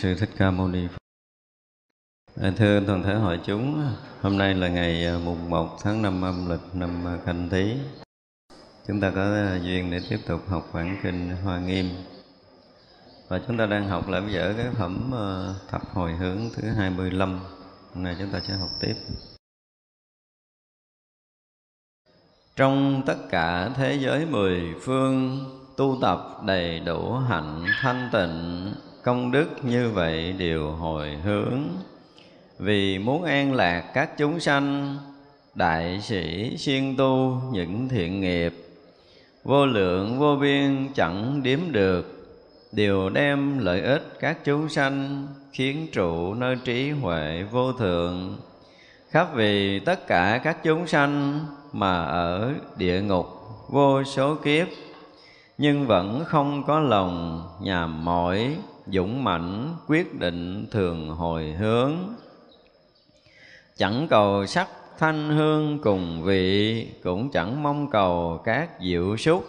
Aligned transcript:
Sư 0.00 0.14
Thích 0.14 0.30
Ca 0.36 0.50
Mâu 0.50 0.68
Ni 0.68 0.86
Phật. 0.88 0.98
À, 2.42 2.52
thưa 2.56 2.80
toàn 2.86 3.02
thể 3.02 3.14
hội 3.14 3.40
chúng, 3.44 3.82
hôm 4.20 4.38
nay 4.38 4.54
là 4.54 4.68
ngày 4.68 5.06
à, 5.06 5.18
mùng 5.24 5.50
1 5.50 5.78
tháng 5.82 6.02
5 6.02 6.22
âm 6.22 6.50
lịch 6.50 6.74
năm 6.74 7.06
à, 7.06 7.18
Canh 7.26 7.48
Tý. 7.50 7.76
Chúng 8.86 9.00
ta 9.00 9.12
có 9.14 9.22
à, 9.22 9.60
duyên 9.62 9.90
để 9.90 10.00
tiếp 10.10 10.18
tục 10.26 10.40
học 10.48 10.70
bản 10.72 10.96
kinh 11.02 11.30
Hoa 11.44 11.58
Nghiêm. 11.58 11.86
Và 13.28 13.40
chúng 13.46 13.58
ta 13.58 13.66
đang 13.66 13.88
học 13.88 14.08
lại 14.08 14.20
bây 14.20 14.32
giờ 14.32 14.54
cái 14.56 14.66
phẩm 14.78 15.10
thập 15.68 15.82
hồi 15.92 16.12
hướng 16.12 16.38
thứ 16.56 16.68
25. 16.68 17.40
Hôm 17.94 18.04
nay 18.04 18.16
chúng 18.18 18.30
ta 18.30 18.40
sẽ 18.40 18.54
học 18.54 18.70
tiếp. 18.80 18.94
Trong 22.56 23.02
tất 23.06 23.16
cả 23.30 23.70
thế 23.76 23.98
giới 24.00 24.26
mười 24.26 24.60
phương 24.82 25.44
tu 25.76 25.98
tập 26.02 26.20
đầy 26.46 26.80
đủ 26.80 27.12
hạnh 27.14 27.64
thanh 27.82 28.08
tịnh 28.12 28.72
công 29.02 29.30
đức 29.30 29.48
như 29.62 29.90
vậy 29.90 30.32
đều 30.32 30.70
hồi 30.70 31.10
hướng. 31.24 31.60
Vì 32.58 32.98
muốn 32.98 33.24
an 33.24 33.52
lạc 33.52 33.80
các 33.94 34.18
chúng 34.18 34.40
sanh, 34.40 34.98
đại 35.54 36.00
sĩ 36.00 36.56
siêng 36.56 36.96
tu 36.96 37.42
những 37.52 37.88
thiện 37.88 38.20
nghiệp, 38.20 38.52
vô 39.44 39.66
lượng 39.66 40.18
vô 40.18 40.36
biên 40.36 40.88
chẳng 40.94 41.42
đếm 41.42 41.58
được, 41.70 42.16
đều 42.72 43.08
đem 43.08 43.58
lợi 43.58 43.80
ích 43.80 44.16
các 44.20 44.44
chúng 44.44 44.68
sanh 44.68 45.26
khiến 45.52 45.86
trụ 45.92 46.34
nơi 46.34 46.56
trí 46.64 46.90
huệ 46.90 47.42
vô 47.50 47.72
thượng. 47.72 48.38
Khắp 49.10 49.28
vì 49.34 49.80
tất 49.80 50.06
cả 50.06 50.40
các 50.44 50.62
chúng 50.62 50.86
sanh 50.86 51.40
mà 51.72 52.04
ở 52.04 52.54
địa 52.76 53.00
ngục 53.00 53.26
vô 53.68 54.04
số 54.04 54.34
kiếp, 54.34 54.66
nhưng 55.58 55.86
vẫn 55.86 56.24
không 56.24 56.64
có 56.66 56.80
lòng 56.80 57.42
nhàm 57.60 58.04
mỏi 58.04 58.56
dũng 58.92 59.24
mãnh 59.24 59.76
quyết 59.86 60.18
định 60.18 60.66
thường 60.70 61.10
hồi 61.10 61.52
hướng. 61.58 61.92
Chẳng 63.76 64.06
cầu 64.10 64.46
sắc 64.46 64.68
thanh 64.98 65.30
hương 65.36 65.78
cùng 65.78 66.22
vị, 66.22 66.86
cũng 67.02 67.30
chẳng 67.30 67.62
mong 67.62 67.90
cầu 67.90 68.40
các 68.44 68.70
diệu 68.80 69.16
súc. 69.16 69.46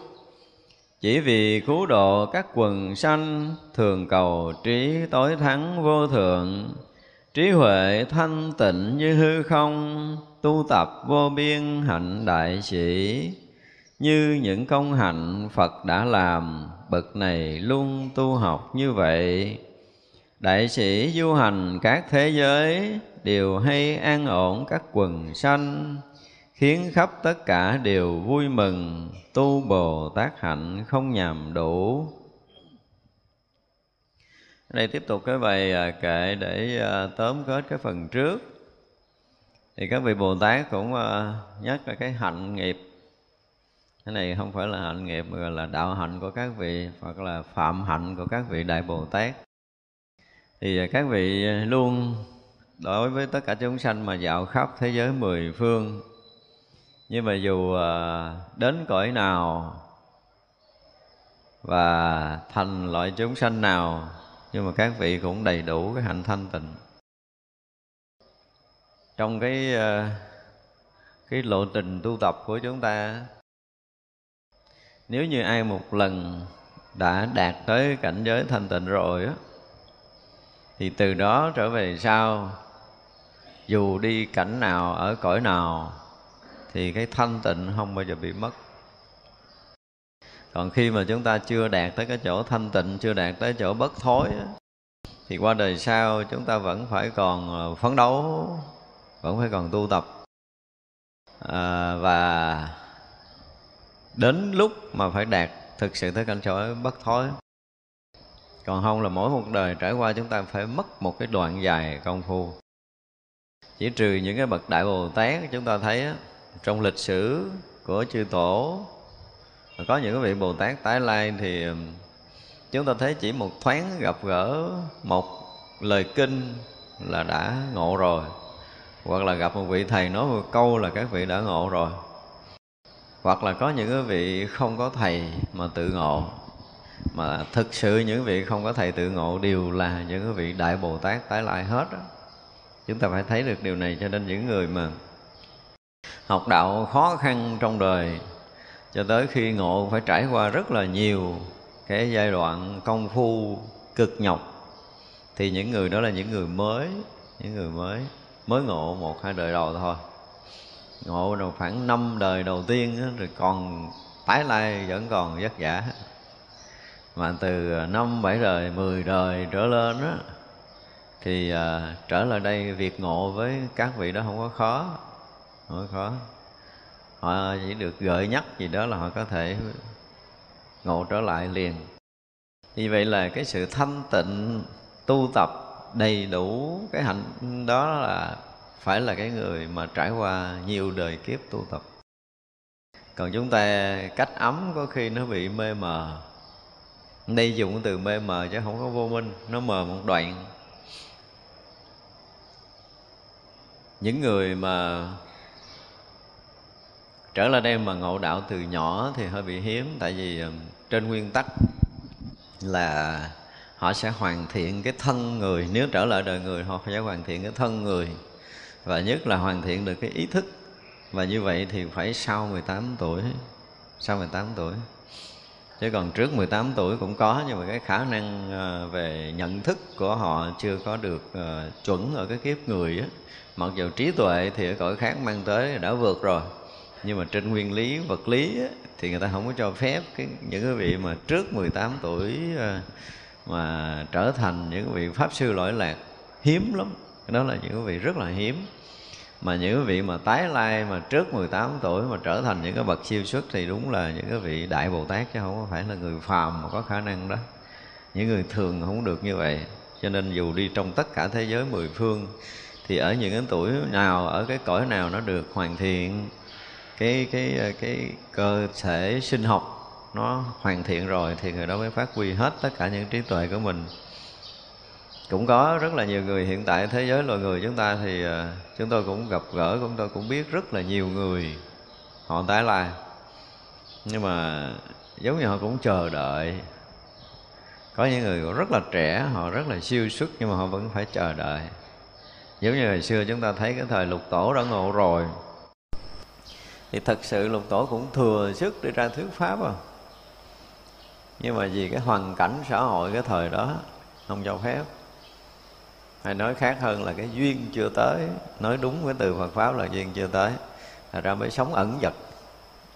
Chỉ 1.01 1.19
vì 1.19 1.59
cứu 1.59 1.85
độ 1.85 2.25
các 2.25 2.47
quần 2.53 2.95
sanh, 2.95 3.55
thường 3.73 4.07
cầu 4.07 4.53
trí 4.63 5.05
tối 5.11 5.35
thắng 5.35 5.83
vô 5.83 6.07
thượng. 6.07 6.73
Trí 7.33 7.49
huệ 7.49 8.05
thanh 8.09 8.51
tịnh 8.57 8.97
như 8.97 9.15
hư 9.15 9.43
không, 9.43 10.17
tu 10.41 10.65
tập 10.69 10.89
vô 11.07 11.29
biên 11.29 11.81
hạnh 11.81 12.25
đại 12.25 12.61
sĩ. 12.61 13.29
Như 13.99 14.39
những 14.41 14.65
công 14.65 14.93
hạnh 14.93 15.49
Phật 15.51 15.85
đã 15.85 16.05
làm 16.05 16.67
bậc 16.91 17.15
này 17.15 17.59
luôn 17.59 18.09
tu 18.15 18.35
học 18.35 18.71
như 18.75 18.93
vậy. 18.93 19.57
Đại 20.39 20.69
sĩ 20.69 21.11
du 21.11 21.33
hành 21.33 21.79
các 21.81 22.05
thế 22.09 22.29
giới 22.29 22.99
đều 23.23 23.59
hay 23.59 23.95
an 23.95 24.25
ổn 24.25 24.65
các 24.69 24.83
quần 24.91 25.35
sanh, 25.35 25.95
khiến 26.53 26.91
khắp 26.93 27.11
tất 27.23 27.45
cả 27.45 27.77
đều 27.77 28.13
vui 28.19 28.49
mừng, 28.49 29.09
tu 29.33 29.61
bồ 29.61 30.09
tát 30.09 30.39
hạnh 30.39 30.83
không 30.87 31.11
nhàm 31.13 31.53
đủ. 31.53 32.07
Đây 34.69 34.87
tiếp 34.87 35.03
tục 35.07 35.21
cái 35.25 35.37
bài 35.37 35.73
à, 35.73 35.91
kệ 35.91 36.35
để 36.35 36.79
à, 36.79 37.07
tóm 37.17 37.43
kết 37.47 37.65
cái 37.69 37.79
phần 37.79 38.07
trước. 38.07 38.37
Thì 39.77 39.87
các 39.87 39.99
vị 40.03 40.13
bồ 40.13 40.35
tát 40.35 40.71
cũng 40.71 40.93
à, 40.93 41.33
nhắc 41.61 41.87
là 41.87 41.95
cái 41.95 42.11
hạnh 42.11 42.55
nghiệp 42.55 42.90
cái 44.05 44.13
này 44.13 44.35
không 44.35 44.51
phải 44.51 44.67
là 44.67 44.81
hạnh 44.81 45.05
nghiệp 45.05 45.25
mà 45.29 45.49
là 45.49 45.65
đạo 45.65 45.95
hạnh 45.95 46.19
của 46.19 46.31
các 46.31 46.51
vị, 46.57 46.89
hoặc 46.99 47.19
là 47.19 47.41
phạm 47.41 47.83
hạnh 47.83 48.15
của 48.15 48.25
các 48.25 48.45
vị 48.49 48.63
đại 48.63 48.81
bồ 48.81 49.05
tát. 49.05 49.35
Thì 50.61 50.87
các 50.87 51.05
vị 51.09 51.43
luôn, 51.45 52.15
đối 52.79 53.09
với 53.09 53.27
tất 53.27 53.39
cả 53.45 53.55
chúng 53.55 53.79
sanh 53.79 54.05
mà 54.05 54.15
dạo 54.15 54.45
khắp 54.45 54.69
thế 54.79 54.89
giới 54.89 55.11
mười 55.11 55.51
phương, 55.51 56.01
nhưng 57.09 57.25
mà 57.25 57.33
dù 57.35 57.73
à, 57.75 58.35
đến 58.55 58.85
cõi 58.87 59.11
nào 59.11 59.73
và 61.61 62.39
thành 62.53 62.91
loại 62.91 63.13
chúng 63.17 63.35
sanh 63.35 63.61
nào, 63.61 64.09
nhưng 64.53 64.65
mà 64.65 64.71
các 64.75 64.93
vị 64.99 65.19
cũng 65.19 65.43
đầy 65.43 65.61
đủ 65.61 65.93
cái 65.93 66.03
hạnh 66.03 66.23
thanh 66.23 66.47
tịnh. 66.47 66.73
Trong 69.17 69.39
cái 69.39 69.75
à, 69.75 70.19
cái 71.29 71.43
lộ 71.43 71.65
trình 71.65 72.01
tu 72.01 72.17
tập 72.17 72.35
của 72.45 72.59
chúng 72.59 72.81
ta 72.81 73.25
nếu 75.11 75.25
như 75.25 75.41
ai 75.41 75.63
một 75.63 75.93
lần 75.93 76.41
đã 76.93 77.27
đạt 77.33 77.55
tới 77.65 77.97
cảnh 78.01 78.23
giới 78.23 78.43
thanh 78.43 78.67
tịnh 78.67 78.85
rồi 78.85 79.25
á 79.25 79.33
thì 80.77 80.89
từ 80.89 81.13
đó 81.13 81.51
trở 81.55 81.69
về 81.69 81.97
sau 81.97 82.51
dù 83.67 83.99
đi 83.99 84.25
cảnh 84.25 84.59
nào 84.59 84.93
ở 84.93 85.15
cõi 85.15 85.41
nào 85.41 85.93
thì 86.73 86.91
cái 86.91 87.05
thanh 87.05 87.39
tịnh 87.43 87.73
không 87.75 87.95
bao 87.95 88.05
giờ 88.05 88.15
bị 88.15 88.33
mất. 88.33 88.51
Còn 90.53 90.69
khi 90.69 90.91
mà 90.91 91.05
chúng 91.07 91.23
ta 91.23 91.37
chưa 91.37 91.67
đạt 91.67 91.95
tới 91.95 92.05
cái 92.05 92.17
chỗ 92.17 92.43
thanh 92.43 92.69
tịnh 92.69 92.97
chưa 93.01 93.13
đạt 93.13 93.35
tới 93.39 93.53
chỗ 93.59 93.73
bất 93.73 93.99
thối 93.99 94.29
á, 94.29 94.45
thì 95.27 95.37
qua 95.37 95.53
đời 95.53 95.77
sau 95.77 96.23
chúng 96.23 96.45
ta 96.45 96.57
vẫn 96.57 96.87
phải 96.89 97.09
còn 97.09 97.49
ờ, 97.49 97.75
phấn 97.75 97.95
đấu 97.95 98.49
vẫn 99.21 99.39
phải 99.39 99.49
còn 99.49 99.69
tu 99.71 99.87
tập. 99.89 100.05
À, 101.47 101.95
và 101.95 102.80
đến 104.15 104.51
lúc 104.51 104.95
mà 104.95 105.09
phải 105.09 105.25
đạt 105.25 105.49
thực 105.77 105.95
sự 105.95 106.11
tới 106.11 106.25
cảnh 106.25 106.39
giới 106.43 106.75
bất 106.75 106.99
thối. 107.03 107.27
Còn 108.65 108.83
không 108.83 109.01
là 109.01 109.09
mỗi 109.09 109.29
một 109.29 109.43
đời 109.51 109.75
trải 109.79 109.93
qua 109.93 110.13
chúng 110.13 110.27
ta 110.27 110.41
phải 110.41 110.67
mất 110.67 111.01
một 111.01 111.19
cái 111.19 111.27
đoạn 111.27 111.63
dài 111.63 112.01
công 112.03 112.21
phu. 112.21 112.53
Chỉ 113.77 113.89
trừ 113.89 114.13
những 114.13 114.37
cái 114.37 114.45
bậc 114.45 114.69
đại 114.69 114.83
bồ 114.83 115.09
tát, 115.09 115.51
chúng 115.51 115.65
ta 115.65 115.77
thấy 115.77 116.07
trong 116.63 116.81
lịch 116.81 116.97
sử 116.97 117.51
của 117.85 118.05
chư 118.11 118.25
tổ 118.31 118.85
có 119.87 119.97
những 119.97 120.13
cái 120.13 120.23
vị 120.23 120.39
bồ 120.39 120.53
tát 120.53 120.83
tái 120.83 120.99
lai 120.99 121.33
thì 121.39 121.65
chúng 122.71 122.85
ta 122.85 122.93
thấy 122.99 123.13
chỉ 123.13 123.31
một 123.31 123.51
thoáng 123.61 123.99
gặp 123.99 124.17
gỡ 124.23 124.69
một 125.03 125.25
lời 125.79 126.05
kinh 126.15 126.53
là 126.99 127.23
đã 127.23 127.63
ngộ 127.73 127.97
rồi. 127.97 128.23
Hoặc 129.05 129.23
là 129.23 129.33
gặp 129.33 129.55
một 129.55 129.63
vị 129.63 129.83
thầy 129.83 130.09
nói 130.09 130.25
một 130.25 130.43
câu 130.51 130.77
là 130.77 130.89
các 130.89 131.11
vị 131.11 131.25
đã 131.25 131.39
ngộ 131.39 131.69
rồi 131.69 131.91
hoặc 133.21 133.43
là 133.43 133.53
có 133.53 133.69
những 133.69 134.05
vị 134.07 134.47
không 134.47 134.77
có 134.77 134.89
thầy 134.89 135.23
mà 135.53 135.67
tự 135.73 135.89
ngộ 135.89 136.23
mà 137.15 137.45
thực 137.51 137.73
sự 137.73 137.99
những 137.99 138.23
vị 138.23 138.45
không 138.45 138.63
có 138.63 138.73
thầy 138.73 138.91
tự 138.91 139.09
ngộ 139.09 139.39
đều 139.39 139.71
là 139.71 140.03
những 140.07 140.33
vị 140.33 140.53
đại 140.53 140.77
bồ 140.77 140.97
tát 140.97 141.29
tái 141.29 141.43
lại 141.43 141.63
hết 141.63 141.85
đó. 141.91 141.97
chúng 142.87 142.99
ta 142.99 143.09
phải 143.09 143.23
thấy 143.29 143.43
được 143.43 143.63
điều 143.63 143.75
này 143.75 143.97
cho 143.99 144.07
nên 144.07 144.27
những 144.27 144.47
người 144.47 144.67
mà 144.67 144.89
học 146.27 146.47
đạo 146.47 146.89
khó 146.93 147.15
khăn 147.15 147.57
trong 147.59 147.79
đời, 147.79 148.19
cho 148.93 149.03
tới 149.03 149.27
khi 149.27 149.51
ngộ 149.51 149.87
phải 149.91 150.01
trải 150.05 150.27
qua 150.31 150.49
rất 150.49 150.71
là 150.71 150.85
nhiều 150.85 151.35
cái 151.87 152.11
giai 152.11 152.31
đoạn 152.31 152.81
công 152.85 153.09
phu 153.09 153.59
cực 153.95 154.15
nhọc, 154.19 154.69
thì 155.35 155.51
những 155.51 155.71
người 155.71 155.89
đó 155.89 156.01
là 156.01 156.09
những 156.09 156.31
người 156.31 156.45
mới, 156.45 156.89
những 157.39 157.55
người 157.55 157.69
mới 157.69 158.01
mới 158.47 158.63
ngộ 158.63 158.95
một 158.95 159.23
hai 159.23 159.33
đời 159.33 159.51
đầu 159.51 159.73
thôi 159.73 159.95
ngộ 161.05 161.35
rồi 161.35 161.51
khoảng 161.57 161.87
năm 161.87 162.15
đời 162.19 162.43
đầu 162.43 162.63
tiên 162.67 163.15
rồi 163.17 163.29
còn 163.37 163.89
tái 164.25 164.43
lai 164.43 164.85
vẫn 164.87 165.07
còn 165.09 165.41
vất 165.41 165.51
vả. 165.59 165.83
Mà 167.15 167.33
từ 167.39 167.73
à, 167.73 167.85
năm 167.85 168.21
bảy 168.21 168.39
đời 168.39 168.71
mười 168.71 169.03
đời 169.03 169.47
trở 169.51 169.65
lên 169.65 170.01
đó 170.01 170.13
thì 171.21 171.53
uh, 171.53 171.57
trở 172.07 172.25
lại 172.25 172.39
đây 172.39 172.73
việc 172.73 172.99
ngộ 172.99 173.31
với 173.31 173.67
các 173.75 173.97
vị 173.97 174.11
đó 174.11 174.21
không 174.25 174.37
có 174.37 174.49
khó 174.49 174.97
không 175.67 175.87
có 175.87 175.93
khó. 175.93 176.13
Họ 177.19 177.55
chỉ 177.55 177.73
được 177.73 177.99
gợi 177.99 178.27
nhắc 178.27 178.43
gì 178.57 178.67
đó 178.67 178.85
là 178.85 178.97
họ 178.97 179.09
có 179.09 179.25
thể 179.25 179.57
ngộ 180.83 181.05
trở 181.09 181.21
lại 181.21 181.47
liền. 181.47 181.75
Vì 182.75 182.87
vậy 182.87 183.05
là 183.05 183.29
cái 183.29 183.45
sự 183.45 183.65
thanh 183.65 184.03
tịnh 184.11 184.63
tu 185.05 185.29
tập 185.33 185.49
đầy 185.93 186.25
đủ 186.25 186.81
cái 186.91 187.03
hạnh 187.03 187.23
đó 187.65 187.85
là 187.85 188.35
phải 188.81 189.01
là 189.01 189.15
cái 189.15 189.29
người 189.29 189.67
mà 189.67 189.85
trải 189.85 190.09
qua 190.09 190.59
nhiều 190.65 190.91
đời 190.91 191.17
kiếp 191.17 191.39
tu 191.49 191.65
tập. 191.71 191.81
Còn 193.15 193.31
chúng 193.31 193.49
ta 193.49 193.97
cách 194.15 194.29
ấm 194.35 194.71
có 194.75 194.85
khi 194.85 195.09
nó 195.09 195.25
bị 195.25 195.49
mê 195.49 195.73
mờ. 195.73 196.21
Đây 197.27 197.55
dùng 197.55 197.81
từ 197.83 197.97
mê 197.97 198.19
mờ 198.19 198.47
chứ 198.51 198.59
không 198.63 198.79
có 198.79 198.87
vô 198.87 199.07
minh, 199.07 199.33
nó 199.49 199.59
mờ 199.59 199.85
một 199.85 200.01
đoạn. 200.05 200.45
Những 204.01 204.21
người 204.21 204.55
mà 204.55 205.07
trở 207.33 207.47
lại 207.47 207.61
đây 207.61 207.77
mà 207.77 207.93
ngộ 207.93 208.17
đạo 208.17 208.43
từ 208.49 208.59
nhỏ 208.59 209.13
thì 209.15 209.25
hơi 209.25 209.41
bị 209.41 209.59
hiếm, 209.59 209.95
tại 209.99 210.13
vì 210.13 210.39
ờ, 210.39 210.51
trên 210.89 211.07
nguyên 211.07 211.31
tắc 211.31 211.45
là 212.61 213.31
họ 213.77 213.93
sẽ 213.93 214.09
hoàn 214.09 214.45
thiện 214.53 214.83
cái 214.83 214.93
thân 214.97 215.39
người. 215.39 215.69
Nếu 215.71 215.87
trở 215.91 216.05
lại 216.05 216.23
đời 216.23 216.39
người, 216.39 216.63
họ 216.63 216.79
sẽ 216.85 216.97
hoàn 216.97 217.23
thiện 217.23 217.43
cái 217.43 217.51
thân 217.55 217.83
người 217.83 218.09
và 218.85 218.99
nhất 218.99 219.27
là 219.27 219.37
hoàn 219.37 219.61
thiện 219.61 219.85
được 219.85 219.95
cái 220.01 220.09
ý 220.09 220.25
thức. 220.25 220.45
Và 221.11 221.23
như 221.23 221.41
vậy 221.41 221.67
thì 221.69 221.85
phải 221.85 222.13
sau 222.13 222.47
18 222.47 222.95
tuổi 222.99 223.21
sau 223.99 224.17
18 224.17 224.45
tuổi. 224.55 224.73
Chứ 225.79 225.89
còn 225.93 226.11
trước 226.11 226.33
18 226.33 226.73
tuổi 226.75 226.97
cũng 226.97 227.15
có 227.15 227.43
nhưng 227.47 227.59
mà 227.59 227.65
cái 227.67 227.79
khả 227.79 228.05
năng 228.05 228.51
ờ, 228.51 228.87
về 228.87 229.33
nhận 229.37 229.61
thức 229.61 229.77
của 229.97 230.15
họ 230.15 230.47
chưa 230.59 230.77
có 230.85 230.97
được 230.97 231.29
ờ, 231.33 231.69
chuẩn 231.83 232.15
ở 232.15 232.25
cái 232.25 232.37
kiếp 232.37 232.69
người 232.69 232.99
á. 232.99 233.05
Mặc 233.57 233.71
dù 233.75 233.89
trí 233.89 234.11
tuệ 234.11 234.51
thì 234.55 234.67
ở 234.67 234.73
cõi 234.79 234.95
khác 234.95 235.17
mang 235.23 235.41
tới 235.45 235.77
đã 235.77 235.93
vượt 235.93 236.21
rồi 236.21 236.41
nhưng 237.03 237.17
mà 237.17 237.25
trên 237.31 237.49
nguyên 237.49 237.73
lý 237.73 237.99
vật 237.99 238.27
lý 238.27 238.61
á, 238.61 238.67
thì 238.97 239.09
người 239.09 239.19
ta 239.19 239.29
không 239.31 239.47
có 239.47 239.53
cho 239.57 239.71
phép 239.71 240.01
cái 240.17 240.27
những 240.49 240.63
cái 240.63 240.73
vị 240.73 240.97
mà 240.97 241.15
trước 241.27 241.53
18 241.53 241.91
tuổi 242.01 242.39
ờ, 242.57 242.79
mà 243.45 244.05
trở 244.11 244.31
thành 244.31 244.69
những 244.69 244.93
vị 244.93 245.09
pháp 245.09 245.33
sư 245.33 245.51
lỗi 245.53 245.73
lạc 245.73 245.95
hiếm 246.43 246.73
lắm 246.73 246.93
đó 247.27 247.43
là 247.43 247.57
những 247.63 247.71
quý 247.73 247.81
vị 247.85 247.97
rất 247.97 248.17
là 248.17 248.27
hiếm. 248.27 248.65
Mà 249.41 249.55
những 249.55 249.79
quý 249.79 249.83
vị 249.85 250.01
mà 250.01 250.17
tái 250.17 250.49
lai, 250.49 250.85
mà 250.85 250.99
trước 250.99 251.33
18 251.33 251.69
tuổi 251.81 252.03
mà 252.03 252.17
trở 252.23 252.41
thành 252.41 252.61
những 252.61 252.75
cái 252.75 252.83
bậc 252.83 253.05
siêu 253.05 253.25
xuất 253.25 253.45
thì 253.51 253.65
đúng 253.65 253.91
là 253.91 254.11
những 254.11 254.25
cái 254.29 254.39
vị 254.39 254.67
đại 254.67 254.89
bồ 254.89 255.05
tát 255.05 255.33
chứ 255.33 255.39
không 255.39 255.61
có 255.61 255.67
phải 255.71 255.83
là 255.89 255.95
người 255.95 256.19
phàm 256.19 256.61
mà 256.61 256.69
có 256.71 256.81
khả 256.81 256.99
năng 256.99 257.27
đó. 257.27 257.35
Những 258.13 258.27
người 258.27 258.43
thường 258.49 258.81
không 258.85 259.05
được 259.05 259.23
như 259.23 259.35
vậy. 259.35 259.59
Cho 260.01 260.09
nên 260.09 260.31
dù 260.31 260.53
đi 260.53 260.71
trong 260.73 260.91
tất 260.91 261.13
cả 261.13 261.27
thế 261.27 261.43
giới 261.43 261.65
mười 261.65 261.87
phương, 261.87 262.27
thì 262.87 262.97
ở 262.97 263.13
những 263.13 263.31
cái 263.31 263.41
tuổi 263.49 263.71
nào, 263.91 264.27
ở 264.27 264.45
cái 264.45 264.59
cõi 264.65 264.85
nào 264.85 265.09
nó 265.09 265.19
được 265.19 265.47
hoàn 265.53 265.77
thiện, 265.77 266.29
cái 266.97 267.27
cái 267.31 267.73
cái 267.81 268.11
cơ 268.31 268.67
thể 268.81 269.19
sinh 269.23 269.43
học 269.43 269.77
nó 270.13 270.43
hoàn 270.59 270.83
thiện 270.83 271.07
rồi 271.07 271.35
thì 271.41 271.51
người 271.51 271.67
đó 271.67 271.77
mới 271.77 271.89
phát 271.89 272.13
huy 272.13 272.33
hết 272.33 272.53
tất 272.61 272.69
cả 272.77 272.87
những 272.87 273.05
trí 273.09 273.21
tuệ 273.21 273.47
của 273.47 273.59
mình 273.59 273.83
cũng 275.31 275.45
có 275.45 275.77
rất 275.81 275.93
là 275.93 276.05
nhiều 276.05 276.23
người, 276.23 276.45
hiện 276.45 276.63
tại 276.65 276.87
thế 276.87 277.05
giới 277.05 277.23
loài 277.23 277.39
người 277.39 277.61
chúng 277.63 277.75
ta 277.75 277.97
thì 278.03 278.25
à, 278.25 278.53
chúng 278.77 278.89
tôi 278.89 279.03
cũng 279.03 279.29
gặp 279.29 279.41
gỡ, 279.53 279.77
chúng 279.81 279.93
tôi 279.97 280.09
cũng 280.09 280.29
biết 280.29 280.51
rất 280.51 280.73
là 280.73 280.81
nhiều 280.81 281.07
người. 281.07 281.55
Họ 282.27 282.45
tái 282.47 282.63
lai. 282.63 282.89
Nhưng 284.05 284.21
mà 284.21 284.67
giống 285.17 285.39
như 285.39 285.47
họ 285.47 285.57
cũng 285.57 285.77
chờ 285.81 286.09
đợi. 286.09 286.55
Có 287.95 288.05
những 288.05 288.21
người 288.21 288.53
rất 288.53 288.71
là 288.71 288.81
trẻ, 288.91 289.27
họ 289.33 289.49
rất 289.49 289.67
là 289.67 289.79
siêu 289.79 290.09
xuất 290.09 290.29
nhưng 290.39 290.49
mà 290.49 290.55
họ 290.55 290.65
vẫn 290.65 290.89
phải 290.93 291.05
chờ 291.11 291.33
đợi. 291.33 291.61
Giống 292.61 292.75
như 292.75 292.87
hồi 292.87 293.01
xưa 293.01 293.23
chúng 293.27 293.41
ta 293.41 293.53
thấy 293.53 293.73
cái 293.73 293.85
thời 293.89 294.05
lục 294.05 294.21
tổ 294.29 294.53
đã 294.53 294.63
ngộ 294.63 294.91
rồi. 294.91 295.25
Thì 296.91 296.99
thật 296.99 297.19
sự 297.21 297.47
lục 297.47 297.63
tổ 297.69 297.85
cũng 297.85 298.07
thừa 298.13 298.51
sức 298.55 298.83
để 298.83 298.91
ra 298.91 299.07
thuyết 299.07 299.31
pháp 299.33 299.63
à. 299.63 299.71
Nhưng 301.39 301.55
mà 301.55 301.67
vì 301.73 301.89
cái 301.89 301.99
hoàn 301.99 302.35
cảnh 302.35 302.63
xã 302.69 302.79
hội 302.79 303.11
cái 303.13 303.21
thời 303.21 303.49
đó, 303.49 303.75
không 304.27 304.43
cho 304.43 304.57
phép 304.57 304.83
hay 306.23 306.33
nói 306.33 306.55
khác 306.55 306.77
hơn 306.81 307.03
là 307.03 307.13
cái 307.13 307.29
duyên 307.33 307.65
chưa 307.73 307.89
tới. 307.89 308.27
Nói 308.59 308.77
đúng 308.81 309.03
với 309.03 309.13
từ 309.17 309.35
Phật 309.37 309.53
pháp 309.53 309.75
là 309.75 309.85
duyên 309.85 310.11
chưa 310.13 310.27
tới. 310.27 310.51
Thật 311.11 311.23
ra 311.23 311.35
mới 311.35 311.51
sống 311.51 311.73
ẩn 311.73 311.99
dật, 312.01 312.13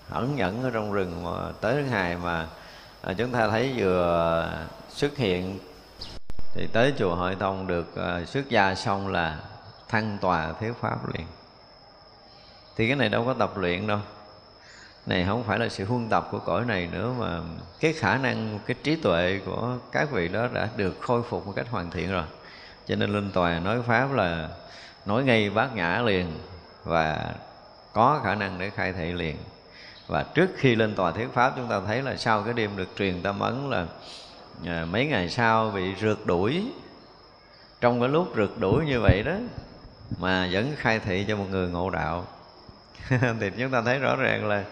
ẩn 0.09 0.35
nhẫn 0.35 0.63
ở 0.63 0.69
trong 0.69 0.93
rừng 0.93 1.23
mà 1.23 1.51
tới 1.61 1.83
ngày 1.91 2.17
mà 2.17 2.47
à, 3.01 3.13
chúng 3.13 3.31
ta 3.31 3.47
thấy 3.47 3.73
vừa 3.77 4.49
xuất 4.89 5.17
hiện 5.17 5.59
thì 6.53 6.67
tới 6.73 6.93
chùa 6.97 7.15
Hội 7.15 7.35
Tông 7.35 7.67
được 7.67 7.95
à, 7.95 8.25
xuất 8.25 8.49
gia 8.49 8.75
xong 8.75 9.07
là 9.07 9.39
thăng 9.87 10.17
tòa 10.21 10.53
Thế 10.59 10.71
pháp 10.81 11.13
liền. 11.13 11.27
Thì 12.75 12.87
cái 12.87 12.95
này 12.95 13.09
đâu 13.09 13.25
có 13.25 13.33
tập 13.33 13.57
luyện 13.57 13.87
đâu. 13.87 13.99
Này 15.05 15.25
không 15.27 15.43
phải 15.43 15.59
là 15.59 15.69
sự 15.69 15.85
huân 15.85 16.09
tập 16.09 16.27
của 16.31 16.39
cõi 16.39 16.65
này 16.65 16.89
nữa 16.91 17.13
mà 17.19 17.41
cái 17.79 17.93
khả 17.93 18.17
năng 18.17 18.59
cái 18.65 18.75
trí 18.83 18.95
tuệ 18.95 19.39
của 19.45 19.77
các 19.91 20.11
vị 20.11 20.27
đó 20.27 20.47
đã 20.53 20.69
được 20.75 20.97
khôi 21.01 21.21
phục 21.29 21.47
một 21.47 21.53
cách 21.55 21.67
hoàn 21.69 21.91
thiện 21.91 22.11
rồi 22.11 22.23
cho 22.87 22.95
nên 22.95 23.13
linh 23.13 23.31
tòa 23.31 23.59
nói 23.59 23.81
pháp 23.81 24.13
là 24.13 24.49
nói 25.05 25.23
ngay 25.23 25.49
bát 25.49 25.75
nhã 25.75 26.01
liền 26.01 26.39
và 26.83 27.33
có 27.93 28.21
khả 28.23 28.35
năng 28.35 28.59
để 28.59 28.69
khai 28.69 28.93
thị 28.93 29.11
liền. 29.11 29.35
Và 30.07 30.23
trước 30.23 30.49
khi 30.57 30.75
lên 30.75 30.95
tòa 30.95 31.11
thuyết 31.11 31.27
pháp 31.33 31.53
chúng 31.55 31.67
ta 31.67 31.79
thấy 31.87 32.01
là 32.01 32.15
sau 32.15 32.43
cái 32.43 32.53
đêm 32.53 32.77
được 32.77 32.87
truyền 32.97 33.21
tâm 33.21 33.39
ấn 33.39 33.69
là 33.69 33.85
à, 34.65 34.85
mấy 34.91 35.05
ngày 35.05 35.29
sau 35.29 35.71
bị 35.71 35.95
rượt 36.01 36.17
đuổi. 36.25 36.71
Trong 37.81 37.99
cái 37.99 38.09
lúc 38.09 38.33
rượt 38.35 38.49
đuổi 38.59 38.85
như 38.85 39.01
vậy 39.01 39.23
đó 39.23 39.33
mà 40.19 40.49
vẫn 40.51 40.75
khai 40.77 40.99
thị 40.99 41.25
cho 41.27 41.35
một 41.35 41.45
người 41.49 41.69
ngộ 41.69 41.89
đạo. 41.89 42.25
Thì 43.09 43.51
chúng 43.59 43.71
ta 43.71 43.81
thấy 43.81 43.99
rõ 43.99 44.15
ràng 44.15 44.47
là 44.47 44.63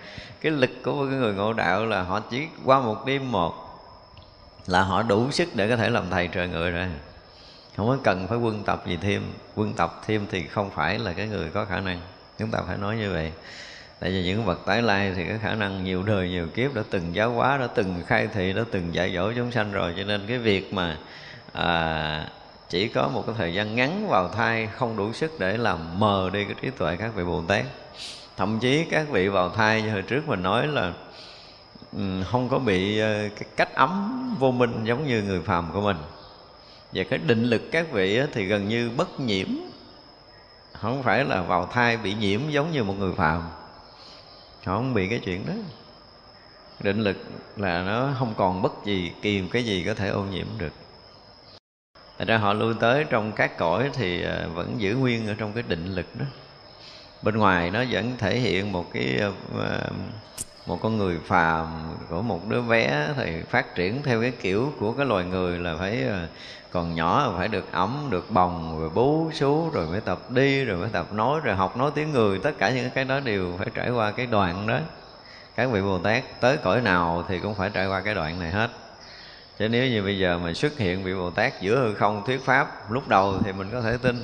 cái 0.42 0.52
lực 0.52 0.72
của 0.84 0.94
một 0.94 1.06
người 1.06 1.34
ngộ 1.34 1.54
đạo 1.54 1.86
là 1.86 2.02
họ 2.02 2.20
chỉ 2.20 2.48
qua 2.66 2.80
một 2.80 3.06
đêm 3.06 3.32
một 3.32 3.54
là 4.68 4.82
họ 4.84 5.04
đủ 5.04 5.32
sức 5.32 5.48
để 5.56 5.70
có 5.70 5.78
thể 5.78 5.90
làm 5.90 6.10
thầy 6.10 6.28
trời 6.28 6.48
người 6.48 6.72
rồi 6.72 6.88
không 7.78 7.88
có 7.88 7.98
cần 8.04 8.28
phải 8.28 8.38
quân 8.38 8.64
tập 8.64 8.84
gì 8.88 8.98
thêm. 9.02 9.24
Quân 9.56 9.74
tập 9.74 10.02
thêm 10.06 10.26
thì 10.32 10.48
không 10.48 10.70
phải 10.70 11.00
là 11.00 11.14
cái 11.14 11.28
người 11.28 11.50
có 11.50 11.66
khả 11.66 11.80
năng. 11.80 12.02
Chúng 12.40 12.52
ta 12.52 12.60
phải 12.68 12.78
nói 12.78 12.96
như 12.96 13.12
vậy. 13.12 13.32
Tại 14.00 14.12
vì 14.12 14.24
những 14.24 14.46
vật 14.46 14.60
tái 14.66 14.82
lai 14.82 15.14
thì 15.16 15.26
cái 15.26 15.38
khả 15.42 15.56
năng 15.56 15.84
nhiều 15.84 16.04
đời 16.04 16.30
nhiều 16.30 16.48
kiếp 16.48 16.74
đã 16.74 16.82
từng 16.90 17.16
giáo 17.16 17.32
hóa 17.32 17.58
đã 17.58 17.68
từng 17.68 18.04
khai 18.08 18.28
thị 18.34 18.54
đã 18.54 18.64
từng 18.72 18.94
dạy 18.94 19.14
dỗ 19.16 19.34
chúng 19.34 19.52
sanh 19.52 19.72
rồi. 19.72 19.94
Cho 19.98 20.04
nên 20.04 20.22
cái 20.28 20.38
việc 20.38 20.74
mà 20.74 20.98
à, 21.54 22.28
chỉ 22.70 22.88
có 22.88 23.08
một 23.08 23.24
cái 23.28 23.36
thời 23.38 23.54
gian 23.54 23.76
ngắn 23.76 24.08
vào 24.08 24.30
thai 24.30 24.68
không 24.68 24.98
đủ 24.98 25.14
sức 25.14 25.40
để 25.40 25.58
làm 25.58 26.00
mờ 26.00 26.30
đi 26.34 26.46
cái 26.46 26.56
trí 26.62 26.70
tuệ 26.70 26.96
các 26.96 27.16
vị 27.16 27.24
bồ 27.24 27.44
tát. 27.48 27.66
Thậm 28.38 28.60
chí 28.60 28.86
các 28.92 29.10
vị 29.10 29.28
vào 29.28 29.50
thai 29.50 29.82
như 29.82 29.92
hồi 29.92 30.02
trước 30.02 30.28
mình 30.28 30.44
nói 30.44 30.68
là 30.68 30.94
không 32.32 32.50
có 32.50 32.60
bị 32.60 33.00
ờ, 33.00 33.30
cái 33.30 33.50
cách 33.58 33.76
ấm 33.76 34.36
vô 34.40 34.52
minh 34.52 34.84
giống 34.84 35.08
như 35.08 35.22
người 35.22 35.42
phàm 35.42 35.72
của 35.74 35.82
mình 35.82 35.98
và 36.94 37.04
cái 37.04 37.20
định 37.20 37.44
lực 37.44 37.62
các 37.72 37.92
vị 37.92 38.22
thì 38.34 38.46
gần 38.46 38.68
như 38.68 38.92
bất 38.98 39.20
nhiễm. 39.20 39.48
Không 40.74 41.04
phải 41.04 41.26
là 41.26 41.42
vào 41.42 41.66
thai 41.66 41.98
bị 41.98 42.14
nhiễm 42.14 42.50
giống 42.50 42.72
như 42.72 42.84
một 42.84 42.96
người 43.00 43.14
phàm. 43.14 43.42
Họ 44.66 44.76
không 44.76 44.94
bị 44.94 45.08
cái 45.08 45.20
chuyện 45.20 45.46
đó. 45.46 45.54
Định 46.80 47.00
lực 47.00 47.18
là 47.58 47.82
nó 47.82 48.10
không 48.20 48.34
còn 48.38 48.62
bất 48.62 48.74
gì, 48.86 49.12
kìm 49.22 49.50
cái 49.50 49.64
gì 49.64 49.84
có 49.86 49.94
thể 49.94 50.08
ô 50.10 50.24
nhiễm 50.24 50.48
được. 50.58 50.74
Tại 52.18 52.26
ra 52.26 52.38
họ 52.38 52.54
lui 52.54 52.74
tới 52.80 53.06
trong 53.10 53.32
các 53.32 53.58
cõi 53.58 53.90
thì 53.94 54.24
à, 54.24 54.48
vẫn 54.54 54.76
giữ 54.78 54.96
nguyên 54.96 55.28
ở 55.28 55.36
trong 55.38 55.54
cái 55.54 55.64
định 55.68 55.86
lực 55.96 56.16
đó. 56.20 56.26
Bên 57.22 57.38
ngoài 57.38 57.72
nó 57.72 57.84
vẫn 57.90 58.14
thể 58.18 58.40
hiện 58.40 58.72
một 58.72 58.94
cái 58.94 59.18
à, 59.20 59.30
à, 59.60 59.90
một 60.66 60.80
con 60.82 60.98
người 60.98 61.20
phàm 61.26 61.96
của 62.10 62.22
một 62.22 62.50
đứa 62.50 62.62
bé 62.62 63.08
thì 63.18 63.42
phát 63.50 63.76
triển 63.76 64.04
theo 64.04 64.22
cái 64.22 64.32
kiểu 64.32 64.74
của 64.80 64.92
cái 64.92 65.06
loài 65.06 65.26
người 65.26 65.60
là 65.60 65.76
phải 65.80 66.04
ờ, 66.04 66.28
còn 66.72 66.96
nhỏ 66.96 67.34
phải 67.38 67.48
được 67.48 67.72
ấm, 67.72 68.08
được 68.10 68.32
bồng, 68.32 68.80
rồi 68.80 68.90
bú 68.90 69.32
sú 69.34 69.70
rồi 69.74 69.88
mới 69.88 70.02
tập 70.02 70.32
đi, 70.32 70.66
rồi 70.66 70.78
mới 70.78 70.90
tập 70.90 71.14
nói, 71.14 71.40
rồi 71.44 71.56
học 71.56 71.78
nói 71.78 71.92
tiếng 71.96 72.12
người. 72.12 72.40
Tất 72.40 72.52
cả 72.58 72.70
những 72.70 72.90
cái 72.90 73.06
đó 73.06 73.20
đều 73.20 73.54
phải 73.58 73.68
trải 73.74 73.90
qua 73.90 74.12
cái 74.12 74.26
đoạn 74.26 74.68
đó. 74.68 74.80
Các 75.56 75.72
vị 75.72 75.82
bồ 75.82 76.00
tát 76.00 76.24
tới 76.42 76.58
cõi 76.58 76.82
nào 76.82 77.24
thì 77.28 77.40
cũng 77.40 77.56
phải 77.56 77.70
trải 77.74 77.88
qua 77.88 78.02
cái 78.02 78.16
đoạn 78.16 78.40
này 78.40 78.52
hết. 78.52 78.70
Chứ 79.60 79.70
nếu 79.70 79.88
như 79.88 80.04
bây 80.04 80.20
giờ 80.20 80.40
mà 80.44 80.54
xuất 80.54 80.78
hiện 80.78 81.04
vị 81.04 81.14
bồ 81.14 81.30
tát 81.30 81.62
giữa 81.62 81.80
hư 81.80 81.94
không 81.94 82.24
thuyết 82.26 82.46
pháp, 82.46 82.92
lúc 82.92 83.08
đầu 83.08 83.36
thì 83.46 83.54
mình 83.54 83.70
có 83.72 83.82
thể 83.82 83.98
tin 83.98 84.16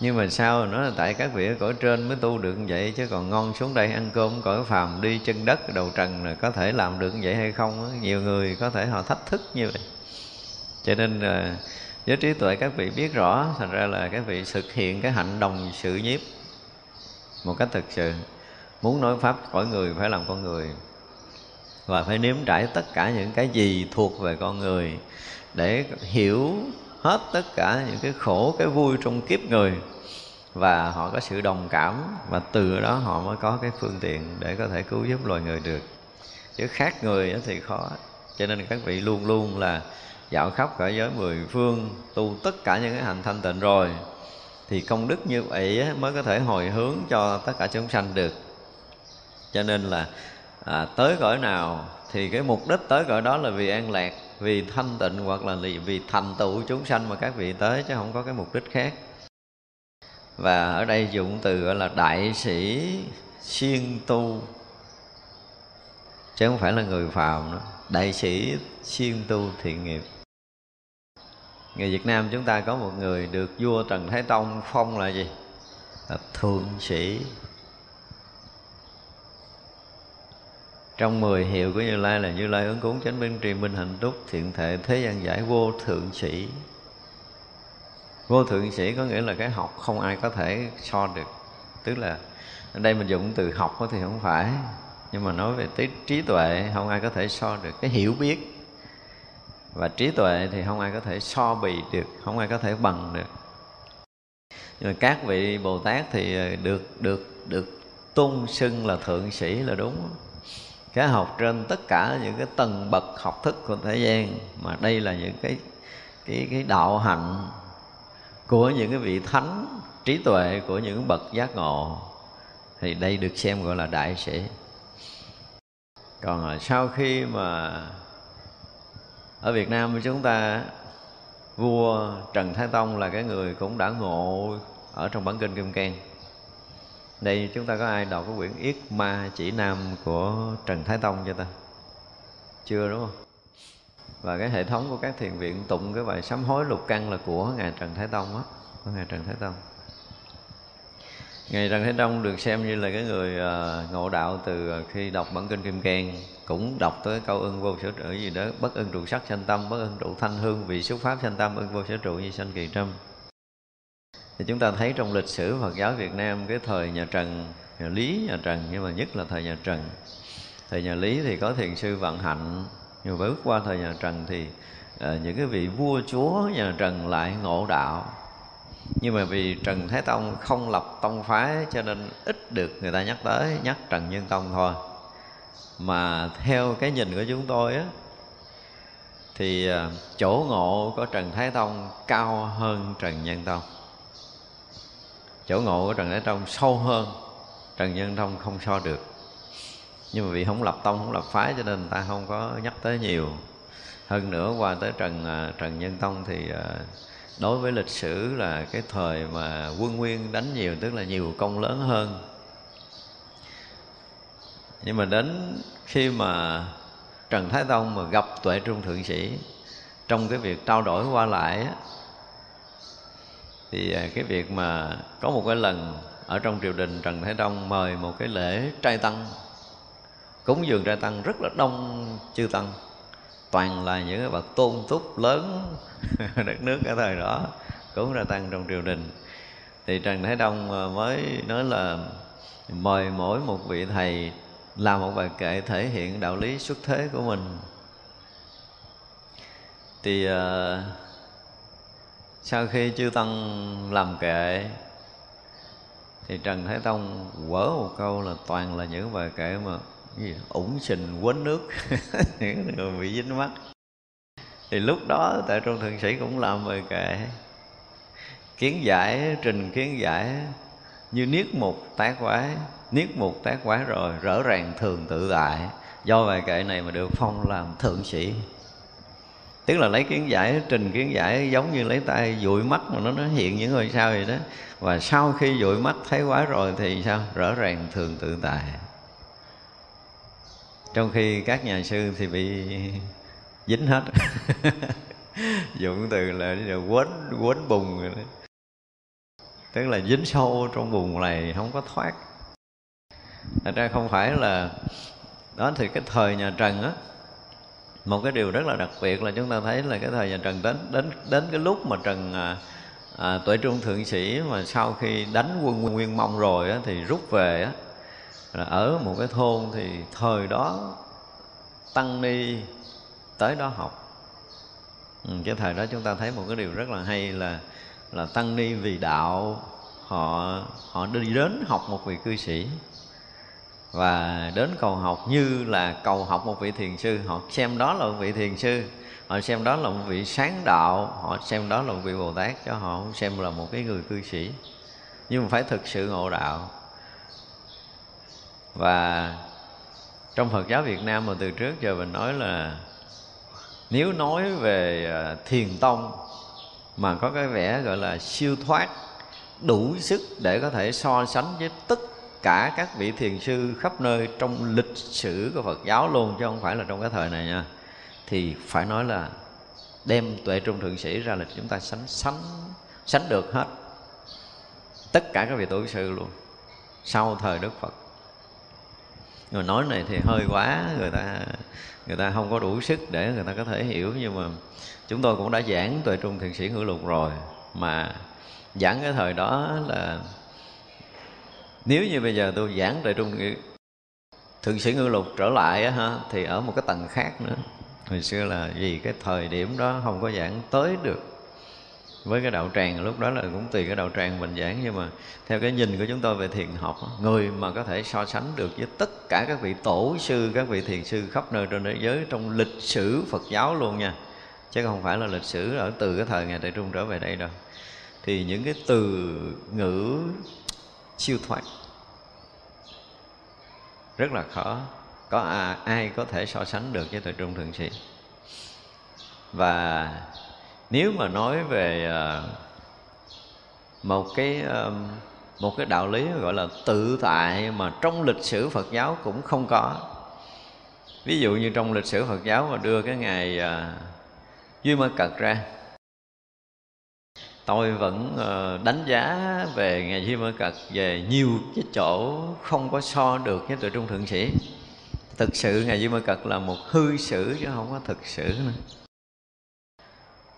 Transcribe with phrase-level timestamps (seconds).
[0.00, 0.66] nhưng mà sao?
[0.66, 3.30] Nó là tại các vị ở cõi trên mới tu được như vậy, chứ còn
[3.30, 6.72] ngon xuống đây ăn cơm cõi phàm đi chân đất đầu trần là có thể
[6.72, 9.82] làm được như vậy hay không nhiều người có thể họ thách thức như vậy.
[10.84, 11.56] Cho nên là
[12.06, 15.12] với trí tuệ các vị biết rõ, thành ra là các vị thực hiện cái
[15.12, 16.20] hạnh đồng sự nhiếp
[17.44, 18.12] một cách thực sự.
[18.82, 20.70] Muốn nói pháp cõi người phải làm con người.
[21.86, 24.98] Và phải nếm trải tất cả những cái gì thuộc về con người
[25.54, 26.54] để hiểu
[27.06, 29.72] hết tất cả những cái khổ cái vui trong kiếp người.
[30.54, 34.36] Và họ có sự đồng cảm và từ đó họ mới có cái phương tiện
[34.38, 35.80] để có thể cứu giúp loài người được.
[36.56, 37.90] Chứ khác người thì khó.
[38.38, 39.80] Cho nên các vị luôn luôn là
[40.30, 43.90] dạo khắp cả giới mười phương tu tất cả những cái hành thanh tịnh rồi
[44.68, 48.14] thì công đức như vậy mới có thể hồi hướng cho tất cả chúng sanh
[48.14, 48.32] được.
[49.52, 50.06] Cho nên là
[50.64, 54.12] à, tới cõi nào thì cái mục đích tới cõi đó là vì an lạc
[54.40, 57.94] vì thanh tịnh hoặc là vì thành tựu chúng sanh mà các vị tới chứ
[57.94, 58.94] không có cái mục đích khác.
[60.36, 62.90] Và ở đây dụng từ gọi là đại sĩ
[63.42, 64.42] siêng tu,
[66.36, 67.60] chứ không phải là người phàm nữa.
[67.88, 70.02] Đại sĩ siêng tu thiện nghiệp.
[71.76, 75.08] Người Việt Nam chúng ta có một người được vua Trần Thái Tông phong là
[75.08, 75.26] gì?
[76.08, 77.20] Là thượng sĩ
[80.96, 83.74] trong mười hiệu của Như Lai là Như Lai ứng cúng chánh minh trì minh
[83.74, 86.48] hạnh túc thiện thệ thế gian giải vô thượng sĩ.
[88.28, 91.28] Vô thượng sĩ có nghĩa là cái học không ai có thể so được.
[91.84, 92.18] Tức là
[92.72, 94.50] ở đây mình dùng từ học thì không phải.
[95.12, 97.74] Nhưng mà nói về tí, trí tuệ không ai có thể so được.
[97.80, 98.38] Cái hiểu biết
[99.74, 102.74] và trí tuệ thì không ai có thể so bì được không ai có thể
[102.74, 103.28] bằng được.
[104.80, 107.80] Nhưng mà các vị bồ tát thì ờ, được được được
[108.14, 110.08] tôn xưng là thượng sĩ là đúng
[110.96, 114.76] sẽ học trên tất cả những cái tầng bậc học thức của thế gian, mà
[114.80, 115.58] đây là những cái
[116.26, 117.48] cái cái đạo hạnh
[118.46, 121.98] của những cái vị thánh trí tuệ của những bậc giác ngộ.
[122.80, 124.42] Thì đây được xem gọi là đại sĩ.
[126.22, 127.82] Còn à, sau khi mà
[129.40, 130.62] ở Việt Nam của chúng ta,
[131.56, 134.54] vua Trần Thái Tông là cái người cũng đã ngộ
[134.94, 135.94] ở trong bản kinh Kim Cang
[137.20, 140.98] đây chúng ta có ai đọc cái quyển Yết Ma Chỉ Nam của Trần Thái
[140.98, 141.46] Tông chưa ta?
[142.64, 143.24] Chưa đúng không?
[144.22, 147.10] Và cái hệ thống của các thiền viện tụng cái bài sám hối lục căn
[147.10, 148.42] là của Ngài Trần Thái Tông á
[148.84, 149.54] Của Ngài Trần Thái Tông
[151.50, 155.10] Ngài Trần Thái Tông được xem như là cái người à, ngộ đạo từ khi
[155.10, 158.44] đọc bản kinh Kim Cang Cũng đọc tới câu ưng vô sở trụ gì đó
[158.60, 161.36] Bất ưng trụ sắc sanh tâm, bất ưng trụ thanh hương Vị xuất pháp sanh
[161.36, 162.92] tâm, ưng vô sở trụ như sanh kỳ trâm
[164.38, 167.52] thì chúng ta thấy trong lịch sử Phật giáo Việt Nam cái thời nhà Trần
[167.78, 169.84] nhà Lý nhà Trần nhưng mà nhất là thời nhà Trần.
[170.70, 172.64] Thời nhà Lý thì có thiền sư Vận Hạnh
[173.04, 174.46] nhưng mà bước qua thời nhà Trần thì
[174.96, 178.04] uh, những cái vị vua chúa nhà Trần lại ngộ đạo.
[179.00, 182.92] Nhưng mà vì Trần Thái Tông không lập tông phái cho nên ít được người
[182.92, 184.72] ta nhắc tới nhắc Trần Nhân Tông thôi.
[185.78, 187.84] Mà theo cái nhìn của chúng tôi á
[189.34, 193.60] thì ờ, chỗ ngộ của Trần Thái Tông cao hơn Trần Nhân Tông
[195.48, 197.06] chỗ ngộ của trần thái tông sâu hơn,
[197.76, 199.06] trần nhân tông không so được.
[200.12, 202.52] Nhưng mà vì không lập tông, không lập phái cho nên người ta không có
[202.62, 203.28] nhắc tới nhiều.
[204.06, 206.64] Hơn nữa, qua tới trần à, trần nhân tông thì à,
[207.38, 211.34] đối với lịch sử là cái thời mà quân nguyên đánh nhiều, tức là nhiều
[211.38, 212.18] công lớn hơn.
[214.82, 216.64] Nhưng mà đến khi mà
[217.30, 219.38] trần thái tông mà gặp tuệ trung thượng sĩ,
[220.08, 221.66] trong cái việc trao đổi qua lại
[223.70, 227.34] thì à, cái việc mà có một cái lần ở trong triều đình Trần Thái
[227.34, 229.26] Tông mời một cái lễ trai tăng
[230.44, 232.72] cúng dường trai tăng rất là đông chư tăng
[233.50, 235.74] toàn là những cái bậc tôn túc lớn
[236.36, 237.46] đất nước ở thời đó
[237.94, 239.10] cúng ra tăng trong triều đình.
[239.86, 241.98] Thì Trần Thái Tông à, mới nói là
[242.68, 244.32] mời mỗi một vị thầy
[244.76, 247.58] làm một bài kệ thể hiện đạo lý xuất thế của mình.
[250.02, 250.32] Thì uh,
[252.48, 254.70] sau khi chư tăng làm kệ,
[256.28, 259.78] thì trần thái tông quở một câu là toàn là những bài kệ mà
[260.16, 261.68] gì, ủng sình quấn nước.
[262.40, 263.50] Những người bị dính mắt.
[264.70, 267.18] Thì lúc đó tại trung thượng sĩ cũng làm bài kệ.
[268.58, 270.36] Kiến giải, trình kiến giải,
[271.12, 272.48] như niết mục tác quái
[272.90, 275.60] niết mục tác quái rồi, rõ ràng thường tự tại.
[276.04, 278.34] Do bài kệ này mà được phong làm thượng sĩ
[279.66, 283.00] tức là lấy kiến giải trình kiến giải giống như lấy tay, dụi mắt mà
[283.00, 284.34] nó nó hiện những ngôi sao vậy đó.
[284.80, 287.20] Và sau khi dụi mắt thấy quá rồi thì sao?
[287.34, 288.62] Rõ ràng thường tự tại.
[290.94, 292.64] Trong khi các nhà sư thì bị
[293.66, 294.02] dính hết.
[295.78, 296.56] Dụng từ là
[296.88, 298.22] quấn quấn bùng rồi đó.
[299.72, 302.12] Tức là dính sâu trong bùn này, không có thoát.
[303.64, 304.70] Thật ra không phải là,
[305.56, 306.92] đó thì cái thời nhà trần á
[308.06, 310.38] một cái điều rất là đặc biệt là chúng ta thấy là cái thời nhà
[310.42, 312.56] Trần đến đến đến cái lúc mà Trần à,
[313.16, 317.04] à, tuổi trung thượng sĩ mà sau khi đánh quân Nguyên Mông rồi á, thì
[317.04, 317.72] rút về á,
[318.52, 320.96] là ở một cái thôn thì thời đó
[321.94, 322.56] tăng ni
[323.38, 324.02] tới đó học.
[325.24, 327.58] Ừ, cái thời đó chúng ta thấy một cái điều rất là hay là
[328.12, 329.62] là tăng ni vì đạo
[330.06, 330.58] họ
[330.90, 332.66] họ đi đến học một vị cư sĩ
[333.92, 337.18] và đến cầu học như là cầu học một vị thiền sư.
[337.26, 338.82] Họ xem đó là một vị thiền sư,
[339.26, 342.32] họ xem đó là một vị sáng đạo, họ xem đó là một vị bồ
[342.32, 344.50] tát cho họ không xem là một cái người cư sĩ.
[345.28, 346.70] Nhưng mà phải thực sự ngộ đạo.
[348.74, 349.34] Và
[350.34, 352.76] trong Phật giáo Việt Nam mà từ trước giờ mình nói là
[353.90, 356.12] nếu nói về à, thiền tông
[356.96, 358.88] mà có cái vẻ gọi là siêu thoát,
[359.60, 361.98] đủ sức để có thể so sánh với tất
[362.46, 366.44] cả các vị thiền sư khắp nơi trong lịch sử của Phật giáo luôn, chứ
[366.44, 367.64] không phải là trong cái thời này nha.
[368.26, 369.28] Thì phải nói là
[370.04, 372.34] đem tuệ trung thượng sĩ ra là chúng ta sánh sánh
[373.06, 373.66] sánh được hết.
[375.12, 376.28] Tất cả các vị tổ sư luôn,
[377.04, 377.94] sau thời Đức Phật.
[379.50, 381.38] Người nói này thì hơi quá, người ta
[382.06, 384.48] người ta không có đủ sức để người ta có thể hiểu, nhưng mà
[385.08, 387.30] chúng tôi cũng đã giảng tuệ trung thiền sĩ ngữ lục rồi.
[387.74, 388.14] Mà
[388.74, 390.18] giảng cái thời đó là
[391.86, 393.54] nếu như bây giờ tôi giảng đại trung
[394.62, 397.56] thượng sĩ ngữ lục trở lại á, ha thì ở một cái tầng khác nữa.
[398.06, 401.36] Hồi xưa là vì cái thời điểm đó không có giảng tới được
[402.24, 404.96] với cái đạo tràng lúc đó là cũng tùy cái đạo tràng mình giảng nhưng
[404.96, 405.08] mà
[405.46, 408.52] theo cái nhìn của chúng tôi về thiền học người mà có thể so sánh
[408.56, 411.84] được với tất cả các vị tổ sư các vị thiền sư khắp nơi trên
[411.84, 414.14] thế giới trong lịch sử Phật giáo luôn nha.
[414.70, 417.18] Chứ không phải là lịch sử ở từ cái thời ngày Đại Trung trở về
[417.18, 417.48] đây đâu.
[418.22, 419.30] Thì những cái từ
[419.72, 420.18] ngữ
[421.18, 421.62] siêu thoát
[424.16, 424.80] rất là khó.
[425.28, 427.90] Có à, ai có thể so sánh được với tuệ trung thượng sĩ?
[429.52, 430.10] Và
[430.90, 432.44] nếu mà nói về ờ,
[434.02, 434.92] một cái ờ,
[435.60, 439.42] một cái đạo lý gọi là tự tại mà trong lịch sử Phật giáo cũng
[439.42, 439.94] không có.
[441.24, 443.92] Ví dụ như trong lịch sử Phật giáo mà đưa cái ngày ờ,
[444.82, 445.62] duy ma cật ra
[447.66, 449.36] tôi vẫn ờ, đánh giá
[449.74, 453.90] về ngày Di Mơ cật về nhiều cái chỗ không có so được với Tự
[453.90, 454.50] trung thượng sĩ.
[455.36, 458.42] Thực sự ngày Di Mơ cật là một hư sử chứ không có thực sự
[458.42, 458.72] nữa.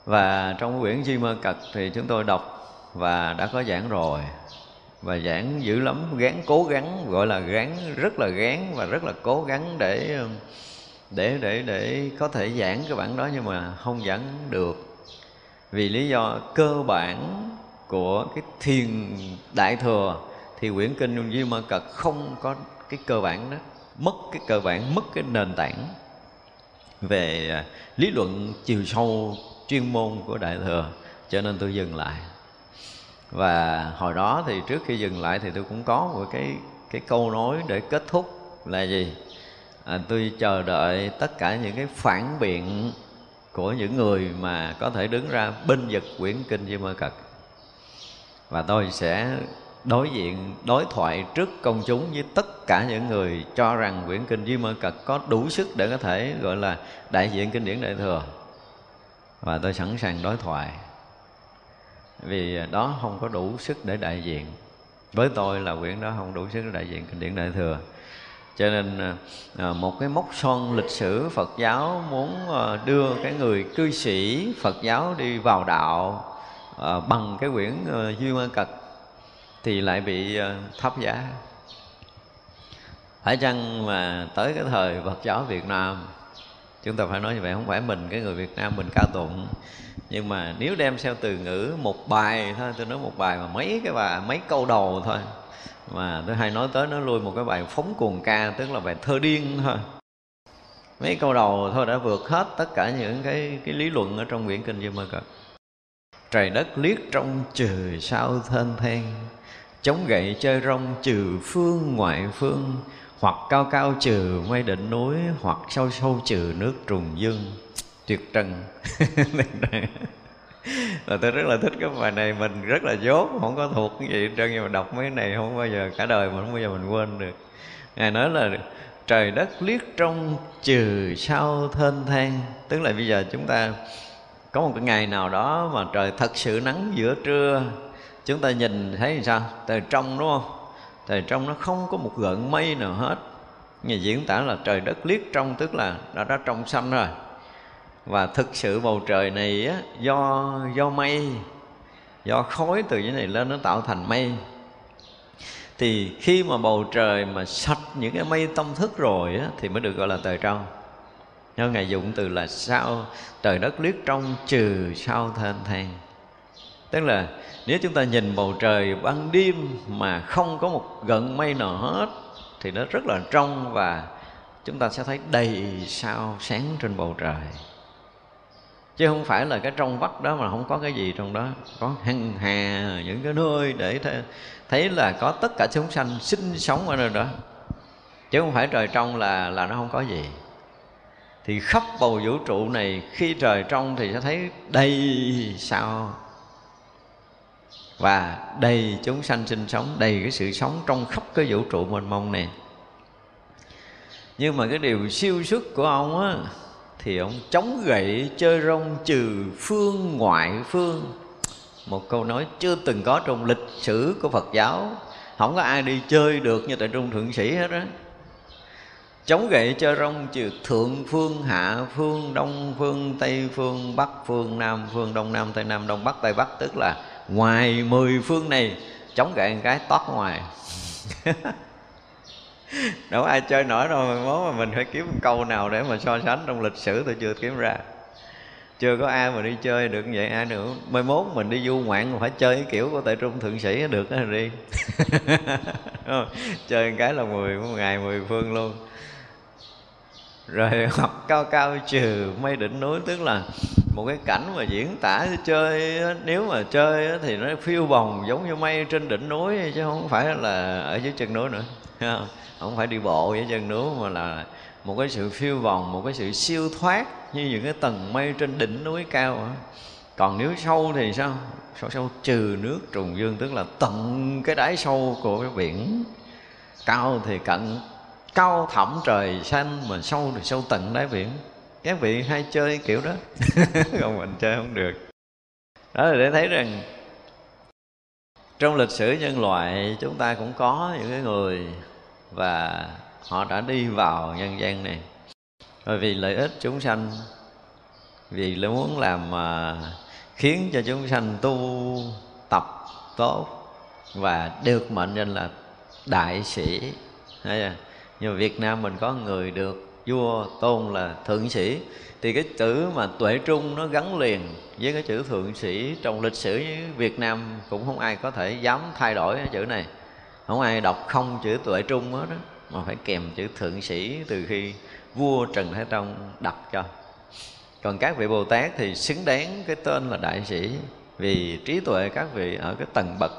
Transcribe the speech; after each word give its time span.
Và 0.05 0.57
trong 0.59 0.81
quyển 0.81 1.05
Di 1.05 1.19
Mơ 1.19 1.37
Cật 1.43 1.57
thì 1.73 1.91
chúng 1.95 2.07
tôi 2.07 2.25
đọc 2.25 2.55
và 2.95 3.35
đã 3.39 3.47
có 3.47 3.63
giảng 3.63 3.89
rồi. 3.89 4.21
Và 5.03 5.19
giảng 5.19 5.63
dữ 5.63 5.81
lắm, 5.81 6.19
gán, 6.19 6.35
cố 6.47 6.65
gắng, 6.65 7.07
gọi 7.09 7.27
là 7.27 7.39
gán, 7.39 7.77
rất 7.97 8.19
là 8.19 8.27
gán 8.27 8.73
và 8.75 8.85
rất 8.85 9.05
là 9.05 9.13
cố 9.23 9.45
gắng 9.45 9.77
để 9.79 10.17
ờ, 10.19 10.29
để 11.11 11.39
để 11.41 11.63
để 11.63 12.11
có 12.19 12.29
thể 12.29 12.51
giảng 12.59 12.83
cái 12.89 12.97
bản 12.97 13.17
đó 13.17 13.29
nhưng 13.35 13.45
mà 13.45 13.75
không 13.77 14.05
giảng 14.07 14.23
được 14.51 14.88
vì 15.73 15.89
lý 15.89 16.09
do 16.09 16.41
cơ 16.55 16.83
bản 16.87 17.49
của 17.89 18.27
cái 18.35 18.45
thiền 18.61 19.17
đại 19.53 19.77
thừa 19.77 20.21
thì 20.61 20.71
quyển 20.71 20.95
kinh 20.95 21.31
Di 21.33 21.45
ma 21.45 21.61
Cật 21.69 21.83
không 21.93 22.37
có 22.41 22.55
cái 22.89 22.99
cơ 23.07 23.21
bản 23.21 23.51
đó 23.51 23.57
mất 23.99 24.15
cái 24.33 24.43
cơ 24.47 24.61
bản 24.61 24.95
mất 24.95 25.05
cái 25.15 25.25
nền 25.33 25.55
tảng 25.55 25.89
về 27.01 27.51
à, 27.51 27.65
lý 27.97 28.11
luận 28.11 28.53
chiều 28.65 28.85
sâu 28.85 29.37
chuyên 29.67 29.93
môn 29.93 30.19
của 30.27 30.39
đại 30.39 30.57
thừa. 30.57 30.91
Cho 31.29 31.41
nên 31.41 31.59
tôi 31.59 31.75
dừng 31.75 31.97
lại. 31.97 32.17
Và 33.31 33.85
hồi 33.97 34.15
đó 34.15 34.45
thì 34.47 34.61
trước 34.69 34.83
khi 34.87 34.99
dừng 34.99 35.23
lại 35.23 35.39
thì 35.39 35.51
tôi 35.55 35.65
cũng 35.65 35.83
có 35.83 36.11
một 36.15 36.29
cái 36.33 36.55
cái 36.91 37.01
câu 37.07 37.31
nói 37.31 37.63
để 37.67 37.81
kết 37.81 38.05
thúc 38.07 38.41
là 38.67 38.83
gì? 38.83 39.13
À, 39.85 40.01
tôi 40.09 40.33
chờ 40.39 40.63
đợi 40.63 41.11
tất 41.19 41.39
cả 41.39 41.57
những 41.57 41.77
cái 41.77 41.87
phản 41.87 42.37
biện 42.41 42.93
của 43.59 43.73
những 43.73 43.97
người 43.97 44.31
mà 44.41 44.77
có 44.81 44.91
thể 44.91 45.07
đứng 45.07 45.29
ra 45.29 45.53
binh 45.67 45.89
vực 45.91 46.03
quyển 46.19 46.37
kinh 46.49 46.67
Di 46.67 46.77
Mơ 46.77 46.95
Cật. 46.95 47.13
Và 48.51 48.63
tôi 48.63 48.89
sẽ 48.91 49.37
đối 49.85 50.11
diện, 50.11 50.55
đối 50.65 50.85
thoại 50.91 51.25
trước 51.35 51.49
công 51.63 51.83
chúng 51.87 52.11
với 52.13 52.25
tất 52.35 52.67
cả 52.67 52.85
những 52.89 53.09
người 53.09 53.45
cho 53.55 53.77
rằng 53.77 54.03
quyển 54.07 54.25
kinh 54.25 54.47
Di 54.47 54.57
Mơ 54.57 54.75
Cật 54.81 54.95
có 55.05 55.21
đủ 55.29 55.49
sức 55.49 55.77
để 55.77 55.91
có 55.91 55.97
thể 55.97 56.35
gọi 56.43 56.57
là 56.57 56.79
đại 57.11 57.31
diện 57.33 57.51
kinh 57.51 57.65
điển 57.65 57.81
đại 57.81 57.95
thừa. 57.95 58.23
Và 59.41 59.59
tôi 59.59 59.75
sẵn 59.75 59.99
sàng 59.99 60.23
đối 60.23 60.37
thoại. 60.37 60.71
Vì 62.23 62.59
đó 62.71 62.99
không 63.03 63.19
có 63.21 63.29
đủ 63.29 63.53
sức 63.59 63.85
để 63.85 63.97
đại 63.97 64.23
diện. 64.23 64.47
Với 65.13 65.29
tôi 65.35 65.61
là 65.61 65.77
quyển 65.77 66.01
đó 66.01 66.15
không 66.17 66.35
đủ 66.35 66.47
sức 66.53 66.63
để 66.65 66.71
đại 66.73 66.89
diện 66.89 67.07
kinh 67.11 67.21
điển 67.21 67.35
đại 67.35 67.51
thừa 67.55 67.79
cho 68.59 68.71
nên 68.71 68.99
à, 68.99 69.15
à, 69.59 69.73
một 69.73 70.01
cái 70.01 70.09
mốc 70.09 70.29
son 70.33 70.77
lịch 70.77 70.91
sử 70.91 71.29
Phật 71.29 71.51
giáo 71.59 72.05
muốn 72.11 72.51
à, 72.55 72.79
đưa 72.85 73.15
cái 73.23 73.33
người 73.39 73.65
cư 73.77 73.91
sĩ 73.91 74.49
Phật 74.61 74.77
giáo 74.83 75.15
đi 75.19 75.39
vào 75.39 75.65
đạo 75.65 76.25
bằng 77.09 77.37
cái 77.41 77.51
quyển 77.51 77.73
Duy 78.21 78.33
Ma 78.33 78.47
Cật 78.53 78.69
thì 79.63 79.81
lại 79.81 80.01
bị 80.01 80.39
thấp 80.81 81.01
giá. 81.01 81.25
Phải 83.23 83.37
chăng 83.37 83.87
mà 83.87 84.29
tới 84.35 84.53
cái 84.55 84.65
thời 84.71 85.01
Phật 85.05 85.19
giáo 85.23 85.45
Việt 85.49 85.65
Nam, 85.65 86.07
chúng 86.83 86.97
ta 86.97 87.07
phải 87.11 87.21
nói 87.21 87.35
như 87.35 87.41
vậy, 87.41 87.55
không 87.55 87.67
phải 87.67 87.81
mình, 87.81 88.07
cái 88.11 88.21
người 88.21 88.35
Việt 88.35 88.57
Nam 88.57 88.73
mình 88.77 88.89
ca 88.95 89.03
tụng. 89.13 89.47
Nhưng 90.11 90.29
mà 90.29 90.55
nếu 90.59 90.75
đem 90.75 90.97
theo 90.99 91.15
từ 91.21 91.37
ngữ 91.37 91.75
một 91.83 92.09
bài 92.09 92.55
thôi, 92.59 92.73
tôi 92.77 92.87
nói 92.87 92.99
một 92.99 93.13
bài 93.19 93.39
mà 93.39 93.47
mấy 93.47 93.81
cái 93.85 93.93
bài, 93.93 94.21
mấy 94.27 94.41
câu 94.49 94.67
đầu 94.67 95.03
thôi 95.05 95.19
mà 95.95 96.23
tôi 96.27 96.37
hay 96.37 96.51
nói 96.51 96.69
tới 96.73 96.87
nó 96.87 97.01
lui 97.01 97.21
một 97.21 97.33
cái 97.35 97.45
bài 97.45 97.65
phóng 97.69 97.95
cuồng 97.95 98.21
ca, 98.21 98.55
tức 98.59 98.71
là 98.71 98.81
bài 98.81 98.97
thơ 99.03 99.19
điên 99.19 99.61
thôi. 99.63 99.77
Mấy 101.01 101.17
câu 101.17 101.35
đầu 101.35 101.71
thôi 101.75 101.87
đã 101.87 101.99
vượt 101.99 102.29
hết 102.29 102.47
tất 102.57 102.75
cả 102.75 102.91
những 102.91 103.21
cái 103.23 103.59
cái 103.65 103.75
lý 103.75 103.91
luận 103.91 104.19
ở 104.19 104.25
trong 104.25 104.47
quyển 104.47 104.63
kinh 104.63 104.81
Di 104.81 104.89
Mơ 104.89 105.07
Cật 105.11 105.23
trời 106.31 106.51
đất 106.51 106.79
liếc 106.79 106.99
trong 107.13 107.45
trời 107.55 108.01
sao 108.01 108.41
thênh 108.49 108.77
thang, 108.77 109.15
chống 109.83 110.07
gậy 110.07 110.37
chơi 110.41 110.61
rong 110.61 110.95
trừ 111.03 111.39
phương 111.45 111.97
ngoại 111.97 112.29
phương, 112.35 112.77
hoặc 113.19 113.37
cao 113.51 113.69
cao 113.71 113.95
trừ 114.01 114.43
mây 114.49 114.63
đỉnh 114.63 114.91
núi, 114.91 115.17
hoặc 115.41 115.59
sâu 115.69 115.91
sâu 115.91 116.21
trừ 116.25 116.55
nước 116.57 116.75
trùng 116.87 117.05
dương. 117.17 117.53
Tuyệt 118.07 118.33
trần. 118.33 118.65
và 121.07 121.17
tôi 121.17 121.31
rất 121.31 121.47
là 121.47 121.57
thích 121.57 121.73
cái 121.81 121.89
bài 122.01 122.11
này, 122.11 122.33
mình 122.33 122.63
rất 122.63 122.85
là 122.85 122.93
dốt 122.93 123.29
không 123.41 123.57
có 123.57 123.69
thuộc 123.75 123.93
cái 124.01 124.09
gì 124.09 124.31
trơn, 124.37 124.53
nhưng 124.53 124.63
mà 124.63 124.69
đọc 124.69 124.95
mấy 124.95 125.11
này 125.11 125.33
không 125.37 125.57
bao 125.57 125.67
giờ, 125.67 125.91
cả 125.97 126.07
đời 126.07 126.31
mình 126.31 126.41
không 126.41 126.53
bao 126.53 126.63
giờ 126.63 126.69
mình 126.69 126.91
quên 126.91 127.19
được. 127.19 127.37
Ngài 127.97 128.11
nói 128.11 128.31
là, 128.31 128.51
trời 129.07 129.31
đất 129.31 129.49
liếc 129.61 129.81
trong 129.97 130.37
trừ 130.63 131.15
sao 131.15 131.69
thênh 131.69 132.07
thang. 132.07 132.41
Tức 132.69 132.81
là 132.81 132.93
bây 132.93 133.07
giờ 133.07 133.25
chúng 133.33 133.47
ta, 133.47 133.73
có 134.53 134.61
một 134.61 134.73
cái 134.75 134.85
ngày 134.85 135.07
nào 135.07 135.29
đó 135.29 135.71
mà 135.75 135.85
trời 135.93 136.13
thật 136.17 136.31
sự 136.35 136.61
nắng 136.65 136.93
giữa 136.95 137.15
trưa, 137.25 137.63
chúng 138.25 138.39
ta 138.39 138.51
nhìn 138.51 138.97
thấy 138.99 139.15
làm 139.15 139.25
sao? 139.25 139.43
Trời 139.67 139.83
trong 139.91 140.19
đúng 140.19 140.29
không? 140.29 140.51
Trời 141.09 141.23
trong 141.27 141.47
nó 141.47 141.55
không 141.55 141.87
có 141.91 141.97
một 141.97 142.13
gợn 142.17 142.51
mây 142.51 142.75
nào 142.75 142.93
hết. 142.93 143.17
Nhà 143.83 143.95
diễn 143.95 144.27
tả 144.27 144.41
là 144.41 144.57
trời 144.65 144.81
đất 144.81 145.07
liếc 145.07 145.21
trong, 145.33 145.55
tức 145.59 145.75
là 145.75 145.95
đã 146.15 146.25
đã 146.25 146.39
trong 146.45 146.67
xanh 146.67 146.91
rồi 146.91 147.07
và 148.09 148.27
thực 148.27 148.57
sự 148.57 148.81
bầu 148.81 149.01
trời 149.07 149.31
này 149.31 149.67
á, 149.67 149.83
do 150.01 150.61
do 150.75 150.91
mây 150.91 151.29
do 152.25 152.43
khói 152.43 152.83
từ 152.89 152.99
dưới 152.99 153.13
này 153.13 153.27
lên 153.27 153.49
nó 153.49 153.57
tạo 153.63 153.81
thành 153.81 154.09
mây. 154.09 154.33
Thì 155.79 156.13
khi 156.21 156.43
mà 156.43 156.57
bầu 156.57 156.85
trời 156.93 157.25
mà 157.25 157.45
sạch 157.45 157.79
những 157.95 158.15
cái 158.15 158.25
mây 158.25 158.47
tâm 158.47 158.67
thức 158.75 158.99
rồi 158.99 159.37
á, 159.37 159.49
thì 159.61 159.69
mới 159.69 159.81
được 159.81 159.93
gọi 159.97 160.09
là 160.09 160.19
trời 160.25 160.39
trong. 160.39 160.67
Nên 161.57 161.73
ngài 161.73 161.89
dụng 161.89 162.13
từ 162.17 162.29
là 162.29 162.47
sao 162.47 163.07
trời 163.43 163.59
đất 163.59 163.81
liếc 163.81 163.95
trong 164.07 164.35
trừ 164.47 164.95
sao 164.97 165.31
thênh 165.37 165.57
thang. 165.65 165.89
Tức 166.91 167.01
là 167.01 167.29
nếu 167.67 167.79
chúng 167.83 167.93
ta 167.93 168.05
nhìn 168.05 168.37
bầu 168.37 168.55
trời 168.61 168.95
ban 168.95 169.33
đêm 169.33 169.79
mà 169.89 170.21
không 170.21 170.59
có 170.61 170.69
một 170.69 171.03
gợn 171.07 171.37
mây 171.37 171.55
nào 171.55 171.77
hết 171.77 172.09
thì 172.61 172.71
nó 172.71 172.85
rất 172.91 173.07
là 173.07 173.21
trong 173.31 173.73
và 173.73 174.03
chúng 174.65 174.79
ta 174.79 174.89
sẽ 174.89 175.03
thấy 175.05 175.19
đầy 175.31 175.83
sao 175.87 176.37
sáng 176.41 176.77
trên 176.81 176.97
bầu 176.97 177.15
trời 177.19 177.37
chứ 178.99 179.07
không 179.09 179.25
phải 179.25 179.47
là 179.47 179.59
cái 179.59 179.73
trong 179.77 179.99
vắt 179.99 180.23
đó 180.23 180.37
mà 180.37 180.51
không 180.51 180.65
có 180.69 180.79
cái 180.79 180.93
gì 180.93 181.15
trong 181.17 181.33
đó. 181.33 181.47
Có 181.81 181.95
hằng 182.03 182.33
hà, 182.39 183.01
những 183.05 183.21
cái 183.25 183.33
nơi 183.33 183.73
để 183.73 184.01
thấy 184.69 184.89
là 184.91 185.13
có 185.13 185.33
tất 185.33 185.53
cả 185.59 185.67
chúng 185.73 185.91
sanh 185.91 186.19
sinh 186.21 186.59
sống 186.59 186.89
ở 186.89 186.97
nơi 186.97 187.09
đó. 187.09 187.27
Chứ 188.31 188.41
không 188.41 188.53
phải 188.53 188.67
trời 188.67 188.87
trong 188.87 189.17
là 189.17 189.51
là 189.51 189.67
nó 189.67 189.75
không 189.75 189.89
có 189.93 190.01
gì. 190.01 190.25
Thì 191.45 191.61
khắp 191.61 191.83
bầu 192.01 192.21
vũ 192.25 192.39
trụ 192.47 192.69
này, 192.69 193.03
khi 193.13 193.35
trời 193.35 193.65
trong 193.69 193.97
thì 193.97 194.13
sẽ 194.13 194.21
thấy 194.21 194.51
đầy 194.69 195.55
sao? 195.59 196.15
Và 197.99 198.39
đầy 198.61 198.99
chúng 199.03 199.23
sanh 199.23 199.47
sinh 199.47 199.69
sống 199.69 199.97
đầy 199.99 200.21
cái 200.23 200.31
sự 200.31 200.53
sống 200.53 200.81
trong 200.87 201.07
khắp 201.07 201.23
cái 201.35 201.47
vũ 201.49 201.63
trụ 201.71 201.85
mênh 201.85 202.11
mông 202.11 202.33
này. 202.33 202.49
Nhưng 204.39 204.57
mà 204.57 204.67
cái 204.67 204.79
điều 204.79 205.09
siêu 205.09 205.45
xuất 205.45 205.63
của 205.75 205.87
ông 205.87 206.21
á 206.21 206.35
thì 206.99 207.19
ông 207.19 207.33
chống 207.51 207.83
gậy 207.85 208.31
chơi 208.37 208.61
rong 208.61 208.97
trừ 209.05 209.45
phương 209.59 210.17
ngoại 210.17 210.53
phương. 210.71 211.13
Một 211.87 212.09
câu 212.09 212.25
nói 212.25 212.47
chưa 212.59 212.75
từng 212.75 213.03
có 213.03 213.21
trong 213.27 213.45
lịch 213.45 213.67
sử 213.81 214.15
của 214.23 214.29
Phật 214.29 214.47
giáo. 214.53 214.91
Không 215.39 215.55
có 215.55 215.63
ai 215.63 215.83
đi 215.83 216.01
chơi 216.09 216.41
được 216.41 216.69
như 216.69 216.77
tại 216.77 216.89
trung 216.89 217.11
thượng 217.11 217.33
sĩ 217.33 217.55
hết 217.55 217.71
á. 217.71 217.87
Chống 219.27 219.49
gậy 219.49 219.75
chơi 219.79 219.97
rong 219.97 220.27
trừ 220.33 220.51
thượng 220.65 221.05
phương, 221.09 221.43
hạ 221.43 221.87
phương, 221.97 222.35
đông 222.35 222.75
phương, 222.79 223.15
tây 223.19 223.49
phương, 223.55 223.97
bắc 223.97 224.09
phương, 224.27 224.59
nam 224.59 224.87
phương, 224.93 225.15
đông 225.15 225.33
nam, 225.33 225.49
tây 225.55 225.65
nam, 225.65 225.87
đông 225.87 226.05
bắc, 226.05 226.17
tây 226.23 226.33
bắc. 226.33 226.49
Tức 226.59 226.77
là 226.77 227.03
ngoài 227.29 227.85
mười 227.89 228.21
phương 228.25 228.49
này, 228.49 228.77
chống 229.15 229.33
gậy 229.37 229.55
một 229.55 229.61
cái 229.65 229.81
toát 229.89 230.03
ngoài. 230.09 230.41
đâu 233.11 233.25
ai 233.25 233.41
chơi 233.41 233.65
nổi 233.65 233.89
đâu 233.89 234.07
mà 234.07 234.25
mốt 234.25 234.53
mà 234.53 234.59
mình 234.59 234.71
phải 234.75 234.85
kiếm 234.85 235.07
câu 235.23 235.45
nào 235.45 235.71
để 235.71 235.83
mà 235.83 235.99
so 235.99 236.19
sánh 236.21 236.39
trong 236.47 236.63
lịch 236.63 236.77
sử 236.77 237.03
tôi 237.03 237.17
chưa 237.21 237.35
kiếm 237.35 237.57
ra. 237.57 237.77
Chưa 238.79 238.97
có 238.97 239.07
ai 239.07 239.31
mà 239.31 239.43
đi 239.43 239.57
chơi 239.63 239.89
được 239.89 240.07
như 240.07 240.19
vậy 240.19 240.29
ai 240.29 240.47
nữa. 240.47 240.67
Mai 240.91 241.03
mốt 241.03 241.27
mình 241.35 241.51
đi 241.51 241.67
du 241.67 241.79
ngoạn 241.79 242.17
phải 242.21 242.31
chơi 242.39 242.55
cái 242.55 242.65
kiểu 242.71 242.89
của 242.91 243.01
tại 243.01 243.17
trung 243.17 243.41
thượng 243.41 243.59
sĩ 243.59 243.87
được 243.91 244.11
đó 244.11 244.17
đi. 244.17 244.51
Chơi 246.69 246.95
cái 246.99 247.15
là 247.15 247.25
mười 247.25 247.57
một 247.57 247.69
ngày 247.77 247.99
mười 247.99 248.21
phương 248.29 248.55
luôn. 248.55 248.73
Rồi 250.49 250.71
học 250.91 251.25
cao 251.29 251.45
cao 251.45 251.77
trừ 251.87 252.33
mây 252.41 252.57
đỉnh 252.57 252.81
núi 252.81 253.01
tức 253.07 253.21
là 253.21 253.43
một 253.95 254.07
cái 254.07 254.19
cảnh 254.25 254.53
mà 254.57 254.63
diễn 254.63 254.97
tả 255.01 255.27
chơi 255.45 256.01
nếu 256.25 256.47
mà 256.49 256.63
chơi 256.71 257.19
thì 257.23 257.37
nó 257.37 257.47
phiêu 257.63 257.87
bồng 257.87 258.25
giống 258.29 258.47
như 258.47 258.57
mây 258.57 258.87
trên 258.91 259.09
đỉnh 259.09 259.29
núi 259.29 259.57
chứ 259.75 259.83
không 259.85 260.09
phải 260.09 260.35
là 260.35 260.81
ở 260.81 260.97
dưới 260.97 261.13
chân 261.17 261.33
núi 261.33 261.49
nữa 261.49 261.65
không 262.61 262.77
phải 262.77 262.87
đi 262.87 262.99
bộ 262.99 263.31
với 263.31 263.47
chân 263.51 263.69
núi 263.69 263.91
mà 264.01 264.09
là 264.09 264.47
một 264.85 264.97
cái 264.99 265.09
sự 265.09 265.31
phiêu 265.31 265.59
vòng, 265.59 265.93
một 265.93 266.03
cái 266.05 266.15
sự 266.15 266.33
siêu 266.33 266.71
thoát 266.81 267.35
như 267.35 267.49
những 267.51 267.65
cái 267.65 267.73
tầng 267.73 268.13
mây 268.13 268.35
trên 268.39 268.59
đỉnh 268.59 268.85
núi 268.85 269.05
cao 269.11 269.49
còn 270.19 270.39
nếu 270.39 270.53
sâu 270.57 270.93
thì 270.95 271.13
sao? 271.13 271.35
Sâu 271.81 271.91
sâu 271.91 272.11
trừ 272.23 272.57
nước 272.61 272.81
trùng 272.93 273.17
dương, 273.19 273.37
tức 273.37 273.53
là 273.53 273.65
tận 273.79 274.43
cái 274.45 274.55
đáy 274.55 274.77
sâu 274.77 275.17
của 275.23 275.41
cái 275.41 275.51
biển. 275.57 276.05
Cao 276.87 277.23
thì 277.27 277.39
cận, 277.39 277.79
cao 278.35 278.69
thẳm 278.71 279.01
trời 279.05 279.41
xanh, 279.45 279.89
mà 279.89 280.01
sâu 280.03 280.33
thì 280.35 280.41
sâu 280.45 280.65
tận 280.69 280.93
đáy 280.93 281.09
biển. 281.09 281.29
Các 281.83 282.01
vị 282.01 282.23
hay 282.23 282.45
chơi 282.51 282.79
kiểu 282.79 283.01
đó. 283.05 283.13
Còn 284.01 284.19
mình 284.19 284.35
chơi 284.39 284.57
không 284.57 284.75
được. 284.75 284.93
Đó 285.95 286.05
là 286.05 286.19
để 286.19 286.31
thấy 286.31 286.49
rằng 286.49 286.81
trong 288.59 288.77
lịch 288.77 288.91
sử 288.91 289.13
nhân 289.13 289.41
loại 289.41 289.97
chúng 290.01 290.15
ta 290.15 290.35
cũng 290.35 290.53
có 290.57 290.97
những 291.01 291.11
cái 291.11 291.21
người 291.21 291.67
và 292.31 292.87
họ 293.29 293.45
đã 293.45 293.61
đi 293.61 293.87
vào 293.87 294.35
nhân 294.39 294.61
gian 294.61 294.83
này. 294.83 294.99
Bởi 295.87 295.99
vì 295.99 296.15
lợi 296.15 296.35
ích 296.35 296.51
chúng 296.61 296.81
sanh, 296.81 297.11
vì 298.31 298.57
muốn 298.57 298.99
làm 298.99 299.31
mà 299.31 299.77
khiến 300.37 300.71
cho 300.73 300.83
chúng 300.87 301.09
sanh 301.09 301.37
tu 301.41 301.59
tập 302.49 302.65
tốt 303.17 303.47
và 304.15 304.51
được 304.65 304.91
mệnh 304.91 305.15
danh 305.15 305.35
là 305.35 305.49
đại 306.07 306.45
sĩ. 306.45 306.93
Nhưng 308.21 308.33
mà 308.33 308.39
Việt 308.39 308.61
Nam 308.61 308.83
mình 308.83 308.97
có 309.01 309.13
người 309.13 309.51
được 309.51 309.85
vua 310.07 310.47
tôn 310.61 310.95
là 310.95 311.15
thượng 311.25 311.51
sĩ, 311.51 311.79
thì 312.23 312.33
cái 312.33 312.45
chữ 312.59 312.91
mà 312.95 313.09
tuệ 313.19 313.39
trung 313.39 313.75
nó 313.75 313.87
gắn 313.87 314.19
liền 314.19 314.55
với 314.79 314.93
cái 314.93 315.03
chữ 315.03 315.23
thượng 315.23 315.55
sĩ 315.55 315.97
trong 316.03 316.21
lịch 316.21 316.35
sử 316.35 316.65
Việt 316.97 317.19
Nam 317.19 317.61
cũng 317.71 317.87
không 317.87 317.99
ai 317.99 318.17
có 318.17 318.31
thể 318.31 318.59
dám 318.63 318.81
thay 318.95 319.15
đổi 319.15 319.37
cái 319.37 319.49
chữ 319.53 319.65
này 319.65 319.87
không 320.49 320.61
ai 320.61 320.81
đọc 320.81 321.05
không 321.09 321.39
chữ 321.45 321.59
tuệ 321.65 321.83
trung 321.83 322.13
hết 322.13 322.27
đó 322.31 322.37
mà 322.71 322.83
phải 322.87 322.97
kèm 323.05 323.31
chữ 323.37 323.49
thượng 323.57 323.83
sĩ 323.83 324.25
từ 324.29 324.45
khi 324.49 324.75
vua 325.15 325.47
trần 325.47 325.75
thái 325.75 325.85
tông 325.85 326.33
đặt 326.41 326.55
cho. 326.73 326.85
Còn 327.83 327.99
các 327.99 328.17
vị 328.17 328.29
bồ 328.29 328.45
tát 328.45 328.71
thì 328.77 328.95
xứng 328.95 329.25
đáng 329.25 329.63
cái 329.67 329.77
tên 329.77 330.11
là 330.11 330.17
đại 330.17 330.45
sĩ, 330.45 330.71
vì 331.19 331.59
trí 331.65 331.81
tuệ 331.81 332.09
các 332.09 332.27
vị 332.35 332.57
ở 332.57 332.75
cái 332.79 332.87
tầng 332.95 333.17
bậc 333.19 333.33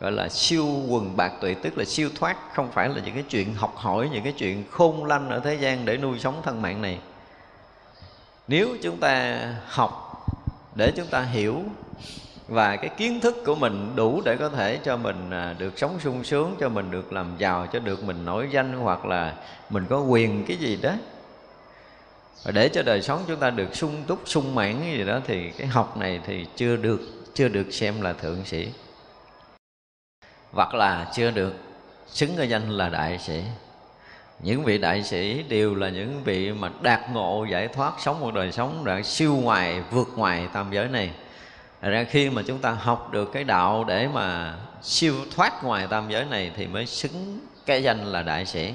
gọi 0.00 0.12
là 0.12 0.28
siêu 0.28 0.66
quần 0.88 1.16
bạc 1.16 1.32
tuệ, 1.40 1.54
tức 1.54 1.78
là 1.78 1.84
siêu 1.84 2.10
thoát, 2.14 2.36
không 2.54 2.72
phải 2.72 2.88
là 2.88 3.00
những 3.04 3.14
cái 3.14 3.24
chuyện 3.28 3.54
học 3.54 3.76
hỏi, 3.76 4.08
những 4.12 4.24
cái 4.24 4.32
chuyện 4.32 4.64
khôn 4.70 5.04
lanh 5.04 5.30
ở 5.30 5.40
thế 5.40 5.54
gian 5.54 5.84
để 5.84 5.96
nuôi 5.96 6.18
sống 6.18 6.40
thân 6.44 6.62
mạng 6.62 6.82
này. 6.82 6.98
Nếu 8.48 8.68
chúng 8.82 8.96
ta 8.96 9.38
học 9.66 10.24
để 10.74 10.92
chúng 10.96 11.06
ta 11.06 11.22
hiểu 11.22 11.62
và 12.48 12.76
cái 12.76 12.90
kiến 12.96 13.20
thức 13.20 13.36
của 13.46 13.54
mình 13.54 13.92
đủ 13.96 14.22
để 14.24 14.36
có 14.36 14.48
thể 14.48 14.78
cho 14.84 14.96
mình 14.96 15.30
à, 15.30 15.54
được 15.58 15.78
sống 15.78 16.00
sung 16.00 16.24
sướng, 16.24 16.56
cho 16.60 16.68
mình 16.68 16.90
được 16.90 17.12
làm 17.12 17.34
giàu, 17.38 17.66
cho 17.72 17.78
được 17.78 18.04
mình 18.04 18.24
nổi 18.24 18.48
danh, 18.50 18.72
hoặc 18.72 19.04
là 19.04 19.34
mình 19.70 19.86
có 19.88 20.00
quyền 20.00 20.44
cái 20.46 20.56
gì 20.56 20.78
đó. 20.82 20.92
Và 22.44 22.52
để 22.52 22.68
cho 22.68 22.82
đời 22.82 23.02
sống 23.02 23.24
chúng 23.26 23.40
ta 23.40 23.50
được 23.50 23.76
sung 23.76 24.04
túc, 24.06 24.20
sung 24.24 24.54
mãn 24.54 24.80
cái 24.80 24.92
gì 24.92 25.04
đó 25.04 25.20
thì 25.26 25.50
cái 25.50 25.66
học 25.66 25.96
này 25.96 26.20
thì 26.26 26.46
chưa 26.56 26.76
được 26.76 27.00
chưa 27.34 27.48
được 27.48 27.70
xem 27.70 28.00
là 28.00 28.12
thượng 28.12 28.44
sĩ. 28.44 28.68
Hoặc 30.52 30.74
là 30.74 31.10
chưa 31.14 31.30
được 31.30 31.54
xứng 32.06 32.30
cái 32.36 32.48
danh 32.48 32.70
là 32.70 32.88
đại 32.88 33.18
sĩ. 33.18 33.42
Những 34.40 34.64
vị 34.64 34.78
đại 34.78 35.02
sĩ 35.02 35.42
đều 35.42 35.74
là 35.74 35.88
những 35.88 36.22
vị 36.24 36.52
mà 36.52 36.70
đạt 36.82 37.00
ngộ, 37.12 37.46
giải 37.50 37.68
thoát 37.68 37.92
sống 38.00 38.20
một 38.20 38.34
đời 38.34 38.52
sống, 38.52 38.84
đã 38.84 39.02
siêu 39.02 39.36
ngoài, 39.36 39.82
vượt 39.90 40.08
ngoài 40.16 40.48
tam 40.52 40.66
giới 40.70 40.88
này. 40.88 41.10
Thật 41.82 41.90
ra 41.90 42.04
khi 42.04 42.30
mà 42.30 42.42
chúng 42.46 42.58
ta 42.58 42.70
học 42.70 43.12
được 43.12 43.32
cái 43.32 43.44
đạo 43.44 43.84
để 43.84 44.08
mà 44.08 44.54
siêu 44.82 45.14
thoát 45.36 45.64
ngoài 45.64 45.86
tam 45.90 46.08
giới 46.08 46.24
này 46.24 46.52
thì 46.56 46.66
mới 46.66 46.86
xứng 46.86 47.40
cái 47.66 47.82
danh 47.82 48.04
là 48.04 48.22
đại 48.22 48.46
sĩ. 48.46 48.74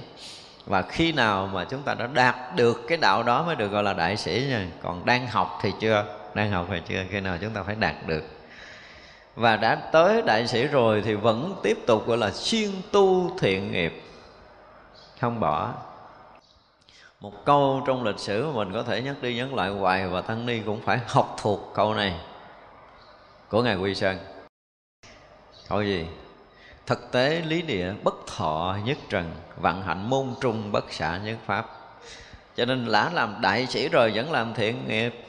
Và 0.65 0.81
khi 0.81 1.11
nào 1.11 1.49
mà 1.53 1.63
chúng 1.63 1.81
ta 1.81 1.93
đã 1.93 2.07
đạt 2.07 2.35
được 2.55 2.81
cái 2.87 2.97
đạo 2.97 3.23
đó 3.23 3.43
mới 3.43 3.55
được 3.55 3.67
gọi 3.67 3.83
là 3.83 3.93
đại 3.93 4.17
sĩ 4.17 4.45
nha. 4.49 4.67
Còn 4.83 5.05
đang 5.05 5.27
học 5.27 5.59
thì 5.61 5.71
chưa, 5.79 6.05
đang 6.33 6.51
học 6.51 6.67
thì 6.69 6.81
chưa, 6.87 7.03
khi 7.09 7.19
nào 7.19 7.37
chúng 7.41 7.53
ta 7.53 7.63
phải 7.63 7.75
đạt 7.75 7.95
được. 8.07 8.23
Và 9.35 9.55
đã 9.55 9.75
tới 9.75 10.21
đại 10.21 10.47
sĩ 10.47 10.67
rồi 10.67 11.01
thì 11.05 11.13
vẫn 11.13 11.55
tiếp 11.63 11.77
tục 11.87 12.07
gọi 12.07 12.17
là 12.17 12.31
xuyên 12.31 12.69
tu 12.91 13.37
thiện 13.39 13.71
nghiệp, 13.71 14.03
không 15.19 15.39
bỏ. 15.39 15.73
Một 17.19 17.45
câu 17.45 17.83
trong 17.87 18.03
lịch 18.03 18.19
sử 18.19 18.47
mà 18.47 18.53
mình 18.53 18.73
có 18.73 18.83
thể 18.83 19.01
nhắc 19.01 19.15
đi 19.21 19.35
nhắc 19.35 19.53
lại 19.53 19.69
hoài 19.69 20.07
và 20.07 20.21
tăng 20.21 20.45
ni 20.45 20.59
cũng 20.59 20.81
phải 20.81 20.99
học 21.07 21.35
thuộc 21.41 21.71
câu 21.75 21.93
này 21.93 22.13
của 23.51 23.61
ngài 23.61 23.75
quy 23.75 23.95
sơn. 23.95 24.17
Câu 25.69 25.83
gì? 25.83 26.05
Thực 26.85 27.11
tế 27.11 27.41
lý 27.41 27.61
địa 27.61 27.93
bất 28.03 28.27
thọ 28.27 28.77
nhất 28.85 28.97
trần, 29.09 29.31
vạn 29.57 29.81
hạnh 29.81 30.09
môn 30.09 30.33
trung 30.41 30.71
bất 30.71 30.93
xả 30.93 31.17
nhất 31.17 31.37
pháp. 31.45 31.65
Cho 32.55 32.65
nên 32.65 32.85
lã 32.85 33.09
làm 33.13 33.35
đại 33.41 33.67
sĩ 33.67 33.89
rồi 33.89 34.11
vẫn 34.15 34.31
làm 34.31 34.53
thiện 34.53 34.87
nghiệp. 34.87 35.25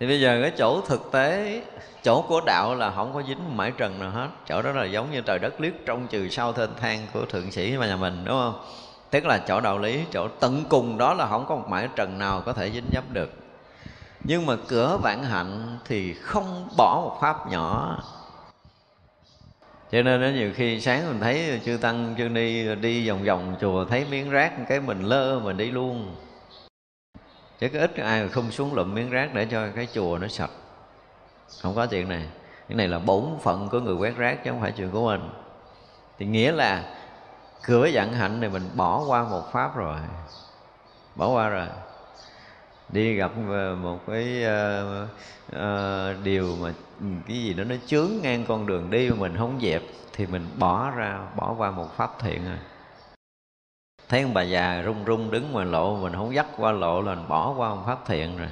Thì 0.00 0.06
bây 0.06 0.20
giờ 0.20 0.38
cái 0.42 0.52
chỗ 0.58 0.80
thực 0.80 1.12
tế, 1.12 1.62
chỗ 2.02 2.24
của 2.28 2.40
đạo 2.46 2.74
là 2.74 2.90
không 2.90 3.14
có 3.14 3.22
dính 3.22 3.56
mãi 3.56 3.72
trần 3.76 3.98
nào 3.98 4.10
hết. 4.10 4.28
Chỗ 4.48 4.62
đó 4.62 4.72
là 4.72 4.84
giống 4.84 5.10
như 5.10 5.20
trời 5.20 5.38
đất 5.38 5.60
liếc 5.60 5.72
trong 5.86 6.06
trừ 6.08 6.28
sau 6.28 6.52
thênh 6.52 6.70
thang 6.80 7.06
của 7.12 7.26
thượng 7.26 7.50
sĩ 7.50 7.76
mà 7.76 7.86
nhà 7.86 7.96
mình, 7.96 8.24
đúng 8.24 8.38
không? 8.38 8.64
Tức 9.10 9.24
là 9.24 9.38
chỗ 9.38 9.60
đạo 9.60 9.78
lý, 9.78 10.04
chỗ 10.12 10.28
tận 10.40 10.64
cùng 10.68 10.98
đó 10.98 11.14
là 11.14 11.26
không 11.26 11.46
có 11.48 11.56
một 11.56 11.68
mãi 11.68 11.88
trần 11.96 12.18
nào 12.18 12.42
có 12.46 12.52
thể 12.52 12.70
dính 12.70 12.86
dấp 12.92 13.10
được 13.10 13.41
nhưng 14.24 14.46
mà 14.46 14.56
cửa 14.68 14.98
vạn 15.02 15.22
hạnh 15.22 15.78
thì 15.84 16.14
không 16.14 16.68
bỏ 16.76 17.00
một 17.04 17.18
pháp 17.20 17.46
nhỏ. 17.50 17.98
Cho 19.92 20.02
nên 20.02 20.20
đó, 20.20 20.26
nhiều 20.26 20.52
khi 20.54 20.80
sáng 20.80 21.08
mình 21.08 21.20
thấy 21.20 21.60
chư 21.64 21.76
tăng 21.76 22.14
chư 22.18 22.28
ni 22.28 22.74
đi 22.74 23.08
vòng 23.08 23.24
vòng 23.24 23.56
chùa 23.60 23.84
thấy 23.84 24.06
miếng 24.10 24.30
rác 24.30 24.52
cái 24.68 24.80
mình 24.80 25.02
lơ 25.02 25.40
mình 25.40 25.56
đi 25.56 25.70
luôn. 25.70 26.14
Chứ 27.58 27.68
có 27.68 27.78
ít 27.78 27.96
ai 27.96 28.28
không 28.28 28.50
xuống 28.50 28.74
lụm 28.74 28.94
miếng 28.94 29.10
rác 29.10 29.34
để 29.34 29.46
cho 29.50 29.68
cái 29.76 29.88
chùa 29.94 30.18
nó 30.18 30.28
sạch. 30.28 30.50
Không 31.62 31.74
có 31.74 31.86
chuyện 31.86 32.08
này. 32.08 32.26
Cái 32.68 32.76
này 32.76 32.88
là 32.88 32.98
bổn 32.98 33.24
phận 33.42 33.68
của 33.68 33.80
người 33.80 33.94
quét 33.94 34.16
rác 34.16 34.44
chứ 34.44 34.50
không 34.50 34.60
phải 34.60 34.72
chuyện 34.72 34.90
của 34.90 35.06
mình. 35.06 35.30
Thì 36.18 36.26
nghĩa 36.26 36.52
là 36.52 36.84
cửa 37.62 37.86
dặn 37.86 38.12
hạnh 38.12 38.40
này 38.40 38.50
mình 38.50 38.70
bỏ 38.74 39.04
qua 39.06 39.22
một 39.22 39.52
pháp 39.52 39.76
rồi. 39.76 39.98
Bỏ 41.16 41.28
qua 41.28 41.48
rồi 41.48 41.66
đi 42.92 43.14
gặp 43.14 43.30
ờ, 43.48 43.76
một 43.82 44.00
cái 44.06 44.44
uh, 44.44 45.08
uh, 45.56 46.24
điều 46.24 46.56
mà 46.62 46.72
ừ, 47.00 47.06
cái 47.28 47.36
gì 47.36 47.54
đó 47.54 47.64
nó 47.64 47.74
chướng 47.86 48.10
ngang 48.22 48.44
con 48.48 48.66
đường 48.66 48.90
đi 48.90 49.10
mà 49.10 49.16
mình 49.16 49.36
không 49.38 49.58
dẹp 49.62 49.82
thì 50.12 50.26
mình 50.26 50.46
bỏ 50.58 50.90
ra 50.90 51.18
bỏ 51.36 51.54
qua 51.58 51.70
một 51.70 51.96
pháp 51.96 52.10
thiện 52.18 52.44
rồi 52.44 52.58
thấy 54.12 54.22
ông 54.22 54.34
bà 54.34 54.42
già 54.42 54.80
run 54.80 55.04
run 55.04 55.30
đứng 55.30 55.52
ngoài 55.52 55.66
lộ 55.66 55.96
mình 55.96 56.12
không 56.12 56.34
dắt 56.34 56.46
qua 56.56 56.72
lộ 56.72 57.02
là 57.02 57.14
mình 57.14 57.28
bỏ 57.28 57.54
qua 57.56 57.74
một 57.74 57.82
pháp 57.86 57.98
thiện 58.06 58.38
rồi. 58.38 58.48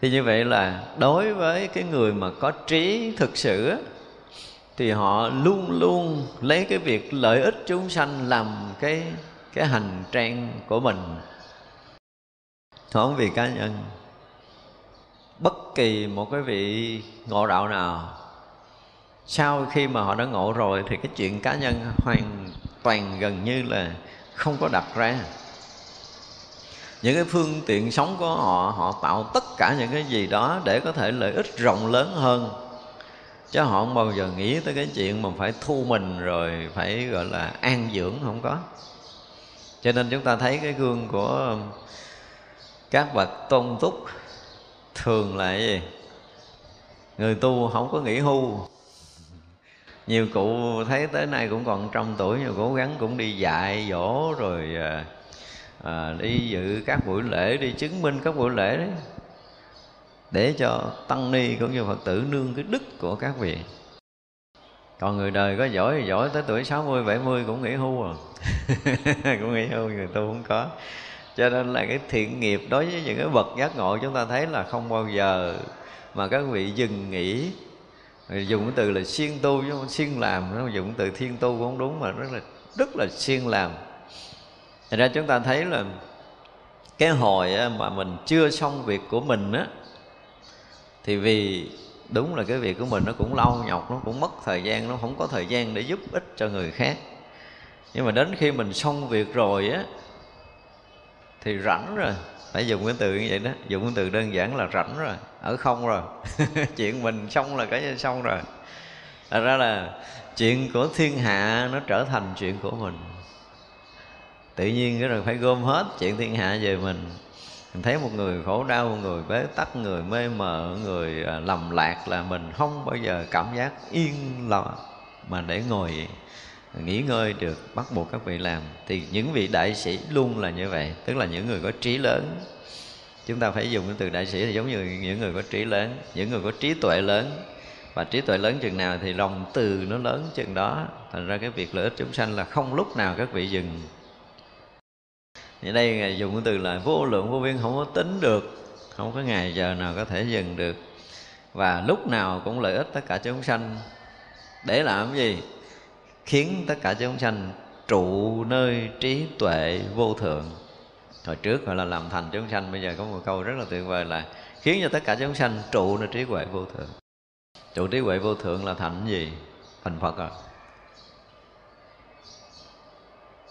Thì 0.00 0.10
như 0.10 0.22
vậy 0.22 0.44
là 0.44 0.84
đối 0.98 1.34
với 1.34 1.68
cái 1.68 1.84
người 1.84 2.12
mà 2.12 2.30
có 2.40 2.50
trí 2.50 3.14
thực 3.16 3.36
sự 3.36 3.76
thì 4.76 4.90
họ 4.90 5.28
luôn 5.28 5.80
luôn 5.80 6.26
lấy 6.40 6.66
cái 6.68 6.78
việc 6.78 7.14
lợi 7.14 7.42
ích 7.42 7.54
chúng 7.66 7.90
sanh 7.90 8.28
làm 8.28 8.46
cái 8.80 9.02
cái 9.52 9.66
hành 9.66 10.04
trang 10.12 10.48
của 10.68 10.80
mình 10.80 10.96
không 12.92 13.16
vì 13.16 13.30
cá 13.30 13.48
nhân. 13.48 13.84
Bất 15.38 15.54
kỳ 15.74 16.06
một 16.06 16.30
cái 16.30 16.40
vị 16.40 17.02
ngộ 17.26 17.46
đạo 17.46 17.68
nào, 17.68 18.08
sau 19.26 19.66
khi 19.72 19.88
mà 19.88 20.02
họ 20.02 20.14
đã 20.14 20.24
ngộ 20.24 20.52
rồi 20.52 20.84
thì 20.88 20.96
cái 20.96 21.12
chuyện 21.16 21.40
cá 21.40 21.54
nhân 21.54 21.92
hoàn 22.04 22.48
toàn 22.82 23.18
gần 23.18 23.44
như 23.44 23.62
là 23.62 23.90
không 24.34 24.56
có 24.60 24.68
đặt 24.72 24.84
ra. 24.94 25.18
Những 27.02 27.14
cái 27.14 27.24
phương 27.24 27.60
tiện 27.66 27.92
sống 27.92 28.16
của 28.18 28.34
họ 28.34 28.74
họ 28.76 28.98
tạo 29.02 29.30
tất 29.34 29.44
cả 29.56 29.76
những 29.78 29.90
cái 29.92 30.04
gì 30.04 30.26
đó 30.26 30.60
để 30.64 30.80
có 30.80 30.92
thể 30.92 31.12
lợi 31.12 31.32
ích 31.32 31.56
rộng 31.58 31.86
lớn 31.92 32.12
hơn. 32.14 32.50
Chứ 33.50 33.60
họ 33.62 33.84
không 33.84 33.94
bao 33.94 34.12
giờ 34.12 34.30
nghĩ 34.36 34.60
tới 34.60 34.74
cái 34.74 34.88
chuyện 34.94 35.22
mà 35.22 35.28
phải 35.38 35.52
thu 35.60 35.84
mình 35.88 36.20
rồi 36.20 36.68
phải, 36.74 37.06
gọi 37.06 37.24
là, 37.24 37.52
an 37.60 37.90
dưỡng 37.94 38.14
không 38.24 38.40
có. 38.42 38.58
Cho 39.82 39.92
nên 39.92 40.08
chúng 40.10 40.22
ta 40.22 40.36
thấy 40.36 40.58
cái 40.58 40.72
gương 40.72 41.08
của 41.08 41.56
các 42.90 43.14
bậc 43.14 43.28
tôn 43.48 43.76
túc 43.80 44.04
thường 44.94 45.36
là 45.36 45.56
gì 45.56 45.80
người 47.18 47.34
tu 47.34 47.68
không 47.68 47.88
có 47.92 48.00
nghỉ 48.00 48.18
hưu. 48.18 48.58
Nhiều 50.06 50.26
cụ 50.34 50.56
thấy 50.84 51.06
tới 51.06 51.26
nay 51.26 51.48
cũng 51.48 51.64
còn 51.64 51.88
trăm 51.92 52.14
tuổi 52.18 52.38
nhưng 52.40 52.54
cố 52.56 52.74
gắng 52.74 52.96
cũng 52.98 53.16
đi 53.16 53.36
dạy 53.36 53.86
dỗ 53.90 54.34
rồi 54.38 54.76
à, 54.76 55.04
à, 55.84 56.14
đi 56.18 56.48
dự 56.48 56.82
các 56.86 57.06
buổi 57.06 57.22
lễ 57.22 57.56
đi 57.56 57.72
chứng 57.72 58.02
minh 58.02 58.20
các 58.24 58.36
buổi 58.36 58.50
lễ 58.50 58.76
đấy 58.76 58.88
để 60.30 60.54
cho 60.58 60.92
tăng 61.08 61.30
ni 61.30 61.54
cũng 61.54 61.72
như 61.72 61.84
phật 61.84 61.98
tử 62.04 62.24
nương 62.30 62.54
cái 62.54 62.64
đức 62.68 62.82
của 63.00 63.14
các 63.14 63.38
vị. 63.38 63.58
Còn 65.00 65.16
người 65.16 65.30
đời 65.30 65.58
có 65.58 65.64
giỏi 65.64 66.00
thì 66.00 66.08
giỏi 66.08 66.30
tới 66.32 66.42
tuổi 66.46 66.64
60, 66.64 67.04
70 67.04 67.44
cũng 67.46 67.62
nghỉ 67.62 67.74
hưu 67.74 68.04
à. 68.04 68.12
Cũng 69.40 69.54
nghỉ 69.54 69.66
hưu 69.66 69.88
người 69.88 70.06
tu 70.06 70.14
không 70.14 70.42
có 70.48 70.66
cho 71.36 71.48
nên 71.48 71.72
là 71.72 71.86
cái 71.86 71.98
thiện 72.08 72.40
nghiệp 72.40 72.62
đối 72.68 72.86
với 72.86 73.02
những 73.02 73.18
cái 73.18 73.28
bậc 73.28 73.46
giác 73.58 73.76
ngộ 73.76 73.98
chúng 74.02 74.14
ta 74.14 74.24
thấy 74.24 74.46
là 74.46 74.62
không 74.62 74.88
bao 74.88 75.08
giờ 75.08 75.56
mà 76.14 76.28
các 76.28 76.42
vị 76.50 76.70
dừng 76.70 77.10
nghỉ. 77.10 77.50
Dùng 78.46 78.62
cái 78.62 78.72
từ 78.76 78.90
là 78.90 79.04
siêng 79.04 79.38
tu 79.42 79.62
chứ 79.62 79.70
không 79.70 79.88
siêng 79.88 80.20
làm, 80.20 80.58
nó 80.58 80.68
dùng 80.68 80.94
từ 80.96 81.10
thiên 81.10 81.36
tu 81.36 81.48
cũng 81.58 81.66
không 81.66 81.78
đúng 81.78 82.00
mà 82.00 82.10
rất 82.10 82.32
là 82.32 82.40
rất 82.76 82.96
là 82.96 83.06
siêng 83.16 83.48
làm. 83.48 83.70
Thành 84.90 85.00
ra 85.00 85.08
chúng 85.08 85.26
ta 85.26 85.38
thấy 85.38 85.64
là 85.64 85.84
cái 86.98 87.08
hồi 87.08 87.50
mà 87.78 87.90
mình 87.90 88.16
chưa 88.26 88.50
xong 88.50 88.84
việc 88.84 89.00
của 89.10 89.20
mình 89.20 89.52
á, 89.52 89.66
thì 91.04 91.16
vì 91.16 91.70
đúng 92.08 92.34
là 92.34 92.44
cái 92.44 92.58
việc 92.58 92.78
của 92.78 92.86
mình 92.86 93.02
nó 93.06 93.12
cũng 93.18 93.34
lâu 93.34 93.64
nhọc, 93.66 93.90
nó 93.90 94.00
cũng 94.04 94.20
mất 94.20 94.30
thời 94.44 94.62
gian, 94.62 94.88
nó 94.88 94.96
không 94.96 95.14
có 95.18 95.26
thời 95.26 95.46
gian 95.46 95.74
để 95.74 95.80
giúp 95.80 95.98
ích 96.12 96.24
cho 96.36 96.48
người 96.48 96.70
khác. 96.70 96.96
Nhưng 97.94 98.04
mà 98.04 98.10
đến 98.10 98.34
khi 98.38 98.52
mình 98.52 98.72
xong 98.72 99.08
việc 99.08 99.34
rồi 99.34 99.68
á 99.68 99.84
thì 101.40 101.58
rảnh 101.58 101.96
rồi. 101.96 102.12
Phải 102.52 102.66
dùng 102.66 102.86
cái 102.86 102.94
từ 102.98 103.14
như 103.14 103.26
vậy 103.30 103.38
đó. 103.38 103.50
Dùng 103.68 103.82
cái 103.82 103.92
từ 103.96 104.10
đơn 104.10 104.34
giản 104.34 104.56
là 104.56 104.68
rảnh 104.72 104.98
rồi. 104.98 105.14
Ở 105.40 105.56
không 105.56 105.86
rồi. 105.86 106.02
Chuyện 106.76 107.02
mình 107.02 107.30
xong 107.30 107.56
là 107.56 107.64
cái 107.64 107.98
xong 107.98 108.22
rồi. 108.22 108.38
Thật 109.30 109.40
ra 109.40 109.56
là 109.56 109.90
chuyện 110.36 110.72
của 110.72 110.88
thiên 110.94 111.18
hạ 111.18 111.68
nó 111.72 111.80
trở 111.86 112.04
thành 112.04 112.32
chuyện 112.36 112.58
của 112.62 112.70
mình. 112.70 112.98
Tự 114.54 114.66
nhiên 114.66 115.00
cái 115.00 115.08
rồi 115.08 115.22
phải 115.22 115.34
gom 115.34 115.62
hết 115.62 115.86
chuyện 115.98 116.16
thiên 116.16 116.36
hạ 116.36 116.58
về 116.62 116.76
mình. 116.76 117.10
Mình 117.74 117.82
thấy 117.82 117.98
một 117.98 118.10
người 118.14 118.42
khổ 118.42 118.64
đau, 118.64 118.88
một 118.88 118.96
người 119.02 119.22
bế 119.28 119.44
tắc, 119.54 119.76
người 119.76 120.02
mê 120.02 120.28
mờ, 120.28 120.76
người 120.84 121.24
à, 121.24 121.40
lầm 121.40 121.70
lạc 121.70 122.08
là 122.08 122.22
mình 122.22 122.52
không 122.56 122.84
bao 122.84 122.96
giờ 122.96 123.24
cảm 123.30 123.46
giác 123.56 123.72
yên 123.90 124.14
lòng 124.48 124.74
mà 125.28 125.40
để 125.40 125.62
ngồi 125.68 126.08
nghỉ 126.78 127.02
ngơi 127.02 127.32
được, 127.32 127.74
bắt 127.74 127.86
buộc 127.94 128.12
các 128.12 128.24
vị 128.24 128.38
làm. 128.38 128.62
Thì 128.86 129.02
những 129.12 129.32
vị 129.32 129.48
đại 129.48 129.74
sĩ 129.74 129.98
luôn 130.10 130.38
là 130.38 130.50
như 130.50 130.68
vậy, 130.68 130.92
tức 131.04 131.16
là 131.16 131.26
những 131.26 131.46
người 131.46 131.60
có 131.62 131.70
trí 131.80 131.98
lớn. 131.98 132.36
Chúng 133.26 133.40
ta 133.40 133.50
phải 133.50 133.70
dùng 133.70 133.84
cái 133.86 133.94
từ 133.98 134.10
đại 134.10 134.26
sĩ 134.26 134.44
là 134.44 134.50
giống 134.50 134.68
như 134.70 134.98
những 135.02 135.20
người 135.20 135.32
có 135.34 135.42
trí 135.50 135.64
lớn, 135.64 135.98
những 136.14 136.30
người 136.30 136.40
có 136.44 136.52
trí 136.60 136.74
tuệ 136.74 137.00
lớn. 137.00 137.42
Và 137.94 138.04
trí 138.04 138.20
tuệ 138.20 138.38
lớn 138.38 138.58
chừng 138.62 138.76
nào 138.76 138.98
thì 139.02 139.12
lòng 139.12 139.44
từ 139.54 139.84
nó 139.88 139.98
lớn 139.98 140.30
chừng 140.34 140.54
đó. 140.54 140.86
Thành 141.12 141.26
ra 141.26 141.36
cái 141.36 141.50
việc 141.50 141.74
lợi 141.74 141.84
ích 141.84 141.92
chúng 141.96 142.12
sanh 142.12 142.36
là 142.36 142.44
không 142.44 142.74
lúc 142.74 142.96
nào 142.96 143.14
các 143.18 143.32
vị 143.32 143.46
dừng. 143.46 143.80
Ở 145.62 145.72
đây 145.72 145.96
ngài 145.96 146.18
dùng 146.18 146.32
cái 146.32 146.42
từ 146.44 146.58
là 146.58 146.78
vô 146.78 147.04
lượng, 147.04 147.30
vô 147.30 147.40
biên, 147.40 147.58
không 147.62 147.76
có 147.76 147.84
tính 147.94 148.20
được. 148.20 148.56
Không 148.96 149.12
có 149.14 149.20
ngày 149.20 149.54
giờ 149.54 149.74
nào 149.74 149.92
có 149.96 150.04
thể 150.04 150.22
dừng 150.22 150.56
được. 150.56 150.76
Và 151.52 151.84
lúc 151.86 152.08
nào 152.08 152.42
cũng 152.44 152.60
lợi 152.60 152.74
ích 152.74 152.88
tất 152.92 153.00
cả 153.06 153.18
chúng 153.18 153.42
sanh. 153.42 153.76
Để 154.66 154.82
làm 154.82 155.08
cái 155.08 155.18
gì? 155.18 155.38
Khiến 156.30 156.64
tất 156.66 156.74
cả 156.82 156.94
chúng 156.94 157.18
sanh 157.18 157.52
trụ 157.88 158.44
nơi 158.44 158.90
trí 159.00 159.26
tuệ 159.38 159.80
vô 159.94 160.14
thượng. 160.14 160.44
Hồi 161.26 161.36
trước 161.36 161.66
gọi 161.66 161.76
là 161.76 161.84
làm 161.84 162.08
thành 162.10 162.28
chúng 162.32 162.48
sanh, 162.50 162.72
bây 162.72 162.82
giờ 162.82 162.94
có 162.98 163.04
một 163.04 163.20
câu 163.24 163.42
rất 163.42 163.52
là 163.58 163.64
tuyệt 163.70 163.86
vời 163.86 164.04
là 164.04 164.26
khiến 164.60 164.80
cho 164.82 164.88
tất 164.88 165.04
cả 165.04 165.14
chúng 165.14 165.34
sanh 165.34 165.62
trụ 165.70 165.98
nơi 165.98 166.08
trí 166.12 166.22
huệ 166.22 166.44
vô 166.44 166.64
thượng. 166.64 166.88
Trụ 167.74 167.86
trí 167.86 167.98
huệ 167.98 168.18
vô 168.18 168.34
thượng 168.34 168.64
là 168.64 168.74
thành 168.74 169.06
gì? 169.06 169.32
Thành 169.84 169.98
phật 170.00 170.16
rồi 170.16 170.28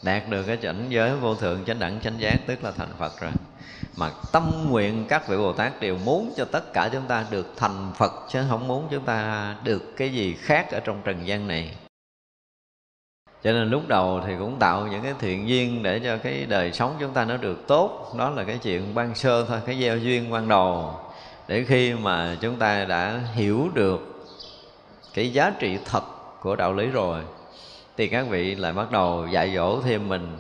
đạt 0.04 0.30
được 0.30 0.44
cái 0.44 0.58
cảnh 0.58 0.86
giới 0.90 1.16
vô 1.16 1.36
thượng, 1.36 1.66
chánh 1.66 1.80
đẳng, 1.80 2.00
chánh 2.04 2.20
giác, 2.20 2.38
tức 2.48 2.64
là 2.64 2.72
thành 2.72 2.92
phật 3.00 3.22
rồi. 3.22 3.32
Mà 3.98 4.12
tâm 4.32 4.52
nguyện 4.70 5.06
các 5.10 5.28
vị 5.28 5.38
bồ 5.38 5.54
tát 5.54 5.80
đều 5.80 5.98
muốn 5.98 6.34
cho 6.38 6.46
tất 6.46 6.74
cả 6.74 6.90
chúng 6.94 7.08
ta 7.08 7.26
được 7.30 7.54
thành 7.58 7.92
phật, 7.96 8.12
chứ 8.30 8.40
không 8.50 8.68
muốn 8.68 8.88
chúng 8.92 9.06
ta 9.06 9.56
được 9.64 9.94
cái 9.98 10.10
gì 10.14 10.34
khác 10.34 10.72
ở 10.72 10.80
trong 10.80 11.02
trần 11.04 11.28
gian 11.28 11.48
này 11.48 11.76
cho 13.44 13.52
nên 13.52 13.70
lúc 13.70 13.88
đầu 13.88 14.22
thì 14.26 14.34
cũng 14.40 14.60
tạo 14.60 14.88
những 14.88 15.04
cái 15.04 15.14
thiện 15.20 15.48
duyên 15.50 15.84
để 15.84 16.00
cho 16.04 16.18
cái 16.18 16.46
đời 16.46 16.72
sống 16.72 16.96
chúng 17.00 17.14
ta 17.14 17.26
nó 17.26 17.38
được 17.38 17.68
tốt. 17.68 18.14
Đó 18.18 18.30
là 18.30 18.44
cái 18.44 18.58
chuyện 18.58 18.96
ban 18.96 19.16
sơ 19.16 19.46
thôi, 19.46 19.60
cái 19.66 19.80
gieo 19.82 19.98
duyên 19.98 20.32
ban 20.32 20.48
đầu. 20.48 21.00
Để 21.48 21.66
khi 21.68 21.94
mà 21.94 22.38
chúng 22.42 22.56
ta 22.56 22.86
đã 22.86 23.20
hiểu 23.34 23.70
được 23.74 24.26
cái 25.14 25.34
giá 25.34 25.54
trị 25.60 25.78
thật 25.86 26.04
của 26.42 26.56
đạo 26.56 26.74
lý 26.74 26.88
rồi, 26.88 27.22
thì 27.98 28.08
các 28.08 28.28
vị 28.30 28.56
lại 28.56 28.74
bắt 28.74 28.92
đầu 28.92 29.28
dạy 29.32 29.54
dỗ 29.56 29.82
thêm 29.82 30.08
mình. 30.08 30.38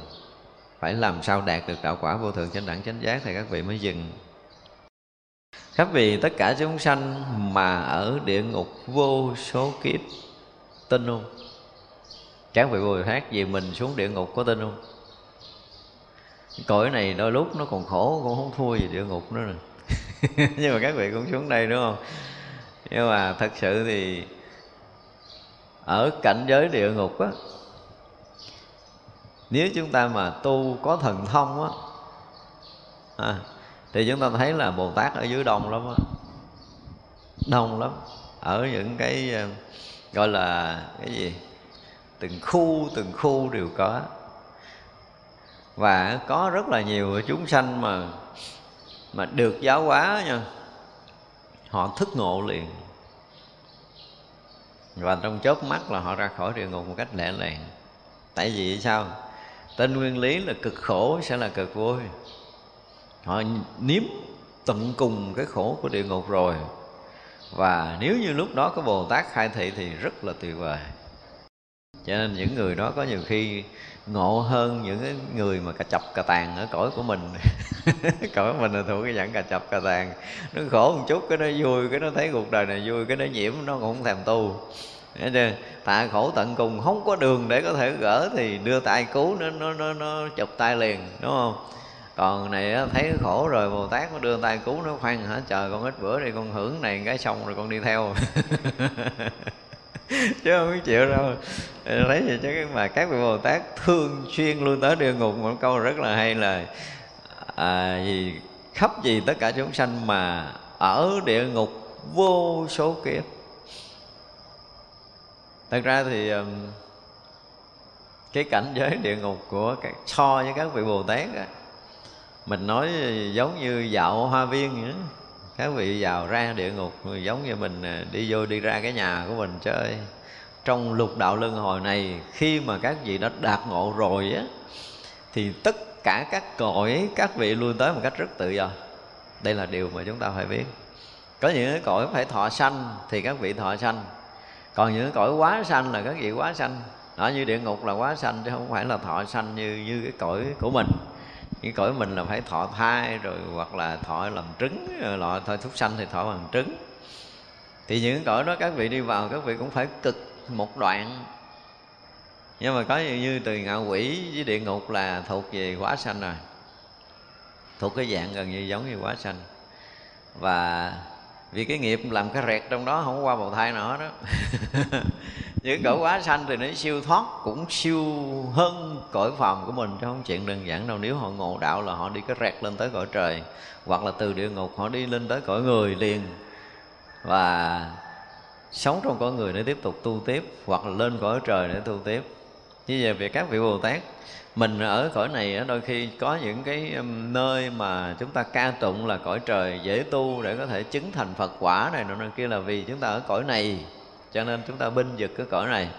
Phải 0.79 0.93
làm 0.93 1.23
sao 1.23 1.41
đạt 1.41 1.63
được 1.67 1.77
đạo 1.83 1.97
quả 2.01 2.17
vô 2.17 2.31
thượng 2.31 2.49
chánh 2.49 2.65
đẳng, 2.65 2.81
chánh 2.83 3.01
giác 3.01 3.21
thì 3.23 3.33
các 3.33 3.49
vị 3.49 3.61
mới 3.61 3.79
dừng. 3.79 4.11
Các 5.75 5.91
vị 5.91 6.17
tất 6.17 6.33
cả 6.37 6.55
chúng 6.59 6.79
sanh 6.79 7.23
mà 7.53 7.81
ở 7.81 8.19
địa 8.25 8.43
ngục 8.43 8.67
vô 8.87 9.35
số 9.35 9.73
kiếp, 9.83 9.99
tin 10.89 11.05
không? 11.05 11.38
Các 12.53 12.69
vị 12.71 12.79
bồ 12.79 13.03
tát 13.03 13.31
vì 13.31 13.45
mình 13.45 13.73
xuống 13.73 13.95
địa 13.95 14.09
ngục 14.09 14.33
có 14.35 14.43
tin 14.43 14.59
không? 14.59 14.77
Cõi 16.67 16.89
này 16.89 17.13
đôi 17.13 17.31
lúc 17.31 17.55
nó 17.55 17.65
còn 17.65 17.85
khổ 17.85 18.21
cũng 18.23 18.35
không 18.35 18.51
thua 18.57 18.75
gì 18.75 18.87
địa 18.91 19.03
ngục 19.03 19.31
nữa 19.31 19.41
nè. 19.47 19.53
Nhưng 20.57 20.73
mà 20.73 20.79
các 20.81 20.95
vị 20.95 21.11
cũng 21.13 21.31
xuống 21.31 21.49
đây 21.49 21.67
đúng 21.67 21.79
không? 21.79 21.95
Nhưng 22.89 23.09
mà 23.09 23.33
thật 23.33 23.51
sự 23.55 23.83
thì 23.83 24.23
ở 25.85 26.09
cảnh 26.21 26.45
giới 26.47 26.67
địa 26.67 26.91
ngục 26.91 27.19
á 27.19 27.27
nếu 29.49 29.69
chúng 29.75 29.91
ta 29.91 30.07
mà 30.07 30.29
tu 30.29 30.77
có 30.81 30.97
thần 30.97 31.25
thông 31.25 31.63
á 31.63 31.69
à, 33.17 33.35
thì 33.93 34.07
chúng 34.09 34.19
ta 34.19 34.29
thấy 34.37 34.53
là 34.53 34.71
bồ 34.71 34.91
tát 34.91 35.13
ở 35.13 35.23
dưới 35.23 35.43
đông 35.43 35.71
lắm 35.71 35.87
á. 35.87 35.95
Đông 37.45 37.79
lắm. 37.79 37.91
Ở 38.39 38.67
những 38.71 38.95
cái 38.97 39.33
ờ, 39.33 39.47
gọi 40.13 40.27
là 40.27 40.79
cái 40.99 41.13
gì? 41.13 41.33
Từng 42.19 42.39
khu 42.41 42.89
từng 42.95 43.11
khu 43.17 43.49
đều 43.49 43.69
có. 43.77 44.01
Và 45.75 46.19
có 46.27 46.49
rất 46.53 46.67
là 46.67 46.81
nhiều 46.81 47.21
chúng 47.27 47.47
sanh 47.47 47.81
mà 47.81 48.07
mà 49.13 49.25
được 49.25 49.61
giáo 49.61 49.83
hóa 49.83 50.23
nha. 50.25 50.41
Họ 51.69 51.93
thức 51.97 52.09
ngộ 52.15 52.41
liền. 52.41 52.65
Và 54.95 55.17
trong 55.23 55.39
chớp 55.43 55.63
mắt 55.63 55.91
là 55.91 55.99
họ 55.99 56.15
ra 56.15 56.29
khỏi 56.37 56.53
địa 56.55 56.67
ngục 56.67 56.87
một 56.87 56.93
cách 56.97 57.07
lẹ 57.15 57.31
làng. 57.31 57.59
Tại 58.35 58.49
vì 58.49 58.79
sao? 58.79 59.07
Tên 59.77 59.93
nguyên 59.93 60.17
lý 60.17 60.39
là 60.39 60.53
cực 60.61 60.75
khổ 60.75 61.19
sẽ 61.23 61.37
là 61.37 61.49
cực 61.49 61.75
vui. 61.75 62.01
Họ 63.25 63.41
nếm 63.79 64.03
tận 64.65 64.93
cùng 64.97 65.33
cái 65.35 65.45
khổ 65.45 65.77
của 65.81 65.89
địa 65.89 66.03
ngục 66.03 66.29
rồi. 66.29 66.55
Và 67.51 67.97
nếu 67.99 68.17
như 68.17 68.33
lúc 68.33 68.55
đó 68.55 68.69
có 68.75 68.81
bồ 68.81 69.05
tát 69.05 69.25
khai 69.31 69.49
thị 69.49 69.71
thì 69.75 69.89
rất 69.89 70.23
là 70.23 70.33
tuyệt 70.39 70.55
vời 70.57 70.77
cho 72.05 72.13
nên 72.13 72.33
những 72.33 72.55
người 72.55 72.75
đó 72.75 72.93
có 72.95 73.03
nhiều 73.03 73.19
khi 73.25 73.63
ngộ 74.07 74.39
hơn 74.39 74.81
những 74.83 74.99
cái 74.99 75.15
người 75.35 75.59
mà 75.59 75.71
cà 75.71 75.83
chập 75.83 76.01
cà 76.15 76.21
tàn 76.21 76.57
ở 76.57 76.67
cõi 76.71 76.89
của 76.95 77.03
mình. 77.03 77.19
Cõi 78.35 78.53
của 78.53 78.59
mình 78.59 78.73
là 78.73 78.83
thuộc 78.87 79.03
cái 79.03 79.13
dạng 79.13 79.31
cà 79.31 79.41
chập 79.41 79.71
cà 79.71 79.79
tàn 79.79 80.13
nó 80.53 80.61
khổ 80.71 80.91
một 80.97 81.05
chút 81.07 81.23
cái 81.29 81.37
nó 81.37 81.45
vui 81.59 81.89
cái 81.89 81.99
nó 81.99 82.11
thấy 82.15 82.29
cuộc 82.33 82.51
đời 82.51 82.65
này 82.65 82.83
vui 82.89 83.05
cái 83.05 83.17
nó 83.17 83.25
nhiễm 83.25 83.53
nó 83.65 83.73
cũng 83.73 83.81
không 83.81 84.03
thèm 84.03 84.17
tu. 84.25 84.61
Thấy 85.19 85.31
chưa? 85.33 85.51
tạ 85.83 86.07
khổ 86.07 86.31
tận 86.35 86.55
cùng 86.55 86.81
không 86.81 87.05
có 87.05 87.15
đường 87.15 87.45
để 87.47 87.61
có 87.61 87.73
thể 87.73 87.91
gỡ 87.99 88.29
thì 88.37 88.57
đưa 88.57 88.79
tay 88.79 89.07
cứu 89.13 89.35
nó 89.39 89.49
nó 89.49 89.73
nó, 89.73 89.93
nó 89.93 90.27
chụp 90.35 90.49
tay 90.57 90.75
liền 90.75 90.99
đúng 91.21 91.31
không? 91.31 91.55
Còn 92.15 92.51
này 92.51 92.77
thấy 92.93 93.13
khổ 93.21 93.47
rồi 93.47 93.69
bồ 93.69 93.87
tát 93.87 94.13
nó 94.13 94.19
đưa 94.19 94.37
tay 94.37 94.59
cứu 94.65 94.81
nó 94.85 94.95
khoan 95.01 95.25
hả 95.25 95.41
chờ 95.47 95.69
con 95.71 95.83
ít 95.83 96.01
bữa 96.01 96.19
đi 96.19 96.31
con 96.31 96.51
hưởng 96.51 96.81
này 96.81 97.01
cái 97.05 97.17
xong 97.17 97.45
rồi 97.45 97.55
con 97.55 97.69
đi 97.69 97.79
theo. 97.79 98.13
chứ 100.43 100.57
không 100.57 100.71
biết 100.71 100.81
chịu 100.83 101.05
đâu 101.05 101.33
ờ, 101.85 102.07
thấy 102.07 102.21
vậy 102.21 102.39
chứ 102.41 102.67
mà 102.73 102.87
các 102.87 103.09
vị 103.09 103.17
bồ 103.17 103.37
tát 103.37 103.75
thường 103.75 104.25
xuyên 104.31 104.59
luôn 104.59 104.81
tới 104.81 104.95
địa 104.95 105.13
ngục 105.13 105.37
một 105.37 105.53
câu 105.61 105.79
rất 105.79 105.99
là 105.99 106.15
hay 106.15 106.35
là 106.35 106.65
à, 107.55 108.01
gì 108.05 108.33
khắp 108.73 109.03
gì 109.03 109.21
tất 109.25 109.39
cả 109.39 109.51
chúng 109.51 109.73
sanh 109.73 110.07
mà 110.07 110.51
ở 110.77 111.19
địa 111.25 111.45
ngục 111.45 111.99
vô 112.13 112.65
số 112.69 112.95
kiếp 113.05 113.23
thật 115.71 115.81
ra 115.83 116.03
thì 116.03 116.31
cái 118.33 118.43
cảnh 118.43 118.73
giới 118.75 118.95
địa 118.95 119.15
ngục 119.15 119.45
của 119.49 119.75
các, 119.81 119.93
so 120.05 120.35
với 120.35 120.53
các 120.55 120.73
vị 120.73 120.83
bồ 120.83 121.03
tát 121.03 121.27
á, 121.35 121.45
mình 122.45 122.67
nói 122.67 122.89
giống 123.33 123.59
như 123.59 123.79
dạo 123.79 124.27
hoa 124.27 124.45
viên 124.45 124.81
vậy 124.81 124.91
đó 124.91 125.18
các 125.59 125.69
vị 125.69 125.97
vào 126.01 126.27
ra 126.27 126.53
địa 126.53 126.71
ngục 126.71 126.93
giống 127.23 127.43
như 127.43 127.55
mình 127.55 127.81
à, 127.81 128.03
đi 128.11 128.31
vô 128.31 128.45
đi 128.45 128.59
ra 128.59 128.79
cái 128.83 128.93
nhà 128.93 129.25
của 129.27 129.33
mình 129.33 129.53
chơi 129.61 129.97
trong 130.65 130.93
lục 130.93 131.17
đạo 131.17 131.35
luân 131.35 131.55
hồi 131.55 131.79
này, 131.79 132.19
khi 132.31 132.59
mà 132.59 132.77
các 132.81 132.97
vị 133.05 133.17
đã 133.17 133.31
đạt 133.41 133.59
ngộ 133.67 133.93
rồi 133.97 134.31
á, 134.31 134.43
thì 135.33 135.51
tất 135.63 136.03
cả 136.03 136.25
các 136.31 136.57
cõi, 136.57 137.09
các 137.15 137.35
vị 137.35 137.55
luôn 137.55 137.77
tới 137.77 137.93
một 137.93 137.99
cách 138.03 138.17
rất 138.17 138.37
tự 138.37 138.49
do. 138.49 138.69
Đây 139.43 139.53
là 139.53 139.65
điều 139.65 139.89
mà 139.93 140.03
chúng 140.05 140.17
ta 140.19 140.31
phải 140.35 140.45
biết. 140.45 140.65
Có 141.41 141.49
những 141.49 141.71
cái 141.71 141.81
cõi 141.85 142.07
phải 142.13 142.25
thọ 142.25 142.49
sanh 142.49 142.95
thì 143.09 143.21
các 143.21 143.39
vị 143.39 143.53
thọ 143.53 143.75
sanh. 143.75 144.03
Còn 144.73 144.93
những 144.93 145.03
cái 145.03 145.11
cõi 145.11 145.31
quá 145.33 145.63
sanh 145.63 145.91
là 145.91 146.01
các 146.01 146.15
vị 146.19 146.31
quá 146.31 146.53
sanh. 146.53 146.81
Đó 147.17 147.27
như 147.27 147.43
địa 147.43 147.59
ngục 147.59 147.85
là 147.85 147.93
quá 147.93 148.15
sanh 148.15 148.41
chứ 148.45 148.51
không 148.51 148.67
phải 148.69 148.85
là 148.85 148.97
thọ 148.97 149.23
sanh 149.25 149.55
như 149.55 149.83
như 149.87 150.01
cái 150.03 150.11
cõi 150.19 150.43
của 150.59 150.71
mình 150.71 150.87
cái 151.61 151.71
cõi 151.71 151.93
mình 151.93 152.15
là 152.15 152.23
phải 152.23 152.41
thọ 152.41 152.69
thai 152.77 153.17
rồi 153.17 153.37
hoặc 153.53 153.75
là 153.75 153.95
thọ 153.95 154.29
làm 154.29 154.45
trứng 154.59 154.99
loại 155.19 155.41
thôi 155.45 155.57
thúc 155.57 155.71
sanh 155.75 155.91
thì 155.97 156.05
thọ 156.05 156.25
bằng 156.25 156.47
trứng. 156.53 156.75
Thì 157.87 158.01
những 158.01 158.23
cõi 158.23 158.43
đó 158.43 158.55
các 158.59 158.73
vị 158.75 158.89
đi 158.89 159.01
vào 159.01 159.29
các 159.29 159.43
vị 159.45 159.55
cũng 159.59 159.69
phải 159.69 159.87
cực 160.01 160.35
một 160.47 160.77
đoạn. 160.77 161.25
Nhưng 162.59 162.75
mà 162.75 162.83
có 162.83 162.97
như, 162.97 163.15
như 163.15 163.39
từ 163.39 163.57
ngạo 163.57 163.85
quỷ 163.85 164.31
với 164.33 164.43
địa 164.43 164.59
ngục 164.59 164.89
là 164.89 165.23
thuộc 165.27 165.53
về 165.53 165.75
quá 165.75 165.95
sanh 165.95 166.21
rồi. 166.21 166.33
Thuộc 167.79 167.95
cái 167.95 168.13
dạng 168.13 168.33
gần 168.33 168.51
như 168.51 168.59
giống 168.59 168.89
như 168.89 168.97
quá 169.01 169.15
sanh. 169.15 169.35
Và 170.39 170.93
vì 171.51 171.65
cái 171.65 171.77
nghiệp 171.77 172.01
làm 172.11 172.29
cái 172.29 172.43
rẹt 172.47 172.63
trong 172.69 172.85
đó 172.85 173.01
không 173.05 173.25
qua 173.25 173.35
bào 173.35 173.51
thai 173.51 173.71
nữa 173.71 173.97
đó. 173.99 174.09
những 175.63 175.83
cõi 175.83 175.97
quá 175.99 176.21
sanh 176.21 176.45
thì 176.47 176.55
nó 176.57 176.65
siêu 176.75 177.01
thoát, 177.01 177.25
cũng 177.43 177.65
siêu 177.69 178.05
hơn 178.53 179.01
cõi 179.11 179.31
phàm 179.37 179.65
của 179.65 179.71
mình. 179.71 179.89
Chứ 180.01 180.07
không 180.07 180.23
chuyện 180.25 180.45
đơn 180.45 180.67
giản 180.67 180.87
đâu, 180.87 180.97
nếu 180.97 181.15
họ 181.15 181.29
ngộ 181.29 181.57
đạo 181.61 181.81
là 181.81 181.93
họ 181.93 182.09
đi 182.09 182.21
cái 182.27 182.37
rẹt 182.39 182.63
lên 182.63 182.75
tới 182.75 182.89
cõi 182.89 183.05
trời, 183.11 183.41
hoặc 183.85 184.03
là 184.03 184.11
từ 184.17 184.33
địa 184.33 184.49
ngục 184.49 184.73
họ 184.77 184.89
đi 184.89 185.05
lên 185.05 185.27
tới 185.27 185.41
cõi 185.41 185.61
người 185.61 185.95
liền. 185.95 186.21
Và 187.23 187.85
sống 188.71 188.99
trong 189.03 189.17
cõi 189.19 189.31
người 189.31 189.53
để 189.53 189.63
tiếp 189.63 189.77
tục 189.81 189.99
tu 190.03 190.19
tiếp, 190.25 190.53
hoặc 190.65 190.85
là 190.85 190.91
lên 190.91 191.17
cõi 191.21 191.39
trời 191.45 191.67
để 191.67 191.79
tu 191.79 191.97
tiếp. 191.97 192.23
Như 192.87 192.99
vậy 193.03 193.13
về 193.13 193.29
các 193.29 193.49
vị 193.49 193.59
bồ 193.59 193.77
tát, 193.77 194.01
mình 194.55 194.79
ở 194.79 195.09
cõi 195.13 195.27
này 195.27 195.59
đôi 195.67 195.81
khi 195.81 196.07
có 196.07 196.37
những 196.43 196.63
cái 196.63 196.93
um, 196.93 197.33
nơi 197.33 197.69
mà 197.69 198.15
chúng 198.19 198.29
ta 198.29 198.43
ca 198.43 198.71
tụng 198.71 199.07
là 199.07 199.17
cõi 199.17 199.39
trời 199.39 199.79
dễ 199.83 200.03
tu 200.11 200.41
để 200.41 200.55
có 200.57 200.65
thể 200.65 200.83
chứng 200.83 201.11
thành 201.11 201.33
phật 201.37 201.51
quả 201.59 201.89
này 201.93 202.03
nọ 202.03 202.25
kia 202.35 202.47
là 202.47 202.59
vì 202.59 202.83
chúng 202.83 202.97
ta 202.97 203.07
ở 203.07 203.19
cõi 203.19 203.43
này 203.43 203.79
cho 204.33 204.43
nên 204.43 204.61
chúng 204.67 204.77
ta 204.77 204.89
binh 204.89 205.15
vực 205.17 205.31
cái 205.37 205.45
cõi 205.51 205.67
này. 205.67 205.89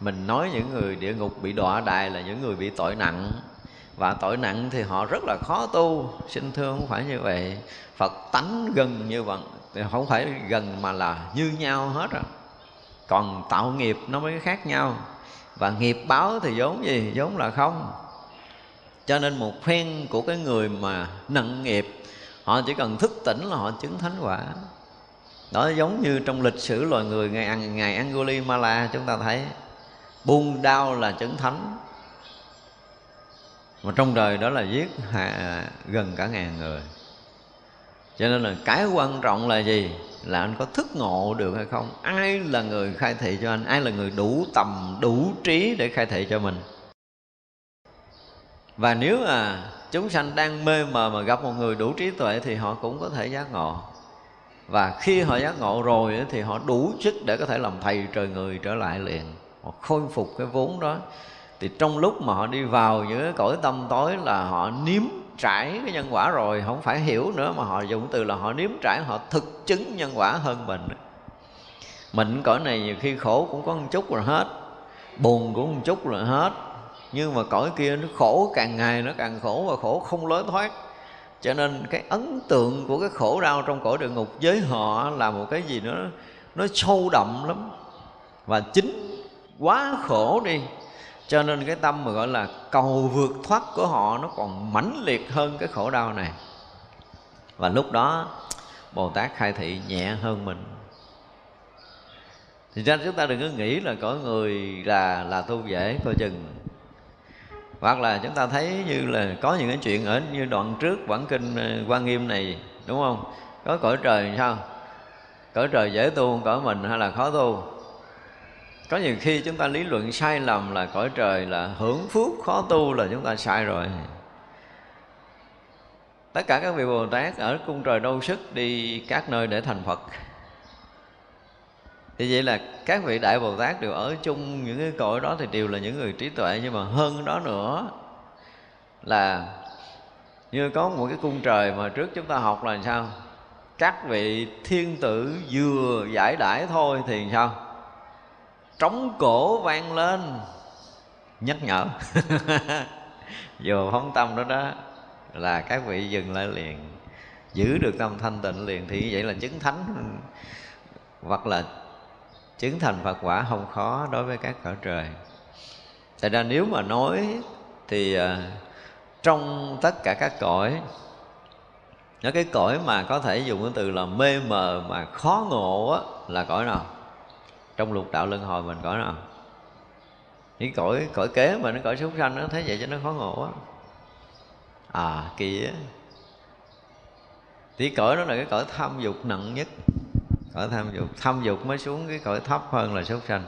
Mình 0.00 0.26
nói 0.26 0.50
những 0.52 0.74
người 0.74 0.96
địa 0.96 1.14
ngục 1.14 1.42
bị 1.42 1.52
đọa 1.52 1.80
đài 1.80 2.10
là 2.10 2.20
những 2.20 2.42
người 2.42 2.56
bị 2.56 2.70
tội 2.70 2.94
nặng. 2.94 3.32
Và 3.96 4.14
tội 4.14 4.36
nặng 4.36 4.68
thì 4.72 4.82
họ 4.82 5.04
rất 5.04 5.24
là 5.24 5.36
khó 5.42 5.66
tu 5.66 6.14
xin 6.28 6.52
thưa 6.52 6.72
không 6.72 6.86
phải 6.86 7.04
như 7.04 7.20
vậy. 7.20 7.58
Phật 7.96 8.12
tánh 8.32 8.72
gần 8.74 9.08
như 9.08 9.22
vậy 9.22 9.38
không 9.90 10.06
phải 10.06 10.26
gần 10.48 10.82
mà 10.82 10.92
là 10.92 11.30
như 11.34 11.52
nhau 11.58 11.88
hết 11.88 12.10
rồi 12.10 12.22
còn 13.10 13.42
tạo 13.48 13.70
nghiệp 13.70 13.96
nó 14.08 14.20
mới 14.20 14.40
khác 14.40 14.66
nhau. 14.66 14.96
Và 15.56 15.70
nghiệp 15.70 16.04
báo 16.08 16.40
thì 16.40 16.54
vốn 16.56 16.84
gì? 16.84 17.12
Vốn 17.14 17.36
là 17.36 17.50
không. 17.50 17.92
Cho 19.06 19.18
nên 19.18 19.38
một 19.38 19.52
phen 19.62 20.06
của 20.10 20.22
cái 20.22 20.36
người 20.36 20.68
mà 20.68 21.08
nặng 21.28 21.62
nghiệp, 21.62 21.86
họ 22.44 22.60
chỉ 22.66 22.74
cần 22.74 22.96
thức 22.96 23.22
tỉnh 23.24 23.40
là 23.44 23.56
họ 23.56 23.70
chứng 23.70 23.98
thánh 23.98 24.16
quả 24.20 24.40
đó 25.52 25.68
giống 25.68 26.02
như 26.02 26.18
trong 26.18 26.42
lịch 26.42 26.58
sử 26.58 26.84
loài 26.84 27.04
người 27.04 27.30
ngày 27.30 27.56
ngày 27.56 27.96
Angulimala 27.96 28.88
chúng 28.92 29.06
ta 29.06 29.16
thấy 29.16 29.42
buông 30.24 30.62
đau 30.62 30.94
là 30.94 31.12
chứng 31.12 31.36
thánh. 31.36 31.76
Mà 33.82 33.92
trong 33.96 34.14
đời 34.14 34.38
đó 34.38 34.50
là 34.50 34.62
giết 34.62 34.90
hạ, 35.10 35.64
gần 35.86 36.12
cả 36.16 36.26
ngàn 36.26 36.58
người. 36.58 36.80
Cho 38.18 38.28
nên 38.28 38.42
là 38.42 38.54
cái 38.64 38.86
quan 38.86 39.20
trọng 39.22 39.48
là 39.48 39.58
gì? 39.58 39.90
Là 40.24 40.40
anh 40.40 40.54
có 40.58 40.64
thức 40.64 40.86
ngộ 40.94 41.34
được 41.34 41.54
hay 41.56 41.66
không? 41.70 41.90
Ai 42.02 42.38
là 42.38 42.62
người 42.62 42.94
khai 42.94 43.14
thị 43.14 43.38
cho 43.42 43.50
anh? 43.50 43.64
Ai 43.64 43.80
là 43.80 43.90
người 43.90 44.10
đủ 44.10 44.46
tầm 44.54 44.98
đủ 45.00 45.32
trí 45.44 45.76
để 45.78 45.88
khai 45.88 46.06
thị 46.06 46.26
cho 46.30 46.38
mình? 46.38 46.60
Và 48.76 48.94
nếu 48.94 49.18
mà 49.18 49.70
chúng 49.90 50.10
sanh 50.10 50.34
đang 50.34 50.64
mê 50.64 50.84
mờ 50.84 51.10
mà 51.10 51.22
gặp 51.22 51.42
một 51.42 51.52
người 51.52 51.74
đủ 51.74 51.92
trí 51.92 52.10
tuệ 52.10 52.40
thì 52.40 52.54
họ 52.54 52.74
cũng 52.74 53.00
có 53.00 53.08
thể 53.08 53.26
giác 53.26 53.52
ngộ 53.52 53.82
và 54.70 54.94
khi 55.00 55.20
họ 55.20 55.36
giác 55.36 55.60
ngộ 55.60 55.82
rồi 55.82 56.26
thì 56.30 56.40
họ 56.40 56.58
đủ 56.66 56.92
sức 57.00 57.14
để 57.24 57.36
có 57.36 57.46
thể 57.46 57.58
làm 57.58 57.72
thầy 57.80 58.06
trời 58.12 58.28
người 58.28 58.58
trở 58.62 58.74
lại 58.74 58.98
liền. 58.98 59.22
Họ 59.64 59.72
khôi 59.80 60.02
phục 60.14 60.28
cái 60.38 60.46
vốn 60.46 60.80
đó. 60.80 60.96
Thì 61.60 61.70
trong 61.78 61.98
lúc 61.98 62.22
mà 62.22 62.34
họ 62.34 62.46
đi 62.46 62.62
vào 62.62 63.04
những 63.04 63.20
cái 63.20 63.32
cõi 63.32 63.56
tâm 63.62 63.86
tối 63.90 64.16
là 64.24 64.44
họ 64.44 64.70
nếm 64.70 65.02
trải 65.38 65.80
cái 65.84 65.92
nhân 65.92 66.06
quả 66.10 66.30
rồi, 66.30 66.62
không 66.66 66.82
phải 66.82 66.98
hiểu 66.98 67.32
nữa 67.36 67.54
mà 67.56 67.64
họ 67.64 67.82
dùng 67.82 68.08
từ 68.10 68.24
là 68.24 68.34
họ 68.34 68.52
nếm 68.52 68.70
trải, 68.82 69.00
họ 69.06 69.18
thực 69.30 69.66
chứng 69.66 69.96
nhân 69.96 70.10
quả 70.14 70.32
hơn 70.32 70.66
mình. 70.66 70.88
Mình 72.12 72.42
cõi 72.42 72.58
này 72.58 72.80
nhiều 72.80 72.94
khi 73.00 73.16
khổ 73.16 73.48
cũng 73.50 73.62
có 73.66 73.74
một 73.74 73.86
chút 73.90 74.14
rồi 74.14 74.22
hết, 74.22 74.46
buồn 75.18 75.54
cũng 75.54 75.74
một 75.74 75.80
chút 75.84 76.06
rồi 76.06 76.24
hết. 76.24 76.52
Nhưng 77.12 77.34
mà 77.34 77.42
cõi 77.50 77.70
kia 77.76 77.96
nó 77.96 78.08
khổ, 78.18 78.52
càng 78.54 78.76
ngày 78.76 79.02
nó 79.02 79.12
càng 79.18 79.40
khổ 79.42 79.64
và 79.68 79.76
khổ 79.76 80.00
không 80.00 80.26
lối 80.26 80.44
thoát 80.50 80.72
cho 81.40 81.54
nên 81.54 81.86
cái 81.90 82.04
ấn 82.08 82.40
tượng 82.48 82.84
của 82.88 83.00
cái 83.00 83.08
khổ 83.08 83.40
đau 83.40 83.62
trong 83.62 83.80
cõi 83.84 83.98
địa 84.00 84.08
ngục 84.08 84.34
với 84.42 84.60
họ 84.60 85.10
là 85.10 85.30
một 85.30 85.46
cái 85.50 85.62
gì 85.62 85.80
nó 85.80 85.94
nó 86.54 86.66
sâu 86.74 87.08
đậm 87.12 87.44
lắm. 87.48 87.70
Và 88.46 88.60
chính 88.60 89.22
quá 89.58 89.98
khổ 90.06 90.40
đi. 90.44 90.60
Cho 91.28 91.42
nên 91.42 91.64
cái 91.64 91.76
tâm 91.76 92.04
mà 92.04 92.10
gọi 92.10 92.28
là 92.28 92.48
cầu 92.70 93.10
vượt 93.14 93.30
thoát 93.44 93.62
của 93.74 93.86
họ 93.86 94.18
nó 94.18 94.28
còn 94.36 94.72
mãnh 94.72 95.02
liệt 95.04 95.32
hơn 95.32 95.56
cái 95.58 95.68
khổ 95.68 95.90
đau 95.90 96.12
này. 96.12 96.30
Và 97.56 97.68
lúc 97.68 97.92
đó, 97.92 98.28
bồ 98.92 99.10
tát 99.10 99.30
khai 99.36 99.52
thị 99.52 99.80
nhẹ 99.88 100.14
hơn 100.22 100.44
mình. 100.44 100.64
Thì 102.74 102.82
ra 102.82 102.98
chúng 103.04 103.14
ta 103.14 103.26
đừng 103.26 103.40
có 103.40 103.46
nghĩ 103.56 103.80
là 103.80 103.94
có 104.00 104.14
người 104.14 104.82
là 104.84 105.24
là 105.24 105.42
tu 105.42 105.66
dễ, 105.66 105.98
coi 106.04 106.14
chừng 106.18 106.44
hoặc 107.80 108.00
là 108.00 108.20
chúng 108.22 108.34
ta 108.34 108.46
thấy 108.46 108.84
như 108.86 109.06
là 109.06 109.34
có 109.40 109.54
những 109.54 109.68
cái 109.68 109.78
chuyện 109.82 110.06
ở 110.06 110.22
như 110.32 110.44
đoạn 110.44 110.74
trước 110.80 111.08
bản 111.08 111.26
kinh 111.28 111.56
ờ, 111.56 111.84
quan 111.88 112.04
nghiêm 112.04 112.28
này, 112.28 112.58
đúng 112.86 112.98
không? 112.98 113.24
Có 113.64 113.76
cõi 113.76 113.96
trời 114.02 114.34
sao? 114.38 114.58
Cõi 115.54 115.68
trời 115.68 115.92
dễ 115.92 116.10
tu, 116.10 116.40
cõi 116.44 116.60
mình 116.60 116.84
hay 116.88 116.98
là 116.98 117.10
khó 117.10 117.30
tu? 117.30 117.64
Có 118.90 118.96
nhiều 118.96 119.16
khi 119.20 119.42
chúng 119.44 119.56
ta 119.56 119.66
lý 119.66 119.84
luận 119.84 120.12
sai 120.12 120.40
lầm 120.40 120.74
là 120.74 120.86
cõi 120.86 121.10
trời 121.14 121.46
là 121.46 121.70
hưởng 121.78 122.08
phước, 122.08 122.44
khó 122.44 122.64
tu 122.68 122.94
là 122.94 123.06
chúng 123.10 123.24
ta 123.24 123.36
sai 123.36 123.64
rồi. 123.64 123.86
Tất 126.32 126.46
cả 126.46 126.60
các 126.60 126.74
vị 126.74 126.84
bồ 126.84 127.06
tát 127.06 127.36
ở 127.38 127.58
cung 127.66 127.82
trời 127.82 128.00
đâu 128.00 128.20
sức 128.20 128.54
đi 128.54 128.98
các 129.08 129.30
nơi 129.30 129.46
để 129.46 129.60
thành 129.60 129.82
phật 129.86 130.00
thì 132.20 132.32
vậy 132.32 132.42
là 132.42 132.60
các 132.86 133.04
vị 133.04 133.18
đại 133.18 133.40
bồ 133.40 133.56
tát 133.56 133.80
đều 133.80 133.92
ở 133.92 134.16
chung 134.22 134.64
những 134.64 134.78
cái 134.78 134.92
cõi 134.98 135.20
đó 135.20 135.36
thì 135.38 135.46
đều 135.46 135.68
là 135.68 135.78
những 135.78 135.98
người 135.98 136.12
trí 136.12 136.28
tuệ, 136.28 136.60
nhưng 136.62 136.72
mà 136.72 136.84
hơn 136.84 137.24
đó 137.24 137.40
nữa 137.44 137.88
là 139.02 139.46
như 140.52 140.70
có 140.70 140.88
một 140.88 141.06
cái 141.08 141.18
cung 141.22 141.40
trời 141.42 141.72
mà 141.72 141.88
trước 141.88 142.10
chúng 142.14 142.26
ta 142.26 142.38
học 142.38 142.64
là 142.64 142.78
sao? 142.84 143.06
Các 143.78 144.08
vị 144.08 144.48
thiên 144.64 144.96
tử 144.96 145.34
vừa 145.50 146.06
giải 146.12 146.36
đãi 146.38 146.66
thôi 146.66 147.00
thì 147.06 147.26
sao? 147.32 147.54
Trống 148.78 149.16
cổ 149.18 149.62
vang 149.62 149.92
lên, 149.92 150.20
nhắc 151.40 151.56
nhở. 151.62 151.86
Vừa 153.64 153.88
phóng 153.92 154.12
tâm 154.14 154.36
đó 154.36 154.44
đó 154.44 154.72
là 155.34 155.60
các 155.60 155.82
vị 155.86 156.10
dừng 156.10 156.32
lại 156.32 156.46
liền, 156.46 156.78
giữ 157.54 157.78
được 157.78 157.94
tâm 157.98 158.18
thanh 158.18 158.38
tịnh 158.42 158.66
liền 158.66 158.88
thì 158.88 159.08
vậy 159.12 159.22
là 159.22 159.32
chứng 159.32 159.58
thánh 159.58 159.84
hoặc 161.22 161.46
là 161.46 161.62
chứng 162.60 162.78
thành 162.78 162.98
phật 163.04 163.18
quả 163.22 163.46
không 163.48 163.66
khó 163.72 164.08
đối 164.12 164.24
với 164.24 164.36
các 164.36 164.56
cõi 164.64 164.74
trời. 164.82 165.08
Tại 166.20 166.30
ra 166.30 166.42
nếu 166.42 166.64
mà 166.64 166.82
nói 166.82 167.40
thì 167.88 168.14
à, 168.14 168.38
trong 169.22 169.76
tất 169.82 170.02
cả 170.02 170.14
các 170.14 170.32
cõi 170.40 170.80
nó 172.22 172.30
cái 172.30 172.44
cõi 172.44 172.80
mà 172.84 173.02
có 173.02 173.18
thể 173.18 173.38
dùng 173.38 173.62
cái 173.62 173.72
từ 173.74 173.90
là 173.90 174.06
mê 174.06 174.40
mờ 174.40 174.84
mà 174.88 175.04
khó 175.04 175.46
ngộ 175.50 175.90
á, 175.90 176.00
là 176.28 176.44
cõi 176.44 176.64
nào? 176.64 176.86
Trong 177.76 177.92
lục 177.92 178.10
đạo 178.12 178.26
luân 178.26 178.42
hồi 178.42 178.62
mình 178.62 178.78
cõi 178.82 178.98
nào? 178.98 179.14
Cái 180.58 180.72
cõi 180.76 181.08
cõi 181.12 181.28
kế 181.28 181.58
mà 181.62 181.72
nó 181.72 181.80
cõi 181.84 181.96
súc 181.96 182.12
sanh 182.18 182.34
nó 182.36 182.46
thấy 182.46 182.64
vậy 182.66 182.78
cho 182.80 182.86
nó 182.86 182.96
khó 183.02 183.12
ngộ 183.12 183.42
á. 183.42 183.50
À 184.92 185.30
kỳ 185.36 185.64
á 185.64 185.72
thì 187.78 187.90
cõi 187.90 188.16
đó 188.16 188.24
là 188.24 188.36
cái 188.36 188.44
cõi 188.44 188.64
tham 188.76 189.00
dục 189.00 189.24
nặng 189.24 189.54
nhất 189.54 189.68
cõi 190.54 190.68
tham 190.70 190.90
dục. 190.92 191.08
Tham 191.20 191.42
dục 191.42 191.66
mới 191.66 191.78
xuống 191.78 192.08
cái 192.08 192.18
cõi 192.18 192.40
thấp 192.40 192.62
hơn 192.70 192.94
là 192.94 193.04
súc 193.04 193.20
sanh. 193.28 193.44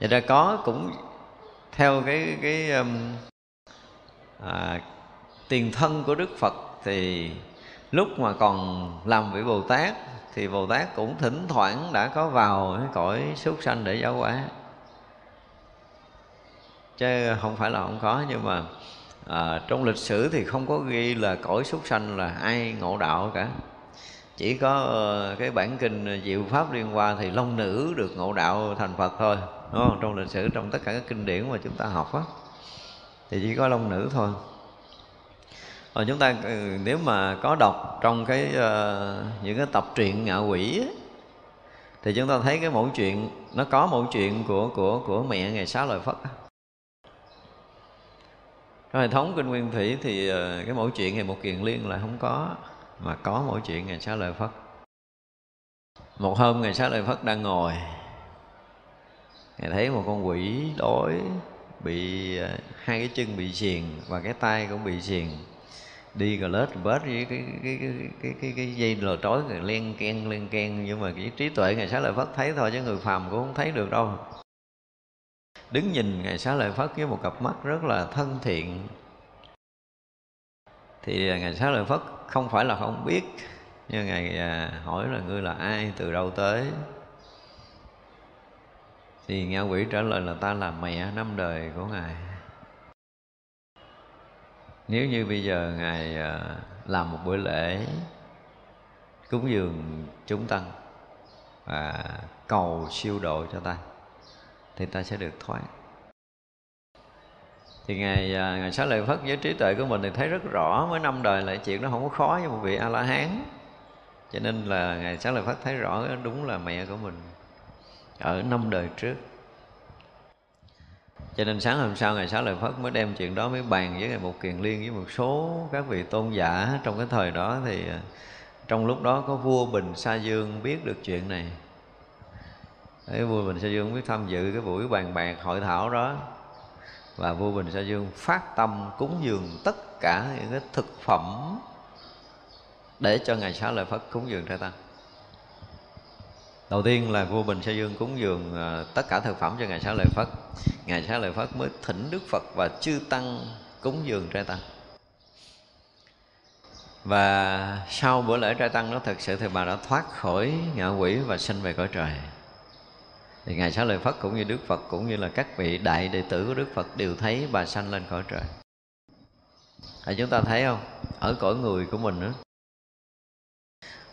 Vậy 0.00 0.08
ra 0.08 0.20
có 0.20 0.62
cũng 0.64 0.90
theo 1.72 2.02
cái 2.06 2.36
cái 2.42 2.70
um, 2.70 2.88
à, 4.46 4.80
tiền 5.48 5.72
thân 5.72 6.04
của 6.06 6.14
đức 6.14 6.38
phật 6.38 6.54
thì 6.84 7.30
lúc 7.90 8.08
mà 8.18 8.32
còn 8.32 8.90
làm 9.04 9.32
vị 9.32 9.42
bồ 9.42 9.62
tát 9.62 9.94
thì 10.34 10.48
bồ 10.48 10.66
tát 10.66 10.96
cũng 10.96 11.18
thỉnh 11.18 11.46
thoảng 11.48 11.88
đã 11.92 12.08
có 12.08 12.28
vào 12.28 12.76
cái 12.78 12.88
cõi 12.92 13.22
súc 13.36 13.58
sanh 13.62 13.84
để 13.84 13.94
giáo 13.94 14.14
hóa. 14.14 14.44
Chứ 16.96 17.34
không 17.40 17.56
phải 17.56 17.70
là 17.70 17.80
không 17.80 17.98
có 18.02 18.24
nhưng 18.28 18.44
mà 18.44 18.62
à, 19.26 19.60
trong 19.68 19.84
lịch 19.84 19.96
sử 19.96 20.28
thì 20.28 20.44
không 20.44 20.66
có 20.66 20.78
ghi 20.78 21.14
là 21.14 21.34
cõi 21.34 21.64
súc 21.64 21.86
sanh 21.86 22.16
là 22.16 22.36
ai 22.42 22.76
ngộ 22.80 22.96
đạo 22.96 23.30
cả 23.34 23.48
chỉ 24.40 24.54
có 24.54 24.74
ờ, 24.74 25.36
cái 25.38 25.50
bản 25.50 25.76
kinh 25.78 26.06
ờ, 26.06 26.16
diệu 26.24 26.42
pháp 26.50 26.72
liên 26.72 26.86
hoa 26.86 27.16
thì 27.18 27.30
long 27.30 27.56
nữ 27.56 27.94
được 27.96 28.16
ngộ 28.16 28.32
đạo 28.32 28.74
thành 28.78 28.94
phật 28.96 29.12
thôi 29.18 29.36
đúng 29.72 29.82
không? 29.82 29.98
Trong 30.00 30.16
lịch 30.16 30.28
sử 30.28 30.48
trong 30.48 30.70
tất 30.70 30.78
cả 30.84 30.92
các 30.92 31.02
kinh 31.08 31.26
điển 31.26 31.50
mà 31.50 31.58
chúng 31.64 31.72
ta 31.72 31.84
học 31.86 32.14
á 32.14 32.20
thì 33.30 33.38
chỉ 33.42 33.54
có 33.54 33.68
long 33.68 33.90
nữ 33.90 34.08
thôi. 34.12 34.30
Rồi 35.94 36.04
chúng 36.08 36.18
ta 36.18 36.34
ừ, 36.44 36.78
nếu 36.84 36.98
mà 37.04 37.36
có 37.42 37.56
đọc 37.60 37.98
trong 38.02 38.24
cái 38.26 38.46
uh, 38.48 39.44
những 39.44 39.56
cái 39.56 39.66
tập 39.72 39.84
truyện 39.94 40.24
ngạ 40.24 40.38
quỷ 40.38 40.78
ấy, 40.78 40.94
thì 42.02 42.12
chúng 42.12 42.28
ta 42.28 42.38
thấy 42.42 42.58
cái 42.58 42.70
mẫu 42.70 42.90
chuyện 42.94 43.28
nó 43.54 43.64
có 43.64 43.86
mẫu 43.86 44.06
chuyện 44.12 44.44
của 44.48 44.68
của 44.68 44.98
của 45.06 45.22
mẹ 45.22 45.50
ngày 45.50 45.66
xá 45.66 45.84
lợi 45.84 46.00
phất 46.00 46.16
trong 48.92 49.02
hệ 49.02 49.08
thống 49.08 49.32
kinh 49.36 49.46
nguyên 49.46 49.70
thủy 49.72 49.98
thì 50.02 50.32
uh, 50.32 50.36
cái 50.66 50.74
mẫu 50.74 50.90
chuyện 50.90 51.14
ngày 51.14 51.24
một 51.24 51.42
kiền 51.42 51.62
liên 51.62 51.88
là 51.88 51.98
không 51.98 52.16
có 52.18 52.48
mà 53.02 53.14
có 53.14 53.44
mỗi 53.46 53.60
chuyện 53.64 53.86
ngày 53.86 54.00
Xá 54.00 54.14
lời 54.14 54.32
phất. 54.32 54.50
Một 56.18 56.38
hôm 56.38 56.60
ngày 56.60 56.74
Xá 56.74 56.88
lời 56.88 57.02
phất 57.02 57.24
đang 57.24 57.42
ngồi 57.42 57.74
ngài 59.60 59.70
thấy 59.70 59.90
một 59.90 60.02
con 60.06 60.26
quỷ 60.26 60.72
đói 60.76 61.20
bị 61.84 62.38
à, 62.38 62.58
hai 62.84 62.98
cái 62.98 63.10
chân 63.14 63.36
bị 63.36 63.52
xiềng 63.52 63.84
và 64.08 64.20
cái 64.20 64.32
tay 64.32 64.66
cũng 64.70 64.84
bị 64.84 65.00
xiềng 65.00 65.28
đi 66.14 66.38
cà 66.40 66.48
lết 66.48 66.68
bết 66.84 67.02
với 67.02 67.26
cái 67.30 67.44
cái 67.62 67.78
cái 67.80 67.92
cái 68.22 68.34
cái, 68.40 68.52
cái 68.56 68.74
dây 68.74 68.96
lò 68.96 69.16
trói 69.16 69.42
rồi 69.48 69.60
len 69.60 69.94
ken 69.98 70.30
len 70.30 70.48
ken. 70.48 70.84
Nhưng 70.84 71.00
mà 71.00 71.12
cái 71.16 71.32
trí 71.36 71.48
tuệ 71.48 71.74
ngày 71.74 71.88
sáng 71.88 72.02
lợi 72.02 72.12
phất 72.12 72.28
thấy 72.34 72.52
thôi 72.52 72.70
chứ 72.72 72.82
người 72.82 72.96
phàm 72.96 73.30
cũng 73.30 73.44
không 73.44 73.54
thấy 73.54 73.70
được 73.70 73.90
đâu. 73.90 74.18
Đứng 75.70 75.92
nhìn 75.92 76.22
ngày 76.22 76.38
sáng 76.38 76.58
lợi 76.58 76.72
phất 76.72 76.96
với 76.96 77.06
một 77.06 77.20
cặp 77.22 77.42
mắt 77.42 77.54
rất 77.64 77.84
là 77.84 78.06
thân 78.06 78.38
thiện. 78.42 78.88
Thì 81.02 81.30
à, 81.30 81.38
ngày 81.38 81.54
sáng 81.54 81.72
lợi 81.72 81.84
phất 81.84 82.00
không 82.30 82.48
phải 82.48 82.64
là 82.64 82.76
không 82.76 83.04
biết. 83.04 83.24
Nhưng 83.88 84.06
ngài 84.06 84.38
à, 84.38 84.80
hỏi 84.84 85.08
là 85.08 85.20
ngươi 85.20 85.42
là 85.42 85.52
ai, 85.52 85.92
từ 85.96 86.12
đâu 86.12 86.30
tới? 86.30 86.66
Thì 89.26 89.46
ngạ 89.46 89.60
quỷ 89.60 89.86
trả 89.90 90.02
lời 90.02 90.20
là 90.20 90.34
ta 90.34 90.54
là 90.54 90.70
mẹ 90.70 91.10
năm 91.10 91.36
đời 91.36 91.70
của 91.76 91.86
ngài. 91.86 92.14
Nếu 94.88 95.06
như 95.06 95.26
bây 95.26 95.44
giờ 95.44 95.74
ngài 95.78 96.16
à, 96.16 96.40
làm 96.86 97.12
một 97.12 97.18
buổi 97.24 97.38
lễ 97.38 97.86
cúng 99.30 99.50
dường 99.50 100.06
chúng 100.26 100.46
tăng 100.46 100.72
và 101.64 102.04
cầu 102.46 102.88
siêu 102.90 103.18
độ 103.18 103.46
cho 103.52 103.60
ta, 103.60 103.76
thì 104.76 104.86
ta 104.86 105.02
sẽ 105.02 105.16
được 105.16 105.32
thoát 105.40 105.60
thì 107.86 107.98
ngài 107.98 108.34
à, 108.34 108.56
ngài 108.56 108.72
xá 108.72 108.84
lợi 108.84 109.04
phất 109.04 109.22
với 109.22 109.36
trí 109.36 109.52
tuệ 109.52 109.74
của 109.74 109.84
mình 109.84 110.02
thì 110.02 110.10
thấy 110.10 110.28
rất 110.28 110.42
rõ 110.52 110.86
mới 110.90 111.00
năm 111.00 111.22
đời 111.22 111.42
lại 111.42 111.58
chuyện 111.64 111.82
nó 111.82 111.90
không 111.90 112.02
có 112.02 112.16
khó 112.16 112.38
với 112.40 112.48
một 112.48 112.58
vị 112.62 112.76
a 112.76 112.88
la 112.88 113.02
hán 113.02 113.44
cho 114.32 114.38
nên 114.40 114.64
là 114.64 114.96
ngài 114.96 115.18
xá 115.18 115.30
lợi 115.30 115.42
phất 115.42 115.56
thấy 115.64 115.76
rõ 115.76 116.04
đúng 116.22 116.46
là 116.46 116.58
mẹ 116.58 116.86
của 116.86 116.96
mình 116.96 117.14
ở 118.18 118.42
năm 118.42 118.70
đời 118.70 118.88
trước. 118.96 119.14
Cho 121.36 121.44
nên 121.44 121.60
sáng 121.60 121.78
hôm 121.78 121.96
sau 121.96 122.14
ngày 122.14 122.28
sáu 122.28 122.42
lời 122.42 122.56
phất 122.60 122.78
mới 122.78 122.90
đem 122.90 123.14
chuyện 123.14 123.34
đó 123.34 123.48
mới 123.48 123.62
bàn 123.62 123.96
với 124.00 124.08
ngài 124.08 124.18
một 124.18 124.40
kiền 124.40 124.58
liên 124.58 124.80
với 124.80 124.90
một 124.90 125.10
số 125.10 125.60
các 125.72 125.86
vị 125.88 126.02
tôn 126.02 126.30
giả 126.30 126.78
trong 126.84 126.98
cái 126.98 127.06
thời 127.10 127.30
đó. 127.30 127.58
Thì 127.66 127.88
à, 127.88 128.00
trong 128.68 128.86
lúc 128.86 129.02
đó 129.02 129.24
có 129.26 129.36
vua 129.36 129.66
bình 129.66 129.92
sa 129.94 130.14
dương 130.14 130.62
biết 130.62 130.84
được 130.84 130.96
chuyện 131.04 131.28
này. 131.28 131.46
Đấy, 133.08 133.24
vua 133.24 133.46
bình 133.46 133.60
sa 133.60 133.68
dương 133.68 133.94
biết 133.94 134.02
tham 134.06 134.26
dự 134.28 134.50
cái 134.52 134.60
buổi 134.60 134.88
bàn 134.88 135.14
bạc 135.14 135.36
hội 135.42 135.60
thảo 135.60 135.90
đó 135.90 136.16
và 137.20 137.32
vua 137.32 137.50
bình 137.50 137.70
sa 137.72 137.80
dương 137.80 138.08
phát 138.14 138.56
tâm 138.56 138.90
cúng 138.98 139.20
dường 139.22 139.58
tất 139.64 140.00
cả 140.00 140.26
những 140.36 140.50
cái 140.50 140.60
thực 140.72 141.00
phẩm 141.02 141.56
để 143.00 143.18
cho 143.18 143.36
ngày 143.36 143.54
sáu 143.54 143.72
lợi 143.72 143.84
phất 143.84 144.00
cúng 144.10 144.30
dường 144.30 144.44
trai 144.46 144.58
tăng 144.58 144.72
đầu 146.70 146.82
tiên 146.82 147.12
là 147.12 147.24
vua 147.24 147.42
bình 147.42 147.62
sa 147.62 147.72
dương 147.72 147.94
cúng 147.98 148.18
dường 148.18 148.54
à, 148.54 148.84
tất 148.94 149.08
cả 149.08 149.20
thực 149.20 149.38
phẩm 149.38 149.56
cho 149.60 149.66
ngài 149.66 149.80
xá 149.80 149.92
lợi 149.92 150.06
phất. 150.14 150.28
Ngài 150.86 151.02
xá 151.02 151.18
lợi 151.18 151.32
phất 151.32 151.56
mới 151.56 151.68
thỉnh 151.82 152.08
đức 152.10 152.22
phật 152.28 152.42
và 152.56 152.68
chư 152.80 153.00
tăng 153.08 153.46
cúng 153.80 154.02
dường 154.04 154.28
trai 154.28 154.44
tăng 154.44 154.58
và 157.04 157.86
sau 157.90 158.22
bữa 158.22 158.36
lễ 158.36 158.54
trai 158.54 158.68
tăng 158.68 158.92
đó 158.92 159.00
thật 159.04 159.20
sự 159.20 159.36
thì 159.36 159.48
bà 159.48 159.64
đã 159.64 159.76
thoát 159.88 160.10
khỏi 160.10 160.54
ngạ 160.74 160.88
quỷ 160.88 161.16
và 161.16 161.38
sinh 161.38 161.62
về 161.62 161.72
cõi 161.72 161.88
trời 161.92 162.10
thì 163.44 163.54
ngài 163.54 163.72
xá 163.72 163.84
lợi 163.84 163.98
phất 163.98 164.14
cũng 164.20 164.36
như 164.36 164.44
đức 164.44 164.66
phật 164.66 164.80
cũng 164.88 165.08
như 165.08 165.16
là 165.16 165.28
các 165.28 165.56
vị 165.56 165.78
đại 165.78 166.08
đệ 166.08 166.22
tử 166.22 166.46
của 166.46 166.54
đức 166.54 166.68
phật 166.74 166.96
đều 166.96 167.16
thấy 167.16 167.48
bà 167.52 167.66
sanh 167.66 167.90
lên 167.90 168.02
khỏi 168.08 168.22
trời. 168.28 168.42
À, 170.04 170.12
chúng 170.18 170.30
ta 170.30 170.40
thấy 170.40 170.64
không? 170.64 170.80
Ở 171.20 171.34
cõi 171.34 171.54
người 171.54 171.86
của 171.86 171.98
mình 171.98 172.20
đó 172.20 172.28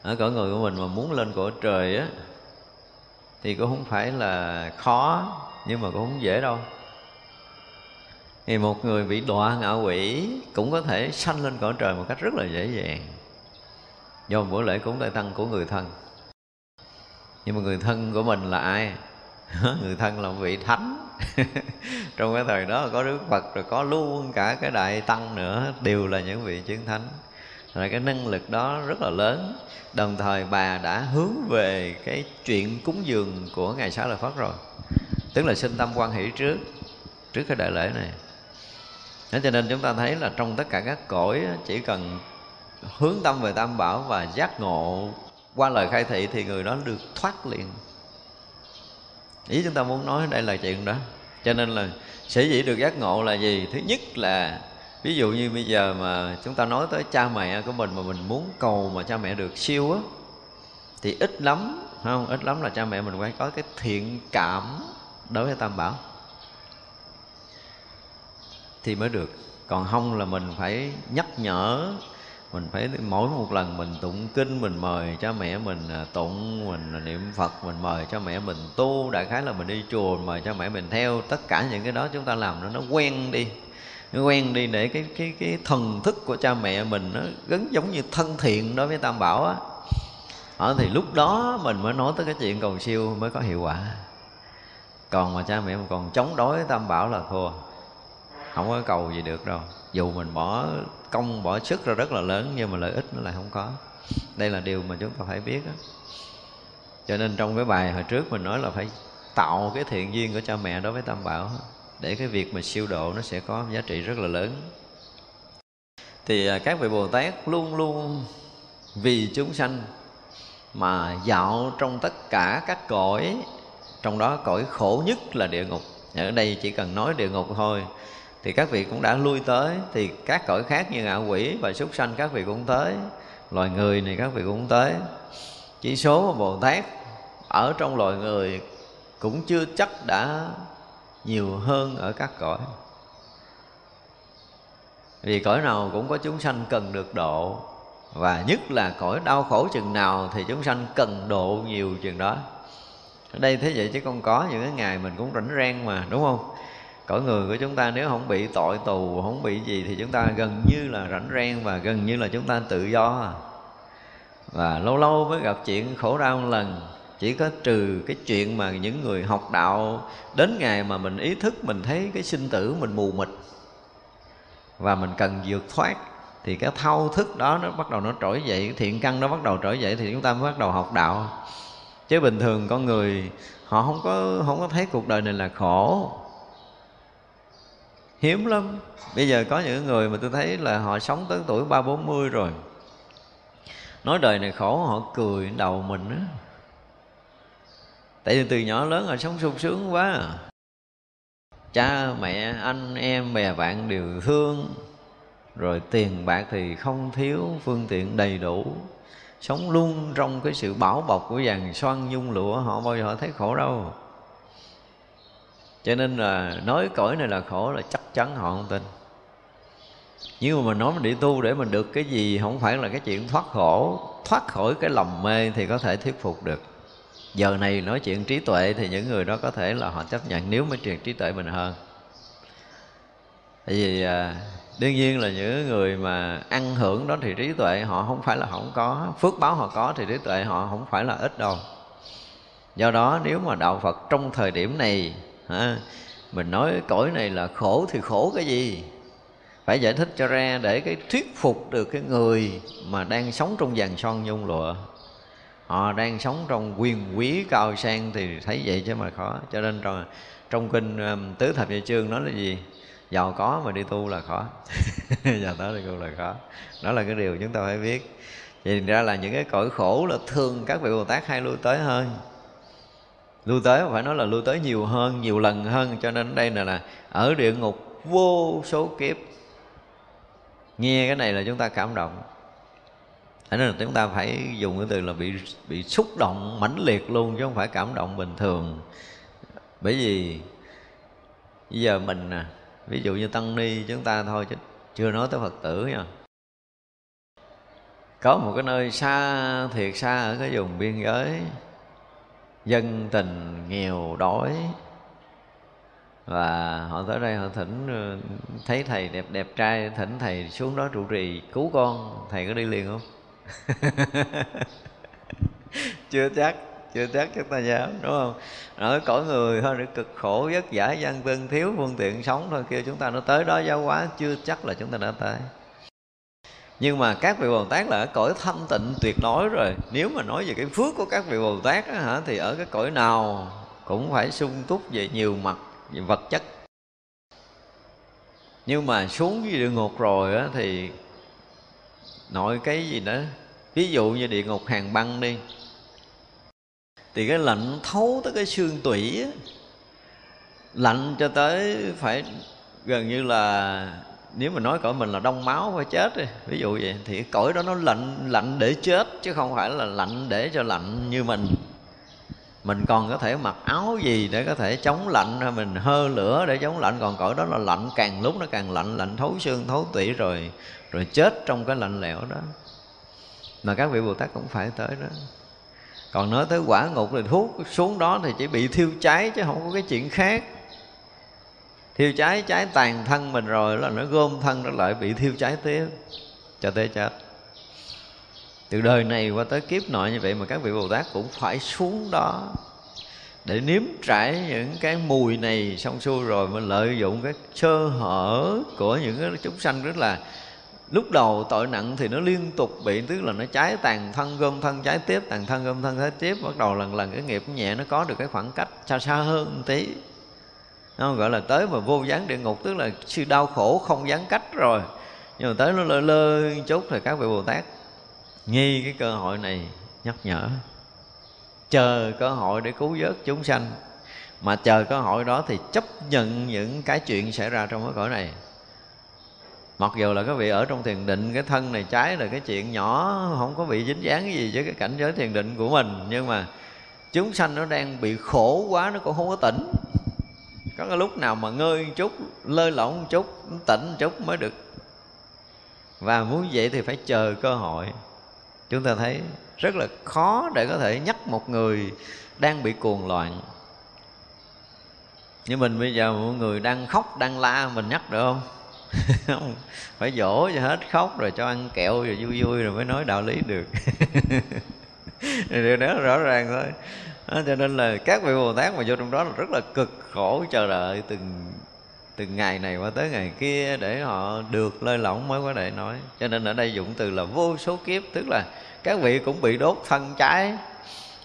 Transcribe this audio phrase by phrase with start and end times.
[0.02, 2.08] ở cõi người của mình mà muốn lên cõi trời á
[3.42, 5.34] thì cũng không phải là khó
[5.68, 6.60] nhưng mà cũng không dễ đâu.
[8.46, 12.06] Thì một người bị đọa ngạ quỷ cũng có thể sanh lên cõi trời một
[12.08, 13.02] cách rất là dễ dàng.
[14.28, 15.86] Do một buổi lễ cúng đại tăng của người thân.
[17.46, 18.94] Nhưng mà người thân của mình là ai?
[19.82, 21.08] Người thân là vị thánh.
[22.18, 25.74] Trong cái thời đó có đức phật rồi có luôn cả cái đại tăng nữa,
[25.82, 27.08] đều là những vị chứng thánh.
[27.74, 29.56] Là cái năng lực đó rất là lớn.
[29.94, 34.36] Đồng thời bà đã hướng về cái chuyện cúng dường của ngài xá lợi phất
[34.36, 34.54] rồi.
[35.34, 36.58] Tức là sinh tâm quan hỷ trước
[37.34, 38.12] trước cái đại lễ này.
[39.32, 42.20] Thế cho nên chúng ta thấy là trong tất cả các cõi chỉ cần
[42.98, 45.10] hướng tâm về tam bảo và giác ngộ
[45.56, 47.68] qua lời khai thị thì người đó được thoát liền
[49.48, 50.96] ý chúng ta muốn nói đây là chuyện đó.
[51.44, 51.90] Cho nên là
[52.28, 53.68] sở dĩ được giác ngộ là gì?
[53.74, 54.62] Thứ nhất là,
[55.04, 58.02] ví dụ như bây giờ mà chúng ta nói tới cha mẹ của mình mà
[58.02, 60.00] mình muốn cầu mà cha mẹ được siêu á,
[61.02, 62.28] thì ít lắm không?
[62.28, 64.80] Ít lắm là cha mẹ mình phải có cái thiện cảm
[65.30, 65.96] đối với tam bảo.
[68.84, 69.32] Thì mới được.
[69.68, 71.94] Còn không là mình phải nhắc nhở
[72.58, 76.68] mình phải mỗi một lần mình tụng kinh, mình mời cha mẹ mình à, tụng,
[76.70, 79.84] mình à, niệm phật, mình mời cha mẹ mình tu, đại khái là mình đi
[79.92, 81.22] chùa mời cha mẹ mình theo.
[81.22, 83.48] Tất cả những cái đó chúng ta làm nó nó quen đi.
[84.14, 87.68] Nó quen đi để cái cái cái thần thức của cha mẹ mình nó gắn
[87.72, 89.56] giống như thân thiện đối với tam bảo á.
[90.58, 93.62] Ở thì lúc đó mình mới nói tới cái chuyện cầu siêu mới có hiệu
[93.62, 93.96] quả.
[95.10, 97.50] Còn mà cha mẹ mình còn chống đối tam bảo là thua.
[98.54, 99.60] Không có cầu gì được đâu.
[99.94, 100.66] Dù mình bỏ
[101.12, 103.72] công bỏ sức ra rất là lớn, nhưng mà lợi ích nó lại không có.
[104.36, 105.72] Đây là điều mà chúng ta phải biết đó.
[107.08, 108.88] cho nên trong cái bài hồi trước mình nói là phải
[109.36, 111.52] tạo cái thiện duyên của cha mẹ đối với tam bảo
[112.00, 114.62] để cái việc mà siêu độ nó sẽ có giá trị rất là lớn.
[116.26, 118.26] Thì à, các vị bồ tát luôn luôn
[118.96, 119.82] vì chúng sanh
[120.74, 123.38] mà dạo trong tất cả các cõi,
[124.02, 125.82] trong đó cõi khổ nhất là địa ngục.
[126.16, 127.84] Ở đây chỉ cần nói địa ngục thôi
[128.48, 129.76] thì các vị cũng đã lui tới.
[129.94, 132.94] Thì các cõi khác như ngạ quỷ và súc sanh các vị cũng tới.
[133.52, 134.94] Loài người này các vị cũng tới.
[135.82, 136.86] Chỉ số bồ tát
[137.48, 138.62] ở trong loài người
[139.20, 140.48] cũng chưa chắc đã
[141.24, 142.58] nhiều hơn ở các cõi.
[145.24, 147.58] Vì cõi nào cũng có chúng sanh cần được độ.
[148.14, 152.18] Và nhất là cõi đau khổ chừng nào thì chúng sanh cần độ nhiều chừng
[152.18, 152.38] đó.
[153.34, 156.06] Ở đây thế vậy chứ không có những cái ngày mình cũng rảnh rang mà,
[156.10, 156.57] đúng không?
[157.08, 160.12] Cõi người của chúng ta nếu không bị tội tù, không bị gì thì chúng
[160.12, 163.34] ta gần như là rảnh rang và gần như là chúng ta tự do.
[164.52, 166.82] Và lâu lâu mới gặp chuyện khổ đau một lần.
[167.20, 170.02] Chỉ có trừ cái chuyện mà những người học đạo
[170.36, 173.28] đến ngày mà mình ý thức mình thấy cái sinh tử mình mù mịt
[174.80, 175.96] và mình cần vượt thoát,
[176.44, 179.28] thì cái thao thức đó nó bắt đầu nó trỗi dậy, cái thiện căn nó
[179.28, 181.30] bắt đầu trỗi dậy thì chúng ta mới bắt đầu học đạo.
[182.08, 183.32] Chứ bình thường con người
[183.66, 186.12] họ không có không có thấy cuộc đời này là khổ
[188.20, 188.80] hiếm lắm.
[189.16, 192.06] Bây giờ có những người mà tôi thấy là họ sống tới tuổi ba bốn
[192.06, 192.52] mươi rồi.
[194.04, 196.22] Nói đời này khổ, họ cười đầu mình á.
[198.24, 200.38] Tại vì từ nhỏ lớn họ sống sung sướng quá à.
[201.74, 204.74] cha, mẹ, anh, em, bè, bạn đều thương.
[205.56, 208.66] Rồi tiền bạc thì không thiếu, phương tiện đầy đủ.
[209.42, 213.04] Sống luôn trong cái sự bảo bọc của vàng xoan nhung lụa, họ bao giờ
[213.04, 213.94] họ thấy khổ đâu
[215.88, 218.82] cho nên là nói cõi này là khổ là chắc chắn họ không tin.
[220.40, 222.88] Nhưng mà mình nói mình đi tu để mình được cái gì không phải là
[222.88, 224.00] cái chuyện thoát khổ.
[224.26, 226.62] Thoát khỏi cái lầm mê thì có thể thuyết phục được.
[227.34, 230.30] Giờ này nói chuyện trí tuệ thì những người đó có thể là họ chấp
[230.30, 231.74] nhận nếu mới truyền trí tuệ mình hơn.
[233.66, 234.36] Tại vì à,
[234.80, 238.38] đương nhiên là những người mà ăn hưởng đó thì trí tuệ họ không phải
[238.38, 239.08] là không có.
[239.20, 241.58] Phước báo họ có thì trí tuệ họ không phải là ít đâu.
[242.76, 245.14] Do đó nếu mà đạo phật trong thời điểm này
[245.48, 245.78] ha,
[246.32, 248.84] mình nói cõi này là khổ thì khổ cái gì?
[249.66, 253.56] Phải giải thích cho ra để cái thuyết phục được cái người mà đang sống
[253.60, 254.76] trong vàng son nhung lụa.
[255.68, 259.40] Họ đang sống trong quyền quý cao sang thì thấy vậy chứ mà khó.
[259.52, 260.06] Cho nên trong,
[260.50, 262.58] trong kinh um, tứ thập nhị chương nói là gì?
[263.12, 264.46] Giàu có mà đi tu là khó.
[265.24, 266.36] Giàu có đi tu là khó.
[266.84, 268.16] Đó là cái điều chúng ta phải biết.
[268.66, 271.58] Vậy ra là những cái cõi khổ là thường các vị bồ tát hay lui
[271.58, 272.10] tới hơn
[273.48, 276.52] lưu tới phải nói là lưu tới nhiều hơn nhiều lần hơn cho nên đây
[276.52, 279.18] là, là ở địa ngục vô số kiếp.
[280.78, 282.22] Nghe cái này là chúng ta cảm động.
[283.50, 285.34] Thế nên là chúng ta phải dùng cái từ là bị
[285.68, 288.80] bị xúc động mãnh liệt luôn chứ không phải cảm động bình thường.
[289.82, 290.40] Bởi vì
[291.70, 292.50] bây giờ mình à,
[292.88, 294.56] ví dụ như tăng ni chúng ta thôi chứ
[294.96, 296.06] chưa nói tới phật tử nha.
[298.22, 301.42] Có một cái nơi xa thiệt xa ở cái vùng biên giới
[302.68, 304.56] dân tình nghèo đói.
[306.26, 308.18] Và họ tới đây, họ thỉnh ờ,
[308.66, 312.26] thấy thầy đẹp đẹp trai, thỉnh thầy xuống đó trụ trì, cứu con.
[312.32, 313.02] Thầy có đi liền không?
[316.10, 316.56] Chưa chắc
[316.94, 318.34] chưa chắc chúng ta dám, đúng không?
[318.76, 322.48] Ở cõi người thôi, để cực khổ, vất vả gian tân thiếu phương tiện sống
[322.50, 325.12] thôi kia chúng ta nó tới đó giáo hóa, chưa chắc là chúng ta đã
[325.12, 325.36] tới
[326.80, 329.74] nhưng mà các vị bồ tát là ở cõi thanh tịnh tuyệt đối rồi.
[329.92, 332.56] Nếu mà nói về cái phước của các vị bồ tát á, hả thì ở
[332.56, 333.52] cái cõi nào
[333.86, 335.58] cũng phải sung túc về nhiều mặt
[335.92, 336.44] về vật chất.
[338.66, 340.90] Nhưng mà xuống dưới địa ngục rồi á, thì
[342.30, 343.18] nội cái gì đó
[343.74, 345.38] ví dụ như địa ngục hàng băng đi
[347.14, 349.30] thì cái lạnh thấu tới cái xương tủy á,
[350.74, 352.24] lạnh cho tới phải
[352.86, 354.04] gần như là
[354.36, 357.24] nếu mà nói cõi mình là đông máu phải chết đi, ví dụ vậy, thì
[357.24, 361.10] cõi đó nó lạnh lạnh để chết, chứ không phải là lạnh để cho lạnh
[361.10, 361.48] như mình.
[362.64, 366.08] Mình còn có thể mặc áo gì để có thể chống lạnh, hay mình hơ
[366.08, 369.18] lửa để chống lạnh, còn cõi đó là lạnh, càng lúc nó càng lạnh lạnh
[369.18, 370.52] thấu xương, thấu tủy rồi
[370.92, 372.38] rồi chết trong cái lạnh lẽo đó.
[373.64, 375.08] Mà các vị bồ tát cũng phải tới đó.
[376.12, 379.42] Còn nói tới quả ngục thì thuốc xuống đó thì chỉ bị thiêu cháy chứ
[379.46, 380.44] không có cái chuyện khác
[381.98, 385.34] thiêu cháy cháy tàn thân mình rồi là nó gom thân nó lại bị thiêu
[385.38, 385.86] cháy tiếp,
[386.62, 387.10] cho tới chết.
[388.70, 391.28] Từ đời này qua tới kiếp nọ như vậy mà các vị bồ tát cũng
[391.40, 392.54] phải xuống đó
[393.46, 397.88] để nếm trải những cái mùi này xong xuôi rồi mới lợi dụng cái sơ
[397.88, 400.20] hở của những cái chúng sanh rất là
[400.92, 404.38] lúc đầu tội nặng thì nó liên tục bị, tức là nó cháy tàn thân,
[404.38, 406.38] gom thân, cháy tiếp tàn thân, gom thân, cháy tiếp.
[406.44, 409.16] Bắt đầu lần lần cái nghiệp nhẹ nó có được cái khoảng cách xa xa
[409.16, 409.88] hơn một tí
[410.98, 414.10] nó gọi là tới mà vô gián địa ngục, tức là sự đau khổ không
[414.10, 414.82] gián cách rồi.
[415.40, 417.66] Nhưng mà tới nó lơ lơ chút thì các vị bồ tát
[418.46, 419.68] nghi cái cơ hội này,
[420.04, 420.48] nhắc nhở.
[421.70, 423.72] Chờ cơ hội để cứu vớt chúng sanh.
[424.42, 427.92] Mà chờ cơ hội đó thì chấp nhận những cái chuyện xảy ra trong cái
[427.96, 428.30] cõi này.
[429.80, 432.40] Mặc dù là các vị ở trong thiền định, cái thân này trái là cái
[432.40, 435.70] chuyện nhỏ, không có bị dính dáng gì với cái cảnh giới thiền định của
[435.70, 436.00] mình.
[436.10, 436.48] Nhưng mà
[437.14, 439.72] chúng sanh nó đang bị khổ quá, nó cũng không có tỉnh
[440.78, 442.12] có cái lúc nào mà ngơi một chút
[442.46, 444.54] lơi lỏng một chút, tỉnh một chút mới được.
[446.00, 447.94] Và muốn vậy thì phải chờ cơ hội.
[448.70, 449.22] Chúng ta thấy
[449.58, 451.92] rất là khó để có thể nhắc một người
[452.40, 453.42] đang bị cuồng loạn.
[455.46, 458.42] Như mình bây giờ một người đang khóc, đang la, mình nhắc được không?
[459.28, 459.56] Không,
[459.98, 463.06] phải dỗ cho hết khóc rồi cho ăn kẹo rồi vui vui rồi mới nói
[463.06, 463.66] đạo lý được.
[465.50, 466.66] Điều đó rõ ràng thôi
[467.32, 469.62] đó, cho nên là các vị bồ tát mà vô trong đó là rất là
[469.74, 471.54] cực khổ chờ đợi từng
[472.16, 475.72] từng ngày này qua tới ngày kia để họ được lơi lỏng mới có thể
[475.72, 475.96] nói.
[476.20, 478.44] Cho nên ở đây dụng từ là vô số kiếp tức là
[478.84, 480.54] các vị cũng bị đốt thân cháy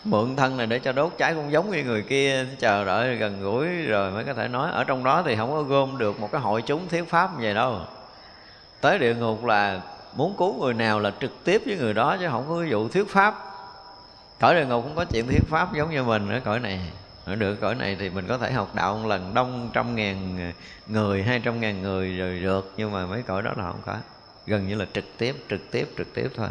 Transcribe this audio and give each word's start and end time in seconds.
mượn 0.05 0.37
thân 0.37 0.57
này 0.57 0.67
để 0.67 0.79
cho 0.79 0.93
đốt 0.93 1.13
cháy 1.19 1.35
cũng 1.35 1.53
giống 1.53 1.71
như 1.71 1.85
người 1.85 2.03
kia 2.03 2.47
chờ 2.59 2.85
đợi 2.85 3.17
gần 3.17 3.43
gũi 3.43 3.67
rồi 3.83 4.11
mới 4.11 4.25
có 4.25 4.35
thể 4.35 4.49
nói. 4.49 4.71
Ở 4.73 4.85
trong 4.85 5.05
đó 5.05 5.23
thì 5.27 5.37
không 5.37 5.51
có 5.51 5.63
gom 5.63 5.99
được 5.99 6.21
một 6.21 6.33
cái 6.33 6.41
hội 6.41 6.63
chúng 6.63 6.89
thiếu 6.89 7.05
pháp 7.09 7.31
như 7.35 7.45
vậy 7.45 7.55
đâu. 7.55 7.81
Tới 8.81 8.99
địa 8.99 9.15
ngục 9.15 9.45
là 9.45 9.81
muốn 10.17 10.35
cứu 10.39 10.61
người 10.61 10.75
nào 10.75 11.01
là 11.01 11.13
trực 11.21 11.45
tiếp 11.45 11.63
với 11.67 11.77
người 11.77 11.95
đó 11.95 12.17
chứ 12.21 12.29
không 12.31 12.45
có 12.49 12.63
dụ 12.63 12.89
thuyết 12.89 13.09
pháp 13.09 13.52
cõi 14.43 14.55
địa 14.55 14.67
ngục 14.67 14.85
cũng 14.85 14.95
có 14.95 15.05
chuyện 15.05 15.27
thuyết 15.27 15.43
pháp 15.49 15.75
giống 15.75 15.91
như 15.91 16.03
mình 16.03 16.29
ở 16.29 16.41
cõi 16.45 16.61
này. 16.61 16.81
Ở 17.25 17.35
được, 17.35 17.61
cõi 17.61 17.75
này 17.75 17.97
thì 18.01 18.11
mình 18.11 18.27
có 18.29 18.39
thể 18.39 18.53
học 18.53 18.75
đạo 18.75 18.99
một 18.99 19.09
lần, 19.09 19.35
đông 19.35 19.71
trăm 19.73 19.97
ngàn 19.97 20.53
người, 20.87 21.23
hai 21.23 21.41
trăm 21.45 21.61
ngàn 21.61 21.83
người 21.83 22.17
rồi 22.17 22.39
được, 22.39 22.73
nhưng 22.77 22.93
mà 22.93 23.07
mấy 23.07 23.23
cõi 23.23 23.43
đó 23.43 23.53
là 23.57 23.65
không 23.65 23.81
có. 23.87 23.97
Gần 24.47 24.69
như 24.69 24.75
là 24.75 24.87
trực 24.95 25.05
tiếp 25.19 25.37
trực 25.51 25.71
tiếp 25.71 25.89
trực 25.99 26.15
tiếp 26.15 26.29
thôi. 26.37 26.49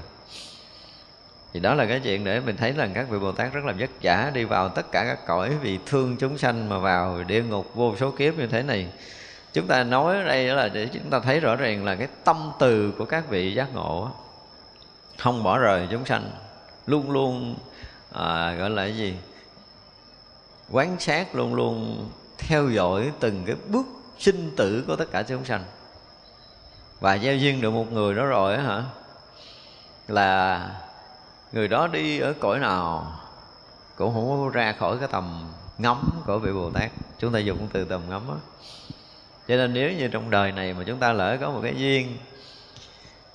Thì 1.54 1.60
đó 1.60 1.74
là 1.74 1.86
cái 1.86 2.00
chuyện 2.00 2.24
để 2.24 2.40
mình 2.40 2.58
thấy 2.58 2.72
rằng 2.72 2.92
các 2.94 3.10
vị 3.10 3.20
bồ 3.20 3.32
tát 3.32 3.54
rất 3.54 3.66
là 3.66 3.74
vất 3.80 3.90
vả 4.02 4.32
đi 4.34 4.44
vào 4.44 4.70
tất 4.70 4.92
cả 4.92 5.04
các 5.06 5.26
cõi 5.28 5.52
vì 5.62 5.80
thương 5.86 6.18
chúng 6.18 6.38
sanh 6.38 6.70
mà 6.70 6.78
vào 6.78 7.24
địa 7.24 7.44
ngục 7.44 7.76
vô 7.76 7.96
số 8.00 8.12
kiếp 8.12 8.38
như 8.38 8.48
thế 8.48 8.64
này. 8.64 8.88
Chúng 9.54 9.68
ta 9.68 9.84
nói 9.84 10.18
ở 10.18 10.24
đây 10.24 10.44
là 10.46 10.68
để 10.68 10.88
chúng 10.94 11.10
ta 11.10 11.20
thấy 11.20 11.40
rõ 11.40 11.56
ràng 11.56 11.86
là 11.86 11.96
cái 11.96 12.08
tâm 12.24 12.52
từ 12.60 12.94
của 12.98 13.06
các 13.06 13.30
vị 13.30 13.54
giác 13.54 13.74
ngộ 13.74 14.12
không 15.18 15.44
bỏ 15.44 15.58
rời 15.58 15.88
chúng 15.92 16.06
sanh, 16.06 16.32
luôn 16.88 17.12
luôn 17.12 17.56
à, 18.12 18.54
gọi 18.54 18.70
là 18.70 18.84
cái 18.84 18.98
gì? 18.98 19.18
Quán 20.72 21.00
sát 21.00 21.36
luôn 21.36 21.56
luôn 21.56 22.10
theo 22.38 22.70
dõi 22.70 23.12
từng 23.20 23.44
cái 23.46 23.56
bước 23.68 23.86
sinh 24.20 24.52
tử 24.58 24.84
của 24.88 24.96
tất 24.96 25.12
cả 25.12 25.24
chúng 25.24 25.46
sanh. 25.46 25.64
Và 27.00 27.18
gieo 27.18 27.36
duyên 27.36 27.62
được 27.62 27.72
một 27.72 27.92
người 27.92 28.16
đó 28.16 28.26
rồi 28.26 28.58
hả? 28.58 28.84
Là 30.08 30.70
người 31.52 31.68
đó 31.68 31.88
đi 31.88 32.20
ở 32.20 32.34
cõi 32.40 32.60
nào 32.60 33.20
cũng 33.96 34.14
không 34.14 34.30
có 34.30 34.50
ra 34.54 34.72
khỏi 34.80 34.98
cái 35.00 35.08
tầm 35.12 35.52
ngắm 35.78 36.10
của 36.26 36.40
vị 36.40 36.52
bồ 36.52 36.70
tát. 36.70 36.92
Chúng 37.20 37.34
ta 37.34 37.40
dùng 37.40 37.68
từ 37.74 37.86
tầm 37.86 38.02
ngắm 38.10 38.22
á. 38.30 38.36
Cho 39.48 39.56
nên 39.56 39.74
nếu 39.74 39.92
như 39.92 40.08
trong 40.08 40.30
đời 40.30 40.52
này 40.52 40.74
mà 40.74 40.84
chúng 40.88 41.00
ta 41.00 41.14
lỡ 41.14 41.38
có 41.42 41.52
một 41.52 41.60
cái 41.64 41.76
duyên 41.78 42.18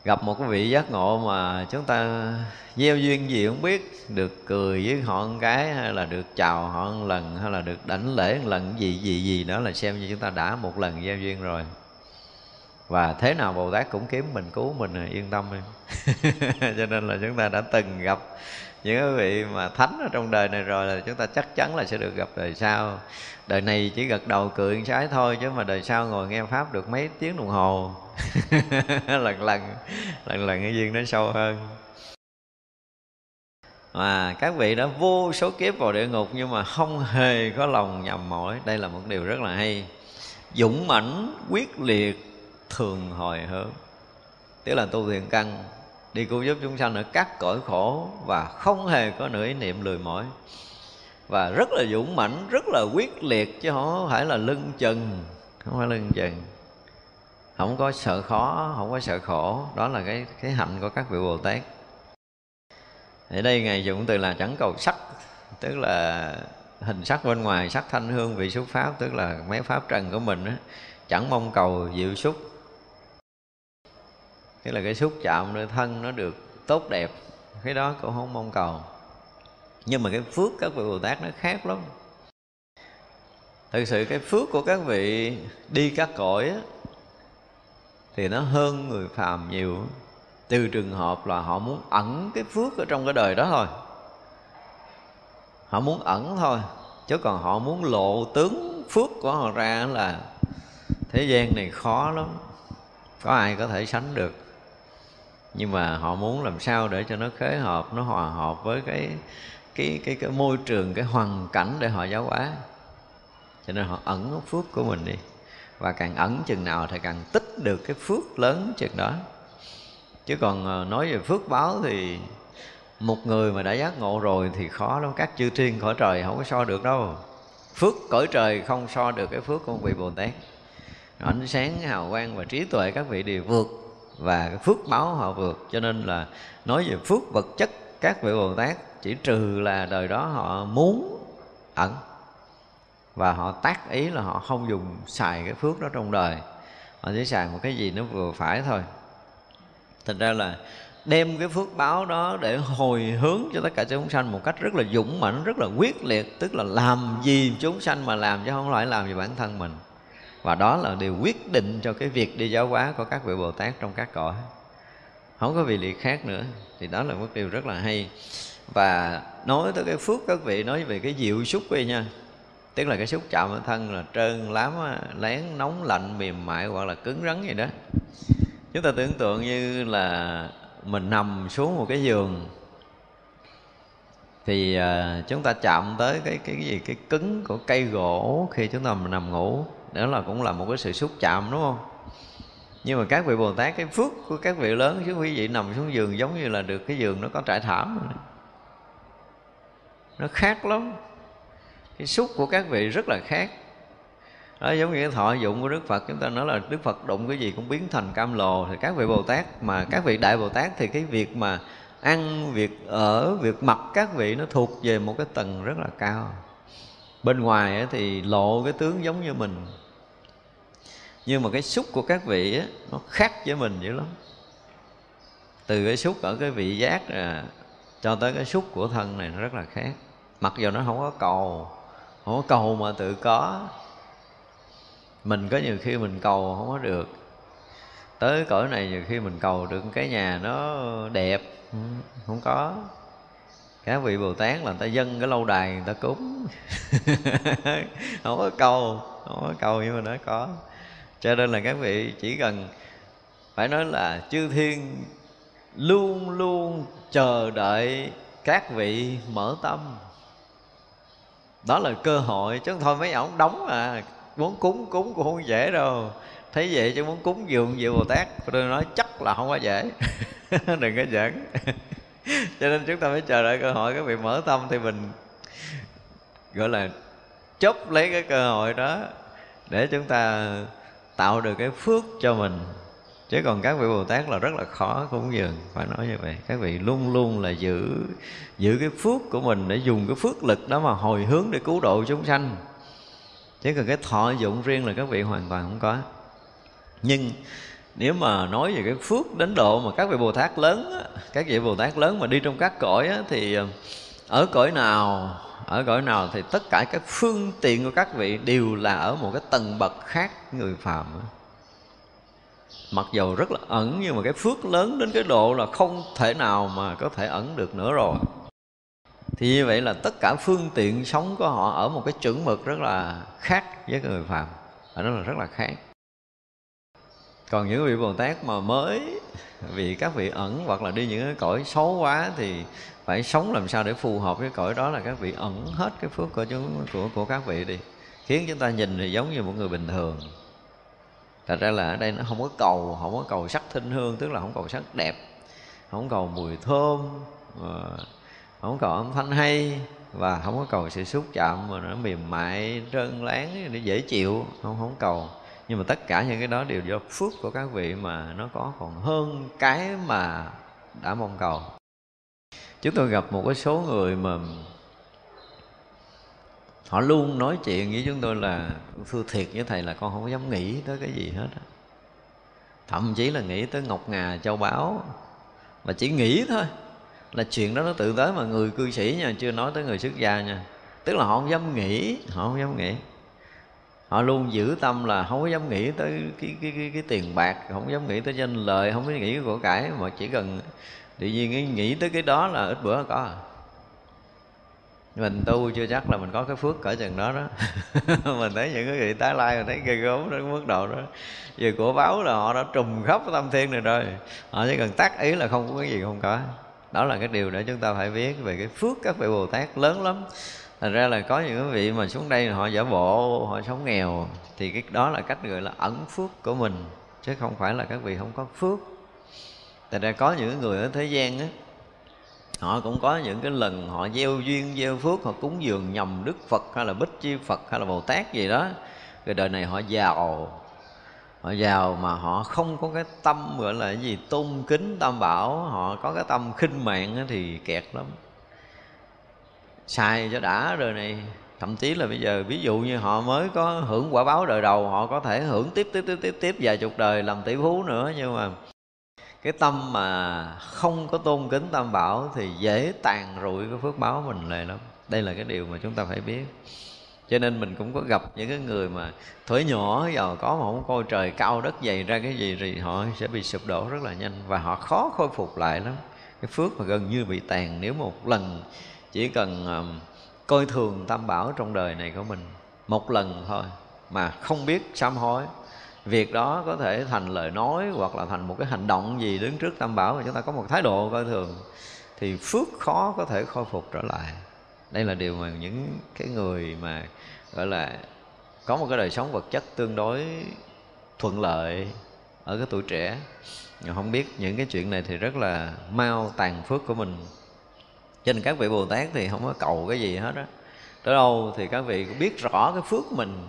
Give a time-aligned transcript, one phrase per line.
[0.07, 2.33] gặp một cái vị giác ngộ mà chúng ta
[2.77, 6.69] gieo duyên gì không biết, được cười với họ một cái hay là được chào
[6.69, 9.73] họ một lần hay là được đảnh lễ một lần gì gì gì đó là
[9.73, 11.63] xem như chúng ta đã một lần gieo duyên rồi.
[12.89, 15.63] Và thế nào bồ tát cũng kiếm mình, cứu mình, yên tâm em.
[16.77, 18.19] Cho nên là chúng ta đã từng gặp
[18.87, 21.77] những quý vị mà thánh ở trong đời này rồi là chúng ta chắc chắn
[21.77, 23.01] là sẽ được gặp đời sau.
[23.47, 26.73] Đời này chỉ gật đầu cười trái thôi, chứ mà đời sau ngồi nghe pháp
[26.73, 27.91] được mấy tiếng đồng hồ.
[29.07, 29.63] Lần lần
[30.27, 31.69] lần lần cái duyên nó sâu hơn.
[33.95, 37.67] Mà các vị đã vô số kiếp vào địa ngục nhưng mà không hề có
[37.67, 38.61] lòng nhầm mỏi.
[38.65, 39.85] Đây là một điều rất là hay.
[40.55, 42.27] Dũng mãnh, quyết liệt,
[42.71, 43.71] thường hồi hướng
[44.67, 45.65] tức là tu thiện căn
[46.17, 49.55] đi cứu giúp chúng sanh ở các cõi khổ và không hề có nửa ý
[49.55, 50.25] niệm lười mỏi.
[51.29, 55.25] Và rất là dũng mãnh, rất là quyết liệt chứ không phải là lưng chừng,
[55.65, 56.43] không phải lưng chừng.
[57.57, 59.67] Không có sợ khó, không có sợ khổ.
[59.75, 61.61] Đó là cái cái hạnh của các vị bồ tát.
[63.31, 64.97] Ở đây ngài dùng từ là chẳng cầu sắc,
[65.61, 66.33] tức là
[66.81, 70.11] hình sắc bên ngoài, sắc thanh hương vị xúc pháp, tức là mấy pháp trần
[70.13, 70.57] của mình á.
[71.09, 72.37] Chẳng mong cầu diệu xúc
[74.67, 76.35] tức là cái xúc chạm nơi thân nó được
[76.67, 77.11] tốt đẹp.
[77.65, 78.81] Cái đó cũng không mong cầu.
[79.87, 81.79] Nhưng mà cái phước các vị bồ tát nó khác lắm.
[83.73, 85.37] Thực sự cái phước của các vị
[85.69, 86.57] đi các cõi á,
[88.17, 89.79] thì nó hơn người phàm nhiều.
[90.49, 93.67] Từ trường hợp là họ muốn ẩn cái phước ở trong cái đời đó thôi.
[95.69, 96.59] Họ muốn ẩn thôi
[97.07, 100.21] chứ còn họ muốn lộ tướng phước của họ ra là
[101.13, 102.29] thế gian này khó lắm.
[103.23, 104.46] Có ai có thể sánh được
[105.57, 108.81] nhưng mà họ muốn làm sao để cho nó khế hợp, nó hòa hợp với
[108.81, 109.09] cái
[109.75, 112.53] cái cái cái môi trường, cái hoàn cảnh để họ giáo hóa.
[113.67, 115.15] Cho nên họ ẩn cái phước của mình đi.
[115.79, 119.13] Và càng ẩn chừng nào thì càng tích được cái phước lớn chừng đó.
[120.27, 122.19] Chứ còn ờ, nói về phước báo thì
[123.01, 125.13] một người mà đã giác ngộ rồi thì khó lắm.
[125.17, 127.15] Các chư thiên khỏi trời không có so được đâu.
[127.75, 130.31] Phước cõi trời không so được cái phước của một vị bồ tát.
[131.19, 133.86] Ánh sáng, hào quang và trí tuệ các vị đều vượt
[134.19, 135.69] và cái phước báo họ vượt.
[135.73, 136.27] Cho nên là
[136.65, 140.65] nói về phước vật chất, các vị bồ tát, chỉ trừ là đời đó họ
[140.65, 141.19] muốn
[141.75, 141.95] ẩn.
[143.15, 146.37] Và họ tác ý là họ không dùng xài cái phước đó trong đời.
[147.01, 148.83] Họ chỉ xài một cái gì nó vừa phải thôi.
[150.05, 150.57] Thành ra là
[151.05, 154.61] đem cái phước báo đó để hồi hướng cho tất cả chúng sanh một cách
[154.61, 158.17] rất là dũng mãnh, rất là quyết liệt, tức là làm gì chúng sanh mà
[158.17, 159.73] làm chứ không phải làm gì bản thân mình
[160.47, 163.35] và đó là điều quyết định cho cái việc đi giáo hóa của các vị
[163.37, 164.35] bồ tát trong các cõi.
[165.39, 166.43] Không có vị liệt khác nữa.
[166.79, 168.11] Thì đó là một điều rất là hay.
[168.75, 172.07] Và nói tới cái phước các vị nói về cái diệu xúc đi nha.
[172.75, 174.73] Tức là cái xúc chạm ở thân là trơn lám
[175.19, 177.67] lén nóng lạnh mềm mại hoặc là cứng rắn gì đó.
[178.73, 180.49] Chúng ta tưởng tượng như là
[180.85, 182.49] mình nằm xuống một cái giường.
[184.47, 186.81] Thì à, chúng ta chạm tới cái cái, cái gì?
[186.87, 189.65] Cái cứng của cây gỗ khi chúng ta nằm ngủ
[189.97, 191.79] đó là cũng là một cái sự xúc chạm, đúng không?
[192.85, 195.49] Nhưng mà các vị bồ tát, cái phước của các vị lớn chứ quý vị
[195.49, 198.13] nằm xuống giường giống như là được cái giường nó có trải thảm rồi
[200.19, 200.93] nó khác lắm.
[201.99, 203.51] Cái xúc của các vị rất là khác.
[204.61, 207.07] Đó, giống như cái thọ dụng của đức phật, chúng ta nói là đức phật
[207.07, 208.67] đụng cái gì cũng biến thành cam lồ.
[208.71, 211.61] Thì các vị bồ tát mà, các vị đại bồ tát thì cái việc mà
[212.01, 215.87] ăn, việc ở, việc mặc các vị nó thuộc về một cái tầng rất là
[215.99, 216.29] cao.
[217.23, 219.67] Bên ngoài thì lộ cái tướng giống như mình
[221.27, 224.07] nhưng mà cái xúc của các vị á, nó khác với mình dữ lắm.
[225.67, 227.45] Từ cái xúc ở cái vị giác à,
[228.01, 229.93] cho tới cái xúc của thân này nó rất là khác.
[230.41, 231.69] Mặc dù nó không có cầu
[232.25, 233.69] không có cầu mà tự có.
[235.25, 237.09] Mình có nhiều khi mình cầu không có được.
[238.19, 241.43] Tới cõi này nhiều khi mình cầu được cái nhà nó đẹp
[242.27, 242.75] không có.
[243.85, 246.47] Các vị bồ tát là người ta dân cái lâu đài người ta cúng.
[248.23, 250.49] Không có cầu không có cầu nhưng mà nó có
[251.21, 252.69] cho nên là các vị chỉ cần
[253.55, 255.05] phải nói là chư thiên
[255.77, 258.11] luôn luôn chờ đợi
[258.45, 259.79] các vị mở tâm.
[261.67, 264.03] Đó là cơ hội, chứ thôi mấy ổng đóng à
[264.37, 266.11] muốn cúng cúng cũng không dễ đâu.
[266.53, 269.57] Thấy vậy chứ muốn cúng dường về bồ tát, tôi nói chắc là không có
[269.57, 269.91] dễ.
[270.67, 271.45] Đừng có giỡn.
[272.61, 275.11] Cho nên chúng ta phải chờ đợi cơ hội, các vị mở tâm thì mình
[276.55, 276.89] gọi là
[277.61, 278.99] chốc lấy cái cơ hội đó
[279.71, 280.51] để chúng ta
[281.17, 282.59] tạo được cái phước cho mình.
[283.29, 286.17] Chứ còn các vị bồ tát là rất là khó cúng dường phải nói như
[286.23, 286.37] vậy.
[286.47, 287.89] Các vị luôn luôn là giữ
[288.59, 291.59] giữ cái phước của mình để dùng cái phước lực đó mà hồi hướng để
[291.59, 292.57] cứu độ chúng sanh.
[293.63, 295.97] Chứ còn cái thọ dụng riêng là các vị hoàn toàn không có.
[297.03, 297.31] Nhưng
[297.97, 301.47] nếu mà nói về cái phước đến độ mà các vị bồ tát lớn các
[301.49, 303.67] vị bồ tát lớn mà đi trong các cõi thì ờ,
[304.29, 305.35] ở cõi nào
[305.67, 309.17] ở cõi nào thì tất cả các phương tiện của các vị đều là ở
[309.17, 311.07] một cái tầng bậc khác người phàm
[312.91, 316.03] mặc dầu rất là ẩn, nhưng mà cái phước lớn đến cái độ là không
[316.17, 318.17] thể nào mà có thể ẩn được nữa rồi.
[319.37, 322.45] Thì như vậy là tất cả phương tiện sống của họ ở một cái chuẩn
[322.45, 324.47] mực rất là khác với người phàm.
[324.95, 325.73] Ở đó là rất là khác.
[327.51, 329.21] Còn những vị bồ tát mà mới,
[329.75, 332.65] vì các vị ẩn hoặc là đi những cái cõi xấu quá thì
[333.07, 335.91] phải sống làm sao để phù hợp với cõi đó là các vị ẩn hết
[336.01, 337.79] cái phước của chúng, của của các vị đi.
[338.27, 340.17] Khiến chúng ta nhìn thì giống như một người bình thường.
[341.47, 344.17] Thật ra là ở đây nó không có cầu, không có cầu sắc thinh hương,
[344.17, 345.15] tức là không cầu sắc đẹp,
[345.91, 347.09] không cầu mùi thơm
[347.63, 347.97] ờ,
[348.61, 349.81] không cầu âm thanh hay,
[350.13, 354.01] và không có cầu sự xúc chạm mà nó mềm mại, trơn láng để dễ
[354.01, 355.29] chịu, không không cầu.
[355.69, 358.49] Nhưng mà tất cả những cái đó đều do phước của các vị mà nó
[358.53, 358.73] có.
[358.79, 360.51] Còn hơn cái mà
[361.03, 361.61] đã mong cầu
[362.87, 364.39] chúng tôi gặp một cái số người mà
[366.89, 368.71] họ luôn nói chuyện với chúng tôi là
[369.11, 371.49] thưa thiệt với thầy là con không dám nghĩ tới cái gì hết
[372.89, 375.05] thậm chí là nghĩ tới ngọc ngà châu báu
[375.85, 376.65] mà chỉ nghĩ thôi.
[377.33, 379.99] Là chuyện đó nó tự tới mà người cư sĩ nha chưa nói tới người
[379.99, 380.65] xuất gia nha.
[381.05, 382.95] Tức là họ không dám nghĩ họ không dám nghĩ.
[384.09, 387.35] Họ luôn giữ tâm là không có dám nghĩ tới cái cái cái, cái tiền
[387.35, 390.61] bạc không dám nghĩ tới danh lợi không có nghĩ của cải mà chỉ cần
[391.19, 393.35] tự nhiên nghĩ tới cái đó là ít bữa có à.
[395.17, 397.43] Mình tu chưa chắc là mình có cái phước cỡ chừng đó đó.
[398.39, 400.99] Mình thấy những cái vị tái lai, mình thấy ghê gớm đến mức độ đó.
[401.57, 404.05] Về của báo là họ đã trùm khắp tâm thiên này rồi.
[404.51, 406.39] Họ chỉ cần tác ý là không có cái gì không có.
[406.93, 409.47] Đó là cái điều để chúng ta phải biết về cái phước các vị bồ
[409.47, 410.25] tát lớn lắm.
[410.81, 414.29] Thành ra là có những vị mà xuống đây họ giả bộ, họ sống nghèo,
[414.57, 416.85] thì cái đó là cách gọi là ẩn phước của mình,
[417.23, 418.79] chứ không phải là các vị không có phước
[419.91, 421.47] tại ra có những người ở thế gian á,
[422.61, 426.23] họ cũng có những cái lần họ gieo duyên, gieo phước, họ cúng dường nhầm
[426.25, 428.67] đức phật hay là bích chi phật hay là bồ tát gì đó.
[429.27, 430.53] Rồi đời này họ giàu
[431.43, 435.21] họ giàu mà họ không có cái tâm gọi là cái gì, tôn kính tam
[435.21, 438.05] bảo, họ có cái tâm khinh mạng thì kẹt lắm.
[439.87, 441.19] Sai cho đã rồi này,
[441.61, 444.63] thậm chí là bây giờ ví dụ như họ mới có hưởng quả báo đời
[444.63, 447.57] đầu, họ có thể hưởng tiếp tiếp tiếp tiếp tiếp vài chục đời làm tỷ
[447.57, 448.51] phú nữa, nhưng mà
[449.47, 453.99] cái tâm mà không có tôn kính tam bảo thì dễ tàn rụi cái phước
[453.99, 454.79] báo mình này lắm.
[455.09, 456.45] Đây là cái điều mà chúng ta phải biết.
[457.29, 459.13] Cho nên mình cũng có gặp những cái người mà
[459.47, 462.79] tuổi nhỏ giàu có mà không coi trời cao đất dày ra cái gì thì
[462.79, 465.95] họ sẽ bị sụp đổ rất là nhanh và họ khó khôi phục lại lắm.
[466.43, 468.63] Cái phước mà gần như bị tàn nếu một lần
[469.13, 470.01] chỉ cần um,
[470.47, 472.41] coi thường tam bảo trong đời này của mình
[472.89, 473.65] một lần thôi
[474.11, 475.43] mà không biết sám hối
[476.07, 479.39] việc đó có thể thành lời nói hoặc là thành một cái hành động gì
[479.39, 481.57] đứng trước tam bảo mà chúng ta có một thái độ coi thường,
[482.19, 484.33] thì phước khó có thể khôi phục trở lại.
[484.91, 487.07] Đây là điều mà những cái người mà,
[487.53, 487.99] gọi là,
[488.67, 490.27] có một cái đời sống vật chất tương đối
[491.19, 491.89] thuận lợi
[492.45, 493.19] ở cái tuổi trẻ.
[493.81, 497.17] Nhưng không biết những cái chuyện này thì rất là mau tàn phước của mình.
[498.25, 500.47] Cho nên các vị bồ tát thì không có cầu cái gì hết á.
[501.03, 503.49] Tới đâu thì các vị cũng biết rõ cái phước mình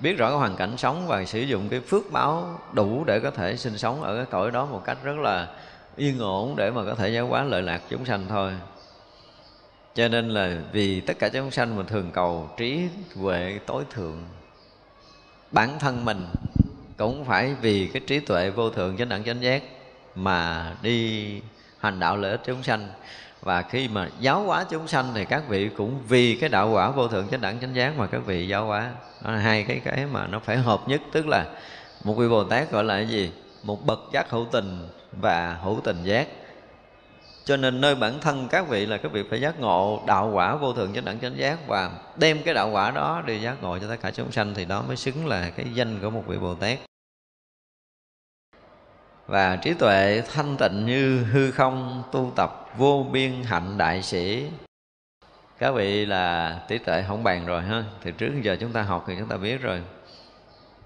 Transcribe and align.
biết 0.00 0.12
rõ 0.18 0.28
cái 0.28 0.38
hoàn 0.38 0.56
cảnh 0.56 0.76
sống 0.76 1.06
và 1.06 1.24
sử 1.24 1.40
dụng 1.40 1.68
cái 1.68 1.80
phước 1.80 2.12
báo 2.12 2.60
đủ 2.72 3.04
để 3.04 3.20
có 3.20 3.30
thể 3.30 3.56
sinh 3.56 3.78
sống 3.78 4.02
ở 4.02 4.16
cái 4.16 4.26
cõi 4.30 4.50
đó 4.50 4.66
một 4.66 4.82
cách 4.84 4.98
rất 5.02 5.16
là 5.16 5.48
yên 5.96 6.18
ổn 6.18 6.56
để 6.56 6.70
mà 6.70 6.84
có 6.84 6.94
thể 6.94 7.08
giáo 7.08 7.26
hóa 7.26 7.42
lợi 7.42 7.62
lạc 7.62 7.82
chúng 7.88 8.04
sanh 8.04 8.26
thôi. 8.28 8.52
Cho 9.94 10.08
nên 10.08 10.28
là 10.28 10.56
vì 10.72 11.00
tất 11.00 11.18
cả 11.18 11.28
chúng 11.28 11.50
sanh 11.50 11.76
mà 11.76 11.82
thường 11.82 12.10
cầu 12.12 12.50
trí 12.56 12.88
huệ 13.16 13.58
tối 13.66 13.84
thượng, 13.90 14.24
bản 15.50 15.78
thân 15.78 16.04
mình 16.04 16.26
cũng 16.96 17.24
phải 17.24 17.54
vì 17.60 17.86
cái 17.92 18.02
trí 18.06 18.20
tuệ 18.20 18.50
vô 18.50 18.70
thượng 18.70 18.96
chánh 18.96 19.08
đẳng 19.08 19.24
chánh 19.24 19.42
giác 19.42 19.62
mà 20.14 20.72
đi 20.82 21.42
hành 21.78 22.00
đạo 22.00 22.16
lợi 22.16 22.30
ích 22.30 22.40
chúng 22.44 22.62
sanh 22.62 22.88
và 23.42 23.62
khi 23.62 23.88
mà 23.88 24.08
giáo 24.20 24.42
hóa 24.42 24.64
chúng 24.70 24.88
sanh 24.88 25.10
thì 25.14 25.24
các 25.24 25.48
vị 25.48 25.70
cũng 25.76 26.02
vì 26.08 26.34
cái 26.40 26.48
đạo 26.48 26.70
quả 26.70 26.90
vô 26.90 27.08
thượng 27.08 27.28
chánh 27.28 27.40
đẳng 27.40 27.60
chánh 27.60 27.74
giác 27.74 27.98
mà 27.98 28.06
các 28.06 28.26
vị 28.26 28.48
giáo 28.48 28.66
hóa. 28.66 28.90
Đó 29.24 29.30
là 29.30 29.38
hai 29.38 29.64
cái 29.64 29.80
cái 29.84 30.06
mà 30.12 30.26
nó 30.26 30.38
phải 30.38 30.56
hợp 30.56 30.80
nhất, 30.88 31.00
tức 31.12 31.26
là 31.26 31.44
một 32.04 32.14
vị 32.14 32.28
bồ 32.28 32.44
tát 32.44 32.70
gọi 32.70 32.84
là 32.84 32.94
cái 32.94 33.08
gì? 33.08 33.32
Một 33.62 33.86
bậc 33.86 33.98
giác 34.12 34.30
hữu 34.30 34.46
tình 34.52 34.88
và 35.12 35.58
hữu 35.62 35.80
tình 35.84 36.04
giác. 36.04 36.28
Cho 37.44 37.56
nên 37.56 37.80
nơi 37.80 37.94
bản 37.94 38.20
thân 38.20 38.48
các 38.48 38.68
vị 38.68 38.86
là 38.86 38.96
các 38.96 39.12
vị 39.12 39.22
phải 39.30 39.40
giác 39.40 39.60
ngộ 39.60 40.02
đạo 40.06 40.30
quả 40.34 40.56
vô 40.56 40.72
thượng 40.72 40.94
chánh 40.94 41.04
đẳng 41.04 41.18
chánh 41.20 41.38
giác 41.38 41.66
và 41.66 41.90
đem 42.16 42.42
cái 42.42 42.54
đạo 42.54 42.70
quả 42.70 42.90
đó 42.90 43.22
đi 43.26 43.40
giác 43.40 43.62
ngộ 43.62 43.78
cho 43.78 43.88
tất 43.88 43.96
cả 44.02 44.10
chúng 44.10 44.32
sanh, 44.32 44.54
thì 44.54 44.64
đó 44.64 44.84
mới 44.86 44.96
xứng 44.96 45.26
là 45.26 45.50
cái 45.50 45.66
danh 45.74 45.98
của 46.02 46.10
một 46.10 46.22
vị 46.26 46.38
bồ 46.38 46.54
tát 46.54 46.78
và 49.28 49.56
trí 49.56 49.74
tuệ 49.74 50.22
thanh 50.32 50.56
tịnh 50.56 50.86
như 50.86 51.24
hư 51.24 51.50
không 51.50 52.02
tu 52.12 52.32
tập 52.36 52.70
vô 52.76 53.06
biên 53.12 53.42
hạnh 53.44 53.78
đại 53.78 54.02
sĩ. 54.02 54.46
Các 55.58 55.70
vị 55.70 56.06
là 56.06 56.60
trí 56.68 56.78
tuệ 56.78 57.04
không 57.08 57.24
bàn 57.24 57.46
rồi 57.46 57.62
ha. 57.62 57.84
Thì 58.02 58.12
trước 58.18 58.32
giờ 58.42 58.56
chúng 58.60 58.72
ta 58.72 58.82
học 58.82 59.04
thì 59.06 59.14
chúng 59.18 59.28
ta 59.28 59.36
biết 59.36 59.62
rồi. 59.62 59.82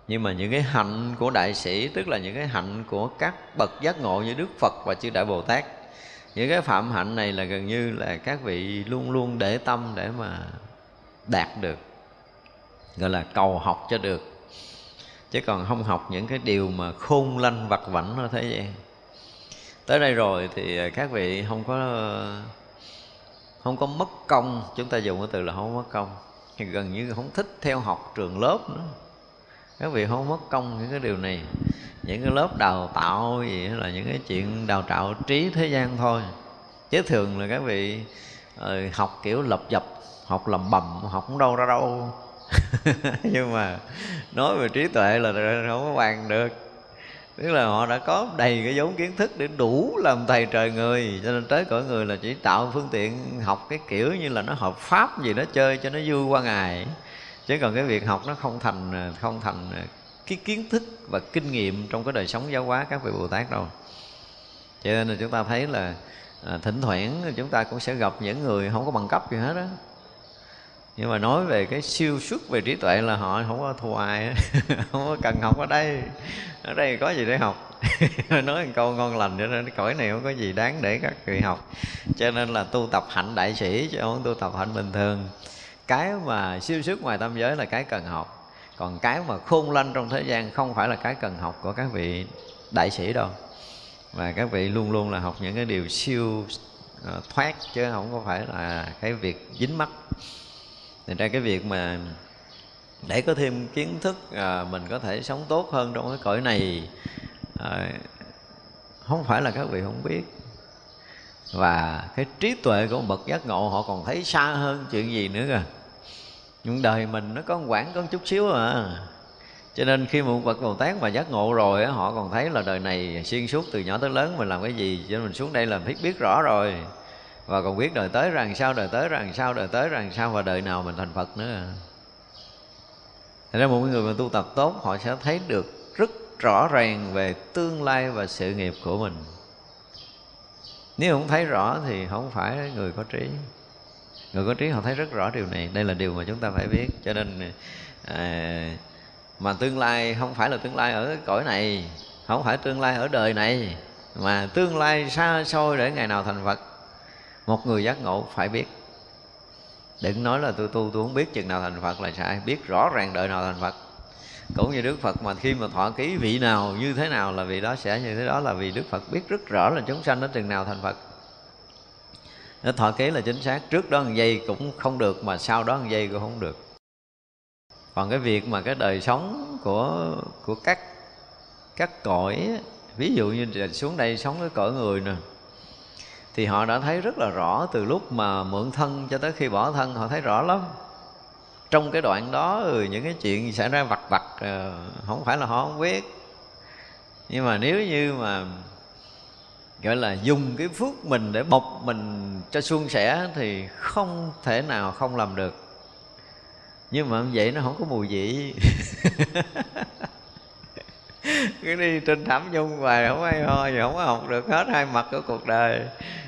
Nhưng 0.09 0.22
mà 0.22 0.32
những 0.32 0.51
cái 0.51 0.62
hạnh 0.62 1.14
của 1.18 1.30
đại 1.30 1.55
sĩ, 1.55 1.88
tức 1.88 2.09
là 2.09 2.18
những 2.18 2.34
cái 2.34 2.47
hạnh 2.47 2.84
của 2.90 3.07
các 3.07 3.34
bậc 3.59 3.70
giác 3.80 4.01
ngộ 4.01 4.22
như 4.22 4.34
đức 4.34 4.49
phật 4.59 4.72
và 4.86 4.95
chư 4.95 5.11
đại 5.11 5.24
bồ 5.24 5.43
tát, 5.43 5.64
những 6.34 6.49
cái 6.49 6.61
phạm 6.61 6.93
hạnh 6.93 7.16
này 7.16 7.32
là 7.32 7.45
gần 7.45 7.66
như 7.66 7.93
là 7.93 8.16
các 8.16 8.43
vị 8.43 8.84
luôn 8.84 9.11
luôn 9.11 9.38
để 9.38 9.59
tâm 9.59 9.93
để 9.95 10.09
mà 10.18 10.38
đạt 11.26 11.49
được, 11.61 11.78
gọi 12.97 13.11
là 13.11 13.24
cầu 13.34 13.59
học 13.59 13.86
cho 13.90 13.99
được 13.99 14.32
chứ 15.33 15.41
còn 15.47 15.66
không 15.68 15.83
học 15.83 16.07
những 16.11 16.26
cái 16.26 16.39
điều 16.39 16.68
mà 16.68 16.93
khôn 16.93 17.39
lanh 17.39 17.68
vặt 17.68 17.80
vảnh 17.89 18.16
nó 18.16 18.28
thế 18.28 18.43
gian 18.43 18.72
tới 19.87 19.99
đây 19.99 20.14
rồi 20.14 20.49
thì 20.55 20.78
à, 20.78 20.89
các 20.89 21.11
vị 21.11 21.45
không 21.49 21.64
có 21.64 21.76
không 23.62 23.76
có 23.76 23.87
mất 23.87 24.09
công. 24.26 24.62
Chúng 24.76 24.89
ta 24.89 24.99
dùng 24.99 25.18
cái 25.18 25.28
từ 25.33 25.43
là 25.43 25.53
không 25.53 25.76
mất 25.76 25.83
công. 25.91 26.16
Thì 26.57 26.64
gần 26.64 26.93
như 26.93 27.12
không 27.12 27.30
thích 27.35 27.57
theo 27.61 27.80
học 27.80 28.12
trường 28.14 28.41
lớp 28.41 28.59
nữa. 28.68 28.85
Các 29.78 29.93
vị 29.93 30.07
không 30.07 30.28
mất 30.28 30.39
công 30.51 30.78
những 30.78 30.91
cái 30.91 31.01
điều 31.01 31.16
này. 31.16 31.41
Những 32.05 32.22
cái 32.22 32.30
lớp 32.30 32.57
đào 32.59 32.91
tạo 32.95 33.43
gì 33.47 33.68
là 33.68 33.91
những 33.91 34.05
cái 34.05 34.20
chuyện 34.26 34.66
đào 34.66 34.83
tạo 34.83 35.14
trí 35.26 35.51
thế 35.51 35.66
gian 35.66 35.97
thôi. 35.97 36.22
Chứ 36.91 37.03
thường 37.03 37.41
là 37.41 37.47
các 37.49 37.62
vị 37.62 38.01
ờ, 38.57 38.80
học 38.93 39.20
kiểu 39.22 39.43
lập 39.43 39.62
dập, 39.68 39.85
học 40.26 40.49
lầm 40.49 40.70
bầm 40.70 40.83
học 40.83 41.24
không 41.26 41.39
đâu 41.39 41.57
ra 41.57 41.66
đâu. 41.66 42.12
nhưng 43.22 43.53
mà 43.53 43.78
nói 44.32 44.59
về 44.59 44.68
trí 44.68 44.88
tuệ 44.88 45.18
là 45.18 45.32
không 45.68 45.84
có 45.84 45.94
bàn 45.96 46.28
được. 46.28 46.48
Tức 47.36 47.50
là 47.53 47.64
họ 47.64 47.86
đã 47.86 47.98
có 47.98 48.28
đầy 48.36 48.62
cái 48.64 48.74
vốn 48.76 48.94
kiến 48.94 49.16
thức 49.16 49.30
để 49.38 49.48
đủ 49.57 49.98
làm 50.03 50.24
thầy 50.28 50.46
trời 50.46 50.70
người. 50.70 51.20
Cho 51.24 51.32
nên 51.32 51.44
tới 51.44 51.64
cõi 51.64 51.82
người 51.84 52.07
là 52.07 52.16
chỉ 52.16 52.34
tạo 52.34 52.70
phương 52.74 52.88
tiện 52.90 53.40
học 53.44 53.66
cái 53.70 53.78
kiểu 53.88 54.14
như 54.14 54.28
là 54.28 54.42
nó 54.42 54.55
hợp 54.55 54.78
pháp 54.78 55.22
gì 55.22 55.32
đó 55.32 55.42
chơi 55.53 55.76
cho 55.76 55.90
nó 55.90 55.98
vui 56.07 56.24
qua 56.24 56.42
ngày. 56.42 56.86
Chứ 57.46 57.59
còn 57.61 57.74
cái 57.74 57.84
việc 57.84 58.07
học 58.07 58.22
nó 58.26 58.34
không 58.34 58.61
thành 58.61 59.12
không 59.20 59.40
thành 59.40 59.70
cái 60.26 60.38
kiến 60.44 60.68
thức 60.70 60.82
và 61.11 61.18
kinh 61.32 61.53
nghiệm 61.53 61.88
trong 61.88 62.05
cái 62.05 62.12
đời 62.12 62.26
sống 62.26 62.53
giáo 62.53 62.64
hóa 62.64 62.86
các 62.90 63.05
vị 63.05 63.11
bồ 63.18 63.28
tát 63.28 63.50
đâu. 63.50 63.66
Cho 64.84 64.90
nên 64.90 65.09
là 65.09 65.14
chúng 65.20 65.30
ta 65.30 65.42
thấy 65.42 65.66
là 65.66 65.94
à, 66.46 66.59
thỉnh 66.62 66.82
thoảng 66.82 67.32
chúng 67.36 67.48
ta 67.48 67.64
cũng 67.64 67.80
sẽ 67.80 67.94
gặp 67.94 68.14
những 68.20 68.44
người 68.44 68.70
không 68.72 68.84
có 68.84 68.90
bằng 68.90 69.09
cấp 69.09 69.32
gì 69.32 69.38
hết 69.38 69.55
đó 69.55 69.64
nhưng 70.97 71.11
mà 71.11 71.18
nói 71.18 71.45
về 71.45 71.66
cái 71.66 71.82
siêu 71.82 72.20
xuất 72.20 72.49
về 72.49 72.61
trí 72.61 72.74
tuệ 72.74 73.03
là 73.03 73.16
họ 73.16 73.43
không 73.49 73.59
có 73.61 73.72
thua 73.72 73.95
ai 73.95 74.34
không 74.93 75.07
có 75.07 75.16
cần 75.22 75.36
học 75.43 75.59
ở 75.59 75.66
đây. 75.66 76.03
Ở 76.62 76.74
đây 76.74 76.97
có 76.97 77.11
gì 77.11 77.24
để 77.24 77.38
học? 77.38 77.80
Nói 78.45 78.66
một 78.66 78.72
câu 78.74 78.93
ngon 78.93 79.18
lành 79.18 79.36
cho 79.38 79.47
nên 79.47 79.64
cái 79.66 79.74
cõi 79.76 79.95
này 79.95 80.11
không 80.11 80.24
có 80.24 80.30
gì 80.30 80.53
đáng 80.53 80.78
để 80.82 80.99
các 80.99 81.14
vị 81.26 81.40
học. 81.40 81.70
Cho 82.16 82.30
nên 82.30 82.49
là 82.49 82.64
tu 82.64 82.88
tập 82.93 83.07
hạnh 83.11 83.34
đại 83.34 83.55
sĩ 83.55 83.88
chứ 83.93 83.99
không 84.01 84.22
tu 84.24 84.34
tập 84.34 84.53
hạnh 84.59 84.74
bình 84.74 84.93
thường. 84.93 85.28
Cái 85.86 86.12
mà 86.24 86.61
siêu 86.61 86.82
xuất 86.82 87.03
ngoài 87.03 87.18
tam 87.18 87.36
giới 87.36 87.57
là 87.57 87.64
cái 87.64 87.84
cần 87.84 88.05
học. 88.05 88.53
Còn 88.76 88.99
cái 88.99 89.20
mà 89.28 89.38
khôn 89.38 89.70
lanh 89.70 89.93
trong 89.95 90.09
thế 90.09 90.22
gian 90.22 90.51
không 90.51 90.74
phải 90.74 90.88
là 90.88 90.97
cái 90.97 91.14
cần 91.14 91.36
học 91.38 91.59
của 91.62 91.72
các 91.72 91.86
vị 91.93 92.26
đại 92.70 92.90
sĩ 92.90 93.12
đâu. 93.12 93.28
Và 94.12 94.32
các 94.32 94.51
vị 94.51 94.68
luôn 94.68 94.93
luôn 94.93 95.11
là 95.11 95.18
học 95.18 95.36
những 95.40 95.55
cái 95.55 95.64
điều 95.64 95.88
siêu 95.88 96.45
ờ, 97.05 97.20
thoát 97.34 97.55
chứ 97.74 97.90
không 97.93 98.09
có 98.12 98.22
phải 98.26 98.47
là 98.55 98.93
cái 99.01 99.12
việc 99.12 99.49
dính 99.59 99.78
mắt 99.78 99.88
thành 101.07 101.16
ra 101.16 101.28
cái 101.28 101.40
việc 101.40 101.66
mà 101.66 101.98
để 103.09 103.20
có 103.20 103.34
thêm 103.34 103.68
kiến 103.68 103.98
thức 104.00 104.16
à, 104.32 104.64
mình 104.70 104.82
có 104.88 104.98
thể 104.98 105.22
sống 105.22 105.44
tốt 105.48 105.68
hơn 105.72 105.92
trong 105.94 106.09
cái 106.09 106.18
cõi 106.22 106.40
này 106.40 106.88
à, 107.59 107.92
không 109.05 109.24
phải 109.24 109.42
là 109.42 109.50
các 109.50 109.68
vị 109.70 109.80
không 109.84 110.03
biết. 110.05 110.22
Và 111.53 112.05
cái 112.16 112.26
trí 112.40 112.55
tuệ 112.55 112.86
của 112.86 113.00
một 113.00 113.05
bậc 113.09 113.26
giác 113.26 113.46
ngộ 113.46 113.68
họ 113.68 113.82
còn 113.82 114.05
thấy 114.05 114.24
xa 114.24 114.46
hơn 114.46 114.86
chuyện 114.90 115.12
gì 115.12 115.28
nữa 115.28 115.44
kìa. 115.48 115.62
Những 116.64 116.82
đời 116.82 117.07
mình 117.07 117.34
nó 117.34 117.42
có 117.42 117.61
quản 117.66 117.92
có 117.94 118.03
chút 118.11 118.20
xíu 118.24 118.53
à. 118.53 118.98
Cho 119.74 119.84
nên 119.84 120.07
khi 120.07 120.22
một 120.22 120.40
bậc 120.44 120.62
bồ 120.62 120.74
tát 120.74 120.96
mà 121.00 121.09
giác 121.09 121.30
ngộ 121.30 121.53
rồi 121.53 121.86
họ 121.86 122.12
còn 122.12 122.30
thấy 122.30 122.50
là 122.50 122.62
đời 122.62 122.78
này 122.78 123.22
xuyên 123.24 123.46
suốt 123.46 123.64
từ 123.72 123.80
nhỏ 123.80 123.98
tới 123.98 124.11
lớn 124.11 124.34
mình 124.38 124.48
làm 124.48 124.62
cái 124.62 124.74
gì 124.74 125.05
cho 125.09 125.12
nên 125.12 125.22
mình 125.24 125.34
xuống 125.34 125.53
đây 125.53 125.66
là 125.66 125.78
biết 125.78 125.96
biết 126.03 126.18
rõ 126.18 126.42
rồi 126.42 126.74
và 127.47 127.62
còn 127.62 127.76
biết 127.76 127.95
đời 127.95 128.09
tới 128.09 128.30
rằng 128.30 128.55
sao 128.55 128.72
đời 128.72 128.88
tới 128.93 129.09
rằng 129.09 129.32
sao 129.34 129.55
đời 129.55 129.68
tới 129.68 129.88
rằng 129.88 130.11
sao 130.16 130.30
và 130.30 130.43
đời 130.43 130.62
nào 130.62 130.82
mình 130.82 130.97
thành 130.97 131.12
phật 131.14 131.36
nữa. 131.36 131.62
Thành 133.53 133.61
ra 133.61 133.66
một 133.66 133.80
người 133.80 134.03
mà 134.03 134.12
tu 134.18 134.28
tập 134.28 134.47
tốt 134.55 134.80
họ 134.82 134.99
sẽ 134.99 135.16
thấy 135.22 135.40
được 135.47 135.95
rất 135.97 136.11
rõ 136.38 136.68
ràng 136.68 137.12
về 137.12 137.34
tương 137.53 137.82
lai 137.82 138.11
và 138.11 138.26
sự 138.26 138.55
nghiệp 138.55 138.74
của 138.84 138.99
mình. 138.99 139.14
Nếu 140.99 141.18
không 141.18 141.28
thấy 141.28 141.45
rõ 141.45 141.78
thì 141.86 142.07
không 142.07 142.30
phải 142.30 142.72
người 142.74 142.93
có 142.93 143.03
trí. 143.03 143.28
Người 144.32 144.47
có 144.47 144.55
trí 144.55 144.68
họ 144.68 144.80
thấy 144.80 144.95
rất 144.95 145.12
rõ 145.12 145.30
điều 145.30 145.47
này. 145.47 145.70
Đây 145.72 145.84
là 145.84 145.95
điều 145.95 146.14
mà 146.14 146.24
chúng 146.26 146.38
ta 146.38 146.51
phải 146.51 146.66
biết. 146.66 146.86
Cho 147.05 147.12
nên 147.12 147.53
à, 148.05 148.76
mà 149.38 149.53
tương 149.53 149.78
lai 149.78 150.16
không 150.18 150.34
phải 150.34 150.51
là 150.51 150.57
tương 150.57 150.76
lai 150.76 150.93
ở 150.93 151.07
cái 151.07 151.16
cõi 151.26 151.45
này 151.45 151.84
không 152.26 152.45
phải 152.45 152.57
tương 152.57 152.80
lai 152.80 152.97
ở 152.97 153.09
đời 153.09 153.34
này 153.34 153.76
mà 154.16 154.49
tương 154.55 154.78
lai 154.78 155.11
xa 155.11 155.45
xôi 155.45 155.76
để 155.76 155.90
ngày 155.90 156.07
nào 156.07 156.22
thành 156.22 156.45
phật 156.45 156.61
một 157.47 157.66
người 157.66 157.84
giác 157.84 158.03
ngộ 158.03 158.26
phải 158.34 158.49
biết. 158.49 158.66
Đừng 160.03 160.22
nói 160.22 160.38
là 160.38 160.53
tôi 160.53 160.68
tu, 160.68 160.90
tôi 160.93 161.03
không 161.03 161.14
biết 161.14 161.32
chừng 161.32 161.49
nào 161.49 161.61
thành 161.61 161.80
phật 161.80 162.01
là 162.01 162.12
sai, 162.12 162.40
biết 162.47 162.66
rõ 162.66 162.90
ràng 162.95 163.12
đợi 163.12 163.28
nào 163.28 163.43
thành 163.43 163.61
phật. 163.61 163.74
Cũng 164.57 164.72
như 164.72 164.82
đức 164.82 165.01
phật 165.01 165.22
mà 165.22 165.34
khi 165.34 165.55
mà 165.55 165.68
thọ 165.68 165.90
ký 165.90 166.16
vị 166.16 166.38
nào 166.38 166.72
như 166.72 166.95
thế 166.95 167.09
nào 167.09 167.32
là 167.32 167.45
vị 167.45 167.61
đó 167.61 167.76
sẽ 167.76 168.01
như 168.01 168.14
thế 168.14 168.26
đó 168.26 168.40
là 168.40 168.53
vì 168.53 168.70
đức 168.70 168.82
phật 168.90 169.03
biết 169.12 169.28
rất 169.28 169.47
rõ 169.47 169.70
là 169.70 169.82
chúng 169.86 170.03
sanh 170.03 170.20
nó 170.20 170.26
chừng 170.26 170.49
nào 170.49 170.64
thành 170.64 170.82
phật. 170.82 170.97
Nó 172.62 172.72
thọ 172.72 172.93
ký 172.93 173.11
là 173.11 173.20
chính 173.20 173.43
xác, 173.43 173.61
trước 173.70 173.90
đó 173.90 174.03
một 174.03 174.11
giây 174.14 174.43
cũng 174.47 174.72
không 174.78 174.99
được 174.99 175.24
mà 175.24 175.38
sau 175.38 175.64
đó 175.64 175.78
một 175.78 175.86
giây 175.88 176.09
cũng 176.09 176.20
không 176.20 176.40
được. 176.40 176.57
Còn 177.95 178.11
cái 178.11 178.18
việc 178.18 178.49
mà 178.49 178.62
cái 178.62 178.74
đời 178.74 179.01
sống 179.01 179.59
của 179.64 180.16
của 180.45 180.55
các 180.55 180.78
các 181.76 182.03
cõi, 182.03 182.59
ví 182.97 183.14
dụ 183.14 183.26
như 183.26 183.47
là 183.55 183.68
xuống 183.68 183.97
đây 183.97 184.18
sống 184.18 184.36
cái 184.40 184.49
cõi 184.49 184.72
người 184.72 185.01
nè 185.01 185.12
thì 186.35 186.47
họ 186.47 186.64
đã 186.64 186.78
thấy 186.78 187.01
rất 187.01 187.18
là 187.18 187.30
rõ 187.30 187.66
từ 187.72 187.85
lúc 187.85 188.12
mà 188.12 188.45
mượn 188.45 188.70
thân 188.70 189.09
cho 189.11 189.18
tới 189.18 189.33
khi 189.33 189.49
bỏ 189.49 189.72
thân, 189.72 189.95
họ 189.95 190.09
thấy 190.09 190.20
rõ 190.20 190.43
lắm. 190.43 190.61
Trong 191.70 191.91
cái 191.91 192.03
đoạn 192.03 192.33
đó 192.33 192.61
ừ, 192.61 192.83
những 192.83 193.05
cái 193.05 193.14
chuyện 193.20 193.53
xảy 193.53 193.68
ra 193.68 193.85
vặt 193.85 194.01
vặt 194.11 194.22
ờ, 194.41 194.72
không 195.07 195.24
phải 195.24 195.37
là 195.37 195.47
họ 195.47 195.64
không 195.64 195.80
biết. 195.80 196.05
Nhưng 197.28 197.45
mà 197.45 197.59
nếu 197.59 197.87
như 197.87 198.14
mà, 198.14 198.45
gọi 199.83 199.97
là, 199.97 200.12
dùng 200.12 200.57
cái 200.57 200.68
phước 200.68 201.05
mình 201.05 201.33
để 201.33 201.43
bọc 201.43 201.80
mình 201.85 202.41
cho 202.51 202.61
suôn 202.61 202.89
sẻ 202.89 203.28
thì 203.35 203.68
không 203.76 204.33
thể 204.43 204.62
nào 204.62 204.93
không 204.93 205.16
làm 205.16 205.37
được. 205.37 205.55
Nhưng 206.91 207.11
mà 207.11 207.22
vậy 207.33 207.53
nó 207.53 207.61
không 207.61 207.76
có 207.78 207.85
mùi 207.85 208.07
vị. 208.07 208.55
Cứ 211.62 211.74
đi 211.74 212.01
trên 212.01 212.24
thảm 212.24 212.53
nhung 212.53 212.78
hoài, 212.78 213.09
không 213.09 213.22
ai 213.22 213.43
ho 213.43 213.66
gì, 213.66 213.78
không 213.80 213.95
có 213.95 214.05
học 214.05 214.28
được 214.28 214.49
hết 214.49 214.66
hai 214.68 214.87
mặt 214.87 215.07
của 215.11 215.20
cuộc 215.26 215.47
đời 215.47 215.80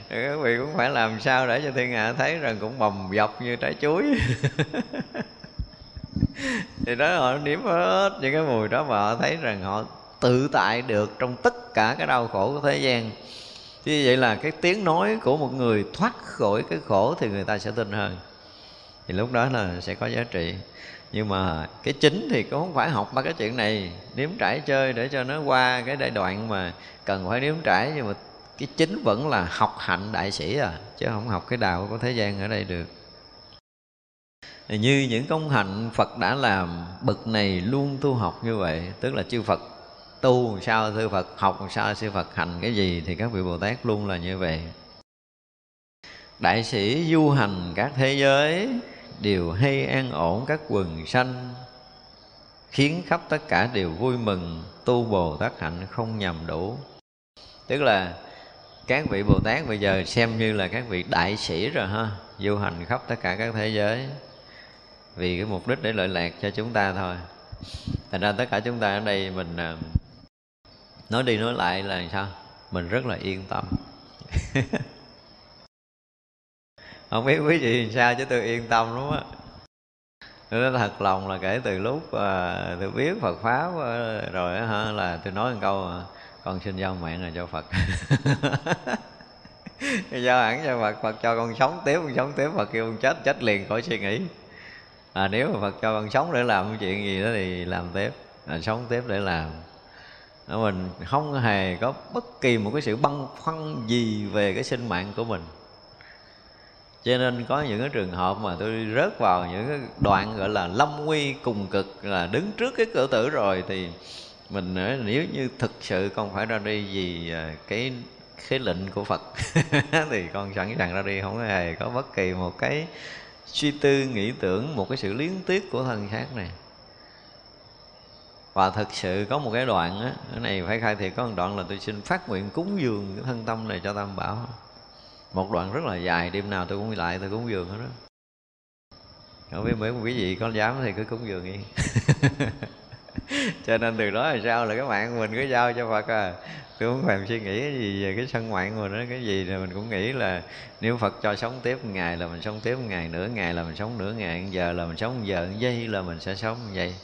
các 0.09 0.37
vị 0.43 0.57
cũng 0.59 0.77
phải 0.77 0.91
làm 0.91 1.21
sao 1.21 1.47
để 1.47 1.61
cho 1.65 1.71
thiên 1.71 1.93
hạ 1.93 2.13
thấy 2.13 2.39
rằng 2.39 2.57
cũng 2.61 2.79
bầm 2.79 3.09
dọc 3.17 3.43
như 3.43 3.57
trái 3.57 3.75
chuối. 3.81 4.05
Thì 6.87 6.95
đó, 6.95 7.17
họ 7.19 7.39
nếm 7.39 7.63
hết 7.63 8.19
những 8.21 8.33
cái 8.33 8.43
mùi 8.43 8.69
đó 8.69 8.83
và 8.83 9.01
họ 9.01 9.17
thấy 9.17 9.37
rằng 9.37 9.63
họ 9.63 9.85
tự 10.21 10.49
tại 10.53 10.83
được 10.83 11.19
trong 11.19 11.37
tất 11.37 11.75
cả 11.75 11.95
cái 11.99 12.07
đau 12.07 12.29
khổ 12.29 12.53
của 12.53 12.69
thế 12.69 12.79
gian. 12.79 13.11
Như 13.85 14.03
vậy 14.07 14.17
là 14.17 14.35
cái 14.35 14.51
tiếng 14.51 14.85
nói 14.85 15.19
của 15.23 15.37
một 15.37 15.53
người 15.53 15.85
thoát 15.93 16.13
khỏi 16.25 16.63
cái 16.71 16.79
khổ 16.87 17.15
thì 17.21 17.29
người 17.29 17.45
ta 17.45 17.59
sẽ 17.59 17.71
tin 17.71 17.93
hơn. 17.93 18.17
Thì 19.09 19.15
lúc 19.15 19.33
đó 19.33 19.49
là 19.53 19.81
sẽ 19.81 19.95
có 19.95 20.07
giá 20.07 20.25
trị. 20.31 20.55
Nhưng 21.13 21.29
mà 21.29 21.67
cái 21.83 21.95
chính 22.01 22.29
thì 22.31 22.43
cũng 22.43 22.61
không 22.61 22.75
phải 22.75 22.91
học 22.91 23.11
ba 23.15 23.23
cái 23.23 23.33
chuyện 23.33 23.57
này. 23.57 23.93
Nếm 24.17 24.31
trải 24.39 24.61
chơi 24.61 24.93
để 24.93 25.09
cho 25.09 25.25
nó 25.25 25.41
qua 25.41 25.83
cái 25.87 25.97
giai 26.01 26.11
đoạn 26.11 26.49
mà 26.49 26.73
cần 27.05 27.29
phải 27.29 27.41
nếm 27.41 27.55
trải. 27.65 27.93
Nhưng 27.97 28.09
mà 28.09 28.15
cái 28.59 28.69
chính 28.77 29.03
vẫn 29.03 29.29
là 29.29 29.49
học 29.51 29.77
hạnh 29.79 30.13
đại 30.13 30.33
sĩ 30.33 30.57
à 30.57 30.79
chứ 30.99 31.07
không 31.09 31.29
học 31.29 31.47
cái 31.49 31.57
đạo 31.57 31.87
của 31.91 31.99
thế 31.99 32.13
gian 32.13 32.41
ở 32.41 32.49
đây 32.49 32.65
được. 32.65 32.87
Như 34.69 35.07
những 35.11 35.27
công 35.27 35.51
hạnh 35.51 35.91
Phật 35.95 36.19
đã 36.19 36.35
làm, 36.35 36.85
bậc 37.03 37.27
này 37.27 37.61
luôn 37.61 37.99
tu 38.01 38.15
học 38.15 38.45
như 38.45 38.57
vậy, 38.57 38.93
tức 39.01 39.15
là 39.15 39.23
chư 39.23 39.43
Phật 39.43 39.61
tu 40.21 40.61
sao 40.61 40.93
sư 40.95 41.09
Phật, 41.09 41.27
học 41.37 41.67
sao 41.71 41.95
sư 41.95 42.11
Phật, 42.11 42.35
hành 42.35 42.59
cái 42.61 42.75
gì 42.75 43.03
thì 43.07 43.15
các 43.15 43.33
vị 43.33 43.43
Bồ 43.43 43.59
Tát 43.59 43.87
luôn 43.87 44.07
là 44.07 44.17
như 44.17 44.39
vậy. 44.39 44.61
Đại 46.39 46.65
sĩ 46.65 47.13
du 47.13 47.31
hành 47.31 47.73
các 47.75 47.93
thế 47.97 48.15
giới, 48.15 48.69
đều 49.21 49.53
hay 49.53 49.87
an 49.87 50.11
ổn 50.11 50.45
các 50.47 50.61
quần 50.69 51.07
sanh, 51.07 51.55
khiến 52.71 53.03
khắp 53.07 53.21
tất 53.29 53.49
cả 53.49 53.71
đều 53.73 53.91
vui 53.91 54.19
mừng, 54.19 54.65
tu 54.85 55.05
bồ 55.05 55.37
tát 55.37 55.61
hạnh 55.61 55.87
không 55.91 56.19
nhầm 56.19 56.37
đủ. 56.47 56.79
Tức 57.67 57.83
là 57.83 58.15
các 58.87 59.07
vị 59.11 59.23
bồ 59.23 59.41
tát 59.45 59.67
bây 59.69 59.79
giờ 59.79 60.05
xem 60.07 60.39
như 60.39 60.53
là 60.53 60.69
các 60.69 60.85
vị 60.89 61.05
đại 61.09 61.37
sĩ 61.37 61.71
rồi 61.71 61.87
ha 61.87 62.11
du 62.39 62.57
hành 62.57 62.85
khắp 62.85 63.03
tất 63.09 63.17
cả 63.21 63.37
các 63.37 63.55
thế 63.55 63.69
giới. 63.69 64.09
Vì 65.17 65.37
cái 65.37 65.47
mục 65.47 65.69
đích 65.69 65.83
để 65.83 65.93
lợi 65.93 66.09
lạc 66.09 66.33
cho 66.43 66.51
chúng 66.51 66.73
ta 66.73 66.93
thôi. 66.93 67.17
Thành 68.11 68.21
ra 68.21 68.33
tất 68.33 68.45
cả 68.51 68.61
chúng 68.61 68.79
ta 68.79 68.95
ở 68.95 69.01
đây 69.01 69.31
mình 69.31 69.57
à, 69.57 69.77
nói 71.11 71.23
đi 71.23 71.37
nói 71.37 71.53
lại 71.53 71.83
là 71.83 72.03
sao? 72.13 72.27
Mình 72.71 72.89
rất 72.89 73.07
là 73.07 73.15
yên 73.15 73.45
tâm. 73.49 73.65
Không 77.11 77.25
biết 77.25 77.39
quý 77.39 77.59
vị 77.59 77.91
sao 77.95 78.15
chứ 78.15 78.25
tôi 78.25 78.41
yên 78.41 78.69
tâm 78.69 78.97
lắm 78.97 79.11
á. 79.11 79.21
Tôi 80.51 80.61
nói 80.61 80.73
thật 80.79 81.03
lòng 81.03 81.29
là 81.29 81.39
kể 81.39 81.61
từ 81.65 81.79
lúc 81.79 81.97
uh, 81.97 82.13
tôi 82.81 82.91
biết 82.95 83.15
Phật 83.21 83.43
pháp 83.43 83.69
uh, 83.69 84.33
rồi 84.33 84.63
uh, 84.63 84.69
hả 84.69 84.93
là 84.93 85.21
tôi 85.25 85.33
nói 85.33 85.55
một 85.55 85.59
câu 85.61 85.85
uh, 85.85 85.91
con 86.45 86.61
xin 86.61 86.77
giao 86.77 86.95
mạng 86.95 87.23
là 87.23 87.31
cho 87.35 87.47
Phật. 87.47 87.65
Giao 90.11 90.43
hẳn 90.43 90.63
cho 90.65 90.81
Phật 90.81 91.03
Phật 91.03 91.17
cho 91.23 91.37
con 91.37 91.55
sống 91.59 91.81
tiếp 91.85 91.99
con 92.03 92.15
sống 92.17 92.33
tiếp 92.37 92.49
Phật 92.55 92.69
kêu 92.73 92.87
con 92.87 92.97
chết 92.97 93.25
chết 93.25 93.43
liền 93.43 93.69
khỏi 93.69 93.83
suy 93.83 93.99
nghĩ. 93.99 94.21
À, 95.13 95.29
nếu 95.29 95.49
mà 95.53 95.61
Phật 95.61 95.75
cho 95.83 95.93
con 95.93 96.11
sống 96.11 96.33
để 96.33 96.43
làm 96.43 96.69
cái 96.69 96.77
chuyện 96.81 97.05
gì 97.05 97.23
đó 97.23 97.29
thì 97.35 97.65
làm 97.65 97.89
tiếp 97.95 98.11
à, 98.47 98.61
sống 98.61 98.87
tiếp 98.89 99.03
để 99.07 99.19
làm. 99.19 99.51
Mình 100.49 100.89
không 101.05 101.41
hề 101.41 101.77
có 101.77 101.95
bất 102.13 102.41
kỳ 102.41 102.59
một 102.59 102.71
cái 102.73 102.83
sự 102.83 102.97
băn 102.97 103.27
khoăn 103.41 103.87
gì 103.87 104.27
về 104.27 104.55
cái 104.55 104.65
sinh 104.65 104.89
mạng 104.89 105.13
của 105.17 105.25
mình. 105.25 105.43
Cho 107.05 107.19
nên 107.19 107.45
có 107.49 107.63
những 107.63 107.81
cái 107.81 107.89
trường 107.89 108.11
hợp 108.11 108.37
mà 108.39 108.57
tôi 108.59 108.87
rớt 108.95 109.19
vào 109.19 109.47
những 109.47 109.69
cái 109.69 109.79
đoạn 110.01 110.37
gọi 110.37 110.49
là 110.49 110.67
lâm 110.67 111.05
nguy 111.05 111.33
cùng 111.33 111.67
cực 111.67 112.05
là 112.05 112.27
đứng 112.27 112.53
trước 112.57 112.75
cái 112.77 112.87
cửa 112.95 113.07
tử 113.07 113.31
rồi 113.31 113.65
thì 113.69 113.89
mình 114.51 114.75
nếu 115.05 115.25
như 115.33 115.49
thực 115.59 115.73
sự 115.81 116.11
con 116.15 116.35
phải 116.35 116.47
ra 116.47 116.59
đi 116.59 116.85
vì 116.93 117.33
à, 117.33 117.55
cái 117.69 117.93
khế 118.37 118.59
lệnh 118.59 118.91
của 118.91 119.05
Phật, 119.05 119.23
thì 120.11 120.29
con 120.33 120.55
sẵn 120.55 120.75
sàng 120.79 120.95
ra 120.95 121.03
đi. 121.03 121.21
Không 121.21 121.39
hề 121.39 121.75
có 121.75 121.89
bất 121.89 122.15
kỳ 122.15 122.33
một 122.33 122.59
cái 122.59 122.87
suy 123.47 123.71
tư, 123.71 124.05
nghĩ 124.05 124.33
tưởng, 124.41 124.77
một 124.77 124.89
cái 124.89 124.97
sự 124.97 125.13
liếng 125.13 125.43
tiếc 125.47 125.71
của 125.71 125.85
thân 125.85 126.09
xác 126.11 126.37
này. 126.37 126.51
Và 128.53 128.71
thực 128.71 128.89
sự 128.93 129.27
có 129.31 129.39
một 129.39 129.51
cái 129.55 129.67
đoạn 129.67 130.01
á, 130.01 130.13
cái 130.33 130.41
này 130.41 130.63
phải 130.67 130.81
khai 130.81 130.97
thì 130.97 131.11
có 131.11 131.27
một 131.27 131.33
đoạn 131.37 131.59
là 131.59 131.65
tôi 131.69 131.79
xin 131.79 132.01
phát 132.01 132.29
nguyện 132.29 132.51
cúng 132.53 132.81
dường 132.81 133.13
cái 133.17 133.25
thân 133.25 133.45
tâm 133.47 133.69
này 133.69 133.81
cho 133.85 133.93
tam 133.93 134.17
bảo. 134.17 134.49
Một 135.33 135.51
đoạn 135.51 135.73
rất 135.73 135.85
là 135.85 135.97
dài, 135.97 136.31
đêm 136.31 136.51
nào 136.51 136.67
tôi 136.67 136.79
cũng 136.79 136.91
lại, 136.91 137.19
tôi 137.19 137.31
cúng 137.31 137.51
dường 137.51 137.69
hết 137.69 137.77
đó 137.79 137.87
không 139.55 139.65
biết 139.65 139.75
mấy 139.79 139.91
quý 139.91 140.15
vị 140.15 140.35
có 140.35 140.49
dám 140.49 140.77
thì 140.83 140.93
cứ 140.93 141.05
cúng 141.05 141.21
dường 141.27 141.45
đi. 141.45 141.59
cho 143.67 143.79
nên 143.79 143.97
từ 143.97 144.11
đó 144.11 144.33
là 144.33 144.39
sao? 144.45 144.67
Là 144.67 144.75
cái 144.75 144.85
mạng 144.85 145.21
mình 145.21 145.31
cứ 145.35 145.41
giao 145.41 145.73
cho 145.73 145.89
phật 145.89 146.07
à? 146.09 146.33
Tôi 146.79 146.89
không 146.93 147.03
phải 147.07 147.19
suy 147.29 147.41
nghĩ 147.41 147.61
cái 147.61 147.73
gì 147.73 148.05
về 148.05 148.15
cái 148.17 148.27
sân 148.27 148.51
mạng 148.51 148.73
của 148.77 148.89
đó. 148.89 148.99
Cái 149.11 149.23
gì 149.23 149.45
thì 149.49 149.57
mình 149.57 149.71
cũng 149.75 149.91
nghĩ 149.91 150.13
là 150.13 150.43
nếu 150.81 150.97
phật 150.97 151.15
cho 151.23 151.37
sống 151.37 151.61
tiếp 151.63 151.79
một 151.85 151.91
ngày 151.93 152.17
là 152.17 152.27
mình 152.27 152.43
sống 152.43 152.61
tiếp 152.63 152.75
một 152.75 152.87
ngày, 152.89 153.09
nửa 153.09 153.29
ngày 153.35 153.55
là 153.55 153.63
mình 153.63 153.77
sống 153.77 153.99
nửa 153.99 154.13
ngày, 154.13 154.41
một 154.41 154.49
giờ 154.51 154.73
là 154.73 154.87
mình 154.87 154.97
sống 154.97 155.19
một 155.19 155.25
giờ, 155.25 155.47
một 155.51 155.59
giây 155.59 155.89
là 155.89 156.03
mình 156.03 156.21
sẽ 156.21 156.35
sống 156.35 156.57
như 156.67 156.73
vậy 156.75 156.95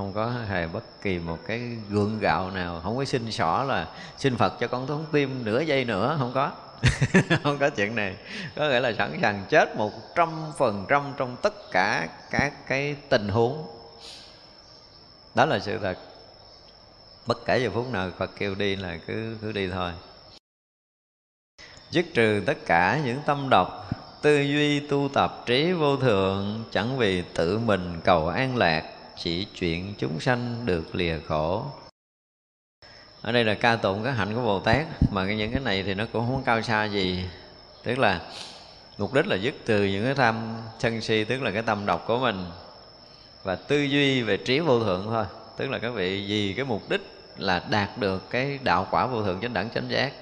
không 0.00 0.12
có 0.12 0.32
hề 0.48 0.66
bất 0.66 0.84
kỳ 1.02 1.18
một 1.18 1.38
cái 1.46 1.60
gượng 1.90 2.18
gạo 2.20 2.50
nào. 2.50 2.80
Không 2.82 2.96
có 2.96 3.04
xin 3.04 3.32
xỏ 3.32 3.64
là 3.68 3.86
xin 4.18 4.36
phật 4.36 4.60
cho 4.60 4.68
con 4.68 4.86
thống 4.86 5.04
tim 5.12 5.44
nửa 5.44 5.60
giây 5.60 5.84
nữa. 5.84 6.16
Không 6.18 6.32
có. 6.34 6.50
Không 7.42 7.58
có 7.58 7.70
chuyện 7.70 7.94
này. 7.94 8.16
Có 8.56 8.68
nghĩa 8.68 8.80
là 8.80 8.92
sẵn 8.98 9.18
sàng 9.22 9.44
chết 9.48 9.76
một 9.76 9.92
trăm 10.14 10.28
phần 10.58 10.86
trăm 10.88 11.02
trong 11.16 11.36
tất 11.42 11.54
cả 11.72 12.08
các 12.30 12.52
cái 12.66 12.96
tình 13.08 13.28
huống 13.28 13.79
đó 15.34 15.44
là 15.44 15.58
sự 15.58 15.78
thật. 15.78 15.98
Bất 17.26 17.44
kể 17.46 17.58
giờ 17.58 17.70
phút 17.74 17.92
nào 17.92 18.10
phật 18.18 18.30
kêu 18.38 18.54
đi 18.54 18.76
là 18.76 18.98
cứ 19.06 19.36
cứ 19.40 19.52
đi 19.52 19.68
thôi. 19.68 19.92
Dứt 21.90 22.06
trừ 22.14 22.42
tất 22.46 22.58
cả 22.66 23.00
những 23.04 23.20
tâm 23.26 23.48
độc, 23.50 23.90
tư 24.22 24.40
duy 24.40 24.80
tu 24.80 25.08
tập 25.14 25.42
trí 25.46 25.72
vô 25.72 25.96
thượng, 25.96 26.64
chẳng 26.70 26.98
vì 26.98 27.22
tự 27.34 27.58
mình 27.58 28.00
cầu 28.04 28.28
an 28.28 28.56
lạc, 28.56 28.84
chỉ 29.16 29.46
chuyện 29.54 29.94
chúng 29.98 30.20
sanh 30.20 30.66
được 30.66 30.94
lìa 30.94 31.18
khổ. 31.28 31.66
Ở 33.22 33.32
đây 33.32 33.44
là 33.44 33.54
ca 33.54 33.76
tụng 33.76 34.04
các 34.04 34.12
hạnh 34.12 34.34
của 34.34 34.42
bồ 34.42 34.60
tát, 34.60 34.86
mà 35.12 35.24
những 35.24 35.52
cái 35.52 35.60
này 35.60 35.82
thì 35.82 35.94
nó 35.94 36.04
cũng 36.12 36.26
không 36.26 36.42
cao 36.44 36.62
xa 36.62 36.84
gì. 36.84 37.24
Tức 37.82 37.98
là 37.98 38.20
mục 38.98 39.14
đích 39.14 39.26
là 39.26 39.36
dứt 39.36 39.54
từ 39.64 39.84
những 39.84 40.04
cái 40.04 40.14
tham 40.14 40.56
sân 40.78 41.00
si, 41.00 41.24
tức 41.24 41.42
là 41.42 41.50
cái 41.50 41.62
tâm 41.62 41.86
độc 41.86 42.04
của 42.06 42.18
mình 42.18 42.46
và 43.42 43.54
tư 43.54 43.82
duy 43.82 44.22
về 44.22 44.36
trí 44.36 44.60
vô 44.60 44.84
thượng 44.84 45.06
thôi. 45.06 45.24
Tức 45.56 45.70
là 45.70 45.78
các 45.78 45.90
vị, 45.90 46.24
vì 46.28 46.54
cái 46.56 46.64
mục 46.64 46.90
đích 46.90 47.00
là 47.36 47.64
đạt 47.70 47.98
được 47.98 48.30
cái 48.30 48.58
đạo 48.62 48.86
quả 48.90 49.06
vô 49.06 49.22
thượng 49.22 49.40
chánh 49.40 49.54
đẳng 49.54 49.70
chánh 49.74 49.90
giác, 49.90 50.12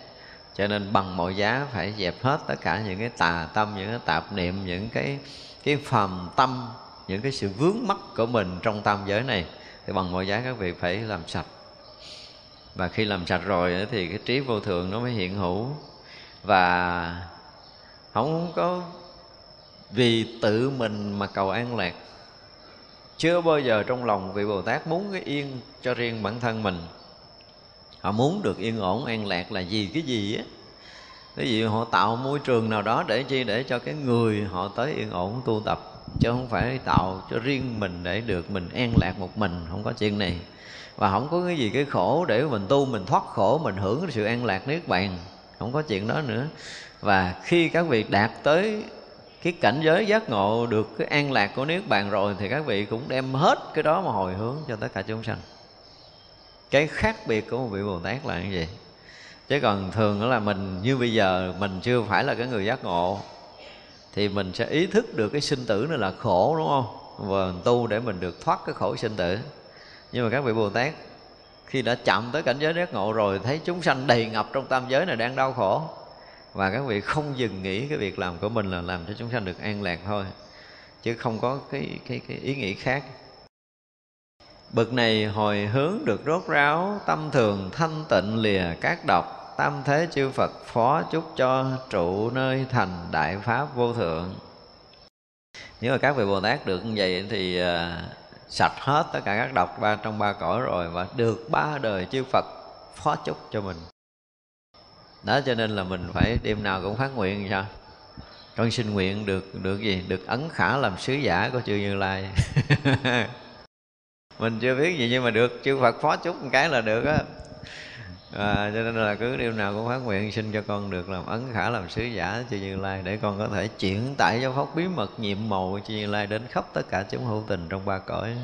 cho 0.55 0.67
nên 0.67 0.93
bằng 0.93 1.17
mọi 1.17 1.37
giá 1.37 1.67
phải 1.73 1.95
dẹp 1.99 2.23
hết 2.23 2.39
tất 2.47 2.55
cả 2.61 2.83
những 2.87 2.99
cái 2.99 3.09
tà 3.09 3.49
tâm, 3.55 3.75
những 3.77 3.89
cái 3.89 3.99
tạp 4.05 4.33
niệm, 4.33 4.67
những 4.67 4.89
cái 4.89 5.19
cái 5.65 5.77
phàm 5.77 6.29
tâm, 6.37 6.69
những 7.09 7.21
cái 7.21 7.33
sự 7.33 7.49
vướng 7.49 7.77
mắc 7.87 7.97
của 8.17 8.27
mình 8.27 8.59
trong 8.63 8.83
tam 8.83 8.99
giới 9.07 9.23
này. 9.23 9.45
Thì 9.87 9.93
bằng 9.93 10.13
mọi 10.13 10.27
giá 10.27 10.41
các 10.45 10.59
vị 10.59 10.73
phải 10.73 10.97
làm 10.97 11.21
sạch. 11.27 11.47
Và 12.75 12.89
khi 12.89 13.05
làm 13.05 13.27
sạch 13.27 13.41
rồi 13.45 13.87
thì 13.91 14.09
cái 14.09 14.19
trí 14.25 14.41
vô 14.41 14.61
thượng 14.61 14.91
nó 14.91 15.01
mới 15.01 15.13
hiện 15.13 15.35
hữu. 15.35 15.69
Và 16.43 17.27
không 18.13 18.53
có 18.57 18.83
vì 19.91 20.39
tự 20.43 20.71
mình 20.71 21.19
mà 21.19 21.27
cầu 21.27 21.51
an 21.51 21.77
lạc 21.77 21.95
chưa 23.19 23.41
bao 23.41 23.59
giờ 23.59 23.83
trong 23.83 24.05
lòng 24.05 24.33
vị 24.33 24.45
bồ 24.45 24.63
tát 24.63 24.87
muốn 24.87 25.09
cái 25.13 25.23
yên 25.25 25.61
cho 25.83 25.95
riêng 25.95 26.23
bản 26.23 26.41
thân 26.41 26.63
mình. 26.63 26.79
Họ 28.01 28.13
muốn 28.13 28.43
được 28.43 28.59
yên 28.59 28.79
ổn, 28.79 29.05
an 29.05 29.27
lạc 29.27 29.53
là 29.53 29.61
gì 29.61 29.91
cái 29.95 30.03
gì 30.03 30.37
á? 30.37 30.43
Cái 31.37 31.49
gì 31.49 31.63
họ 31.63 31.85
tạo 31.85 32.17
môi 32.17 32.39
trường 32.39 32.71
nào 32.71 32.83
đó 32.83 33.05
để 33.09 33.23
chi? 33.23 33.45
Để 33.45 33.63
cho 33.63 33.79
cái 33.79 33.95
người 33.95 34.45
họ 34.51 34.69
tới 34.69 34.93
yên 34.93 35.11
ổn 35.11 35.43
tu 35.45 35.63
tập. 35.65 36.05
Chứ 36.21 36.31
không 36.31 36.49
phải 36.49 36.79
tạo 36.79 37.23
cho 37.31 37.39
riêng 37.39 37.81
mình 37.81 38.01
để 38.03 38.21
được 38.21 38.51
mình 38.51 38.69
an 38.75 38.93
lạc 39.01 39.19
một 39.19 39.39
mình. 39.39 39.67
Không 39.71 39.83
có 39.83 39.93
chuyện 39.93 40.19
này. 40.19 40.39
Và 40.97 41.11
không 41.11 41.29
có 41.31 41.43
cái 41.47 41.57
gì 41.57 41.71
cái 41.71 41.85
khổ 41.85 42.25
để 42.25 42.43
mình 42.43 42.67
tu, 42.69 42.85
mình 42.85 43.07
thoát 43.07 43.25
khổ, 43.27 43.61
mình 43.65 43.77
hưởng 43.77 44.11
sự 44.11 44.25
an 44.25 44.45
lạc 44.45 44.69
niết 44.69 44.89
bàn. 44.89 45.19
Không 45.59 45.73
có 45.73 45.83
chuyện 45.83 46.09
đó 46.09 46.21
nữa. 46.27 46.47
Và 47.01 47.35
khi 47.45 47.69
các 47.69 47.87
vị 47.87 48.05
đạt 48.09 48.31
tới 48.43 48.83
cái 49.43 49.53
cảnh 49.53 49.81
giới 49.85 50.07
giác 50.07 50.31
ngộ 50.31 50.67
được 50.67 50.99
cái 50.99 51.07
an 51.07 51.33
lạc 51.33 51.51
của 51.57 51.65
niết 51.65 51.89
bàn 51.89 52.11
rồi 52.11 52.37
thì 52.39 52.49
các 52.49 52.67
vị 52.67 52.85
cũng 52.85 53.03
đem 53.09 53.35
hết 53.35 53.59
cái 53.75 53.83
đó 53.83 54.01
mà 54.01 54.11
hồi 54.11 54.35
hướng 54.35 54.57
cho 54.69 54.77
tất 54.77 54.89
cả 54.95 55.03
chúng 55.03 55.25
sanh. 55.25 55.39
Cái 56.71 56.87
khác 56.87 57.17
biệt 57.27 57.51
của 57.51 57.59
một 57.59 57.69
vị 57.71 57.83
bồ 57.83 57.99
tát 57.99 58.27
là 58.27 58.43
như 58.43 58.49
vậy 58.53 58.69
chứ 59.49 59.61
còn 59.61 59.91
thường 59.93 60.31
là 60.31 60.39
mình, 60.39 60.83
như 60.83 60.97
bây 60.97 61.13
giờ 61.13 61.55
mình 61.59 61.81
chưa 61.83 62.03
phải 62.03 62.25
là 62.25 62.35
cái 62.35 62.47
người 62.47 62.65
giác 62.65 62.85
ngộ, 62.85 63.21
thì 64.15 64.29
mình 64.29 64.53
sẽ 64.55 64.67
ý 64.67 64.87
thức 64.87 65.17
được 65.17 65.29
cái 65.29 65.41
sinh 65.41 65.67
tử 65.67 65.87
này 65.89 65.99
là 65.99 66.13
khổ, 66.19 66.55
đúng 66.59 66.69
không? 66.69 66.87
Và 67.19 67.47
mình 67.47 67.61
tu 67.65 67.87
để 67.87 68.01
mình 68.01 68.21
được 68.21 68.45
thoát 68.45 68.61
cái 68.67 68.75
khổ 68.75 68.97
sinh 68.97 69.17
tử. 69.17 69.39
Nhưng 70.13 70.25
mà 70.25 70.31
các 70.31 70.45
vị 70.45 70.53
bồ 70.53 70.71
tát, 70.71 70.93
khi 71.67 71.83
đã 71.83 71.95
chạm 72.05 72.31
tới 72.33 72.43
cảnh 72.43 72.57
giới 72.59 72.75
giác 72.75 72.93
ngộ 72.93 73.13
rồi, 73.13 73.41
thấy 73.45 73.61
chúng 73.65 73.83
sanh 73.83 74.07
đầy 74.07 74.27
ngập 74.27 74.51
trong 74.53 74.67
tam 74.67 74.85
giới 74.89 75.07
này 75.07 75.17
đang 75.17 75.37
đau 75.37 75.53
khổ 75.53 75.83
và 76.59 76.71
các 76.71 76.81
vị 76.81 77.01
không 77.01 77.39
dừng 77.39 77.63
nghĩ 77.63 77.89
cái 77.89 77.99
việc 77.99 78.19
làm 78.19 78.39
của 78.39 78.49
mình 78.49 78.71
là 78.71 78.81
làm 78.81 79.05
cho 79.09 79.15
chúng 79.19 79.31
sanh 79.31 79.45
được 79.45 79.59
an 79.61 79.83
lạc 79.83 80.01
thôi 80.07 80.25
chứ 81.03 81.15
không 81.15 81.39
có 81.41 81.61
cái 81.71 81.99
cái 82.09 82.21
cái 82.29 82.37
ý 82.37 82.57
nghĩ 82.57 82.75
khác. 82.75 83.05
Bậc 84.71 84.93
này 84.93 85.27
hồi 85.27 85.67
hướng 85.67 85.99
được 86.05 86.21
rốt 86.27 86.47
ráo 86.49 87.01
tâm 87.07 87.31
thường 87.31 87.71
thanh 87.73 88.05
tịnh 88.09 88.37
lìa 88.37 88.65
các 88.81 89.05
độc 89.07 89.55
tam 89.59 89.83
thế 89.85 90.09
chư 90.11 90.31
phật 90.31 90.51
phó 90.67 91.03
chúc 91.03 91.33
cho 91.37 91.67
trụ 91.91 92.31
nơi 92.31 92.67
thành 92.71 93.07
đại 93.11 93.39
pháp 93.39 93.75
vô 93.75 93.95
thượng. 93.95 94.35
Nếu 95.81 95.93
mà 95.93 95.99
các 95.99 96.17
vị 96.17 96.25
bồ 96.25 96.41
tát 96.41 96.67
được 96.67 96.85
như 96.85 96.93
vậy 96.97 97.27
thì 97.31 97.63
uh, 97.63 97.67
sạch 98.49 98.75
hết 98.79 99.07
tất 99.13 99.21
cả 99.25 99.37
các 99.37 99.55
độc 99.55 99.81
ba 99.81 99.97
trong 99.97 100.19
ba 100.19 100.33
cõi 100.33 100.61
rồi 100.61 100.91
và 100.91 101.07
được 101.17 101.47
ba 101.51 101.79
đời 101.83 102.07
chư 102.11 102.25
phật 102.33 102.45
phó 102.95 103.17
chúc 103.17 103.39
cho 103.51 103.61
mình 103.61 103.77
đó 105.23 105.41
cho 105.47 105.55
nên 105.55 105.71
là 105.71 105.85
mình 105.85 106.09
phải 106.13 106.39
đêm 106.43 106.63
nào 106.63 106.81
cũng 106.83 106.97
phát 106.97 107.11
nguyện 107.17 107.47
sao? 107.51 107.67
Con 108.57 108.71
xin 108.71 108.91
nguyện 108.91 109.27
được 109.27 109.63
được 109.63 109.81
gì? 109.81 110.03
Được 110.09 110.27
ấn 110.27 110.49
khả 110.53 110.77
làm 110.77 110.99
sứ 110.99 111.13
giả 111.13 111.51
của 111.53 111.61
chư 111.61 111.73
như 111.73 111.95
lai. 111.95 112.31
Mình 114.39 114.59
chưa 114.61 114.75
biết 114.75 114.99
gì 114.99 115.09
nhưng 115.11 115.25
mà 115.25 115.31
được 115.31 115.61
chư 115.65 115.79
phật 115.81 116.01
phó 116.01 116.17
chúc 116.17 116.43
một 116.43 116.49
cái 116.53 116.69
là 116.69 116.81
được 116.81 117.05
á. 117.05 117.19
À, 118.37 118.71
cho 118.75 118.83
nên 118.83 118.95
là 118.95 119.15
cứ 119.15 119.37
đêm 119.37 119.57
nào 119.57 119.75
cũng 119.75 119.89
phát 119.89 119.99
nguyện 119.99 120.33
xin 120.33 120.53
cho 120.53 120.63
con 120.67 120.91
được 120.91 121.09
làm 121.09 121.27
ấn 121.27 121.53
khả 121.53 121.71
làm 121.71 121.89
sứ 121.89 122.03
giả 122.03 122.45
chư 122.51 122.57
như 122.57 122.77
lai 122.77 123.03
để 123.05 123.17
con 123.17 123.39
có 123.39 123.49
thể 123.49 123.69
chuyển 123.69 124.15
tải 124.15 124.41
giáo 124.41 124.53
pháp 124.53 124.77
bí 124.77 124.89
mật 124.89 125.21
nhiệm 125.21 125.49
màu 125.49 125.79
chư 125.89 125.95
như 125.95 126.07
lai 126.07 126.27
đến 126.27 126.43
khắp 126.51 126.65
tất 126.73 126.83
cả 126.91 127.05
chúng 127.11 127.25
hữu 127.25 127.45
tình 127.49 127.69
trong 127.69 127.85
ba 127.85 127.99
cõi 127.99 128.37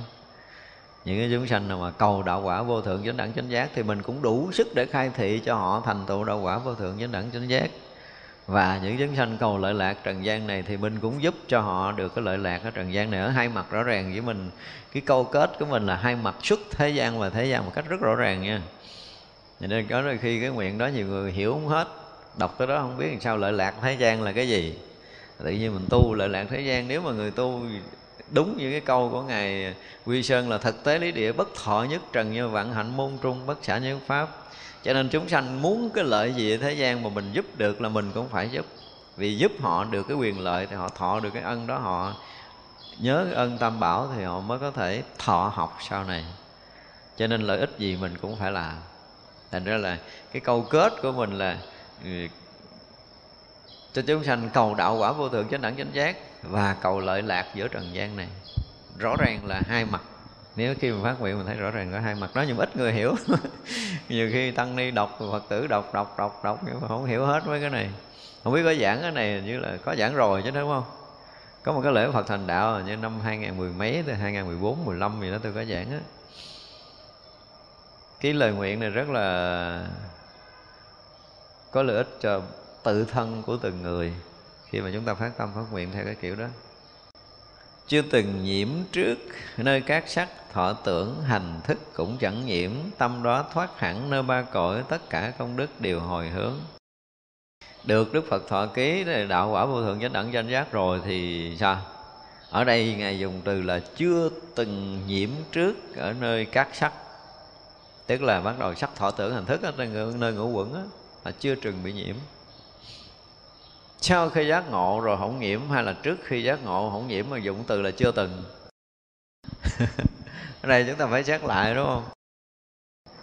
những 1.05 1.19
cái 1.19 1.29
chúng 1.33 1.47
sanh 1.47 1.69
nào 1.69 1.79
mà 1.79 1.91
cầu 1.91 2.23
đạo 2.23 2.43
quả 2.43 2.63
vô 2.63 2.81
thượng 2.81 3.03
chánh 3.05 3.17
đẳng 3.17 3.33
chánh 3.33 3.51
giác 3.51 3.71
thì 3.75 3.83
mình 3.83 4.03
cũng 4.03 4.23
đủ 4.23 4.53
sức 4.53 4.75
để 4.75 4.87
khai 4.87 5.11
thị 5.17 5.41
cho 5.45 5.55
họ 5.55 5.83
thành 5.87 6.05
tựu 6.07 6.25
đạo 6.25 6.41
quả 6.41 6.59
vô 6.59 6.75
thượng 6.75 6.99
chánh 7.01 7.13
đẳng 7.13 7.31
chánh 7.33 7.51
giác. 7.51 7.71
Và 8.47 8.81
những 8.83 8.99
chúng 8.99 9.17
sanh 9.17 9.37
cầu 9.41 9.59
lợi 9.59 9.75
lạc 9.75 9.97
trần 10.05 10.25
gian 10.25 10.47
này 10.47 10.63
thì 10.63 10.77
mình 10.77 10.99
cũng 11.01 11.23
giúp 11.23 11.35
cho 11.49 11.61
họ 11.61 11.93
được 11.93 12.15
cái 12.15 12.25
lợi 12.25 12.39
lạc 12.39 12.61
ở 12.65 12.71
trần 12.71 12.93
gian 12.93 13.11
này. 13.11 13.21
Ở 13.21 13.29
hai 13.29 13.49
mặt 13.49 13.67
rõ 13.71 13.83
ràng 13.83 14.13
với 14.13 14.21
mình, 14.21 14.51
cái 14.93 15.03
câu 15.07 15.25
kết 15.25 15.51
của 15.59 15.67
mình 15.67 15.87
là 15.87 15.97
hai 15.97 16.17
mặt 16.17 16.35
xuất 16.43 16.61
thế 16.71 16.89
gian 16.89 17.19
và 17.19 17.31
thế 17.31 17.47
gian 17.47 17.65
một 17.65 17.73
cách 17.75 17.85
rất 17.89 18.01
rõ 18.01 18.15
ràng 18.15 18.43
nha. 18.43 18.63
Nên 19.61 19.87
có 19.87 20.03
đôi 20.03 20.19
khi 20.19 20.41
cái 20.41 20.51
nguyện 20.51 20.79
đó 20.79 20.87
nhiều 20.87 21.07
người 21.07 21.33
hiểu 21.33 21.53
không 21.53 21.69
hết, 21.69 21.89
đọc 22.39 22.55
tới 22.59 22.67
đó 22.67 22.79
không 22.79 22.97
biết 22.99 23.09
làm 23.11 23.21
sao 23.21 23.37
lợi 23.37 23.53
lạc 23.53 23.75
thế 23.83 23.95
gian 23.95 24.23
là 24.23 24.33
cái 24.33 24.49
gì. 24.49 24.79
Tự 25.45 25.51
nhiên 25.51 25.75
mình 25.75 25.87
tu 25.91 26.15
lợi 26.15 26.29
lạc 26.29 26.47
thế 26.51 26.61
gian, 26.61 26.89
nếu 26.89 27.01
mà 27.01 27.13
người 27.13 27.31
tu 27.31 27.61
đúng 28.35 28.57
như 28.57 28.71
cái 28.71 28.81
câu 28.81 29.09
của 29.11 29.23
ngài 29.23 29.75
quy 30.07 30.23
sơn 30.23 30.51
là 30.51 30.59
thực 30.59 30.85
tế 30.85 30.99
lý 30.99 31.13
địa 31.13 31.33
bất 31.33 31.55
thọ 31.55 31.87
nhất 31.91 32.03
trần 32.13 32.33
như 32.33 32.49
vạn 32.49 32.73
hạnh 32.73 32.97
môn 32.97 33.19
trung, 33.23 33.47
bất 33.47 33.59
xả 33.65 33.79
nhân 33.79 34.01
pháp. 34.07 34.29
Cho 34.83 34.93
nên 34.93 35.09
chúng 35.09 35.29
sanh 35.29 35.63
muốn 35.63 35.91
cái 35.95 36.05
lợi 36.05 36.35
gì 36.35 36.55
ở 36.55 36.57
thế 36.57 36.73
gian 36.73 37.03
mà 37.03 37.09
mình 37.09 37.33
giúp 37.33 37.45
được 37.57 37.81
là 37.81 37.89
mình 37.89 38.11
cũng 38.15 38.29
phải 38.29 38.49
giúp. 38.49 38.67
Vì 39.17 39.37
giúp 39.37 39.53
họ 39.61 39.85
được 39.85 40.09
cái 40.09 40.17
quyền 40.17 40.41
lợi 40.41 40.67
thì 40.67 40.77
họ 40.77 40.89
thọ 40.89 41.21
được 41.21 41.31
cái 41.35 41.43
ân 41.43 41.67
đó, 41.67 41.79
họ 41.79 42.15
nhớ 42.99 43.25
cái 43.25 43.35
ân 43.35 43.59
tam 43.59 43.81
bảo 43.81 44.09
thì 44.17 44.25
họ 44.25 44.41
mới 44.41 44.59
có 44.59 44.71
thể 44.71 45.03
thọ 45.19 45.53
học 45.55 45.79
sau 45.89 46.05
này. 46.05 46.25
Cho 47.17 47.27
nên 47.27 47.43
lợi 47.43 47.59
ích 47.59 47.71
gì 47.79 47.97
mình 48.01 48.19
cũng 48.23 48.37
phải 48.37 48.53
làm. 48.53 48.75
Thành 49.51 49.65
ra 49.65 49.77
là 49.77 49.99
cái 50.33 50.41
câu 50.41 50.63
kết 50.63 50.93
của 51.03 51.13
mình 51.13 51.39
là 51.39 51.59
ừ, 52.05 52.11
cho 53.93 54.03
chúng 54.07 54.25
sanh 54.25 54.51
cầu 54.55 54.75
đạo 54.75 54.97
quả 54.97 55.13
vô 55.13 55.29
thượng 55.29 55.49
chánh 55.49 55.63
đẳng 55.63 55.77
chánh 55.77 55.91
giác 55.93 56.17
và 56.51 56.77
cầu 56.81 57.01
lợi 57.01 57.23
lạc 57.23 57.47
giữa 57.55 57.69
trần 57.69 57.95
gian 57.95 58.17
này. 58.17 58.29
Rõ 58.99 59.17
ràng 59.19 59.47
là 59.47 59.63
hai 59.67 59.85
mặt. 59.85 60.03
Nếu 60.57 60.75
khi 60.81 60.91
mình 60.91 61.03
phát 61.03 61.21
nguyện 61.21 61.37
mình 61.37 61.47
thấy 61.47 61.57
rõ 61.57 61.71
ràng 61.71 61.93
có 61.93 62.01
hai 62.01 62.15
mặt 62.15 62.35
đó 62.35 62.45
nhưng 62.49 62.59
ít 62.59 62.77
người 62.77 62.93
hiểu. 62.93 63.15
Nhiều 64.09 64.31
khi 64.33 64.51
tăng 64.51 64.77
ni 64.77 64.91
đọc, 64.91 65.17
phật 65.19 65.43
tử 65.49 65.67
đọc 65.67 65.95
đọc 65.95 66.15
đọc 66.19 66.41
đọc, 66.45 66.61
nhưng 66.67 66.81
mà 66.81 66.89
không 66.89 67.05
hiểu 67.05 67.27
hết 67.27 67.47
mấy 67.47 67.61
cái 67.61 67.71
này. 67.71 67.91
Không 68.45 68.53
biết 68.53 68.63
có 68.65 68.75
giảng 68.75 69.03
cái 69.03 69.11
này 69.11 69.43
như 69.47 69.59
là 69.59 69.77
có 69.85 69.95
giảng 69.99 70.15
rồi 70.15 70.43
chứ, 70.45 70.51
đúng 70.51 70.69
không? 70.69 70.85
Có 71.65 71.73
một 71.73 71.81
cái 71.85 71.93
lễ 71.93 72.09
Phật 72.13 72.27
thành 72.27 72.47
đạo 72.47 72.81
như 72.81 72.97
năm 72.97 73.21
2010 73.21 73.73
mấy 73.73 74.03
tới 74.07 74.15
2014 74.15 74.85
15 74.85 75.21
gì 75.21 75.31
đó 75.31 75.39
tôi 75.43 75.53
có 75.53 75.65
giảng 75.65 75.91
á. 75.91 76.01
Cái 78.21 78.33
lời 78.33 78.53
nguyện 78.53 78.81
này 78.81 78.91
rất 78.91 79.09
là 79.09 79.87
có 81.71 81.83
lợi 81.83 81.97
ích 81.97 82.09
cho 82.21 82.43
tự 82.83 83.05
thân 83.05 83.43
của 83.43 83.57
từng 83.57 83.83
người 83.83 84.13
khi 84.75 84.81
mà 84.81 84.91
chúng 84.93 85.05
ta 85.05 85.15
phát 85.15 85.31
tâm, 85.39 85.51
phát 85.55 85.63
nguyện 85.71 85.89
theo 85.93 86.05
cái 86.05 86.15
kiểu 86.15 86.37
đó. 86.37 86.47
Chưa 87.89 88.03
từng 88.03 88.45
nhiễm 88.45 88.69
trước, 88.93 89.19
nơi 89.57 89.81
các 89.81 90.09
sắc 90.09 90.29
thọ 90.53 90.73
tưởng, 90.73 91.23
hành 91.23 91.61
thức 91.65 91.79
cũng 91.95 92.17
chẳng 92.21 92.47
nhiễm. 92.47 92.71
Tâm 92.99 93.23
đó 93.23 93.45
thoát 93.53 93.79
hẳn 93.79 94.11
nơi 94.11 94.23
ba 94.23 94.43
cõi, 94.43 94.83
tất 94.89 95.11
cả 95.11 95.33
công 95.39 95.57
đức 95.57 95.81
đều 95.81 96.01
hồi 96.01 96.29
hướng. 96.29 96.55
Được 97.85 98.13
đức 98.13 98.25
phật 98.29 98.49
thọ 98.49 98.67
ký 98.67 99.05
đạo 99.29 99.51
quả 99.51 99.67
vô 99.67 99.83
thượng 99.83 100.01
chánh 100.01 100.13
đẳng 100.13 100.33
danh 100.33 100.49
giác 100.49 100.73
rồi 100.73 101.01
thì 101.05 101.51
sao? 101.61 101.81
Ở 102.51 102.65
đây 102.65 102.95
ngài 102.95 103.19
dùng 103.19 103.41
từ 103.45 103.63
là 103.63 103.81
chưa 103.97 104.31
từng 104.55 105.01
nhiễm 105.07 105.31
trước 105.53 105.97
ở 105.97 106.13
nơi 106.13 106.45
các 106.45 106.69
sắc. 106.73 106.93
Tức 108.07 108.23
là 108.23 108.41
bắt 108.41 108.59
đầu 108.59 108.75
sắc 108.75 108.91
thọ 108.97 109.11
tưởng, 109.11 109.35
hành 109.35 109.47
thức 109.47 109.63
ở 109.63 109.73
nơi 110.19 110.33
ngũ 110.33 110.49
quẩn 110.49 110.75
á 111.25 111.31
chưa 111.41 111.55
từng 111.55 111.85
bị 111.85 111.93
nhiễm 111.93 112.17
sau 114.01 114.31
khi 114.31 114.49
giác 114.49 114.65
ngộ 114.71 115.01
rồi 115.01 115.17
hổng 115.17 115.41
nhiễm, 115.41 115.61
hay 115.71 115.83
là 115.83 115.93
trước 115.93 116.19
khi 116.25 116.43
giác 116.43 116.65
ngộ 116.65 116.89
hổng 116.89 117.09
nhiễm 117.09 117.27
mà 117.31 117.39
dụng 117.39 117.65
từ 117.67 117.83
là 117.83 117.91
chưa 117.91 118.13
từng? 118.13 118.45
Ở 120.63 120.69
đây 120.69 120.85
chúng 120.89 120.97
ta 120.97 121.07
phải 121.07 121.25
xét 121.25 121.45
lại, 121.45 121.75
đúng 121.75 121.87
không? 121.87 122.05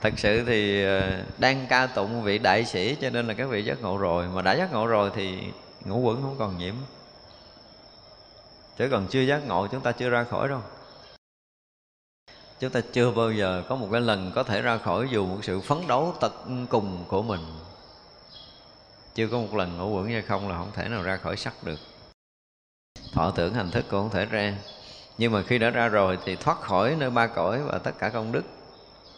Thật 0.01 0.13
sự 0.17 0.43
thì 0.45 0.85
ờ, 0.85 1.23
đang 1.37 1.65
ca 1.69 1.87
tụng 1.87 2.23
vị 2.23 2.37
đại 2.37 2.65
sĩ 2.65 2.95
cho 3.01 3.09
nên 3.09 3.27
là 3.27 3.33
các 3.33 3.49
vị 3.49 3.63
giác 3.63 3.81
ngộ 3.81 3.97
rồi. 3.97 4.27
Mà 4.27 4.41
đã 4.41 4.55
giác 4.55 4.71
ngộ 4.71 4.87
rồi 4.87 5.11
thì 5.15 5.39
ngũ 5.85 5.99
quẩn 5.99 6.21
không 6.21 6.35
còn 6.39 6.57
nhiễm. 6.57 6.75
Chứ 8.77 8.87
còn 8.91 9.07
chưa 9.07 9.21
giác 9.21 9.47
ngộ 9.47 9.67
chúng 9.67 9.81
ta 9.81 9.91
chưa 9.91 10.09
ra 10.09 10.23
khỏi 10.23 10.47
đâu. 10.47 10.61
Chúng 12.59 12.71
ta 12.71 12.81
chưa 12.91 13.11
bao 13.11 13.31
giờ 13.31 13.63
có 13.69 13.75
một 13.75 13.87
cái 13.91 14.01
lần 14.01 14.31
có 14.35 14.43
thể 14.43 14.61
ra 14.61 14.77
khỏi 14.77 15.07
dù 15.11 15.25
một 15.25 15.39
sự 15.41 15.61
phấn 15.61 15.77
đấu 15.87 16.13
tật 16.19 16.33
cùng 16.69 17.03
của 17.07 17.21
mình 17.21 17.41
chưa 19.15 19.27
có 19.27 19.37
một 19.37 19.55
lần 19.55 19.77
ngũ 19.77 19.89
quẩn 19.95 20.07
hay 20.07 20.21
không 20.21 20.49
là 20.49 20.57
không 20.57 20.71
thể 20.73 20.89
nào 20.89 21.03
ra 21.03 21.17
khỏi 21.17 21.37
sắc 21.37 21.63
được. 21.63 21.79
Thọ 23.13 23.31
tưởng 23.31 23.53
hành 23.53 23.71
thức 23.71 23.85
cũng 23.89 24.01
không 24.01 24.09
thể 24.09 24.25
ra. 24.25 24.55
Nhưng 25.17 25.31
mà 25.31 25.43
khi 25.47 25.57
đã 25.57 25.69
ra 25.69 25.87
rồi 25.87 26.17
thì 26.25 26.35
thoát 26.35 26.61
khỏi 26.61 26.95
nơi 26.99 27.09
ba 27.09 27.27
cõi 27.27 27.63
và 27.63 27.77
tất 27.77 27.91
cả 27.99 28.09
công 28.09 28.31
đức. 28.31 28.43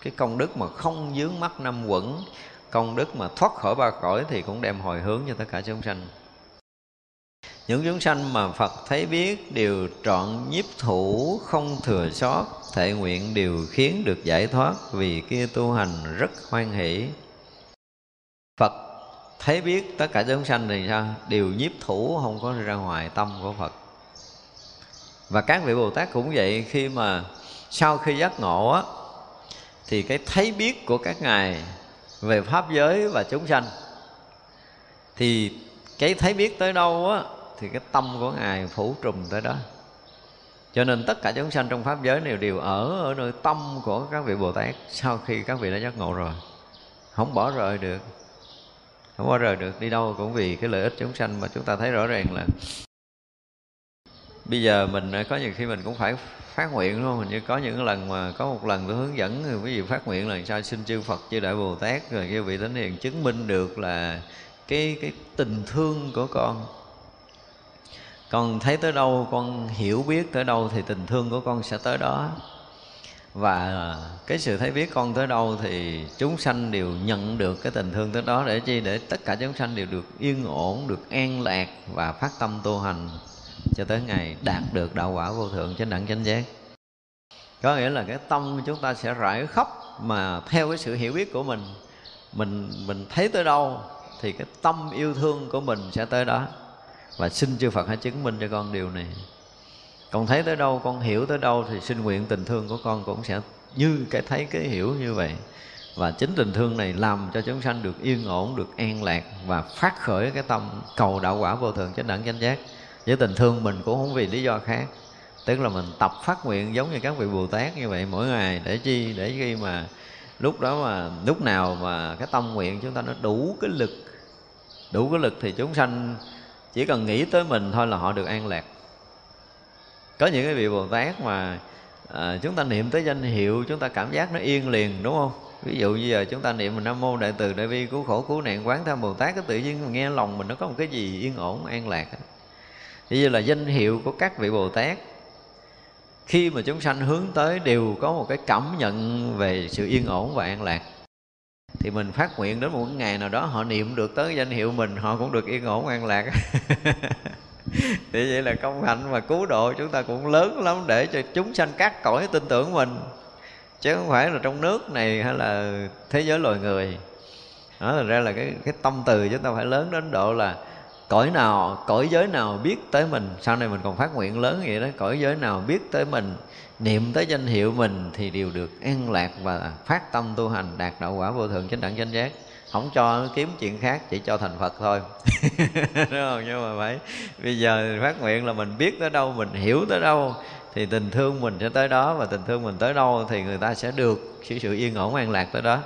Cái 0.01 0.13
công 0.15 0.37
đức 0.37 0.57
mà 0.57 0.67
không 0.67 1.13
dướng 1.17 1.39
mắt 1.39 1.59
năm 1.59 1.87
quẩn, 1.87 2.23
công 2.69 2.95
đức 2.95 3.15
mà 3.15 3.27
thoát 3.35 3.53
khỏi 3.53 3.75
ba 3.75 3.91
cõi 4.01 4.25
thì 4.29 4.41
cũng 4.41 4.61
đem 4.61 4.79
hồi 4.79 5.01
hướng 5.01 5.21
cho 5.27 5.33
tất 5.33 5.45
cả 5.51 5.61
chúng 5.61 5.81
sanh. 5.81 6.07
Những 7.67 7.83
chúng 7.85 7.99
sanh 7.99 8.33
mà 8.33 8.51
Phật 8.51 8.71
thấy 8.87 9.05
biết 9.05 9.53
đều 9.53 9.87
trọn 10.03 10.45
nhiếp 10.49 10.65
thủ, 10.77 11.39
không 11.43 11.77
thừa 11.83 12.09
sót 12.09 12.45
thệ 12.73 12.93
nguyện 12.93 13.33
đều 13.33 13.65
khiến 13.71 14.03
được 14.05 14.23
giải 14.23 14.47
thoát 14.47 14.73
vì 14.91 15.21
kia 15.29 15.47
tu 15.53 15.73
hành 15.73 15.89
rất 16.17 16.31
hoan 16.49 16.71
hỷ. 16.71 17.07
Phật 18.57 18.92
thấy 19.45 19.61
biết 19.61 19.97
tất 19.97 20.07
cả 20.11 20.23
chúng 20.23 20.45
sanh 20.45 20.67
thì 20.67 20.85
sao? 20.87 21.05
Đều 21.27 21.47
nhiếp 21.47 21.71
thủ, 21.81 22.19
không 22.23 22.39
có 22.41 22.53
ra 22.65 22.73
ngoài 22.73 23.09
tâm 23.13 23.33
của 23.41 23.53
Phật. 23.53 23.73
Và 25.29 25.41
các 25.41 25.63
vị 25.63 25.75
Bồ 25.75 25.89
Tát 25.89 26.13
cũng 26.13 26.31
vậy, 26.35 26.65
khi 26.69 26.89
mà 26.89 27.23
sau 27.69 27.97
khi 27.97 28.17
giác 28.17 28.39
ngộ 28.39 28.69
á, 28.69 28.81
thì 29.87 30.01
cái 30.01 30.19
thấy 30.25 30.51
biết 30.51 30.85
của 30.85 30.97
các 30.97 31.21
ngài 31.21 31.63
về 32.21 32.41
pháp 32.41 32.71
giới 32.71 33.07
và 33.07 33.23
chúng 33.23 33.47
sanh, 33.47 33.63
thì 35.15 35.57
cái 35.99 36.13
thấy 36.13 36.33
biết 36.33 36.59
tới 36.59 36.73
đâu 36.73 37.09
á, 37.09 37.23
thì 37.59 37.69
cái 37.69 37.81
tâm 37.91 38.17
của 38.19 38.31
ngài 38.31 38.67
phủ 38.67 38.95
trùm 39.01 39.15
tới 39.29 39.41
đó. 39.41 39.55
Cho 40.73 40.83
nên 40.83 41.03
tất 41.05 41.21
cả 41.21 41.31
chúng 41.31 41.51
sanh 41.51 41.67
trong 41.69 41.83
pháp 41.83 42.03
giới 42.03 42.19
đều 42.19 42.37
đều 42.37 42.59
ở 42.59 43.01
ở 43.01 43.13
nơi 43.13 43.31
tâm 43.43 43.79
của 43.85 44.05
các 44.11 44.25
vị 44.25 44.35
bồ 44.35 44.51
tát 44.51 44.75
sau 44.89 45.19
khi 45.25 45.43
các 45.43 45.59
vị 45.59 45.71
đã 45.71 45.77
giác 45.77 45.97
ngộ 45.97 46.13
rồi. 46.13 46.31
Không 47.11 47.33
bỏ 47.33 47.51
rời 47.51 47.77
được 47.77 47.99
không 49.17 49.29
bao 49.29 49.37
rời 49.37 49.55
được 49.55 49.79
đi 49.79 49.89
đâu 49.89 50.15
cũng 50.17 50.33
vì 50.33 50.55
cái 50.55 50.69
lợi 50.69 50.83
ích 50.83 50.93
chúng 50.97 51.15
sanh 51.15 51.41
mà 51.41 51.47
chúng 51.47 51.63
ta 51.63 51.75
thấy 51.75 51.91
rõ 51.91 52.07
ràng 52.07 52.33
là 52.33 52.45
bây 54.45 54.61
giờ 54.61 54.87
mình 54.87 55.11
à, 55.11 55.23
có 55.23 55.35
nhiều 55.35 55.51
khi 55.55 55.65
mình 55.65 55.79
cũng 55.83 55.95
phải 55.95 56.15
phát 56.55 56.73
nguyện, 56.73 56.93
đúng 56.93 57.03
không? 57.03 57.29
Như 57.29 57.39
có 57.39 57.57
những 57.57 57.83
lần 57.83 58.09
mà 58.09 58.31
có 58.37 58.45
một 58.45 58.65
lần 58.65 58.83
tôi 58.87 58.95
hướng 58.95 59.17
dẫn 59.17 59.61
quý 59.63 59.81
vị 59.81 59.87
phát 59.87 60.07
nguyện 60.07 60.27
là 60.27 60.39
sao 60.45 60.61
xin 60.61 60.85
chư 60.85 61.01
Phật, 61.01 61.21
chư 61.31 61.39
Đại 61.39 61.55
Bồ 61.55 61.75
Tát, 61.75 62.11
rồi 62.11 62.27
kêu 62.29 62.43
vị 62.43 62.57
Thánh 62.57 62.75
Hiền 62.75 62.97
chứng 62.97 63.23
minh 63.23 63.47
được 63.47 63.79
là 63.79 64.21
cái 64.67 64.97
cái 65.01 65.11
tình 65.35 65.63
thương 65.67 66.11
của 66.15 66.27
con. 66.27 66.65
Con 68.29 68.59
thấy 68.59 68.77
tới 68.77 68.91
đâu, 68.91 69.27
con 69.31 69.67
hiểu 69.67 70.03
biết 70.07 70.31
tới 70.31 70.43
đâu 70.43 70.69
thì 70.73 70.81
tình 70.87 71.05
thương 71.07 71.29
của 71.29 71.39
con 71.39 71.63
sẽ 71.63 71.77
tới 71.83 71.97
đó 71.97 72.31
và 73.33 73.67
ờ, 73.67 74.09
cái 74.27 74.39
sự 74.39 74.57
thấy 74.57 74.71
biết 74.71 74.93
con 74.93 75.13
tới 75.13 75.27
đâu 75.27 75.57
thì 75.61 76.05
chúng 76.17 76.37
sanh 76.37 76.71
đều 76.71 76.89
nhận 76.89 77.37
được 77.37 77.63
cái 77.63 77.71
tình 77.71 77.91
thương 77.91 78.11
tới 78.11 78.21
đó 78.21 78.43
để 78.47 78.59
chi? 78.59 78.79
Để 78.79 78.97
tất 78.97 79.25
cả 79.25 79.35
chúng 79.35 79.53
sanh 79.53 79.75
đều 79.75 79.85
được 79.85 80.19
yên 80.19 80.45
ổn, 80.45 80.87
được 80.87 81.09
an 81.09 81.41
lạc 81.41 81.67
và 81.93 82.11
phát 82.11 82.31
tâm 82.39 82.59
tu 82.63 82.79
hành 82.79 83.09
cho 83.75 83.85
tới 83.85 84.01
ngày 84.07 84.35
đạt 84.41 84.63
được 84.71 84.95
đạo 84.95 85.11
quả 85.11 85.31
vô 85.31 85.49
thượng 85.49 85.75
trên 85.77 85.89
đẳng 85.89 86.07
chánh 86.07 86.25
giác. 86.25 86.43
Có 87.61 87.75
nghĩa 87.75 87.89
là 87.89 88.03
cái 88.07 88.17
tâm 88.27 88.61
chúng 88.65 88.81
ta 88.81 88.93
sẽ 88.93 89.13
rải 89.13 89.47
khắp 89.47 89.67
mà 90.01 90.41
theo 90.49 90.69
cái 90.69 90.77
sự 90.77 90.95
hiểu 90.95 91.13
biết 91.13 91.33
của 91.33 91.43
mình 91.43 91.61
mình 92.33 92.71
mình 92.87 93.05
thấy 93.09 93.29
tới 93.29 93.43
đâu 93.43 93.81
thì 94.21 94.31
cái 94.31 94.47
tâm 94.61 94.89
yêu 94.95 95.13
thương 95.13 95.49
của 95.49 95.61
mình 95.61 95.79
sẽ 95.91 96.05
tới 96.05 96.25
đó. 96.25 96.47
Và 97.17 97.29
xin 97.29 97.57
chư 97.57 97.69
Phật 97.69 97.87
hãy 97.87 97.97
chứng 97.97 98.23
minh 98.23 98.37
cho 98.39 98.47
con 98.51 98.73
điều 98.73 98.89
này 98.89 99.07
con 100.13 100.27
thấy 100.27 100.43
tới 100.43 100.55
đâu, 100.55 100.81
con 100.83 100.99
hiểu 100.99 101.25
tới 101.25 101.37
đâu 101.37 101.65
thì 101.69 101.79
xin 101.81 102.01
nguyện 102.01 102.25
tình 102.25 102.45
thương 102.45 102.67
của 102.67 102.77
con 102.83 103.03
cũng 103.03 103.23
sẽ 103.23 103.41
như 103.75 104.05
cái 104.09 104.21
thấy 104.21 104.45
cái 104.45 104.61
hiểu 104.61 104.95
như 104.99 105.13
vậy. 105.13 105.31
Và 105.95 106.11
chính 106.11 106.33
tình 106.35 106.53
thương 106.53 106.77
này 106.77 106.93
làm 106.93 107.29
cho 107.33 107.41
chúng 107.41 107.61
sanh 107.61 107.83
được 107.83 108.01
yên 108.01 108.25
ổn, 108.25 108.55
được 108.55 108.77
an 108.77 109.03
lạc 109.03 109.23
và 109.47 109.61
phát 109.61 109.99
khởi 109.99 110.31
cái 110.31 110.43
tâm 110.43 110.81
cầu 110.95 111.19
đạo 111.19 111.37
quả 111.37 111.55
vô 111.55 111.71
thường 111.71 111.93
chánh 111.95 112.07
đẳng 112.07 112.25
chánh 112.25 112.39
giác. 112.39 112.59
Với 113.05 113.15
tình 113.15 113.35
thương 113.35 113.63
mình 113.63 113.81
cũng 113.85 113.95
không 113.95 114.13
vì 114.13 114.27
lý 114.27 114.43
do 114.43 114.59
khác. 114.59 114.85
Tức 115.45 115.59
là 115.59 115.69
mình 115.69 115.85
tập 115.99 116.11
phát 116.23 116.45
nguyện 116.45 116.75
giống 116.75 116.91
như 116.91 116.99
các 116.99 117.17
vị 117.17 117.27
bồ 117.27 117.47
tát 117.47 117.77
như 117.77 117.89
vậy 117.89 118.05
mỗi 118.05 118.27
ngày, 118.27 118.61
để 118.63 118.77
chi? 118.77 119.13
Để 119.17 119.33
khi 119.37 119.55
mà 119.55 119.85
lúc 120.39 120.59
đó 120.59 120.83
mà, 120.83 121.09
lúc 121.25 121.41
nào 121.41 121.77
mà 121.81 122.15
cái 122.19 122.27
tâm 122.31 122.53
nguyện 122.53 122.79
chúng 122.81 122.93
ta 122.93 123.01
nó 123.01 123.13
đủ 123.21 123.57
cái 123.61 123.69
lực, 123.69 123.91
đủ 124.91 125.09
cái 125.09 125.19
lực 125.19 125.37
thì 125.41 125.51
chúng 125.51 125.73
sanh 125.73 126.15
chỉ 126.73 126.85
cần 126.85 127.05
nghĩ 127.05 127.25
tới 127.25 127.43
mình 127.43 127.71
thôi 127.71 127.87
là 127.87 127.97
họ 127.97 128.11
được 128.11 128.25
an 128.25 128.47
lạc 128.47 128.63
có 130.23 130.27
những 130.27 130.45
cái 130.45 130.53
vị 130.53 130.69
bồ 130.69 130.87
tát 130.87 131.21
mà 131.21 131.59
à, 132.13 132.37
chúng 132.41 132.55
ta 132.55 132.63
niệm 132.63 132.89
tới 132.89 133.03
danh 133.03 133.21
hiệu 133.21 133.63
chúng 133.67 133.79
ta 133.79 133.87
cảm 133.87 134.11
giác 134.11 134.33
nó 134.33 134.39
yên 134.39 134.69
liền 134.69 135.03
đúng 135.03 135.13
không? 135.13 135.31
Ví 135.63 135.77
dụ 135.77 135.91
như 135.91 136.07
giờ 136.07 136.25
chúng 136.29 136.41
ta 136.41 136.53
niệm 136.53 136.83
nam 136.83 137.01
mô 137.01 137.17
đại 137.17 137.33
từ 137.37 137.53
đại 137.53 137.67
bi 137.67 137.85
cứu 137.85 138.03
khổ 138.03 138.21
cứu 138.21 138.41
nạn 138.41 138.67
quán 138.67 138.85
tham 138.85 139.01
bồ 139.01 139.13
tát 139.13 139.35
cái 139.35 139.43
tự 139.47 139.57
nhiên 139.57 139.81
mình 139.81 139.93
nghe 139.93 140.09
lòng 140.09 140.37
mình 140.37 140.47
nó 140.47 140.55
có 140.55 140.67
một 140.67 140.73
cái 140.77 140.87
gì 140.87 141.21
yên 141.21 141.35
ổn 141.35 141.65
an 141.65 141.89
lạc 141.89 142.07
Như 143.09 143.17
như 143.17 143.29
là 143.29 143.39
danh 143.39 143.65
hiệu 143.65 144.01
của 144.05 144.11
các 144.11 144.37
vị 144.37 144.49
bồ 144.49 144.69
tát 144.69 144.97
khi 146.25 146.49
mà 146.49 146.61
chúng 146.61 146.81
sanh 146.81 146.99
hướng 146.99 147.25
tới 147.33 147.59
đều 147.59 147.95
có 148.01 148.13
một 148.13 148.25
cái 148.29 148.37
cảm 148.47 148.75
nhận 148.77 149.37
về 149.37 149.67
sự 149.71 149.87
yên 149.87 150.05
ổn 150.05 150.35
và 150.35 150.45
an 150.45 150.61
lạc 150.61 150.81
thì 151.79 151.89
mình 151.89 152.11
phát 152.11 152.39
nguyện 152.39 152.59
đến 152.59 152.71
một 152.71 152.85
ngày 152.85 153.17
nào 153.17 153.29
đó 153.29 153.45
họ 153.45 153.63
niệm 153.63 153.95
được 153.95 154.15
tới 154.15 154.35
danh 154.35 154.49
hiệu 154.49 154.71
mình 154.71 154.95
họ 154.95 155.17
cũng 155.17 155.31
được 155.31 155.45
yên 155.45 155.65
ổn 155.65 155.87
an 155.87 156.05
lạc. 156.05 156.25
thì 158.11 158.31
vậy 158.31 158.41
là 158.41 158.55
công 158.55 158.83
hạnh 158.83 159.03
và 159.09 159.19
cứu 159.19 159.45
độ 159.45 159.73
chúng 159.73 159.89
ta 159.89 160.01
cũng 160.01 160.27
lớn 160.27 160.61
lắm 160.63 160.77
để 160.87 161.05
cho 161.05 161.21
chúng 161.33 161.53
sanh 161.53 161.69
các 161.77 162.03
cõi 162.03 162.27
tin 162.31 162.43
tưởng 162.49 162.73
mình. 162.73 162.89
Chứ 163.81 163.95
không 163.95 164.09
phải 164.09 164.29
là 164.29 164.39
trong 164.43 164.61
nước 164.61 164.91
này 164.91 165.23
hay 165.23 165.33
là 165.33 165.79
thế 166.09 166.21
giới 166.21 166.39
loài 166.39 166.59
người. 166.59 166.97
Đó 167.79 167.91
là 167.91 168.03
ra 168.03 168.19
là 168.19 168.31
cái 168.31 168.53
cái 168.65 168.73
tâm 168.81 169.03
từ 169.05 169.29
chúng 169.29 169.39
ta 169.39 169.51
phải 169.55 169.65
lớn 169.65 169.91
đến 169.91 170.11
độ 170.11 170.33
là 170.33 170.55
cõi 171.07 171.29
nào, 171.29 171.83
cõi 171.87 172.07
giới 172.11 172.27
nào 172.27 172.59
biết 172.63 172.75
tới 172.91 173.05
mình. 173.07 173.29
Sau 173.41 173.55
này 173.55 173.67
mình 173.67 173.79
còn 173.83 173.97
phát 173.97 174.15
nguyện 174.15 174.39
lớn 174.39 174.63
vậy 174.65 174.79
đó, 174.79 174.87
cõi 174.97 175.19
giới 175.19 175.35
nào 175.35 175.63
biết 175.67 175.91
tới 175.91 176.05
mình, 176.05 176.35
niệm 176.79 177.13
tới 177.13 177.25
danh 177.25 177.47
hiệu 177.47 177.71
mình 177.71 178.09
thì 178.13 178.29
đều 178.29 178.49
được 178.53 178.81
an 178.81 179.11
lạc 179.11 179.31
và 179.43 179.71
phát 179.85 180.11
tâm 180.11 180.33
tu 180.37 180.49
hành, 180.49 180.65
đạt 180.77 180.93
đạo 180.99 181.13
quả 181.13 181.31
vô 181.31 181.47
thượng 181.47 181.69
chánh 181.69 181.81
đẳng 181.81 181.97
chánh 181.97 182.11
giác 182.11 182.31
không 182.73 182.89
cho 182.93 183.27
kiếm 183.35 183.49
chuyện 183.59 183.79
khác 183.79 184.01
chỉ 184.09 184.19
cho 184.19 184.37
thành 184.37 184.51
phật 184.59 184.73
thôi. 184.79 185.01
Đúng 185.95 186.05
không? 186.09 186.43
Nhưng 186.45 186.61
mà 186.61 186.77
phải 186.77 186.99
bây 187.43 187.59
giờ 187.59 187.97
phát 188.01 188.21
nguyện 188.21 188.45
là 188.45 188.53
mình 188.53 188.77
biết 188.77 188.99
tới 188.99 189.09
đâu 189.09 189.33
mình 189.33 189.53
hiểu 189.53 189.85
tới 189.89 189.99
đâu 189.99 190.35
thì 190.73 190.85
tình 190.85 191.11
thương 191.11 191.41
mình 191.41 191.57
sẽ 191.59 191.69
tới 191.69 191.87
đó 191.87 192.13
và 192.13 192.25
tình 192.25 192.41
thương 192.47 192.63
mình 192.63 192.75
tới 192.79 192.93
đâu 192.93 193.25
thì 193.29 193.43
người 193.43 193.57
ta 193.57 193.73
sẽ 193.73 193.91
được 193.91 194.39
sự 194.43 194.59
sự 194.59 194.73
yên 194.73 194.95
ổn 194.95 195.15
an 195.15 195.31
lạc 195.31 195.47
tới 195.51 195.61
đó. 195.61 195.79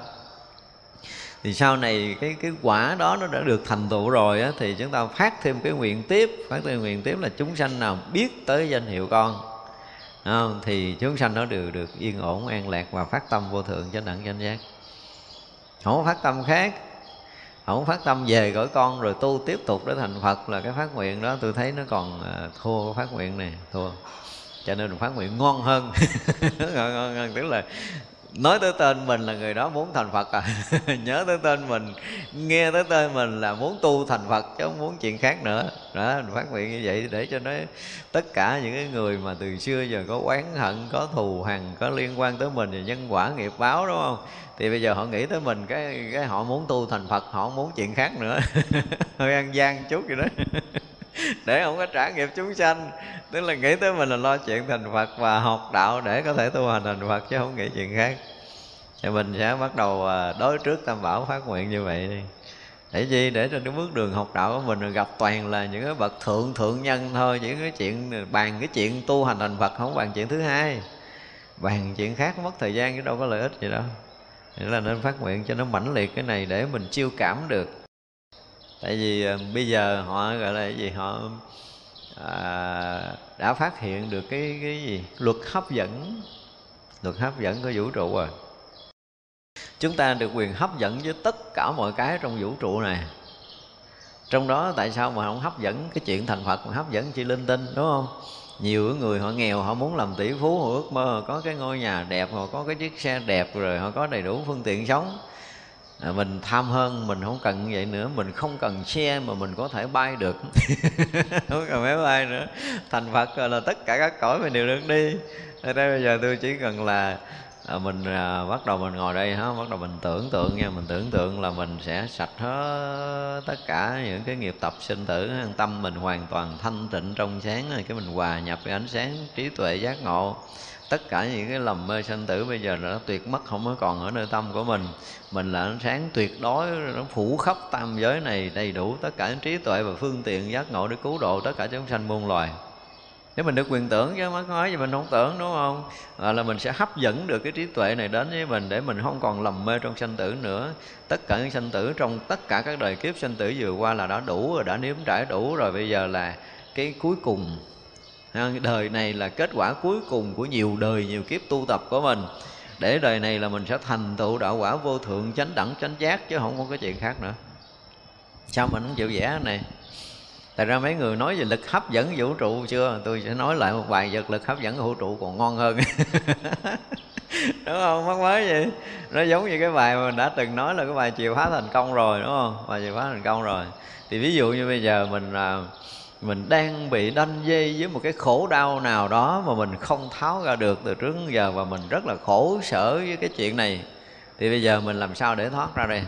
Thì 1.44 1.54
sau 1.54 1.78
này 1.78 2.16
cái 2.22 2.36
cái 2.42 2.52
quả 2.62 2.96
đó 3.00 3.18
nó 3.20 3.28
đã 3.28 3.42
được 3.42 3.62
thành 3.66 3.90
tựu 3.90 4.10
rồi 4.10 4.42
á, 4.42 4.52
thì 4.60 4.76
chúng 4.80 4.92
ta 4.92 5.08
phát 5.08 5.34
thêm 5.42 5.60
cái 5.64 5.74
nguyện 5.74 6.04
tiếp. 6.04 6.32
Phát 6.50 6.60
thêm 6.66 6.80
nguyện 6.80 7.02
tiếp 7.02 7.18
là 7.20 7.30
chúng 7.38 7.56
sanh 7.56 7.80
nào 7.80 7.98
biết 8.14 8.46
tới 8.46 8.70
danh 8.70 8.86
hiệu 8.86 9.08
con. 9.08 9.42
Không? 10.24 10.60
thì 10.64 10.96
chúng 11.00 11.18
sanh 11.18 11.34
nó 11.34 11.46
đều 11.46 11.72
được 11.72 12.00
yên 12.00 12.22
ổn 12.22 12.48
an 12.48 12.70
lạc 12.70 12.86
và 12.92 13.06
phát 13.06 13.30
tâm 13.30 13.44
vô 13.52 13.62
thượng 13.64 13.86
chánh 13.94 14.06
đẳng 14.06 14.22
chánh 14.26 14.40
giác 14.40 14.58
không 15.96 16.06
phát 16.06 16.22
tâm 16.24 16.44
khác. 16.44 16.74
Không 17.66 17.86
phát 17.86 18.04
tâm 18.04 18.26
về 18.28 18.52
cõi 18.56 18.68
con 18.68 19.02
rồi 19.02 19.14
tu 19.22 19.42
tiếp 19.46 19.60
tục 19.66 19.86
để 19.86 19.96
thành 19.96 20.20
phật 20.22 20.50
là 20.50 20.62
cái 20.62 20.74
phát 20.74 20.96
nguyện 20.96 21.22
đó. 21.22 21.36
Tôi 21.42 21.54
thấy 21.54 21.72
nó 21.72 21.84
còn 21.90 22.22
ờ, 22.24 22.50
thua 22.62 22.94
phát 22.94 23.14
nguyện 23.14 23.38
này 23.38 23.54
thua. 23.74 23.90
Cho 24.66 24.76
nên 24.76 24.98
phát 24.98 25.10
nguyện 25.16 25.38
ngon 25.38 25.62
hơn. 25.62 25.92
Ngon, 26.60 26.94
ngon 26.94 27.16
hơn 27.16 27.32
tức 27.36 27.44
là 27.44 27.64
nói 28.34 28.60
tới 28.60 28.74
tên 28.78 29.08
mình 29.08 29.22
là 29.22 29.34
người 29.34 29.54
đó 29.54 29.70
muốn 29.70 29.94
thành 29.94 30.12
phật 30.12 30.32
à? 30.32 30.44
Nhớ 31.04 31.24
tới 31.28 31.38
tên 31.38 31.68
mình, 31.68 31.94
nghe 32.34 32.72
tới 32.72 32.84
tên 32.84 33.14
mình 33.14 33.42
là 33.42 33.54
muốn 33.54 33.80
tu 33.82 34.06
thành 34.06 34.22
phật 34.30 34.46
chứ 34.58 34.64
không 34.64 34.80
muốn 34.80 34.98
chuyện 34.98 35.18
khác 35.18 35.44
nữa. 35.44 35.70
Đó 35.94 36.22
phát 36.34 36.52
nguyện 36.52 36.72
như 36.72 36.82
vậy 36.84 37.08
để 37.12 37.26
cho 37.26 37.40
nó, 37.40 37.52
tất 38.12 38.34
cả 38.34 38.60
những 38.64 38.74
cái 38.74 38.88
người 38.94 39.18
mà 39.18 39.36
từ 39.40 39.58
xưa 39.58 39.82
giờ 39.82 40.04
có 40.08 40.22
oán 40.24 40.44
hận, 40.56 40.76
có 40.92 41.08
thù 41.14 41.44
hằn, 41.44 41.62
có 41.80 41.90
liên 41.90 42.20
quan 42.20 42.38
tới 42.38 42.50
mình 42.50 42.72
và 42.72 42.80
nhân 42.80 43.06
quả, 43.10 43.30
nghiệp 43.30 43.52
báo, 43.58 43.88
đúng 43.88 43.98
không? 44.02 44.18
Thì 44.58 44.70
bây 44.70 44.82
giờ 44.82 44.94
họ 44.94 45.06
nghĩ 45.06 45.26
tới 45.26 45.40
mình, 45.40 45.66
cái 45.68 46.10
cái 46.14 46.26
họ 46.26 46.44
muốn 46.44 46.66
tu 46.68 46.86
thành 46.86 47.08
phật, 47.08 47.24
họ 47.32 47.44
không 47.44 47.56
muốn 47.56 47.72
chuyện 47.76 47.94
khác 47.96 48.12
nữa. 48.20 48.40
Hơi 49.18 49.34
ăn 49.34 49.56
gian 49.56 49.84
chút 49.90 50.04
vậy 50.08 50.16
đó 50.16 50.44
để 51.46 51.64
không 51.64 51.78
có 51.78 51.86
trả 51.86 52.10
nghiệp 52.10 52.30
chúng 52.36 52.56
sanh. 52.56 52.92
Tức 53.32 53.42
là 53.42 53.56
nghĩ 53.56 53.76
tới 53.76 53.94
mình 53.94 54.10
là 54.10 54.18
lo 54.18 54.38
chuyện 54.38 54.64
thành 54.68 54.94
phật 54.94 55.10
và 55.18 55.40
học 55.40 55.70
đạo 55.74 56.02
để 56.02 56.22
có 56.22 56.34
thể 56.34 56.50
tu 56.50 56.68
hành 56.68 56.84
thành 56.84 57.08
phật 57.08 57.30
chứ 57.30 57.38
không 57.38 57.56
nghĩ 57.56 57.70
chuyện 57.76 57.96
khác. 57.96 58.18
Thì 59.04 59.10
mình 59.10 59.36
sẽ 59.38 59.58
bắt 59.60 59.76
đầu 59.76 60.08
à, 60.08 60.34
đối 60.40 60.58
trước 60.58 60.86
tam 60.86 61.02
bảo 61.02 61.26
phát 61.26 61.48
nguyện 61.48 61.70
như 61.70 61.84
vậy 61.84 62.08
đi. 62.08 62.20
Để 62.92 63.02
gì 63.02 63.30
để 63.30 63.48
trên 63.48 63.64
cái 63.64 63.74
bước 63.78 63.94
đường 63.94 64.14
học 64.14 64.32
đạo 64.34 64.54
của 64.56 64.76
mình 64.76 64.94
gặp 64.94 65.08
toàn 65.18 65.48
là 65.48 65.66
những 65.66 65.84
cái 65.84 65.94
bậc 65.94 66.20
thượng 66.20 66.54
thượng 66.54 66.84
nhân 66.84 67.10
thôi. 67.14 67.40
Những 67.44 67.60
cái 67.60 67.72
chuyện, 67.72 68.26
bàn 68.32 68.56
cái 68.60 68.68
chuyện 68.74 69.02
tu 69.08 69.26
hành 69.26 69.40
thành 69.40 69.58
phật 69.60 69.74
không 69.78 69.96
bàn 69.96 70.12
chuyện 70.16 70.28
thứ 70.28 70.42
hai. 70.42 70.82
Bàn 71.58 71.94
chuyện 71.98 72.16
khác 72.16 72.40
mất 72.40 72.52
thời 72.60 72.74
gian 72.74 72.96
chứ 72.96 73.02
đâu 73.02 73.18
có 73.18 73.26
lợi 73.26 73.42
ích 73.42 73.52
gì 73.62 73.70
đâu. 73.70 73.84
Nên 74.58 74.72
là 74.72 74.80
nên 74.80 75.02
phát 75.02 75.22
nguyện 75.22 75.44
cho 75.48 75.54
nó 75.54 75.66
mãnh 75.66 75.94
liệt 75.94 76.16
cái 76.16 76.24
này 76.24 76.46
để 76.46 76.66
mình 76.66 76.88
chiêu 76.92 77.10
cảm 77.18 77.38
được 77.48 77.87
tại 78.82 78.96
vì 78.96 79.26
ờ, 79.26 79.38
bây 79.54 79.68
giờ 79.68 80.02
họ 80.02 80.36
gọi 80.36 80.54
là 80.54 80.60
cái 80.60 80.76
gì 80.76 80.90
họ 80.90 81.22
à, 82.16 83.14
đã 83.38 83.54
phát 83.54 83.80
hiện 83.80 84.10
được 84.10 84.22
cái 84.30 84.60
cái 84.62 84.82
gì? 84.82 85.04
Luật 85.18 85.38
hấp 85.52 85.72
dẫn. 85.72 86.22
Luật 87.02 87.16
hấp 87.18 87.40
dẫn 87.40 87.62
của 87.64 87.72
vũ 87.76 87.90
trụ 87.90 88.16
rồi. 88.16 88.28
Chúng 89.80 89.94
ta 89.94 90.14
được 90.14 90.32
quyền 90.34 90.54
hấp 90.54 90.80
dẫn 90.80 91.00
với 91.04 91.14
tất 91.24 91.54
cả 91.54 91.72
mọi 91.72 91.92
cái 91.92 92.20
trong 92.22 92.42
vũ 92.42 92.54
trụ 92.60 92.80
này. 92.80 93.04
Trong 94.30 94.48
đó 94.48 94.74
tại 94.76 94.92
sao 94.92 95.12
mà 95.12 95.26
không 95.26 95.40
hấp 95.40 95.60
dẫn? 95.60 95.90
Cái 95.94 96.02
chuyện 96.06 96.26
thành 96.26 96.44
phật 96.46 96.68
mà 96.68 96.74
hấp 96.74 96.92
dẫn 96.92 97.12
chỉ 97.12 97.24
linh 97.24 97.46
tinh 97.46 97.66
đúng 97.76 97.86
không? 97.86 98.08
Nhiều 98.60 98.96
người 98.96 99.20
họ 99.20 99.32
nghèo 99.32 99.62
họ 99.62 99.74
muốn 99.74 99.96
làm 99.96 100.16
tỷ 100.18 100.34
phú 100.42 100.60
họ 100.60 100.70
ước 100.70 100.92
mơ 100.92 101.06
họ 101.06 101.22
có 101.22 101.42
cái 101.42 101.56
ngôi 101.56 101.80
nhà 101.80 102.06
đẹp 102.10 102.30
họ 102.34 102.48
có 102.52 102.64
cái 102.64 102.76
chiếc 102.76 103.00
xe 103.00 103.20
đẹp 103.20 103.56
rồi 103.56 103.80
họ 103.80 103.92
có 103.92 104.08
đầy 104.08 104.22
đủ 104.22 104.44
phương 104.46 104.64
tiện 104.64 104.88
sống 104.88 105.18
à, 106.00 106.12
mình 106.12 106.40
tham 106.42 106.70
hơn 106.70 107.08
mình 107.08 107.24
không 107.24 107.40
cần 107.44 107.72
vậy 107.72 107.86
nữa. 107.86 108.10
Mình 108.16 108.32
không 108.32 108.58
cần 108.58 108.84
xe 108.86 109.20
mà 109.20 109.34
mình 109.34 109.56
có 109.56 109.68
thể 109.68 109.88
bay 109.88 110.16
được. 110.16 110.36
Không 111.50 111.66
cần 111.70 111.84
máy 111.84 111.98
bay 111.98 112.26
nữa. 112.26 112.48
Thành 112.90 113.06
phật 113.14 113.38
là 113.38 113.60
tất 113.60 113.86
cả 113.86 113.98
các 113.98 114.20
cõi 114.20 114.40
mình 114.40 114.54
đều 114.54 114.68
được 114.68 114.88
đi. 114.88 115.16
Ở 115.62 115.74
đây 115.74 115.90
bây 115.90 116.04
giờ 116.04 116.20
tôi 116.22 116.38
chỉ 116.38 116.58
cần 116.58 116.86
là 116.86 117.18
à, 117.66 117.78
mình 117.78 118.06
à, 118.06 118.46
bắt 118.46 118.66
đầu 118.66 118.78
mình 118.78 118.96
ngồi 118.96 119.14
đây 119.14 119.36
ha 119.36 119.54
bắt 119.58 119.70
đầu 119.70 119.80
mình 119.80 119.92
tưởng 120.02 120.30
tượng 120.30 120.58
nha. 120.58 120.70
Mình 120.70 120.86
tưởng 120.88 121.12
tượng 121.12 121.42
là 121.42 121.50
mình 121.50 121.78
sẽ 121.82 122.08
sạch 122.10 122.38
hết 122.38 123.42
tất 123.46 123.58
cả 123.68 124.02
những 124.06 124.24
cái 124.26 124.36
nghiệp 124.36 124.56
tập 124.60 124.74
sinh 124.80 125.06
tử. 125.06 125.32
Tâm 125.58 125.82
mình 125.82 125.96
hoàn 125.96 126.28
toàn 126.30 126.58
thanh 126.62 126.88
tịnh 126.92 127.14
trong 127.16 127.42
sáng. 127.42 127.64
Cái 127.88 127.98
mình 127.98 128.08
hòa 128.08 128.40
nhập 128.40 128.60
với 128.64 128.74
ánh 128.74 128.88
sáng 128.88 129.18
trí 129.36 129.50
tuệ 129.50 129.76
giác 129.76 130.04
ngộ 130.04 130.38
tất 130.90 131.10
cả 131.10 131.26
những 131.26 131.50
cái 131.50 131.60
lầm 131.60 131.88
mê 131.88 132.02
sanh 132.02 132.26
tử 132.26 132.46
bây 132.46 132.62
giờ 132.62 132.78
nó 132.82 133.00
tuyệt 133.06 133.28
mất 133.28 133.46
không 133.46 133.66
có 133.66 133.76
còn 133.80 134.06
ở 134.06 134.12
nơi 134.12 134.28
tâm 134.32 134.46
của 134.54 134.64
mình. 134.64 134.88
Mình 135.32 135.52
là 135.52 135.64
ánh 135.64 135.80
sáng 135.84 136.10
tuyệt 136.14 136.42
đối 136.42 136.68
nó 136.96 137.04
phủ 137.14 137.38
khắp 137.38 137.58
tam 137.72 137.98
giới 138.00 138.20
này 138.20 138.52
đầy 138.56 138.72
đủ 138.72 138.96
tất 139.02 139.18
cả 139.18 139.36
trí 139.42 139.58
tuệ 139.58 139.84
và 139.84 139.92
phương 140.00 140.24
tiện 140.24 140.52
giác 140.52 140.72
ngộ 140.72 140.88
để 140.88 140.96
cứu 141.04 141.18
độ 141.18 141.42
tất 141.42 141.58
cả 141.58 141.68
chúng 141.68 141.88
sanh 141.88 142.08
muôn 142.08 142.28
loài. 142.28 142.50
Nếu 143.36 143.44
mình 143.44 143.56
được 143.56 143.68
quyền 143.70 143.90
tưởng 143.90 144.14
chứ 144.18 144.30
mắc 144.30 144.50
nói 144.50 144.72
gì 144.72 144.78
mình 144.78 144.92
không 144.92 145.08
tưởng 145.12 145.36
đúng 145.40 145.52
không? 145.54 145.84
À, 146.18 146.32
là 146.32 146.44
mình 146.44 146.60
sẽ 146.60 146.72
hấp 146.76 146.98
dẫn 146.98 147.28
được 147.28 147.40
cái 147.40 147.52
trí 147.52 147.66
tuệ 147.66 147.96
này 147.96 148.08
đến 148.08 148.30
với 148.30 148.46
mình 148.46 148.70
để 148.70 148.82
mình 148.82 149.02
không 149.02 149.20
còn 149.20 149.42
lầm 149.42 149.66
mê 149.66 149.80
trong 149.80 149.98
sanh 149.98 150.16
tử 150.16 150.36
nữa. 150.42 150.74
Tất 151.08 151.28
cả 151.28 151.38
những 151.38 151.52
sanh 151.52 151.70
tử 151.70 151.94
trong 151.98 152.20
tất 152.28 152.48
cả 152.48 152.62
các 152.62 152.80
đời 152.80 152.96
kiếp 152.96 153.18
sanh 153.18 153.36
tử 153.36 153.54
vừa 153.60 153.72
qua 153.72 153.94
là 153.94 154.08
đã 154.08 154.20
đủ 154.20 154.56
rồi 154.56 154.64
đã 154.64 154.78
nếm 154.78 154.96
trải 155.06 155.26
đủ 155.26 155.56
rồi. 155.56 155.72
Bây 155.72 155.90
giờ 155.90 156.08
là 156.08 156.36
cái 156.76 156.94
cuối 157.00 157.16
cùng 157.22 157.58
đời 158.62 158.90
này 158.90 159.14
là 159.14 159.30
kết 159.30 159.50
quả 159.54 159.74
cuối 159.74 159.98
cùng 160.10 160.34
của 160.34 160.46
nhiều 160.46 160.78
đời, 160.80 161.06
nhiều 161.06 161.24
kiếp 161.24 161.42
tu 161.50 161.66
tập 161.68 161.84
của 161.90 162.02
mình. 162.02 162.20
Để 162.80 163.00
đời 163.00 163.20
này 163.20 163.40
là 163.40 163.50
mình 163.50 163.66
sẽ 163.70 163.78
thành 163.78 164.16
tựu 164.18 164.38
đạo 164.38 164.58
quả 164.58 164.76
vô 164.76 164.98
thượng, 164.98 165.32
chánh 165.36 165.56
đẳng, 165.56 165.74
chánh 165.82 165.96
giác, 166.00 166.30
chứ 166.30 166.38
không 166.38 166.58
có 166.58 166.66
cái 166.70 166.78
chuyện 166.78 167.00
khác 167.00 167.22
nữa. 167.22 167.34
Sao 168.48 168.68
mình 168.72 168.84
không 168.84 168.96
chịu 168.96 169.10
vẽ 169.14 169.40
này? 169.44 169.62
Tại 170.56 170.66
ra 170.66 170.80
mấy 170.80 170.96
người 170.96 171.16
nói 171.16 171.36
về 171.36 171.46
lực 171.46 171.72
hấp 171.72 171.92
dẫn 171.92 172.14
vũ 172.18 172.34
trụ 172.34 172.66
chưa? 172.68 173.02
Tôi 173.06 173.22
sẽ 173.26 173.34
nói 173.34 173.56
lại 173.56 173.74
một 173.74 173.86
bài 173.90 174.10
vật 174.14 174.30
lực 174.30 174.48
hấp 174.48 174.62
dẫn 174.62 174.78
vũ 174.78 174.94
trụ 174.94 175.18
còn 175.22 175.38
ngon 175.38 175.58
hơn. 175.58 175.78
Đúng 177.66 177.76
không? 177.80 178.06
Mắc 178.06 178.18
mới 178.18 178.50
vậy. 178.50 178.72
Nó 179.12 179.22
giống 179.22 179.50
như 179.50 179.60
cái 179.60 179.72
bài 179.72 179.96
mà 179.96 180.06
mình 180.06 180.16
đã 180.16 180.30
từng 180.30 180.56
nói 180.56 180.76
là 180.76 180.84
cái 180.84 180.94
bài 180.94 181.12
chiều 181.12 181.36
phá 181.36 181.50
thành 181.50 181.68
công 181.74 181.94
rồi, 181.94 182.20
đúng 182.20 182.30
không? 182.30 182.58
Bài 182.68 182.82
chiều 182.84 182.96
phá 182.96 183.02
thành 183.02 183.22
công 183.24 183.44
rồi. 183.44 183.66
Thì 184.10 184.20
ví 184.20 184.34
dụ 184.34 184.52
như 184.52 184.68
bây 184.68 184.82
giờ 184.84 185.08
mình 185.12 185.34
à, 185.34 185.58
mình 186.22 186.50
đang 186.50 186.90
bị 186.90 187.10
đanh 187.10 187.40
dây 187.44 187.76
với 187.80 187.88
một 187.88 188.00
cái 188.04 188.14
khổ 188.14 188.48
đau 188.48 188.80
nào 188.80 189.08
đó 189.08 189.44
mà 189.48 189.54
mình 189.54 189.76
không 189.80 190.10
tháo 190.12 190.44
ra 190.44 190.56
được 190.56 190.80
từ 190.84 190.94
trước 190.94 191.16
đến 191.16 191.28
giờ 191.34 191.52
và 191.52 191.64
mình 191.64 191.82
rất 191.90 192.06
là 192.06 192.16
khổ 192.24 192.60
sở 192.64 192.96
với 192.96 193.18
cái 193.22 193.30
chuyện 193.30 193.56
này. 193.56 193.82
Thì 194.40 194.50
bây 194.50 194.62
giờ 194.62 194.80
mình 194.80 195.00
làm 195.00 195.16
sao 195.16 195.36
để 195.36 195.50
thoát 195.50 195.76
ra 195.76 195.86
đây? 195.86 196.04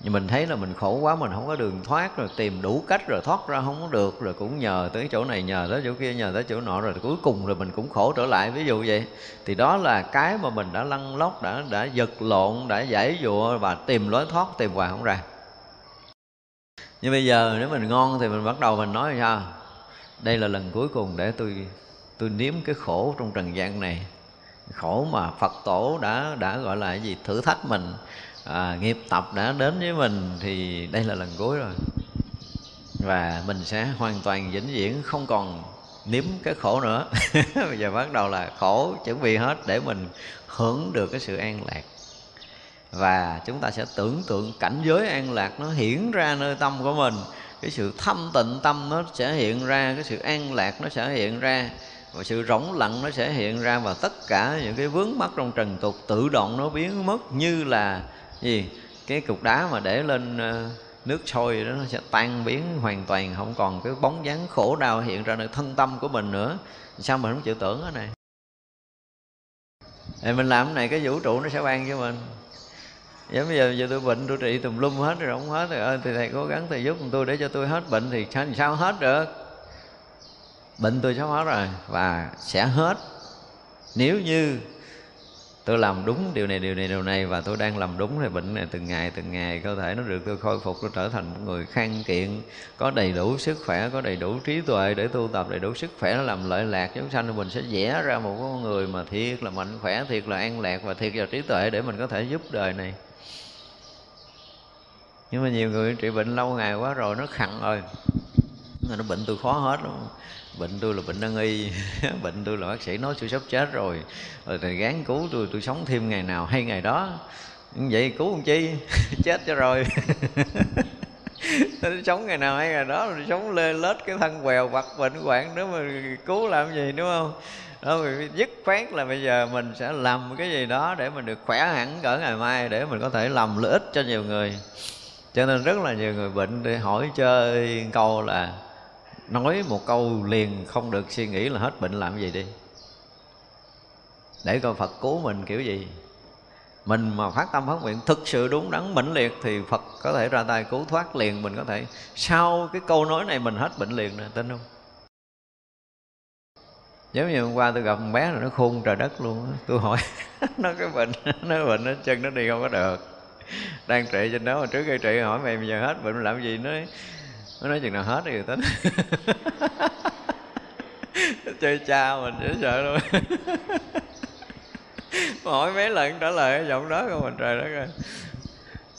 Nhưng 0.00 0.12
mình 0.12 0.28
thấy 0.28 0.46
là 0.46 0.56
mình 0.56 0.74
khổ 0.74 0.98
quá, 1.00 1.14
mình 1.14 1.30
không 1.34 1.46
có 1.46 1.56
đường 1.56 1.80
thoát, 1.84 2.16
rồi 2.16 2.28
tìm 2.36 2.62
đủ 2.62 2.84
cách 2.88 3.08
rồi 3.08 3.20
thoát 3.24 3.48
ra 3.48 3.60
không 3.60 3.78
có 3.80 3.88
được, 3.90 4.20
rồi 4.20 4.34
cũng 4.34 4.58
nhờ 4.58 4.90
tới 4.92 5.08
chỗ 5.10 5.24
này, 5.24 5.42
nhờ 5.42 5.66
tới 5.70 5.82
chỗ 5.84 5.92
kia, 5.98 6.14
nhờ 6.14 6.30
tới 6.34 6.44
chỗ 6.44 6.60
nọ, 6.60 6.80
rồi 6.80 6.94
cuối 7.02 7.16
cùng 7.22 7.46
rồi 7.46 7.56
mình 7.56 7.70
cũng 7.76 7.88
khổ 7.88 8.12
trở 8.12 8.26
lại. 8.26 8.50
Ví 8.50 8.64
dụ 8.64 8.84
vậy, 8.86 9.04
thì 9.44 9.54
đó 9.54 9.76
là 9.76 10.02
cái 10.02 10.38
mà 10.42 10.50
mình 10.50 10.66
đã 10.72 10.84
lăn 10.84 11.16
lóc, 11.16 11.42
đã 11.42 11.62
đã 11.70 11.84
giật 11.84 12.22
lộn, 12.22 12.68
đã 12.68 12.80
giải 12.80 13.18
dụa 13.22 13.58
và 13.58 13.74
tìm 13.74 14.08
lối 14.08 14.26
thoát, 14.30 14.46
tìm 14.58 14.70
hoài 14.70 14.90
không 14.90 15.02
ra 15.02 15.20
nhưng 17.04 17.12
bây 17.12 17.24
giờ 17.24 17.56
nếu 17.58 17.68
mình 17.68 17.88
ngon 17.88 18.18
thì 18.20 18.28
mình 18.28 18.44
bắt 18.44 18.60
đầu 18.60 18.76
mình 18.76 18.92
nói 18.92 19.14
sao? 19.18 19.42
Đây 20.22 20.38
là 20.38 20.48
lần 20.48 20.70
cuối 20.72 20.88
cùng 20.88 21.16
để 21.16 21.30
tôi 21.30 21.66
tôi 22.18 22.30
nếm 22.30 22.54
cái 22.64 22.74
khổ 22.74 23.14
trong 23.18 23.32
trần 23.34 23.56
gian 23.56 23.80
này. 23.80 24.06
Khổ 24.72 25.06
mà 25.12 25.30
phật 25.30 25.52
tổ 25.64 25.98
đã 26.02 26.36
đã 26.38 26.58
gọi 26.58 26.76
là 26.76 26.86
cái 26.86 27.00
gì? 27.00 27.16
Thử 27.24 27.40
thách 27.40 27.64
mình. 27.64 27.94
À, 28.44 28.76
nghiệp 28.80 28.98
tập 29.08 29.34
đã 29.34 29.52
đến 29.52 29.78
với 29.78 29.92
mình 29.92 30.30
thì 30.40 30.86
đây 30.86 31.04
là 31.04 31.14
lần 31.14 31.28
cuối 31.38 31.58
rồi. 31.58 31.72
Và 33.04 33.42
mình 33.46 33.64
sẽ 33.64 33.84
hoàn 33.84 34.20
toàn 34.24 34.50
vĩnh 34.50 34.66
viễn 34.66 35.02
không 35.02 35.26
còn 35.26 35.62
nếm 36.06 36.24
cái 36.42 36.54
khổ 36.54 36.80
nữa. 36.80 37.06
Bây 37.54 37.78
giờ 37.78 37.90
bắt 37.90 38.12
đầu 38.12 38.28
là 38.28 38.50
khổ 38.58 38.96
chuẩn 39.04 39.20
bị 39.20 39.36
hết 39.36 39.56
để 39.66 39.80
mình 39.80 40.08
hưởng 40.46 40.92
được 40.92 41.06
cái 41.06 41.20
sự 41.20 41.36
an 41.36 41.60
lạc 41.66 41.82
và 42.94 43.40
chúng 43.46 43.58
ta 43.58 43.70
sẽ 43.70 43.84
tưởng 43.96 44.22
tượng 44.26 44.52
cảnh 44.60 44.82
giới 44.84 45.08
an 45.08 45.32
lạc 45.32 45.60
nó 45.60 45.70
hiển 45.70 46.10
ra 46.10 46.34
nơi 46.34 46.54
tâm 46.54 46.78
của 46.82 46.94
mình. 46.94 47.14
Cái 47.62 47.70
sự 47.70 47.92
thâm 47.98 48.30
tịnh 48.34 48.58
tâm 48.62 48.88
nó 48.90 49.04
sẽ 49.14 49.32
hiện 49.32 49.66
ra, 49.66 49.92
cái 49.94 50.04
sự 50.04 50.18
an 50.18 50.54
lạc 50.54 50.80
nó 50.80 50.88
sẽ 50.88 51.10
hiện 51.10 51.40
ra, 51.40 51.70
và 52.12 52.24
sự 52.24 52.44
rỗng 52.48 52.78
lặng 52.78 53.02
nó 53.02 53.10
sẽ 53.10 53.32
hiện 53.32 53.62
ra, 53.62 53.78
và 53.78 53.94
tất 53.94 54.12
cả 54.28 54.60
những 54.62 54.74
cái 54.74 54.88
vướng 54.88 55.18
mắc 55.18 55.30
trong 55.36 55.52
trần 55.52 55.76
tục 55.80 55.96
tự 56.06 56.28
động 56.28 56.56
nó 56.56 56.68
biến 56.68 57.06
mất 57.06 57.32
như 57.32 57.64
là 57.64 58.02
gì? 58.40 58.68
Cái 59.06 59.20
cục 59.20 59.42
đá 59.42 59.68
mà 59.70 59.80
để 59.80 60.02
lên 60.02 60.38
ờ, 60.38 60.70
nước 61.04 61.18
sôi 61.26 61.64
đó, 61.64 61.70
nó 61.70 61.84
sẽ 61.88 62.00
tan 62.10 62.44
biến 62.44 62.78
hoàn 62.80 63.04
toàn, 63.04 63.34
không 63.36 63.54
còn 63.54 63.80
cái 63.84 63.92
bóng 64.00 64.26
dáng 64.26 64.46
khổ 64.50 64.76
đau 64.76 65.00
hiện 65.00 65.22
ra 65.22 65.36
nơi 65.36 65.48
thân 65.48 65.74
tâm 65.74 65.98
của 66.00 66.08
mình 66.08 66.32
nữa. 66.32 66.58
Sao 66.98 67.18
mình 67.18 67.32
không 67.32 67.42
chịu 67.42 67.54
tưởng 67.54 67.80
cái 67.82 67.92
này? 67.92 68.08
Thì 70.22 70.32
mình 70.32 70.48
làm 70.48 70.66
cái 70.66 70.74
này 70.74 70.88
cái 70.88 71.00
vũ 71.00 71.20
trụ 71.20 71.40
nó 71.40 71.48
sẽ 71.48 71.62
ban 71.62 71.88
cho 71.88 71.96
mình 71.96 72.16
giống 73.30 73.48
bây 73.48 73.56
giờ 73.56 73.70
giờ 73.70 73.86
tôi 73.90 74.00
bệnh, 74.00 74.26
tôi 74.26 74.36
trị 74.40 74.58
tùm 74.58 74.78
lum 74.78 74.96
hết 74.96 75.14
rồi, 75.18 75.40
không 75.40 75.50
hết 75.50 75.70
rồi. 75.70 75.80
Ơi 75.80 75.98
thì 76.04 76.14
thầy 76.14 76.30
cố 76.32 76.46
gắng 76.46 76.66
thầy 76.70 76.84
giúp 76.84 76.96
tôi 77.12 77.26
để 77.26 77.36
cho 77.36 77.48
tôi 77.48 77.68
hết 77.68 77.90
bệnh 77.90 78.10
thì 78.10 78.26
sao 78.30 78.46
sao 78.56 78.74
hết 78.74 78.94
được? 79.00 79.24
Bệnh 80.78 81.00
tôi 81.00 81.14
sắp 81.14 81.26
hết 81.26 81.44
rồi 81.44 81.68
và 81.88 82.30
sẽ 82.38 82.64
hết. 82.64 82.96
Nếu 83.96 84.20
như 84.20 84.58
tôi 85.64 85.78
làm 85.78 86.04
đúng 86.04 86.30
điều 86.34 86.46
này 86.46 86.58
điều 86.58 86.74
này 86.74 86.88
điều 86.88 87.02
này 87.02 87.26
và 87.26 87.40
tôi 87.40 87.56
đang 87.56 87.78
làm 87.78 87.98
đúng 87.98 88.18
thì 88.22 88.28
bệnh 88.28 88.54
này 88.54 88.66
từng 88.70 88.86
ngày 88.86 89.10
từng 89.16 89.32
ngày 89.32 89.60
cơ 89.64 89.74
thể 89.74 89.94
nó 89.94 90.02
được 90.02 90.22
tôi 90.26 90.36
khôi 90.36 90.60
phục, 90.60 90.76
tôi 90.82 90.90
trở 90.94 91.08
thành 91.08 91.30
một 91.30 91.40
người 91.44 91.66
khang 91.66 92.02
kiện 92.06 92.40
có 92.76 92.90
đầy 92.90 93.12
đủ 93.12 93.38
sức 93.38 93.58
khỏe, 93.66 93.88
có 93.92 94.00
đầy 94.00 94.16
đủ 94.16 94.38
trí 94.44 94.60
tuệ 94.60 94.94
để 94.94 95.08
tu 95.08 95.28
tập, 95.32 95.46
đầy 95.50 95.58
đủ 95.58 95.74
sức 95.74 95.90
khỏe 96.00 96.14
nó 96.14 96.22
làm 96.22 96.50
lợi 96.50 96.64
lạc. 96.64 96.90
Chúng 96.94 97.10
sanh 97.10 97.26
thì 97.26 97.32
mình 97.32 97.50
sẽ 97.50 97.60
vẽ 97.70 98.02
ra 98.04 98.18
một 98.18 98.36
con 98.40 98.62
người 98.62 98.86
mà 98.86 99.04
thiệt 99.10 99.42
là 99.42 99.50
mạnh 99.50 99.78
khỏe, 99.82 100.04
thiệt 100.08 100.28
là 100.28 100.36
an 100.36 100.60
lạc 100.60 100.82
và 100.82 100.94
thiệt 100.94 101.14
là 101.14 101.26
trí 101.26 101.42
tuệ 101.42 101.70
để 101.70 101.82
mình 101.82 101.96
có 101.98 102.06
thể 102.06 102.22
giúp 102.22 102.42
đời 102.50 102.72
này 102.72 102.94
nhưng 105.34 105.42
mà 105.42 105.48
nhiều 105.48 105.70
người 105.70 105.94
trị 105.94 106.10
bệnh 106.10 106.36
lâu 106.36 106.54
ngày 106.54 106.74
quá 106.74 106.94
rồi, 106.94 107.16
nó 107.16 107.26
khẳng 107.26 107.60
rồi. 107.62 107.82
Nó 108.88 109.04
bệnh 109.08 109.24
tôi 109.26 109.36
khó 109.42 109.52
hết 109.52 109.78
luôn. 109.84 110.08
Bệnh 110.58 110.70
tôi 110.80 110.94
là 110.94 111.02
bệnh 111.06 111.20
nan 111.20 111.36
y, 111.36 111.70
bệnh 112.22 112.44
tôi 112.44 112.56
là 112.56 112.66
bác 112.66 112.82
sĩ 112.82 112.98
nói 112.98 113.14
tôi 113.20 113.28
sắp 113.28 113.42
chết 113.48 113.72
rồi. 113.72 114.00
Rồi 114.46 114.58
thì 114.62 114.76
gán 114.76 115.04
cứu 115.04 115.28
tôi 115.32 115.48
tôi 115.52 115.62
sống 115.62 115.84
thêm 115.86 116.08
ngày 116.08 116.22
nào 116.22 116.46
hay 116.46 116.64
ngày 116.64 116.80
đó. 116.80 117.08
Vậy 117.72 118.14
cứu 118.18 118.30
làm 118.30 118.42
chi? 118.42 118.70
Chết 119.24 119.40
cho 119.46 119.54
rồi. 119.54 119.86
Tôi 121.82 122.02
sống 122.06 122.26
ngày 122.26 122.38
nào 122.38 122.56
hay 122.56 122.68
ngày 122.68 122.84
đó, 122.84 123.10
rồi 123.10 123.24
sống 123.28 123.54
lê 123.54 123.72
lết 123.72 123.96
cái 124.06 124.16
thân 124.20 124.40
quèo, 124.42 124.68
vặt 124.68 124.84
bệnh 124.98 125.14
hoạn. 125.14 125.54
Nữa 125.54 125.66
mà 125.66 125.78
cứu 126.26 126.48
làm 126.48 126.74
gì, 126.74 126.92
đúng 126.92 127.08
không? 127.08 127.32
Đó 127.82 127.98
dứt 128.34 128.50
khoát 128.64 128.92
là 128.92 129.04
bây 129.04 129.22
giờ 129.22 129.48
mình 129.52 129.72
sẽ 129.78 129.92
làm 129.92 130.34
cái 130.38 130.50
gì 130.50 130.66
đó 130.66 130.94
để 130.98 131.10
mình 131.10 131.26
được 131.26 131.38
khỏe 131.46 131.58
hẳn 131.58 131.98
cỡ 132.02 132.18
ngày 132.18 132.36
mai, 132.36 132.68
để 132.68 132.84
mình 132.84 133.00
có 133.00 133.10
thể 133.10 133.28
làm 133.28 133.62
lợi 133.62 133.72
ích 133.72 133.90
cho 133.92 134.02
nhiều 134.02 134.24
người 134.24 134.58
cho 135.34 135.46
nên 135.46 135.64
rất 135.64 135.78
là 135.78 135.92
nhiều 135.92 136.14
người 136.14 136.30
bệnh 136.30 136.62
để 136.62 136.78
hỏi 136.78 137.10
chơi 137.14 137.86
câu 137.92 138.22
là 138.22 138.58
nói 139.28 139.64
một 139.68 139.86
câu 139.86 140.24
liền 140.24 140.64
không 140.66 140.90
được 140.90 141.12
suy 141.12 141.26
nghĩ 141.26 141.48
là 141.48 141.60
hết 141.60 141.80
bệnh 141.80 141.92
làm 141.92 142.18
gì 142.18 142.30
đi. 142.30 142.46
Để 144.44 144.58
coi 144.58 144.74
phật 144.74 144.90
cứu 145.00 145.20
mình 145.20 145.44
kiểu 145.44 145.60
gì. 145.60 145.88
Mình 146.84 147.16
mà 147.16 147.30
phát 147.30 147.48
tâm 147.52 147.66
phát 147.66 147.82
nguyện 147.82 148.00
thực 148.06 148.22
sự 148.24 148.48
đúng 148.48 148.70
đắn, 148.70 148.94
mãnh 148.94 149.12
liệt 149.12 149.32
thì 149.42 149.60
phật 149.68 149.82
có 150.02 150.12
thể 150.12 150.28
ra 150.28 150.42
tay 150.42 150.64
cứu 150.64 150.84
thoát 150.88 151.16
liền, 151.16 151.42
mình 151.42 151.56
có 151.56 151.64
thể 151.64 151.86
sau 152.14 152.68
cái 152.72 152.82
câu 152.86 153.04
nói 153.04 153.24
này 153.24 153.38
mình 153.38 153.56
hết 153.56 153.78
bệnh 153.78 153.90
liền 153.90 154.16
nè, 154.16 154.24
tin 154.34 154.48
không? 154.48 154.58
Giống 157.12 157.32
như 157.32 157.42
hôm 157.42 157.54
qua 157.54 157.70
tôi 157.70 157.82
gặp 157.82 158.00
một 158.00 158.10
bé 158.12 158.32
là 158.32 158.40
nó 158.40 158.48
khôn 158.48 158.82
trời 158.84 158.96
đất 158.96 159.20
luôn 159.20 159.52
tôi 159.66 159.78
hỏi, 159.78 159.98
nó 160.58 160.72
cái 160.78 160.88
bệnh, 160.88 161.12
nó 161.42 161.66
bệnh 161.66 161.84
nó 161.84 161.92
chân, 162.04 162.22
nó 162.22 162.30
đi 162.30 162.48
không 162.48 162.62
có 162.62 162.68
được. 162.68 163.13
đang 163.86 164.06
trị 164.12 164.28
trên 164.32 164.44
đó 164.44 164.60
mà 164.60 164.66
trước 164.66 164.84
khi 164.86 164.98
trị 164.98 165.18
hỏi 165.18 165.38
mày, 165.38 165.56
bây 165.56 165.68
giờ 165.68 165.86
hết, 165.86 166.04
bệnh 166.04 166.24
làm 166.24 166.42
gì? 166.42 166.58
Nó 166.58 166.70
nó 167.62 167.68
nói 167.68 167.80
chừng 167.80 167.92
nào 167.92 168.02
hết 168.02 168.22
thì 168.24 168.42
tính 168.46 168.60
chơi 171.60 171.78
cha 171.86 172.16
mình, 172.16 172.34
dễ 172.40 172.54
sợ 172.60 172.82
luôn 172.82 172.98
hỏi 175.44 175.72
mấy 175.72 175.90
lần 175.90 176.14
trả 176.20 176.30
lời 176.30 176.58
cái 176.58 176.68
giọng 176.68 176.88
đó 176.88 177.06
không 177.08 177.22
mình 177.22 177.34
trời 177.38 177.58
đất 177.58 177.64
ơi. 177.64 177.88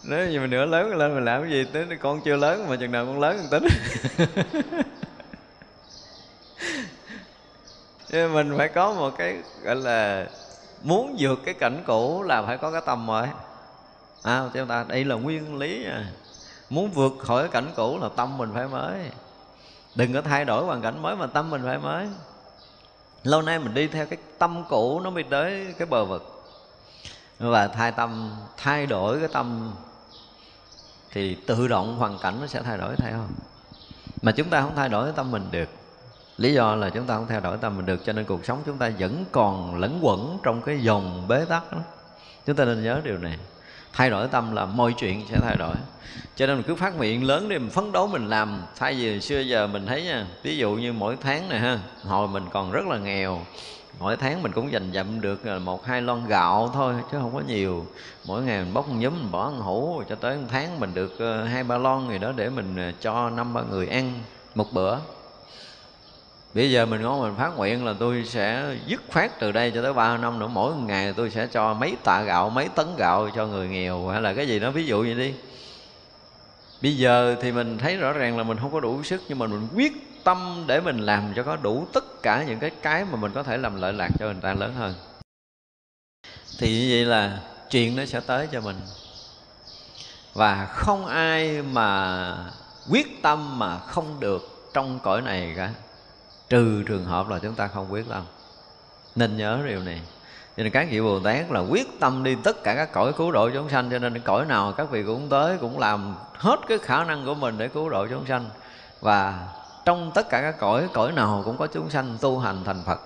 Nếu 0.03 0.29
như 0.29 0.39
mình 0.39 0.49
nữa 0.49 0.65
lớn 0.65 0.95
lên 0.95 1.15
mình 1.15 1.25
làm 1.25 1.41
cái 1.41 1.51
gì 1.51 1.65
tính 1.73 1.97
con 2.01 2.21
chưa 2.25 2.35
lớn 2.35 2.65
mà 2.69 2.75
chừng 2.75 2.91
nào 2.91 3.05
con 3.05 3.19
lớn 3.19 3.47
tính. 3.51 3.67
Nhưng 8.09 8.33
mình 8.33 8.53
phải 8.57 8.67
có 8.67 8.93
một 8.93 9.17
cái, 9.17 9.37
gọi 9.63 9.75
là, 9.75 10.25
muốn 10.83 11.15
vượt 11.19 11.39
cái 11.45 11.53
cảnh 11.53 11.83
cũ 11.85 12.23
là 12.23 12.41
phải 12.41 12.57
có 12.57 12.71
cái 12.71 12.81
tâm 12.85 13.05
mới 13.05 13.27
à 14.25 14.49
chúng 14.53 14.67
ta, 14.67 14.85
đây 14.87 15.05
là 15.05 15.15
nguyên 15.15 15.57
lý 15.57 15.85
à. 15.85 16.05
Muốn 16.69 16.89
vượt 16.91 17.13
khỏi 17.19 17.47
cảnh 17.47 17.71
cũ 17.75 17.99
là 18.01 18.09
tâm 18.15 18.37
mình 18.37 18.49
phải 18.53 18.67
mới. 18.67 18.99
Đừng 19.95 20.13
có 20.13 20.21
thay 20.21 20.45
đổi 20.45 20.65
hoàn 20.65 20.81
cảnh 20.81 21.01
mới 21.01 21.15
mà 21.15 21.27
tâm 21.27 21.49
mình 21.49 21.61
phải 21.65 21.77
mới. 21.77 22.07
Lâu 23.23 23.41
nay 23.41 23.59
mình 23.59 23.73
đi 23.73 23.87
theo 23.87 24.05
cái 24.05 24.19
tâm 24.37 24.63
cũ 24.69 24.99
nó 24.99 25.09
mới 25.09 25.23
tới 25.23 25.73
cái 25.77 25.85
bờ 25.85 26.05
vực. 26.05 26.43
Và 27.39 27.67
thay 27.67 27.91
tâm, 27.91 28.31
thay 28.57 28.85
đổi 28.85 29.19
cái 29.19 29.27
tâm 29.33 29.73
thì 31.11 31.35
tự 31.35 31.67
động 31.67 31.97
hoàn 31.97 32.17
cảnh 32.17 32.37
nó 32.41 32.47
sẽ 32.47 32.61
thay 32.61 32.77
đổi 32.77 32.95
theo 32.95 33.27
mà 34.21 34.31
chúng 34.31 34.49
ta 34.49 34.61
không 34.61 34.75
thay 34.75 34.89
đổi 34.89 35.03
cái 35.03 35.13
tâm 35.15 35.31
mình 35.31 35.47
được. 35.51 35.69
Lý 36.37 36.53
do 36.53 36.75
là 36.75 36.89
chúng 36.89 37.05
ta 37.05 37.15
không 37.15 37.27
thay 37.27 37.41
đổi 37.41 37.57
tâm 37.57 37.77
mình 37.77 37.85
được, 37.85 38.05
cho 38.05 38.13
nên 38.13 38.25
cuộc 38.25 38.45
sống 38.45 38.61
chúng 38.65 38.77
ta 38.77 38.91
vẫn 38.99 39.25
còn 39.31 39.79
lẫn 39.79 39.99
quẩn 40.01 40.37
trong 40.43 40.61
cái 40.61 40.79
dòng 40.79 41.27
bế 41.27 41.45
tắc 41.45 41.71
đó. 41.71 41.77
Chúng 42.45 42.55
ta 42.55 42.65
nên 42.65 42.83
nhớ 42.83 43.01
điều 43.03 43.17
này 43.17 43.37
thay 43.95 44.09
đổi 44.09 44.27
tâm 44.27 44.55
là 44.55 44.65
mọi 44.65 44.93
chuyện 44.97 45.25
sẽ 45.29 45.39
thay 45.39 45.57
đổi. 45.57 45.75
Cho 46.35 46.47
nên 46.47 46.55
mình 46.55 46.65
cứ 46.67 46.75
phát 46.75 46.97
nguyện 46.97 47.23
lớn 47.23 47.49
đi, 47.49 47.57
mình 47.57 47.69
phấn 47.69 47.91
đấu, 47.91 48.07
mình 48.07 48.27
làm. 48.27 48.61
Thay 48.75 48.93
vì 48.93 49.21
xưa 49.21 49.39
giờ 49.39 49.67
mình 49.67 49.85
thấy 49.85 50.03
nha, 50.03 50.27
ví 50.43 50.57
dụ 50.57 50.71
như 50.71 50.93
mỗi 50.93 51.17
tháng 51.21 51.49
này 51.49 51.59
ha, 51.59 51.79
hồi 52.03 52.27
mình 52.27 52.43
còn 52.51 52.71
rất 52.71 52.87
là 52.87 52.97
nghèo, 52.97 53.39
mỗi 53.99 54.17
tháng 54.17 54.43
mình 54.43 54.51
cũng 54.51 54.71
dành 54.71 54.91
dặm 54.93 55.21
được 55.21 55.45
ờ, 55.45 55.59
một, 55.59 55.85
hai 55.85 56.01
lon 56.01 56.27
gạo 56.27 56.71
thôi, 56.73 56.93
chứ 57.11 57.17
không 57.21 57.33
có 57.33 57.41
nhiều. 57.47 57.85
Mỗi 58.25 58.43
ngày 58.43 58.63
mình 58.63 58.73
bóc 58.73 58.87
một 58.87 58.95
nhúm, 58.99 59.13
mình 59.13 59.31
bỏ 59.31 59.45
ăn 59.45 59.59
hủ 59.59 60.03
cho 60.09 60.15
tới 60.15 60.37
một 60.37 60.47
tháng 60.51 60.79
mình 60.79 60.93
được 60.93 61.19
ờ, 61.19 61.43
hai, 61.43 61.63
ba 61.63 61.77
lon 61.77 62.09
gì 62.09 62.17
đó 62.17 62.31
để 62.35 62.49
mình 62.49 62.75
ờ, 62.77 62.91
cho 63.01 63.29
năm, 63.29 63.53
ba 63.53 63.61
người 63.61 63.87
ăn 63.87 64.13
một 64.55 64.73
bữa 64.73 64.97
bây 66.55 66.71
giờ 66.71 66.85
mình 66.85 67.01
nói 67.01 67.21
mình 67.21 67.37
phát 67.37 67.57
nguyện 67.57 67.85
là 67.85 67.93
tôi 67.99 68.23
sẽ 68.25 68.75
dứt 68.87 69.01
khoát 69.11 69.39
từ 69.39 69.51
đây 69.51 69.71
cho 69.75 69.81
tới 69.81 69.93
ba 69.93 70.17
năm 70.17 70.39
nữa. 70.39 70.47
Mỗi 70.47 70.75
ngày 70.75 71.13
tôi 71.13 71.29
sẽ 71.29 71.47
cho 71.47 71.73
mấy 71.73 71.95
tạ 72.03 72.21
gạo, 72.21 72.49
mấy 72.49 72.69
tấn 72.75 72.87
gạo 72.97 73.29
cho 73.35 73.47
người 73.47 73.67
nghèo. 73.67 74.07
Hay 74.07 74.21
là 74.21 74.33
cái 74.33 74.47
gì 74.47 74.59
đó, 74.59 74.71
ví 74.71 74.85
dụ 74.85 75.01
vậy 75.01 75.15
đi. 75.15 75.33
Bây 76.81 76.97
giờ 76.97 77.35
thì 77.41 77.51
mình 77.51 77.77
thấy 77.77 77.97
rõ 77.97 78.13
ràng 78.13 78.37
là 78.37 78.43
mình 78.43 78.57
không 78.61 78.71
có 78.71 78.79
đủ 78.79 79.03
sức, 79.03 79.21
nhưng 79.27 79.39
mà 79.39 79.47
mình 79.47 79.67
quyết 79.75 80.23
tâm 80.23 80.63
để 80.67 80.81
mình 80.81 80.99
làm 80.99 81.33
cho 81.35 81.43
có 81.43 81.55
đủ 81.55 81.87
tất 81.93 82.21
cả 82.23 82.43
những 82.47 82.59
cái 82.59 82.71
cái 82.81 83.05
mà 83.05 83.15
mình 83.15 83.31
có 83.33 83.43
thể 83.43 83.57
làm 83.57 83.81
lợi 83.81 83.93
lạc 83.93 84.09
cho 84.19 84.25
người 84.25 84.41
ta 84.41 84.53
lớn 84.53 84.73
hơn. 84.77 84.93
Thì 86.59 86.79
như 86.79 86.87
vậy 86.89 87.05
là 87.05 87.39
chuyện 87.69 87.95
nó 87.95 88.05
sẽ 88.05 88.19
tới 88.19 88.47
cho 88.51 88.61
mình. 88.61 88.77
Và 90.33 90.65
không 90.65 91.05
ai 91.05 91.61
mà 91.61 92.37
quyết 92.89 93.21
tâm 93.21 93.59
mà 93.59 93.79
không 93.79 94.19
được 94.19 94.69
trong 94.73 94.99
cõi 94.99 95.21
này 95.21 95.53
cả 95.57 95.71
trừ 96.49 96.83
trường 96.83 97.05
hợp 97.05 97.29
là 97.29 97.39
chúng 97.39 97.55
ta 97.55 97.67
không 97.67 97.91
quyết 97.91 98.05
tâm. 98.09 98.23
Nên 99.15 99.37
nhớ 99.37 99.59
điều 99.67 99.79
này. 99.79 100.01
Cho 100.57 100.63
nên 100.63 100.71
các 100.71 100.87
vị 100.91 101.01
bồ 101.01 101.19
tát 101.19 101.51
là 101.51 101.59
quyết 101.59 101.99
tâm 101.99 102.23
đi 102.23 102.35
tất 102.43 102.63
cả 102.63 102.75
các 102.75 102.91
cõi 102.91 103.13
cứu 103.13 103.31
độ 103.31 103.49
chúng 103.49 103.69
sanh, 103.69 103.89
cho 103.91 103.99
nên 103.99 104.19
cõi 104.19 104.45
nào 104.45 104.71
các 104.71 104.89
vị 104.91 105.03
cũng 105.03 105.29
tới 105.29 105.57
cũng 105.57 105.79
làm 105.79 106.15
hết 106.33 106.59
cái 106.67 106.77
khả 106.77 107.03
năng 107.03 107.25
của 107.25 107.33
mình 107.33 107.57
để 107.57 107.67
cứu 107.67 107.89
độ 107.89 108.07
chúng 108.07 108.25
sanh. 108.25 108.49
Và 109.01 109.47
trong 109.85 110.11
tất 110.15 110.29
cả 110.29 110.41
các 110.41 110.59
cõi 110.59 110.87
cõi 110.93 111.11
nào 111.11 111.41
cũng 111.45 111.57
có 111.57 111.67
chúng 111.67 111.89
sanh 111.89 112.17
tu 112.21 112.39
hành 112.39 112.63
thành 112.65 112.83
phật. 112.85 112.99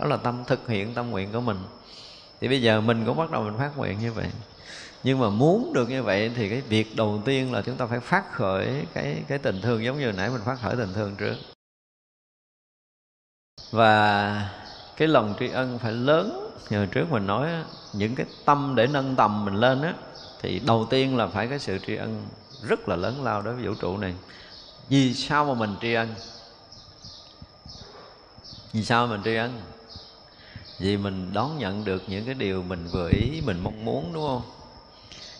Đó 0.00 0.06
là 0.06 0.16
tâm 0.16 0.44
thực 0.46 0.68
hiện 0.68 0.94
tâm 0.94 1.10
nguyện 1.10 1.32
của 1.32 1.40
mình. 1.40 1.58
Thì 2.40 2.48
bây 2.48 2.62
giờ 2.62 2.80
mình 2.80 3.04
cũng 3.06 3.16
bắt 3.16 3.30
đầu 3.30 3.42
mình 3.42 3.58
phát 3.58 3.76
nguyện 3.76 3.98
như 3.98 4.12
vậy. 4.12 4.26
Nhưng 5.02 5.18
mà 5.18 5.28
muốn 5.28 5.72
được 5.74 5.90
như 5.90 6.02
vậy 6.02 6.30
thì 6.36 6.48
cái 6.48 6.60
việc 6.60 6.96
đầu 6.96 7.20
tiên 7.24 7.52
là 7.52 7.62
chúng 7.62 7.76
ta 7.76 7.86
phải 7.86 8.00
phát 8.00 8.32
khởi 8.32 8.86
cái 8.94 9.22
cái 9.28 9.38
tình 9.38 9.60
thương 9.60 9.84
giống 9.84 9.98
như 9.98 10.12
nãy 10.12 10.30
mình 10.30 10.42
phát 10.44 10.58
khởi 10.62 10.76
tình 10.76 10.92
thương 10.92 11.16
trước 11.16 11.34
và 13.72 14.50
cái 14.96 15.08
lòng 15.08 15.34
tri 15.40 15.48
ân 15.48 15.78
phải 15.78 15.92
lớn. 15.92 16.50
Như 16.70 16.86
trước 16.86 17.10
mình 17.10 17.26
nói 17.26 17.48
những 17.92 18.14
cái 18.14 18.26
tâm 18.44 18.74
để 18.76 18.86
nâng 18.86 19.16
tầm 19.16 19.44
mình 19.44 19.54
lên 19.54 19.82
á, 19.82 19.94
thì 20.40 20.58
đầu 20.58 20.86
tiên 20.90 21.16
là 21.16 21.26
phải 21.26 21.46
cái 21.46 21.58
sự 21.58 21.78
tri 21.86 21.96
ân 21.96 22.28
rất 22.62 22.88
là 22.88 22.96
lớn 22.96 23.24
lao 23.24 23.42
đối 23.42 23.54
với 23.54 23.66
vũ 23.66 23.74
trụ 23.74 23.98
này. 23.98 24.14
Vì 24.88 25.14
sao 25.14 25.44
mà 25.44 25.54
mình 25.54 25.74
tri 25.80 25.94
ân? 25.94 26.08
Vì 28.72 28.84
sao 28.84 29.06
mình 29.06 29.20
tri 29.24 29.36
ân? 29.36 29.60
Vì 30.78 30.96
mình 30.96 31.32
đón 31.32 31.58
nhận 31.58 31.84
được 31.84 32.02
những 32.06 32.24
cái 32.24 32.34
điều 32.34 32.62
mình 32.62 32.88
vừa 32.92 33.08
ý, 33.08 33.40
mình 33.46 33.60
mong 33.62 33.84
muốn, 33.84 34.10
đúng 34.14 34.26
không? 34.28 34.42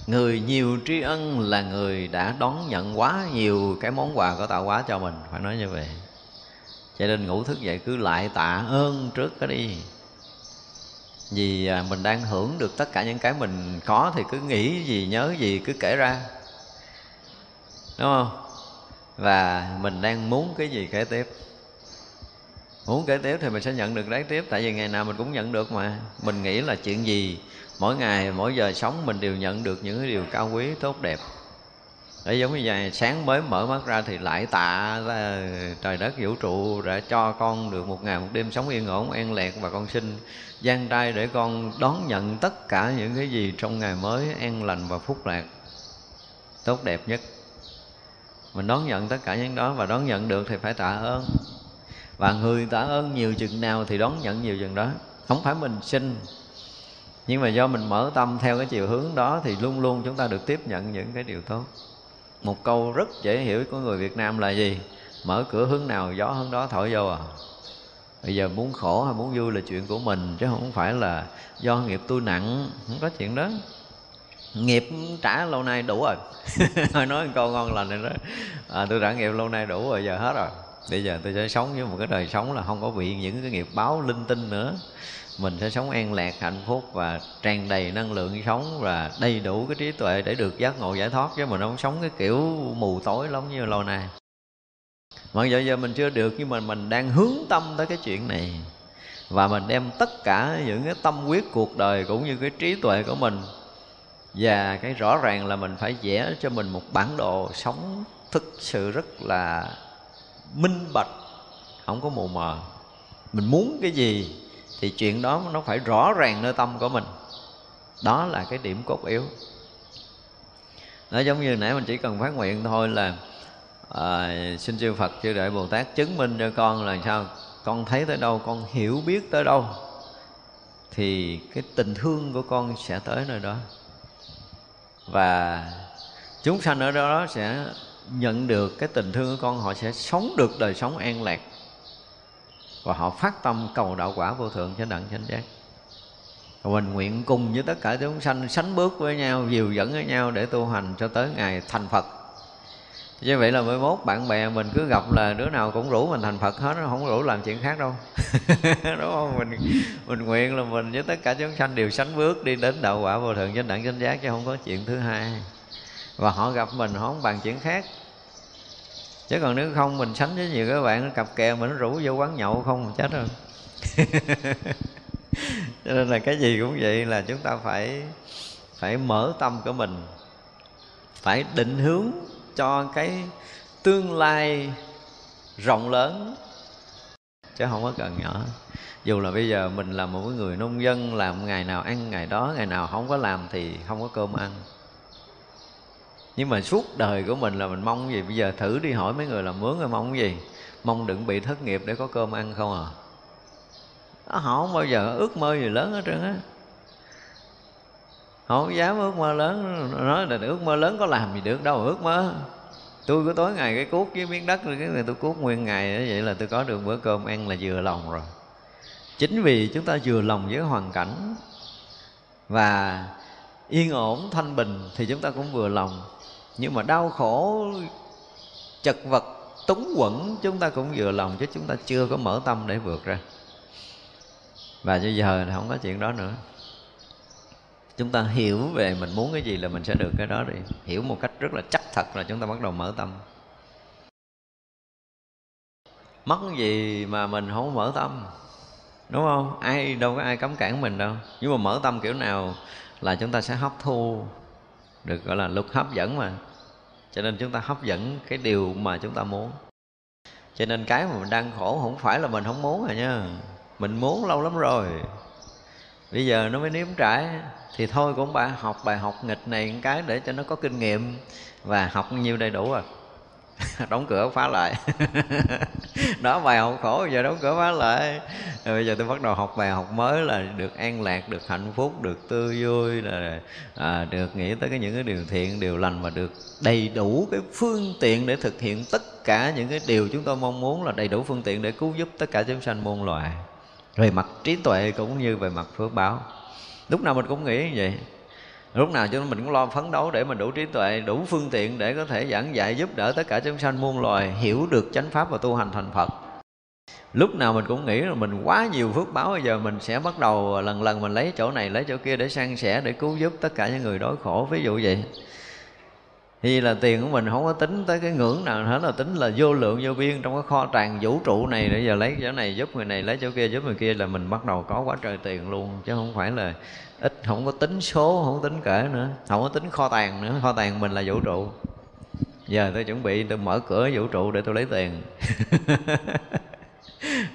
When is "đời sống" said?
82.07-82.53, 140.59-140.99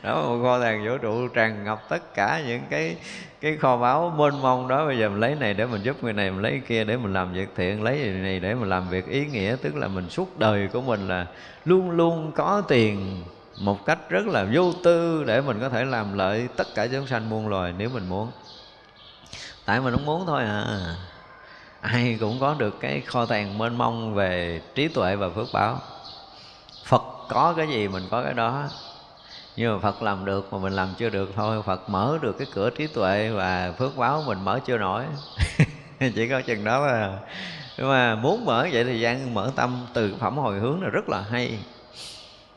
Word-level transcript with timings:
Đó, 0.04 0.24
một 0.28 0.40
kho 0.44 0.60
tàng 0.60 0.86
vũ 0.86 0.98
trụ 0.98 1.28
tràn 1.28 1.64
ngập 1.64 1.90
tất 1.90 2.14
cả 2.14 2.42
những 2.48 2.62
cái 2.70 2.96
cái 3.42 3.58
kho 3.58 3.78
báu 3.78 4.14
mênh 4.18 4.42
mông 4.42 4.68
đó. 4.68 4.86
Bây 4.86 4.98
giờ 4.98 5.10
mình 5.10 5.20
lấy 5.20 5.36
này 5.36 5.54
để 5.54 5.66
mình 5.66 5.82
giúp 5.84 6.04
người 6.04 6.14
này, 6.14 6.32
mình 6.32 6.42
lấy 6.42 6.52
cái 6.52 6.62
kia 6.68 6.84
để 6.84 6.98
mình 6.98 7.14
làm 7.14 7.34
việc 7.34 7.50
thiện, 7.56 7.84
lấy 7.84 8.00
cái 8.04 8.14
này 8.14 8.40
để 8.40 8.54
mình 8.54 8.70
làm 8.70 8.90
việc 8.90 9.08
ý 9.08 9.26
nghĩa. 9.26 9.56
Tức 9.62 9.76
là 9.76 9.88
mình 9.88 10.10
suốt 10.10 10.40
đời 10.40 10.70
của 10.74 10.82
mình 10.82 11.08
là 11.08 11.26
luôn 11.66 11.92
luôn 11.92 12.32
có 12.36 12.62
tiền 12.68 13.24
một 13.62 13.86
cách 13.86 14.10
rất 14.10 14.28
là 14.28 14.46
vô 14.54 14.74
tư 14.84 15.24
để 15.24 15.42
mình 15.42 15.58
có 15.62 15.70
thể 15.70 15.86
làm 15.86 16.18
lợi 16.18 16.48
tất 16.56 16.68
cả 16.76 16.88
chúng 16.88 17.08
sanh 17.08 17.30
muôn 17.30 17.48
loài 17.48 17.74
nếu 17.78 17.90
mình 17.90 18.10
muốn 18.10 18.32
tại 19.68 19.82
mình 19.82 19.94
không 19.94 20.06
muốn 20.06 20.26
thôi 20.26 20.44
à. 20.44 20.66
Ai 21.82 22.18
cũng 22.20 22.40
có 22.40 22.56
được 22.58 22.80
cái 22.80 23.02
kho 23.02 23.26
tàng 23.26 23.58
mênh 23.58 23.78
mông 23.78 24.14
về 24.14 24.62
trí 24.76 24.88
tuệ 24.88 25.16
và 25.16 25.30
phước 25.30 25.48
báo. 25.54 25.80
Phật 26.86 27.04
có 27.30 27.54
cái 27.58 27.68
gì 27.68 27.88
mình 27.88 28.04
có 28.12 28.24
cái 28.24 28.34
đó. 28.34 28.64
Nhưng 29.56 29.74
mà 29.74 29.80
phật 29.80 30.02
làm 30.02 30.26
được 30.26 30.54
mà 30.54 30.58
mình 30.58 30.74
làm 30.74 30.90
chưa 30.98 31.10
được 31.10 31.32
thôi. 31.36 31.62
Phật 31.66 31.90
mở 31.90 32.18
được 32.22 32.38
cái 32.38 32.48
cửa 32.54 32.70
trí 32.70 32.88
tuệ 32.88 33.30
và 33.30 33.74
phước 33.78 33.98
báo 33.98 34.24
mình 34.28 34.46
mở 34.46 34.60
chưa 34.66 34.78
nổi. 34.78 35.04
Chỉ 36.00 36.30
có 36.30 36.42
chừng 36.42 36.64
đó 36.64 36.82
mà 36.82 37.20
nhưng 37.78 37.90
mà 37.90 38.16
muốn 38.16 38.46
mở 38.46 38.68
vậy 38.72 38.84
thì 38.84 39.00
gian 39.00 39.34
mở 39.34 39.52
tâm 39.56 39.86
từ 39.94 40.16
phẩm 40.20 40.38
hồi 40.38 40.60
hướng 40.60 40.84
là 40.84 40.90
rất 40.90 41.10
là 41.10 41.22
hay. 41.22 41.60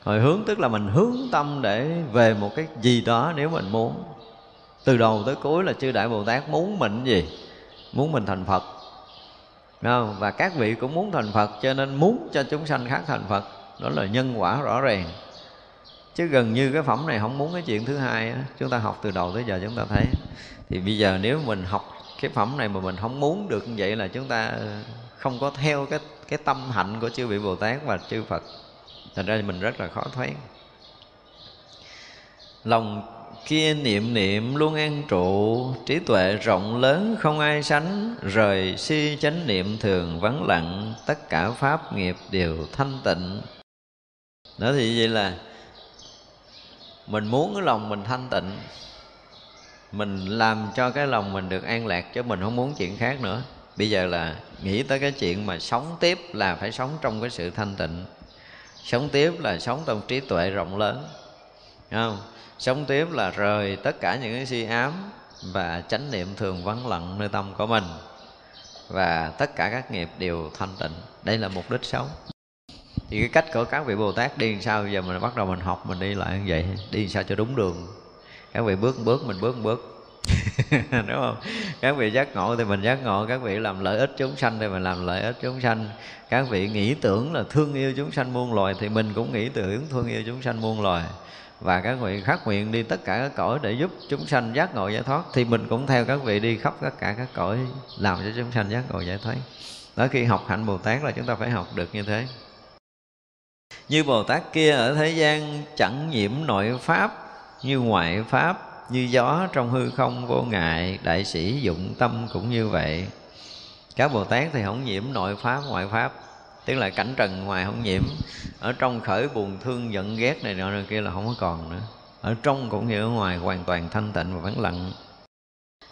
Hồi 0.02 0.20
hướng 0.20 0.42
tức 0.46 0.58
là 0.58 0.68
mình 0.68 0.88
hướng 0.88 1.16
tâm 1.32 1.62
để 1.62 2.02
về 2.12 2.34
một 2.34 2.50
cái 2.56 2.66
gì 2.82 3.00
đó 3.00 3.32
nếu 3.36 3.48
mình 3.48 3.72
muốn 3.72 4.02
từ 4.84 4.96
đầu 4.96 5.22
tới 5.26 5.34
cuối 5.34 5.64
là 5.64 5.72
chư 5.72 5.92
đại 5.92 6.08
bồ 6.08 6.24
tát 6.24 6.48
muốn 6.48 6.78
mình 6.78 7.04
gì? 7.04 7.28
Muốn 7.92 8.12
mình 8.12 8.26
thành 8.26 8.44
phật. 8.44 8.62
Không? 9.82 10.16
và 10.18 10.30
các 10.30 10.54
vị 10.54 10.74
cũng 10.74 10.94
muốn 10.94 11.12
thành 11.12 11.32
phật, 11.32 11.50
cho 11.62 11.74
nên 11.74 11.94
muốn 11.94 12.28
cho 12.32 12.42
chúng 12.50 12.66
sanh 12.66 12.88
khác 12.88 13.02
thành 13.06 13.24
phật. 13.28 13.44
Đó 13.80 13.88
là 13.88 14.06
nhân 14.06 14.40
quả 14.40 14.60
rõ 14.60 14.80
ràng. 14.80 15.04
Chứ 16.14 16.26
gần 16.26 16.52
như 16.52 16.72
cái 16.72 16.82
phẩm 16.82 17.06
này 17.06 17.18
không 17.18 17.38
muốn 17.38 17.52
cái 17.52 17.62
chuyện 17.62 17.84
thứ 17.84 17.96
hai 17.96 18.30
á, 18.30 18.44
chúng 18.58 18.70
ta 18.70 18.78
học 18.78 18.98
từ 19.02 19.10
đầu 19.10 19.32
tới 19.34 19.44
giờ 19.46 19.60
chúng 19.62 19.76
ta 19.76 19.84
thấy. 19.88 20.04
Thì 20.68 20.78
bây 20.78 20.98
giờ 20.98 21.18
nếu 21.22 21.40
mình 21.46 21.64
học 21.64 21.92
cái 22.20 22.30
phẩm 22.34 22.56
này 22.56 22.68
mà 22.68 22.80
mình 22.80 22.96
không 22.96 23.20
muốn 23.20 23.48
được 23.48 23.68
như 23.68 23.74
vậy 23.78 23.96
là 23.96 24.08
chúng 24.08 24.28
ta 24.28 24.52
không 25.16 25.38
có 25.40 25.50
theo 25.50 25.86
cái 25.86 25.98
cái 26.28 26.38
tâm 26.44 26.70
hạnh 26.70 27.00
của 27.00 27.08
chư 27.08 27.26
vị 27.26 27.38
bồ 27.38 27.56
tát 27.56 27.76
và 27.86 27.98
chư 28.10 28.22
phật. 28.22 28.42
Thành 29.14 29.26
ra 29.26 29.42
mình 29.46 29.60
rất 29.60 29.80
là 29.80 29.88
khó 29.88 30.02
thoát. 30.12 30.30
Lòng 32.64 33.02
kia 33.46 33.74
niệm 33.74 34.14
niệm 34.14 34.54
luôn 34.54 34.74
an 34.74 35.02
trụ, 35.08 35.74
trí 35.86 35.98
tuệ 35.98 36.36
rộng 36.36 36.80
lớn 36.80 37.16
không 37.20 37.38
ai 37.38 37.62
sánh. 37.62 38.14
Rời 38.22 38.76
si 38.76 39.16
chánh 39.20 39.46
niệm 39.46 39.78
thường 39.78 40.20
vắng 40.20 40.46
lặng, 40.46 40.94
tất 41.06 41.28
cả 41.28 41.50
pháp 41.50 41.92
nghiệp 41.92 42.16
đều 42.30 42.66
thanh 42.72 42.98
tịnh. 43.04 43.40
Đó 44.58 44.72
thì 44.72 44.98
vậy 44.98 45.08
là 45.08 45.34
mình 47.06 47.26
muốn 47.26 47.54
cái 47.54 47.62
lòng 47.62 47.88
mình 47.88 48.04
thanh 48.04 48.28
tịnh, 48.30 48.50
mình 49.92 50.26
làm 50.26 50.68
cho 50.76 50.90
cái 50.90 51.06
lòng 51.06 51.32
mình 51.32 51.48
được 51.48 51.64
an 51.64 51.86
lạc 51.86 52.14
chứ 52.14 52.22
mình 52.22 52.40
không 52.40 52.56
muốn 52.56 52.74
chuyện 52.78 52.96
khác 52.96 53.20
nữa. 53.20 53.42
Bây 53.76 53.90
giờ 53.90 54.06
là 54.06 54.36
nghĩ 54.62 54.82
tới 54.82 54.98
cái 54.98 55.12
chuyện 55.12 55.46
mà 55.46 55.58
sống 55.58 55.96
tiếp 56.00 56.18
là 56.32 56.54
phải 56.54 56.72
sống 56.72 56.98
trong 57.00 57.20
cái 57.20 57.30
sự 57.30 57.50
thanh 57.50 57.76
tịnh, 57.76 58.04
sống 58.84 59.08
tiếp 59.08 59.32
là 59.38 59.58
sống 59.58 59.82
trong 59.86 60.00
trí 60.08 60.20
tuệ 60.20 60.50
rộng 60.50 60.78
lớn. 60.78 61.04
Đúng 61.90 62.00
không? 62.00 62.18
Sống 62.60 62.84
tiếp 62.84 63.06
là 63.12 63.30
rời 63.30 63.76
tất 63.76 64.00
cả 64.00 64.16
những 64.16 64.34
cái 64.34 64.46
si 64.46 64.64
ám 64.64 64.92
và 65.52 65.82
chánh 65.88 66.10
niệm 66.10 66.28
thường 66.36 66.64
vắng 66.64 66.86
lặng 66.86 67.18
nơi 67.18 67.28
tâm 67.28 67.54
của 67.58 67.66
mình 67.66 67.84
và 68.88 69.32
tất 69.38 69.56
cả 69.56 69.70
các 69.70 69.90
nghiệp 69.90 70.08
đều 70.18 70.50
thanh 70.58 70.68
tịnh. 70.80 70.92
Đây 71.22 71.38
là 71.38 71.48
mục 71.48 71.70
đích 71.70 71.84
sống. 71.84 72.08
Thì 73.08 73.20
cái 73.20 73.28
cách 73.28 73.44
của 73.54 73.64
các 73.64 73.86
vị 73.86 73.96
bồ 73.96 74.12
tát 74.12 74.38
đi 74.38 74.52
làm 74.52 74.62
sao 74.62 74.88
giờ 74.88 75.02
mình 75.02 75.20
bắt 75.20 75.36
đầu 75.36 75.46
mình 75.46 75.60
học, 75.60 75.86
mình 75.86 76.00
đi 76.00 76.14
lại 76.14 76.38
như 76.38 76.44
vậy, 76.46 76.66
đi 76.90 77.00
làm 77.00 77.08
sao 77.08 77.22
cho 77.22 77.34
đúng 77.34 77.56
đường. 77.56 77.86
Các 78.52 78.62
vị 78.62 78.76
bước 78.76 78.96
bước, 79.04 79.26
mình 79.26 79.40
bước 79.40 79.56
bước. 79.62 79.96
Đúng 80.90 81.16
không? 81.16 81.36
Các 81.80 81.96
vị 81.96 82.10
giác 82.10 82.34
ngộ 82.34 82.56
thì 82.56 82.64
mình 82.64 82.82
giác 82.82 82.98
ngộ, 83.04 83.26
các 83.28 83.42
vị 83.42 83.58
làm 83.58 83.80
lợi 83.80 83.98
ích 83.98 84.10
chúng 84.16 84.36
sanh 84.36 84.58
thì 84.58 84.68
mình 84.68 84.84
làm 84.84 85.06
lợi 85.06 85.22
ích 85.22 85.36
chúng 85.42 85.60
sanh. 85.60 85.90
Các 86.30 86.46
vị 86.50 86.68
nghĩ 86.68 86.94
tưởng 86.94 87.32
là 87.32 87.44
thương 87.50 87.74
yêu 87.74 87.92
chúng 87.96 88.12
sanh 88.12 88.32
muôn 88.32 88.54
loài 88.54 88.74
thì 88.80 88.88
mình 88.88 89.12
cũng 89.14 89.32
nghĩ 89.32 89.48
tưởng 89.48 89.86
thương 89.90 90.08
yêu 90.08 90.22
chúng 90.26 90.42
sanh 90.42 90.60
muôn 90.60 90.82
loài 90.82 91.04
và 91.60 91.80
các 91.80 91.94
vị 92.00 92.22
khắc 92.24 92.46
nguyện 92.46 92.72
đi 92.72 92.82
tất 92.82 93.04
cả 93.04 93.18
các 93.18 93.32
cõi 93.36 93.58
để 93.62 93.72
giúp 93.72 93.90
chúng 94.08 94.26
sanh 94.26 94.52
giác 94.54 94.74
ngộ 94.74 94.88
giải 94.88 95.02
thoát. 95.02 95.22
Thì 95.32 95.44
mình 95.44 95.66
cũng 95.68 95.86
theo 95.86 96.04
các 96.04 96.22
vị 96.24 96.40
đi 96.40 96.56
khắp 96.56 96.74
tất 96.80 96.90
cả 96.98 97.14
các 97.18 97.28
cõi 97.34 97.58
làm 97.98 98.18
cho 98.18 98.30
chúng 98.36 98.52
sanh 98.52 98.70
giác 98.70 98.82
ngộ 98.90 99.00
giải 99.00 99.18
thoát. 99.22 99.36
Đó 99.96 100.06
khi 100.10 100.24
học 100.24 100.44
hạnh 100.48 100.66
bồ 100.66 100.78
tát 100.78 101.04
là 101.04 101.10
chúng 101.10 101.26
ta 101.26 101.34
phải 101.34 101.50
học 101.50 101.66
được 101.74 101.88
như 101.92 102.02
thế. 102.02 102.26
Như 103.88 104.04
bồ 104.04 104.22
tát 104.22 104.52
kia 104.52 104.72
ở 104.72 104.94
thế 104.94 105.10
gian 105.10 105.62
chẳng 105.76 106.10
nhiễm 106.10 106.32
nội 106.46 106.78
pháp, 106.80 107.26
như 107.62 107.78
ngoại 107.78 108.24
pháp, 108.28 108.66
như 108.90 109.00
gió 109.10 109.48
trong 109.52 109.70
hư 109.70 109.90
không 109.90 110.26
vô 110.26 110.42
ngại. 110.42 110.98
Đại 111.02 111.24
sĩ 111.24 111.60
dụng 111.60 111.94
tâm 111.98 112.26
cũng 112.32 112.50
như 112.50 112.68
vậy. 112.68 113.06
Các 113.96 114.12
bồ 114.12 114.24
tát 114.24 114.48
thì 114.52 114.62
không 114.64 114.84
nhiễm 114.84 115.04
nội 115.12 115.36
pháp, 115.36 115.60
ngoại 115.68 115.86
pháp 115.92 116.12
tức 116.64 116.74
là 116.74 116.90
cảnh 116.90 117.14
trần 117.16 117.44
ngoài 117.44 117.64
không 117.64 117.82
nhiễm. 117.82 118.02
Ở 118.60 118.72
trong 118.72 119.00
khởi 119.00 119.28
buồn 119.28 119.58
thương 119.64 119.92
giận 119.92 120.16
ghét 120.16 120.44
này 120.44 120.54
nọ 120.54 120.70
kia 120.88 121.00
là 121.00 121.10
không 121.10 121.26
có 121.26 121.34
còn 121.38 121.70
nữa. 121.70 121.80
Ở 122.20 122.34
trong 122.42 122.70
cũng 122.70 122.88
như 122.88 123.00
ở 123.00 123.08
ngoài 123.08 123.36
hoàn 123.36 123.64
toàn 123.64 123.88
thanh 123.90 124.12
tịnh 124.12 124.34
và 124.34 124.40
vắng 124.40 124.60
lặng. 124.60 124.92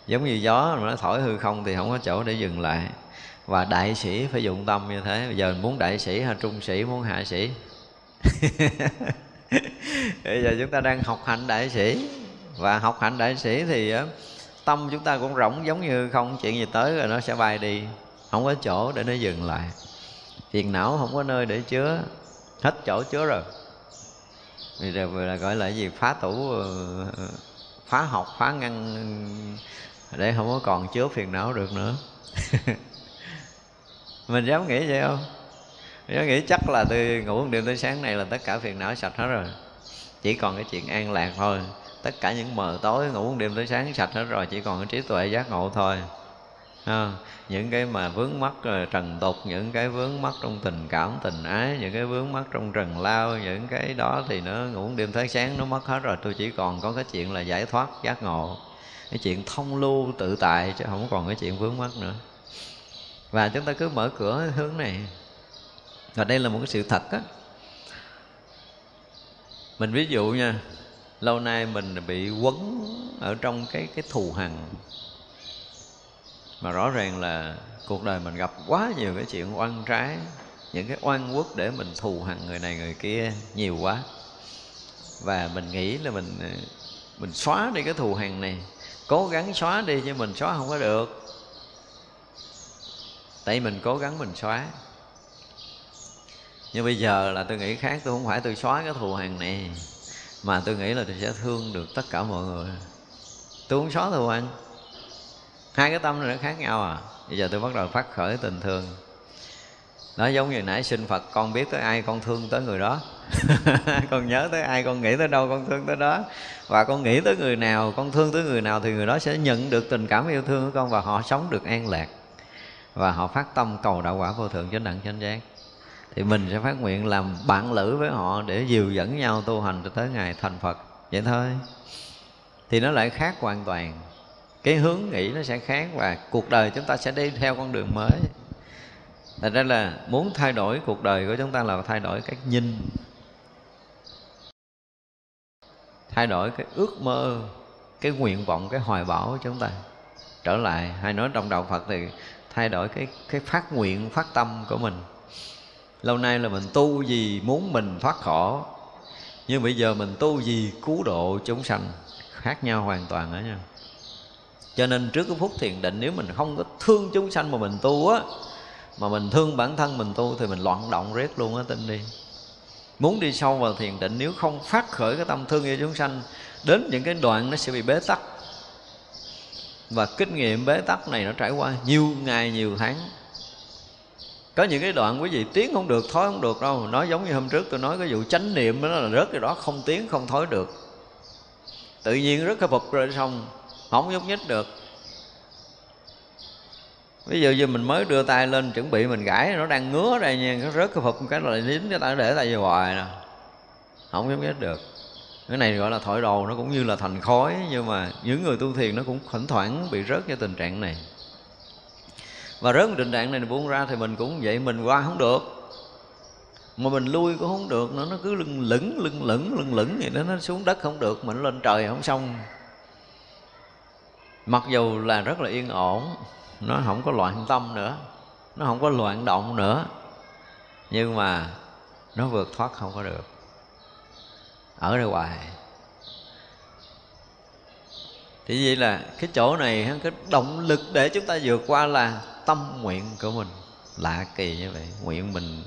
Giống 0.07 0.25
như 0.25 0.33
gió 0.33 0.77
mà 0.81 0.87
nó 0.91 0.97
thổi 0.97 1.21
hư 1.21 1.39
không 1.39 1.65
thì 1.65 1.77
không 1.77 1.91
có 1.91 1.99
chỗ 1.99 2.23
để 2.23 2.33
dừng 2.33 2.61
lại. 2.61 2.83
Và 3.47 3.65
đại 3.65 3.95
sĩ 3.95 4.27
phải 4.33 4.43
dụng 4.43 4.65
tâm 4.67 4.89
như 4.89 5.01
thế. 5.01 5.27
Bây 5.27 5.37
giờ 5.37 5.55
muốn 5.63 5.79
đại 5.79 5.99
sĩ 5.99 6.21
hay 6.21 6.35
trung 6.41 6.61
sĩ, 6.61 6.85
muốn 6.85 7.03
hạ 7.03 7.25
sĩ? 7.25 7.51
Bây 10.25 10.43
giờ 10.43 10.55
chúng 10.61 10.71
ta 10.71 10.81
đang 10.81 11.03
học 11.03 11.23
hạnh 11.25 11.47
đại 11.47 11.71
sĩ. 11.71 12.09
Và 12.59 12.79
học 12.79 12.99
hạnh 13.01 13.19
đại 13.19 13.37
sĩ 13.37 13.65
thì 13.65 13.95
tâm 14.65 14.89
chúng 14.91 15.05
ta 15.05 15.19
cũng 15.19 15.35
rỗng 15.35 15.67
giống 15.67 15.81
như 15.81 16.11
không. 16.11 16.39
Chuyện 16.43 16.55
gì 16.55 16.67
tới 16.73 16.97
rồi 16.97 17.09
nó 17.09 17.21
sẽ 17.21 17.35
bay 17.35 17.59
đi. 17.59 17.83
Không 18.31 18.45
có 18.45 18.55
chỗ 18.55 18.93
để 18.93 19.03
nó 19.03 19.13
dừng 19.13 19.45
lại 19.45 19.69
phiền 20.51 20.73
não 20.73 20.99
không 20.99 21.15
có 21.15 21.23
nơi 21.23 21.47
để 21.47 21.61
chứa. 21.61 22.03
Hết 22.63 22.75
chỗ 22.87 23.03
chứa 23.03 23.25
rồi. 23.25 23.43
Vì 24.79 24.91
là 24.91 25.37
gọi 25.37 25.57
là 25.57 25.69
gì? 25.69 25.89
Phá 25.89 26.13
tủ 26.13 26.51
ờ, 26.51 27.07
phá 27.87 28.03
học, 28.03 28.37
phá 28.39 28.53
ngăn, 28.53 29.59
để 30.17 30.35
không 30.37 30.49
có 30.49 30.61
còn 30.63 30.89
chứa 30.89 31.09
phiền 31.09 31.33
não 31.33 31.53
được 31.53 31.73
nữa. 31.73 31.95
Mình 34.29 34.45
dám 34.45 34.69
nghĩ 34.69 34.87
vậy 34.87 35.03
không? 35.03 35.25
Mình 36.09 36.27
nghĩ 36.27 36.41
chắc 36.41 36.69
là 36.69 36.85
từ 36.85 37.23
ngủ 37.23 37.41
một 37.41 37.49
đêm 37.51 37.67
tới 37.67 37.77
sáng 37.77 38.03
này 38.03 38.17
là 38.17 38.25
tất 38.25 38.45
cả 38.45 38.59
phiền 38.59 38.79
não 38.79 38.95
sạch 38.95 39.17
hết 39.17 39.27
rồi. 39.27 39.45
Chỉ 40.23 40.35
còn 40.35 40.57
cái 40.57 40.65
chuyện 40.71 40.89
an 40.89 41.13
lạc 41.13 41.33
thôi. 41.37 41.61
Tất 42.03 42.21
cả 42.21 42.33
những 42.33 42.57
mờ 42.57 42.79
tối 42.83 43.11
ngủ 43.11 43.31
một 43.31 43.37
đêm 43.39 43.55
tới 43.55 43.67
sáng 43.67 43.95
sạch 43.95 44.11
hết 44.13 44.25
rồi, 44.25 44.47
chỉ 44.47 44.61
còn 44.61 44.79
cái 44.79 44.87
trí 44.87 45.01
tuệ 45.01 45.27
giác 45.27 45.51
ngộ 45.51 45.71
thôi 45.75 45.97
ha. 46.89 47.13
những 47.49 47.71
cái 47.71 47.87
mà 47.87 48.09
vướng 48.09 48.41
mắc 48.41 48.53
ờ, 48.63 48.85
trần 48.85 49.19
tục, 49.21 49.37
những 49.45 49.73
cái 49.73 49.89
vướng 49.89 50.23
mắc 50.23 50.35
trong 50.43 50.59
tình 50.63 50.87
cảm, 50.89 51.19
tình 51.23 51.43
ái, 51.43 51.79
những 51.81 51.93
cái 51.93 52.05
vướng 52.05 52.33
mắc 52.33 52.45
trong 52.51 52.73
trần 52.73 53.01
lao, 53.01 53.39
những 53.39 53.69
cái 53.69 53.95
đó 53.95 54.25
thì 54.29 54.41
nó 54.41 54.65
ngủ 54.65 54.91
đêm 54.97 55.13
tới 55.13 55.29
sáng 55.29 55.59
nó 55.59 55.65
mất 55.65 55.87
hết 55.87 55.99
rồi. 55.99 56.17
Tôi 56.23 56.35
chỉ 56.35 56.51
còn 56.51 56.81
có 56.81 56.93
cái 56.93 57.05
chuyện 57.05 57.33
là 57.33 57.41
giải 57.41 57.67
thoát, 57.67 57.89
giác 58.03 58.23
ngộ, 58.23 58.57
cái 59.11 59.19
chuyện 59.19 59.43
thông 59.47 59.81
lưu 59.81 60.13
tự 60.19 60.37
tại 60.37 60.75
chứ 60.79 60.85
không 60.89 61.09
còn 61.11 61.27
cái 61.27 61.37
chuyện 61.37 61.59
vướng 61.59 61.79
mắc 61.79 61.97
nữa. 61.97 62.15
Và 63.31 63.49
chúng 63.49 63.65
ta 63.65 63.73
cứ 63.73 63.89
mở 63.89 64.11
cửa 64.19 64.53
hướng 64.57 64.77
này. 64.77 65.01
Và 66.15 66.25
đây 66.25 66.39
là 66.39 66.49
một 66.49 66.59
cái 66.59 66.67
sự 66.67 66.83
thật 66.83 67.11
á. 67.11 67.21
Mình 69.79 69.93
ví 69.93 70.07
dụ 70.07 70.25
nha, 70.27 70.61
lâu 71.21 71.41
nay 71.41 71.67
mình 71.67 72.07
bị 72.07 72.31
quấn 72.31 72.85
ở 73.21 73.35
trong 73.35 73.67
cái 73.73 73.89
cái 73.95 74.05
thù 74.11 74.33
hằn 74.33 74.51
mà 76.61 76.71
rõ 76.71 76.91
ràng 76.91 77.21
là 77.21 77.57
cuộc 77.87 78.03
đời 78.03 78.21
mình 78.21 78.35
gặp 78.35 78.53
quá 78.67 78.93
nhiều 78.97 79.15
cái 79.15 79.25
chuyện 79.25 79.59
oan 79.59 79.83
trái, 79.87 80.19
những 80.73 80.89
cái 80.89 80.97
oan 81.01 81.37
quốc 81.37 81.57
để 81.57 81.71
mình 81.71 81.93
thù 81.99 82.23
hằn 82.23 82.47
người 82.47 82.59
này 82.59 82.77
người 82.77 82.95
kia 82.95 83.33
nhiều 83.55 83.77
quá. 83.77 84.03
Và 85.21 85.51
mình 85.55 85.73
nghĩ 85.73 85.99
là 85.99 86.11
mình 86.11 86.39
ờ, 86.41 86.49
mình 87.19 87.33
xóa 87.33 87.71
đi 87.75 87.83
cái 87.83 87.95
thù 87.95 88.15
hằn 88.15 88.41
này, 88.41 88.59
cố 89.07 89.29
gắng 89.29 89.55
xóa 89.55 89.83
đi 89.83 90.01
chứ 90.05 90.15
mình 90.15 90.35
xóa 90.35 90.57
không 90.57 90.69
có 90.69 90.79
được. 90.79 91.35
Tại 93.45 93.61
mình 93.61 93.81
cố 93.83 93.97
gắng 93.99 94.19
mình 94.19 94.35
xóa. 94.35 94.67
Nhưng 96.73 96.85
bây 96.85 96.99
giờ 96.99 97.33
là 97.33 97.45
tôi 97.45 97.59
nghĩ 97.59 97.77
khác, 97.77 98.01
tôi 98.05 98.15
không 98.15 98.27
phải 98.27 98.41
tôi 98.41 98.57
xóa 98.57 98.83
cái 98.83 98.95
thù 98.95 99.15
hằn 99.15 99.39
này, 99.39 99.71
mà 100.43 100.63
tôi 100.65 100.77
nghĩ 100.77 100.95
là 100.95 101.05
tôi 101.05 101.17
sẽ 101.21 101.33
thương 101.43 101.73
được 101.73 101.95
tất 101.95 102.11
cả 102.11 102.23
mọi 102.23 102.45
người. 102.45 102.71
Tôi 103.69 103.81
không 103.81 103.91
xóa 103.91 104.11
thù 104.11 104.29
hằn 104.29 104.49
hai 105.75 105.91
cái 105.91 105.99
tâm 105.99 106.21
này 106.21 106.29
nó 106.37 106.43
khác 106.43 106.59
nhau 106.59 106.83
à. 106.83 106.99
Bây 107.29 107.39
giờ 107.39 107.49
tôi 107.51 107.61
bắt 107.61 107.75
đầu 107.75 107.89
phát 107.89 108.07
khởi 108.15 108.37
tình 108.37 108.61
thương. 108.61 108.85
Nó 110.17 110.27
giống 110.27 110.51
như 110.51 110.63
nãy 110.63 110.83
sinh 110.83 111.07
phật, 111.07 111.23
con 111.33 111.53
biết 111.53 111.71
tới 111.71 111.81
ai 111.81 112.03
con 112.03 112.21
thương 112.21 112.49
tới 112.51 112.61
người 112.61 112.79
đó. 112.79 113.01
Con 114.11 114.29
nhớ 114.29 114.49
tới 114.53 114.63
ai, 114.63 114.83
con 114.83 115.03
nghĩ 115.03 115.17
tới 115.17 115.29
đâu 115.29 115.49
con 115.49 115.67
thương 115.67 115.87
tới 115.87 115.97
đó. 115.97 116.25
Và 116.69 116.85
con 116.85 117.03
nghĩ 117.03 117.21
tới 117.21 117.37
người 117.37 117.57
nào, 117.57 117.93
con 117.97 118.13
thương 118.13 118.33
tới 118.33 118.43
người 118.43 118.61
nào 118.61 118.81
thì 118.81 118.93
người 118.93 119.07
đó 119.07 119.19
sẽ 119.19 119.39
nhận 119.39 119.71
được 119.71 119.91
tình 119.91 120.07
cảm 120.07 120.29
yêu 120.29 120.43
thương 120.43 120.65
của 120.65 120.75
con 120.75 120.91
và 120.91 121.01
họ 121.01 121.23
sống 121.23 121.47
được 121.51 121.65
an 121.65 121.89
lạc. 121.89 122.09
Và 122.95 123.11
họ 123.11 123.27
phát 123.27 123.55
tâm 123.55 123.77
cầu 123.83 124.03
đạo 124.03 124.17
quả 124.17 124.33
vô 124.33 124.49
thượng 124.49 124.69
chánh 124.73 124.85
đẳng 124.85 125.01
chánh 125.05 125.21
giác. 125.21 125.41
Thì 126.17 126.23
mình 126.23 126.49
sẽ 126.51 126.59
phát 126.59 126.81
nguyện 126.81 127.07
làm 127.07 127.37
bạn 127.47 127.73
lữ 127.73 127.97
với 127.97 128.11
họ 128.11 128.43
để 128.43 128.63
dìu 128.63 128.91
dẫn 128.91 129.19
nhau 129.19 129.43
tu 129.43 129.61
hành 129.61 129.81
cho 129.85 129.91
tới 129.91 130.09
ngày 130.09 130.35
thành 130.41 130.59
phật. 130.61 130.79
Vậy 131.13 131.23
thôi. 131.23 131.47
Thì 132.71 132.81
nó 132.81 132.91
lại 132.91 133.11
khác 133.11 133.35
hoàn 133.41 133.65
toàn 133.65 133.93
cái 134.63 134.77
hướng 134.77 135.11
nghĩ 135.11 135.29
nó 135.29 135.43
sẽ 135.43 135.59
khác 135.59 135.89
và 135.95 136.17
cuộc 136.31 136.51
đời 136.51 136.71
chúng 136.75 136.85
ta 136.85 136.97
sẽ 136.97 137.11
đi 137.11 137.31
theo 137.31 137.55
con 137.55 137.73
đường 137.73 137.95
mới. 137.95 138.11
Thành 139.41 139.53
ra 139.53 139.63
là 139.63 139.99
muốn 140.09 140.31
thay 140.35 140.53
đổi 140.53 140.81
cuộc 140.87 141.03
đời 141.03 141.27
của 141.27 141.37
chúng 141.39 141.53
ta 141.53 141.63
là 141.63 141.83
thay 141.83 142.01
đổi 142.01 142.21
cách 142.21 142.39
nhìn. 142.49 142.79
Thay 146.11 146.27
đổi 146.27 146.51
cái 146.51 146.67
ước 146.75 147.03
mơ, 147.03 147.41
cái 148.01 148.13
nguyện 148.13 148.45
vọng, 148.45 148.69
cái 148.69 148.81
hoài 148.81 149.05
bão 149.05 149.27
của 149.27 149.39
chúng 149.45 149.59
ta. 149.59 149.71
Trở 150.45 150.57
lại, 150.57 150.89
hay 150.89 151.13
nói 151.13 151.31
trong 151.33 151.49
đạo 151.49 151.67
Phật 151.71 151.85
thì 151.89 152.09
thay 152.55 152.69
đổi 152.69 152.89
cái 152.89 153.07
cái 153.29 153.41
phát 153.41 153.73
nguyện, 153.73 154.11
phát 154.11 154.27
tâm 154.35 154.65
của 154.69 154.77
mình. 154.77 154.95
Lâu 156.03 156.19
nay 156.19 156.39
là 156.39 156.49
mình 156.49 156.63
tu 156.73 157.03
gì 157.03 157.41
muốn 157.45 157.73
mình 157.73 157.99
thoát 158.01 158.17
khổ 158.17 158.67
Nhưng 159.49 159.63
bây 159.63 159.77
giờ 159.77 159.95
mình 159.95 160.15
tu 160.19 160.41
gì 160.41 160.73
cứu 160.83 161.03
độ 161.03 161.39
chúng 161.45 161.65
sanh 161.65 161.81
Khác 162.33 162.65
nhau 162.65 162.83
hoàn 162.83 163.07
toàn 163.09 163.33
đó 163.33 163.39
nha 163.39 163.59
cho 164.79 164.87
nên 164.87 165.11
trước 165.13 165.25
cái 165.29 165.37
phút 165.39 165.53
thiền 165.59 165.83
định, 165.83 165.97
nếu 166.01 166.13
mình 166.13 166.27
không 166.37 166.57
có 166.57 166.65
thương 166.81 167.11
chúng 167.15 167.31
sanh 167.31 167.51
mà 167.51 167.59
mình 167.59 167.79
tu 167.83 168.09
á, 168.09 168.21
mà 168.99 169.09
mình 169.09 169.31
thương 169.31 169.57
bản 169.57 169.77
thân 169.77 169.99
mình 169.99 170.15
tu 170.15 170.37
thì 170.39 170.47
mình 170.47 170.59
loạn 170.59 170.91
động 170.91 171.15
riết 171.15 171.39
luôn 171.39 171.57
á, 171.57 171.63
tin 171.69 171.79
đi. 171.89 172.01
Muốn 172.99 173.21
đi 173.21 173.33
sâu 173.33 173.59
vào 173.59 173.75
thiền 173.75 174.01
định, 174.01 174.15
nếu 174.19 174.33
không 174.37 174.61
phát 174.65 174.91
khởi 174.91 175.17
cái 175.17 175.25
tâm 175.25 175.45
thương 175.49 175.65
yêu 175.65 175.77
chúng 175.81 175.95
sanh, 175.95 176.23
đến 176.65 176.89
những 176.91 177.03
cái 177.03 177.15
đoạn 177.15 177.51
nó 177.51 177.57
sẽ 177.57 177.73
bị 177.73 177.83
bế 177.83 178.01
tắc. 178.07 178.19
Và 179.91 180.07
kinh 180.07 180.35
nghiệm 180.35 180.65
bế 180.65 180.81
tắc 180.81 181.09
này 181.09 181.25
nó 181.25 181.33
trải 181.33 181.51
qua 181.51 181.75
nhiều 181.87 182.09
ngày, 182.25 182.51
nhiều 182.51 182.77
tháng. 182.79 182.97
Có 184.55 184.65
những 184.65 184.83
cái 184.83 184.93
đoạn 184.93 185.23
quý 185.23 185.31
vị 185.31 185.45
tiếng 185.53 185.75
không 185.75 185.89
được 185.89 186.05
thói 186.13 186.27
không 186.27 186.41
được 186.41 186.61
đâu. 186.61 186.87
Nói 186.87 187.09
giống 187.09 187.25
như 187.25 187.33
hôm 187.35 187.49
trước 187.49 187.67
tôi 187.71 187.81
nói, 187.81 187.99
cái 187.99 188.09
vụ 188.11 188.23
chánh 188.29 188.55
niệm 188.55 188.83
đó 188.83 188.89
là 188.89 189.11
rớt 189.11 189.29
cái 189.33 189.41
đó 189.41 189.55
không 189.55 189.83
tiếng 189.87 190.09
không 190.09 190.27
thói 190.27 190.47
được. 190.47 190.69
Tự 192.03 192.15
nhiên 192.15 192.45
rất 192.45 192.59
khắc 192.61 192.71
phục 192.71 192.93
rồi 192.93 193.13
xong 193.17 193.47
không 193.91 194.13
nhúc 194.13 194.25
nhích 194.25 194.49
được. 194.49 194.67
Ví 197.27 197.41
dụ 197.41 197.51
như 197.51 197.67
mình 197.67 197.85
mới 197.85 198.05
đưa 198.05 198.23
tay 198.23 198.47
lên 198.47 198.73
chuẩn 198.73 198.91
bị 198.91 199.07
mình 199.07 199.25
gãi, 199.25 199.55
nó 199.57 199.67
đang 199.67 199.93
ngứa 199.93 200.19
đây 200.19 200.37
nha, 200.37 200.61
nó 200.65 200.71
rớt 200.71 200.95
cái 200.95 201.03
phục 201.05 201.19
cái 201.31 201.41
là 201.41 201.61
dính 201.61 201.91
cái 201.91 201.99
tay, 201.99 202.17
để 202.17 202.35
tay 202.35 202.55
vô 202.55 202.61
hoài 202.61 202.95
nè. 202.95 203.05
Không 204.11 204.31
nhúc 204.31 204.41
nhích 204.41 204.61
được. 204.61 204.81
Cái 205.49 205.59
này 205.59 205.75
gọi 205.75 205.91
là 205.91 205.99
thổi 205.99 206.23
đồ, 206.23 206.47
nó 206.47 206.55
cũng 206.55 206.73
như 206.73 206.85
là 206.85 206.97
thành 206.97 207.21
khói, 207.21 207.55
nhưng 207.71 207.87
mà 207.87 208.11
những 208.23 208.45
người 208.45 208.57
tu 208.57 208.73
thiền 208.73 208.97
nó 208.97 209.03
cũng 209.07 209.19
thỉnh 209.33 209.47
thoảng 209.47 209.89
bị 209.91 210.05
rớt 210.09 210.27
cái 210.27 210.37
tình 210.37 210.55
trạng 210.55 210.81
này. 210.81 210.97
Và 212.61 212.73
rớt 212.73 212.91
tình 212.97 213.13
trạng 213.13 213.31
này 213.31 213.41
buông 213.41 213.69
ra 213.69 213.87
thì 213.89 213.97
mình 213.97 214.17
cũng 214.17 214.41
vậy, 214.43 214.59
mình 214.59 214.85
qua 214.85 215.03
không 215.03 215.19
được. 215.19 215.43
Mà 216.77 216.91
mình 216.91 217.05
lui 217.07 217.35
cũng 217.39 217.49
không 217.49 217.69
được 217.69 217.95
nữa, 217.95 218.07
nó 218.11 218.17
cứ 218.23 218.35
lưng 218.35 218.61
lửng 218.61 218.99
lưng 218.99 219.23
lửng 219.25 219.59
lưng 219.59 219.75
lửng 219.75 219.97
vậy 220.01 220.11
đó, 220.11 220.23
nó 220.23 220.39
xuống 220.39 220.65
đất 220.65 220.79
không 220.81 221.01
được 221.01 221.25
mình 221.25 221.43
lên 221.43 221.61
trời 221.63 221.89
không 221.89 222.03
xong 222.03 222.35
mặc 224.49 224.63
dù 224.69 224.99
là 224.99 225.21
rất 225.21 225.41
là 225.41 225.51
yên 225.51 225.69
ổn, 225.69 226.15
nó 226.61 226.81
không 226.85 227.03
có 227.03 227.13
loạn 227.13 227.45
tâm 227.49 227.75
nữa, 227.75 227.97
nó 228.57 228.67
không 228.67 228.81
có 228.81 228.89
loạn 228.89 229.25
động 229.25 229.57
nữa, 229.57 229.85
nhưng 230.91 231.17
mà 231.17 231.51
nó 232.15 232.27
vượt 232.27 232.49
thoát 232.57 232.73
không 232.73 232.93
có 232.95 233.03
được. 233.03 233.25
Ở 234.79 234.97
đây 234.97 235.07
hoài. 235.07 235.39
Thì 238.47 238.67
vậy 238.67 238.77
là 238.77 239.01
cái 239.19 239.31
chỗ 239.35 239.57
này 239.57 239.91
cái 240.03 240.13
động 240.31 240.61
lực 240.61 240.81
để 240.93 241.09
chúng 241.09 241.27
ta 241.27 241.39
vượt 241.43 241.61
qua 241.67 241.87
là 241.87 242.21
tâm 242.47 242.73
nguyện 242.81 243.05
của 243.23 243.31
mình. 243.31 243.49
Lạ 243.97 244.27
kỳ 244.37 244.57
như 244.57 244.71
vậy, 244.71 244.89
nguyện 245.03 245.33
mình 245.33 245.63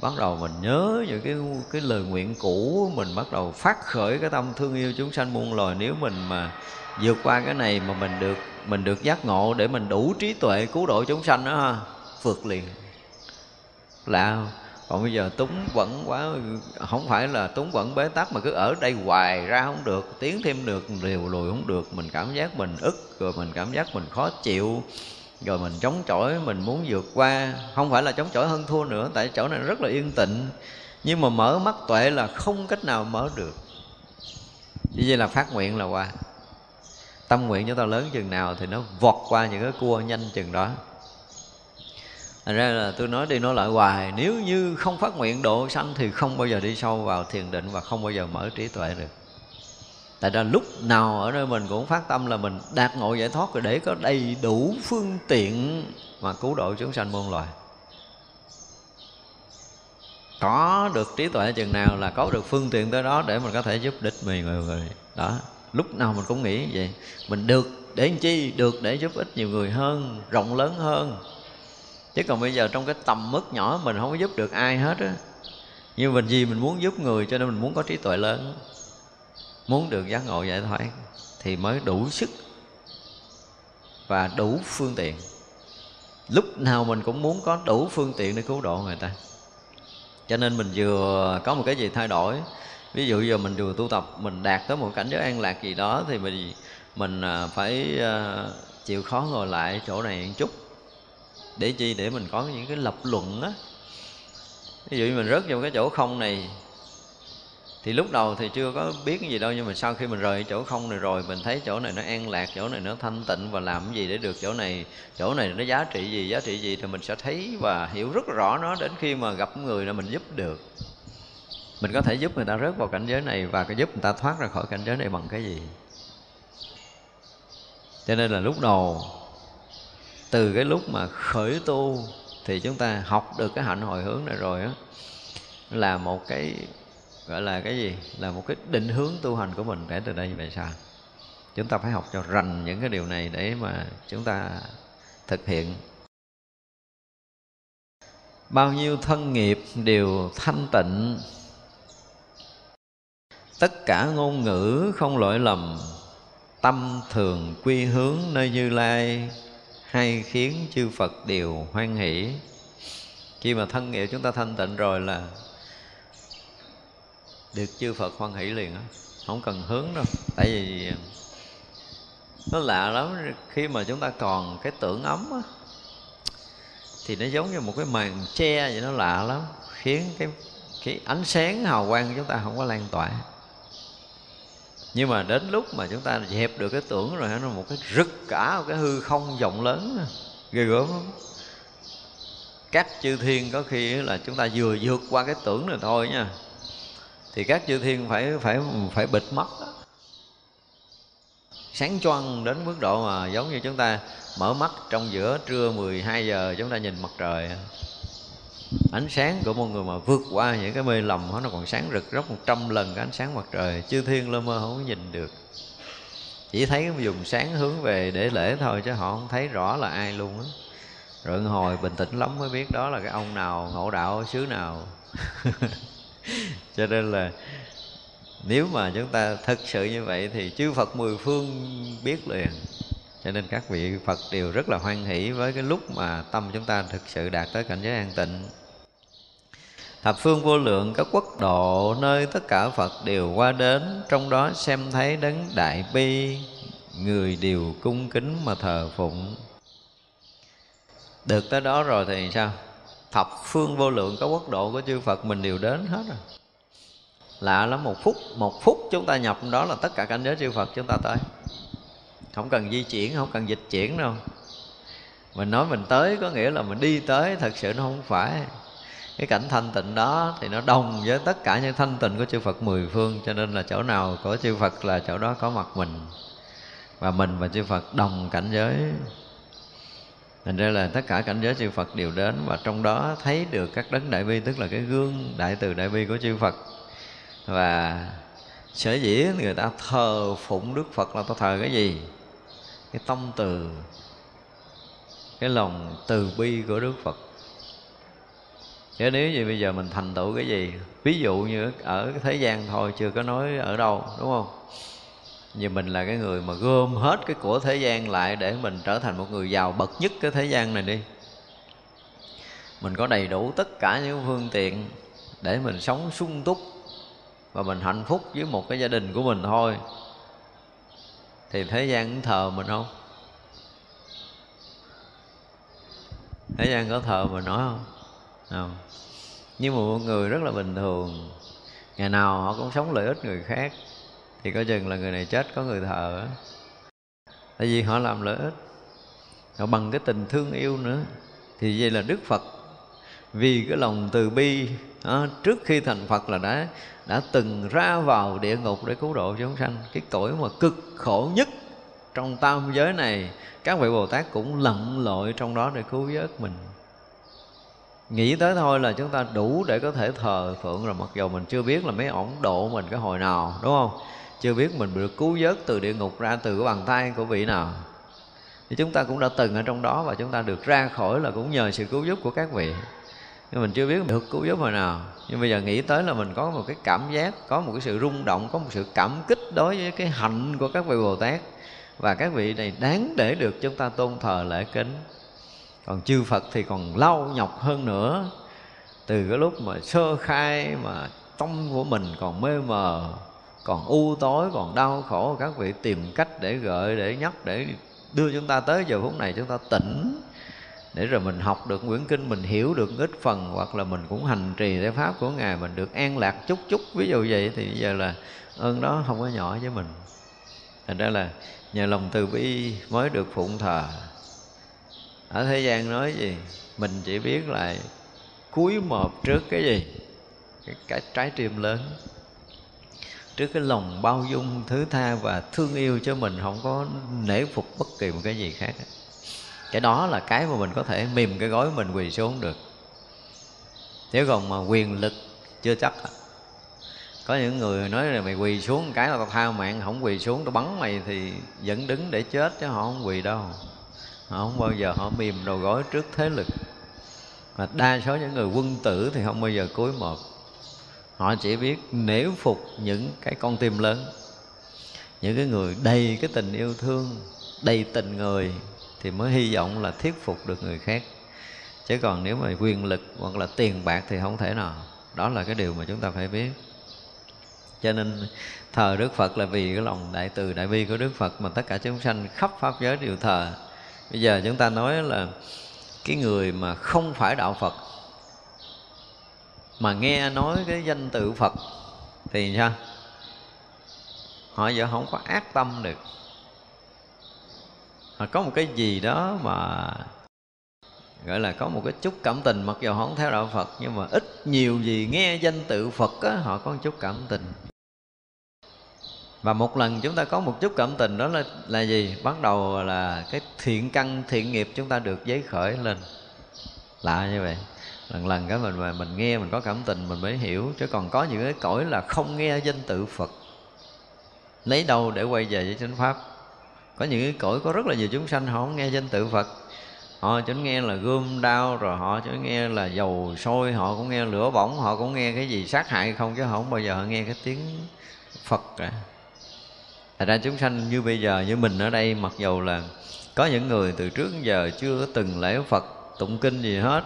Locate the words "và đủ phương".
84.06-84.94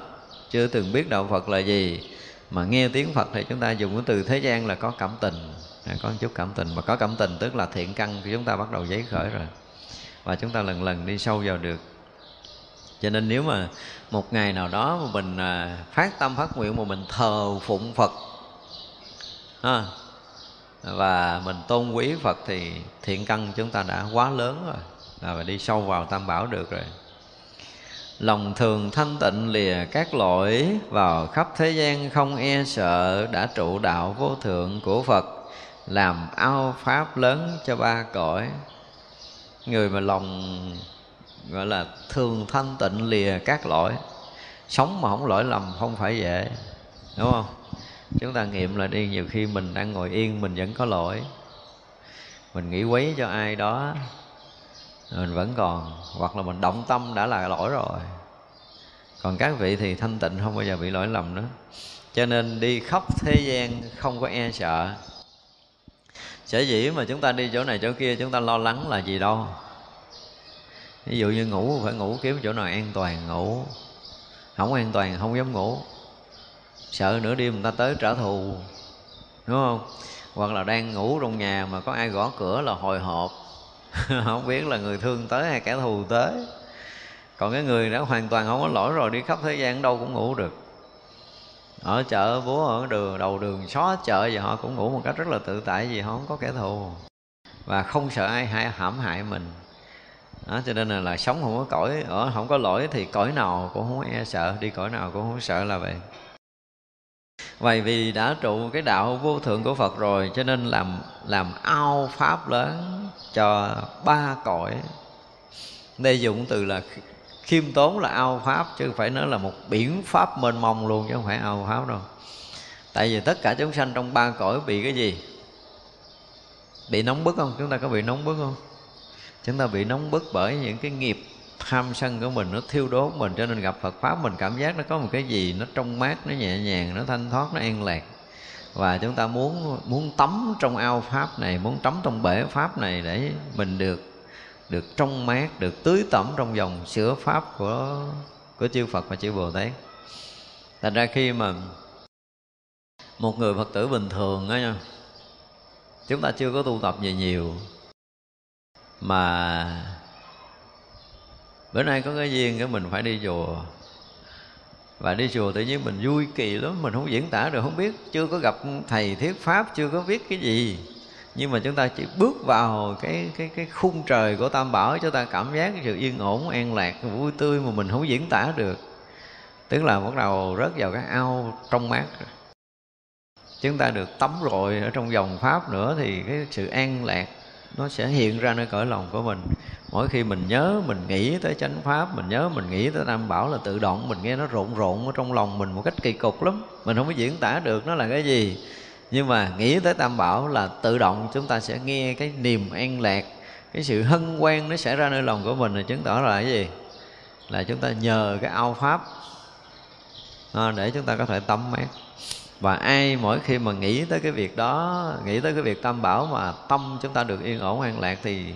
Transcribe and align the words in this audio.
chưa 0.51 0.66
từng 0.66 0.93
biết 0.93 1.09
đạo 1.09 1.26
Phật 1.30 1.48
là 1.48 1.59
gì 1.59 2.01
mà 2.51 2.64
nghe 2.64 2.89
tiếng 2.89 3.14
Phật 3.14 3.28
thì 3.32 3.44
chúng 3.48 3.60
ta 3.60 3.70
dùng 3.70 3.93
cái 3.93 4.02
từ 4.06 4.22
thế 4.22 4.39
gian 4.39 4.66
là 4.66 4.74
có 4.74 4.90
cảm 4.90 5.10
tình. 5.20 5.35
Có 6.02 6.09
một 6.09 6.14
chút 6.20 6.32
cảm 6.35 6.52
tình 6.55 6.74
mà 6.74 6.82
có 6.82 6.97
cảm 6.97 7.16
tình 7.18 7.36
tức 7.40 7.55
là 7.55 7.66
thiện 7.66 7.94
căn 7.94 8.20
thì 8.24 8.32
chúng 8.32 8.44
ta 8.44 8.56
bắt 8.56 8.70
đầu 8.72 8.86
giấy 8.86 9.05
khởi 9.10 9.28
rồi. 9.28 9.47
Và 10.24 10.36
chúng 10.36 10.51
ta 10.51 10.62
lần 10.62 10.82
lần 10.82 11.06
đi 11.06 11.18
sâu 11.18 11.43
vào 11.47 11.59
được. 11.59 11.80
Cho 13.01 13.10
nên 13.10 13.28
nếu 13.28 13.43
mà 13.43 13.68
một 14.10 14.32
ngày 14.32 14.52
nào 14.52 14.68
đó 14.68 15.01
mà 15.05 15.10
mình 15.12 15.36
à, 15.36 15.78
phát 15.93 16.18
tâm 16.18 16.36
phát 16.36 16.56
nguyện 16.56 16.76
mà 16.76 16.85
mình 16.85 17.05
thờ 17.09 17.59
phụng 17.62 17.94
Phật 17.94 18.12
ha, 19.62 19.85
và 20.82 21.40
mình 21.44 21.56
tôn 21.68 21.92
quý 21.92 22.14
Phật 22.22 22.38
thì 22.46 22.72
thiện 23.02 23.24
căn 23.24 23.52
chúng 23.56 23.70
ta 23.70 23.82
đã 23.82 24.05
quá 24.12 24.30
lớn 24.30 24.62
rồi. 24.66 24.76
Là 25.20 25.34
và 25.34 25.42
đi 25.42 25.59
sâu 25.59 25.80
vào 25.80 26.05
tam 26.05 26.26
bảo 26.26 26.46
được 26.46 26.70
rồi. 26.70 26.84
Lòng 28.18 28.55
thường 28.56 28.90
thanh 28.90 29.16
tịnh 29.20 29.48
lìa 29.48 29.84
các 29.92 30.14
lỗi 30.14 30.78
vào 30.88 31.26
khắp 31.26 31.48
thế 31.56 31.70
gian 31.70 32.10
không 32.10 32.36
e 32.36 32.64
sợ 32.64 33.26
đã 33.26 33.46
trụ 33.46 33.78
đạo 33.78 34.16
vô 34.18 34.34
thượng 34.34 34.80
của 34.84 35.02
Phật, 35.02 35.24
làm 35.86 36.28
ao 36.36 36.74
pháp 36.82 37.16
lớn 37.16 37.59
cho 37.66 37.76
ba 37.76 38.02
cõi. 38.02 38.48
Người 39.66 39.88
mà 39.88 40.00
lòng, 40.00 40.76
gọi 41.50 41.66
là 41.66 41.86
thường 42.09 42.46
thanh 42.52 42.76
tịnh 42.78 43.09
lìa 43.09 43.38
các 43.38 43.66
lỗi, 43.66 43.92
sống 44.68 45.00
mà 45.00 45.09
không 45.09 45.26
lỗi 45.26 45.44
lầm 45.44 45.72
không 45.78 45.96
phải 45.96 46.18
dễ, 46.18 46.50
đúng 47.16 47.32
không? 47.32 47.46
Chúng 48.20 48.32
ta 48.32 48.44
nghiệm 48.44 48.76
lại 48.76 48.89
đi, 48.89 49.09
nhiều 49.09 49.26
khi 49.30 49.47
mình 49.47 49.74
đang 49.74 49.93
ngồi 49.93 50.10
yên, 50.10 50.40
mình 50.40 50.55
vẫn 50.55 50.74
có 50.74 50.85
lỗi. 50.85 51.22
Mình 52.55 52.70
nghĩ 52.70 52.85
quấy 52.85 53.14
cho 53.16 53.28
ai 53.28 53.56
đó, 53.56 53.94
mình 55.16 55.35
vẫn 55.35 55.55
còn, 55.56 55.93
hoặc 56.18 56.36
là 56.36 56.43
mình 56.43 56.60
động 56.60 56.85
tâm 56.89 57.12
đã 57.14 57.26
là 57.26 57.48
lỗi 57.48 57.70
rồi. 57.70 57.98
Còn 59.22 59.36
các 59.36 59.59
vị 59.59 59.76
thì 59.76 59.94
thanh 59.94 60.18
tịnh, 60.18 60.39
không 60.44 60.56
bao 60.56 60.64
giờ 60.64 60.76
bị 60.76 60.90
lỗi 60.90 61.06
lầm 61.06 61.35
nữa. 61.35 61.44
Cho 62.14 62.26
nên 62.26 62.60
đi 62.60 62.80
khắp 62.80 63.02
thế 63.20 63.35
gian 63.47 63.82
không 63.97 64.20
có 64.20 64.26
e 64.26 64.51
sợ. 64.51 64.94
Sở 66.47 66.59
dĩ 66.60 66.90
mà 66.90 67.05
chúng 67.09 67.20
ta 67.20 67.32
đi 67.32 67.51
chỗ 67.52 67.64
này 67.64 67.78
chỗ 67.78 67.93
kia, 67.93 68.16
chúng 68.16 68.30
ta 68.30 68.40
lo 68.40 68.59
lắng 68.59 68.89
là 68.89 68.98
gì 68.98 69.18
đâu. 69.18 69.47
Ví 71.06 71.18
dụ 71.18 71.28
như 71.28 71.47
ngủ, 71.47 71.80
phải 71.85 71.93
ngủ 71.93 72.16
kiếm 72.22 72.39
chỗ 72.43 72.52
nào 72.52 72.64
an 72.64 72.90
toàn, 72.94 73.26
ngủ. 73.28 73.64
Không 74.56 74.74
an 74.74 74.90
toàn, 74.93 75.16
không 75.20 75.36
dám 75.36 75.52
ngủ 75.52 75.78
sợ 76.90 77.20
nửa 77.23 77.35
đêm 77.35 77.52
người 77.52 77.62
ta 77.62 77.70
tới 77.70 77.94
trả 78.01 78.15
thù 78.15 78.55
đúng 79.48 79.56
không? 79.56 79.81
Hoặc 80.35 80.52
là 80.52 80.65
đang 80.65 80.94
ngủ 80.94 81.20
trong 81.20 81.39
nhà 81.39 81.66
mà 81.70 81.81
có 81.81 81.93
ai 81.93 82.09
gõ 82.09 82.32
cửa 82.39 82.60
là 82.60 82.73
hồi 82.73 82.98
hộp. 82.98 83.31
Không 84.24 84.47
biết 84.47 84.66
là 84.66 84.77
người 84.77 84.98
thương 84.98 85.27
tới 85.28 85.51
hay 85.51 85.60
kẻ 85.60 85.77
thù 85.77 86.05
tới. 86.09 86.32
Còn 87.36 87.52
cái 87.52 87.62
người 87.62 87.90
đã 87.90 87.98
hoàn 87.98 88.28
toàn 88.28 88.47
không 88.47 88.60
có 88.60 88.69
lỗi 88.69 88.93
rồi 88.93 89.10
đi 89.10 89.23
khắp 89.23 89.39
thế 89.43 89.55
gian 89.55 89.82
đâu 89.82 89.98
cũng 89.98 90.12
ngủ 90.12 90.35
được. 90.35 90.52
Ở 91.82 92.02
chợ 92.02 92.40
búa 92.40 92.66
ở 92.66 92.86
đường 92.86 93.19
đầu 93.19 93.39
đường 93.39 93.69
xó 93.69 93.97
chợ 94.05 94.27
gì 94.27 94.36
họ 94.36 94.56
cũng 94.56 94.74
ngủ 94.74 94.90
một 94.90 95.01
cách 95.05 95.16
rất 95.16 95.28
là 95.28 95.39
tự 95.39 95.60
tại 95.60 95.86
vì 95.86 96.01
họ 96.01 96.12
không 96.12 96.27
có 96.28 96.36
kẻ 96.36 96.52
thù. 96.59 96.90
Và 97.66 97.82
không 97.82 98.10
sợ 98.10 98.27
ai 98.27 98.47
hại 98.47 98.70
hãm 98.70 98.98
hại 98.98 99.23
mình. 99.23 99.51
Đó, 100.47 100.60
cho 100.66 100.73
nên 100.73 100.89
là, 100.89 101.01
là 101.01 101.16
sống 101.16 101.43
không 101.43 101.59
có 101.59 101.65
cõi 101.70 102.05
ở 102.09 102.31
không 102.35 102.48
có 102.48 102.59
lỗi 102.59 102.89
thì 102.90 103.05
cõi 103.05 103.32
nào 103.32 103.70
cũng 103.74 103.89
không 103.89 104.12
e 104.12 104.24
sợ 104.24 104.55
đi 104.60 104.70
cõi 104.70 104.90
nào 104.90 105.10
cũng 105.10 105.23
không 105.23 105.40
sợ 105.40 105.65
là 105.65 105.78
vậy 105.78 105.94
vậy 107.59 107.81
vì 107.81 108.12
đã 108.12 108.36
trụ 108.40 108.70
cái 108.73 108.82
đạo 108.82 109.20
vô 109.23 109.39
thượng 109.39 109.62
của 109.62 109.74
Phật 109.74 109.98
rồi, 109.98 110.31
cho 110.35 110.43
nên 110.43 110.66
làm 110.66 110.98
làm 111.27 111.52
ao 111.62 112.10
pháp 112.16 112.48
lớn 112.48 113.09
cho 113.32 113.77
ba 114.05 114.36
cõi. 114.44 114.74
Đây 115.98 116.20
dụng 116.20 116.47
từ 116.48 116.65
là 116.65 116.82
khiêm 117.43 117.73
tốn 117.73 117.98
là 117.98 118.09
ao 118.09 118.43
pháp, 118.44 118.66
chứ 118.78 118.86
không 118.86 118.97
phải 118.97 119.10
nói 119.10 119.27
là 119.27 119.39
một 119.39 119.52
biển 119.69 120.02
pháp 120.06 120.39
mênh 120.39 120.60
mông 120.60 120.86
luôn, 120.86 121.06
chứ 121.09 121.15
không 121.15 121.24
phải 121.24 121.39
ao 121.39 121.66
pháp 121.69 121.89
đâu. 121.89 122.01
Tại 122.93 123.09
vì 123.09 123.20
tất 123.20 123.43
cả 123.43 123.55
chúng 123.55 123.73
sanh 123.73 123.93
trong 123.94 124.15
ba 124.15 124.31
cõi 124.31 124.60
bị 124.66 124.82
cái 124.82 124.94
gì? 124.94 125.19
Bị 126.90 127.02
nóng 127.02 127.24
bức 127.24 127.36
không? 127.36 127.55
Chúng 127.59 127.70
ta 127.70 127.77
có 127.77 127.89
bị 127.89 128.02
nóng 128.02 128.24
bức 128.24 128.36
không? 128.39 128.55
Chúng 129.44 129.59
ta 129.59 129.66
bị 129.66 129.85
nóng 129.85 130.10
bức 130.10 130.24
bởi 130.32 130.56
những 130.56 130.78
cái 130.78 130.90
nghiệp 130.90 131.24
tham 131.59 131.94
sân 131.94 132.20
của 132.20 132.30
mình, 132.30 132.48
nó 132.52 132.60
thiêu 132.68 132.89
đốt 132.89 133.14
mình, 133.14 133.32
cho 133.36 133.47
nên 133.47 133.60
gặp 133.60 133.76
Phật 133.80 133.94
pháp 134.01 134.22
mình 134.22 134.32
cảm 134.39 134.59
giác 134.59 134.76
nó 134.76 134.82
có 134.89 134.98
một 134.98 135.09
cái 135.12 135.24
gì 135.24 135.52
nó 135.52 135.66
trong 135.74 135.98
mát, 135.98 136.26
nó 136.26 136.35
nhẹ 136.35 136.59
nhàng, 136.59 136.94
nó 136.94 137.05
thanh 137.05 137.30
thoát, 137.30 137.55
nó 137.55 137.60
an 137.60 137.82
lạc. 137.82 138.02
Và 138.74 138.98
chúng 138.98 139.14
ta 139.14 139.26
muốn 139.26 139.80
muốn 139.85 140.10
tắm 140.16 140.55
trong 140.60 140.76
ao 140.76 141.01
pháp 141.01 141.39
này, 141.39 141.59
muốn 141.59 141.78
tắm 141.82 142.01
trong 142.02 142.22
bể 142.22 142.44
pháp 142.44 142.78
này 142.78 143.01
để 143.02 143.32
mình 143.56 143.78
được 143.78 144.01
được 144.68 144.85
trong 144.97 145.26
mát, 145.26 145.60
được 145.60 145.85
tưới 145.85 146.05
tẩm 146.10 146.32
trong 146.36 146.56
dòng 146.56 146.86
sữa 146.86 147.14
pháp 147.14 147.59
của 147.59 148.05
của 148.59 148.68
chư 148.68 148.86
Phật 148.86 149.09
và 149.09 149.16
chư 149.16 149.32
Bồ 149.32 149.51
Tát. 149.51 149.72
Thành 150.82 150.94
ra 150.94 151.06
khi 151.06 151.32
mà 151.32 151.55
một 153.18 153.39
người 153.39 153.55
Phật 153.55 153.68
tử 153.72 153.89
bình 153.89 154.09
thường 154.09 154.48
đó 154.48 154.55
nha, 154.55 154.74
chúng 156.09 156.20
ta 156.20 156.30
chưa 156.30 156.52
có 156.52 156.62
tu 156.62 156.78
tập 156.82 156.97
gì 157.02 157.12
nhiều, 157.12 157.55
mà 159.01 159.98
bữa 161.73 161.82
nay 161.82 162.03
có 162.03 162.16
cái 162.16 162.32
duyên 162.32 162.59
cái 162.59 162.69
mình 162.69 162.85
phải 162.90 163.03
đi 163.03 163.20
chùa. 163.24 163.57
Và 164.99 165.15
đi 165.15 165.28
chùa 165.28 165.53
tự 165.53 165.61
nhiên 165.61 165.85
mình 165.85 165.99
vui 166.03 166.27
kỳ 166.35 166.59
lắm, 166.59 166.82
mình 166.82 166.93
không 166.93 167.11
diễn 167.11 167.27
tả 167.31 167.49
được, 167.49 167.62
không 167.62 167.77
biết. 167.77 167.95
Chưa 168.12 168.27
có 168.27 168.39
gặp 168.39 168.55
thầy 168.89 169.15
thuyết 169.15 169.40
pháp, 169.40 169.74
chưa 169.74 169.89
có 169.89 170.05
biết 170.07 170.28
cái 170.28 170.39
gì. 170.39 170.78
Nhưng 171.35 171.51
mà 171.51 171.61
chúng 171.65 171.74
ta 171.74 171.89
chỉ 171.89 172.07
bước 172.19 172.47
vào 172.47 172.97
cái 173.01 173.31
cái 173.36 173.51
cái 173.57 173.66
khung 173.66 174.03
trời 174.07 174.36
của 174.36 174.49
tam 174.49 174.73
bảo 174.73 174.99
chúng 174.99 175.11
ta 175.11 175.24
cảm 175.24 175.55
giác 175.55 175.73
sự 175.85 175.97
yên 175.97 176.19
ổn, 176.19 176.49
an 176.49 176.74
lạc, 176.74 176.95
vui 177.03 177.32
tươi 177.39 177.61
mà 177.61 177.70
mình 177.70 177.89
không 177.89 178.09
diễn 178.09 178.28
tả 178.28 178.53
được. 178.57 178.78
Tức 179.69 179.82
là 179.82 180.01
bắt 180.01 180.15
đầu 180.15 180.57
rớt 180.59 180.73
vào 180.77 180.93
cái 180.93 181.03
ao 181.05 181.59
trong 181.70 181.89
mát 181.89 182.05
rồi. 182.20 182.28
Chúng 183.61 183.78
ta 183.78 183.90
được 183.90 184.19
tắm 184.19 184.31
rồi 184.43 184.78
ở 184.78 184.90
trong 184.90 185.12
dòng 185.12 185.39
pháp 185.40 185.70
nữa 185.70 185.97
thì 185.99 186.23
cái 186.23 186.47
sự 186.51 186.66
an 186.66 187.05
lạc 187.05 187.28
nó 187.78 187.88
sẽ 187.88 188.06
hiện 188.06 188.38
ra 188.38 188.55
nơi 188.55 188.66
cõi 188.66 188.86
lòng 188.86 189.09
của 189.12 189.22
mình. 189.22 189.38
Mỗi 189.92 190.09
khi 190.09 190.24
mình 190.24 190.44
nhớ 190.48 190.82
mình 190.86 190.98
nghĩ 191.09 191.38
tới 191.38 191.55
chánh 191.55 191.80
pháp 191.84 192.16
mình 192.16 192.28
nhớ 192.28 192.48
mình 192.48 192.70
nghĩ 192.70 192.90
tới 192.90 193.05
tam 193.06 193.28
bảo 193.28 193.48
là 193.48 193.59
tự 193.64 193.78
động 193.78 194.09
mình 194.09 194.18
nghe 194.22 194.36
nó 194.36 194.46
rộn 194.46 194.74
rộn 194.74 195.06
ở 195.06 195.12
trong 195.14 195.32
lòng 195.32 195.59
mình 195.59 195.72
một 195.72 195.82
cách 195.84 195.94
kỳ 196.02 196.12
cục 196.12 196.42
lắm. 196.42 196.62
Mình 196.84 196.96
không 196.96 197.06
có 197.06 197.12
diễn 197.12 197.36
tả 197.36 197.60
được 197.64 197.86
nó 197.86 197.94
là 197.94 198.09
cái 198.09 198.24
gì. 198.24 198.59
Nhưng 199.10 199.28
mà 199.28 199.52
nghĩ 199.59 199.80
tới 199.80 199.94
tam 199.94 200.16
bảo 200.16 200.48
là 200.48 200.68
tự 200.82 200.98
động 200.98 201.28
chúng 201.34 201.46
ta 201.46 201.60
sẽ 201.60 201.78
nghe 201.84 202.14
cái 202.14 202.32
niềm 202.40 202.70
an 202.70 203.00
lạc 203.00 203.24
cái 203.72 203.84
sự 203.84 204.02
hân 204.02 204.38
hoan 204.38 204.68
nó 204.68 204.76
xảy 204.76 204.96
ra 204.96 205.10
nơi 205.10 205.22
lòng 205.22 205.44
của 205.44 205.55
mình. 205.55 205.74
Là 205.74 205.82
chứng 205.82 206.02
tỏ 206.02 206.20
là 206.20 206.42
cái 206.42 206.46
gì? 206.46 206.66
Là 207.48 207.62
chúng 207.62 207.78
ta 207.78 207.92
nhờ 207.92 208.38
cái 208.40 208.50
ao 208.50 208.76
pháp 208.80 209.05
à, 210.52 210.72
để 210.76 210.90
chúng 210.90 211.02
ta 211.02 211.16
có 211.16 211.26
thể 211.26 211.40
tâm 211.40 211.70
mát 211.70 211.86
và 212.60 212.74
ai 212.74 213.16
mỗi 213.16 213.40
khi 213.40 213.59
mà 213.59 213.72
nghĩ 213.72 214.05
tới 214.05 214.20
cái 214.20 214.32
việc 214.32 214.56
đó, 214.56 215.12
nghĩ 215.24 215.40
tới 215.40 215.52
cái 215.52 215.62
việc 215.62 215.82
tam 215.82 216.02
bảo 216.02 216.26
mà 216.26 216.52
tâm 216.68 216.98
chúng 217.02 217.12
ta 217.12 217.24
được 217.24 217.43
yên 217.43 217.60
ổn, 217.60 217.80
an 217.80 218.01
lạc 218.01 218.18
thì 218.22 218.55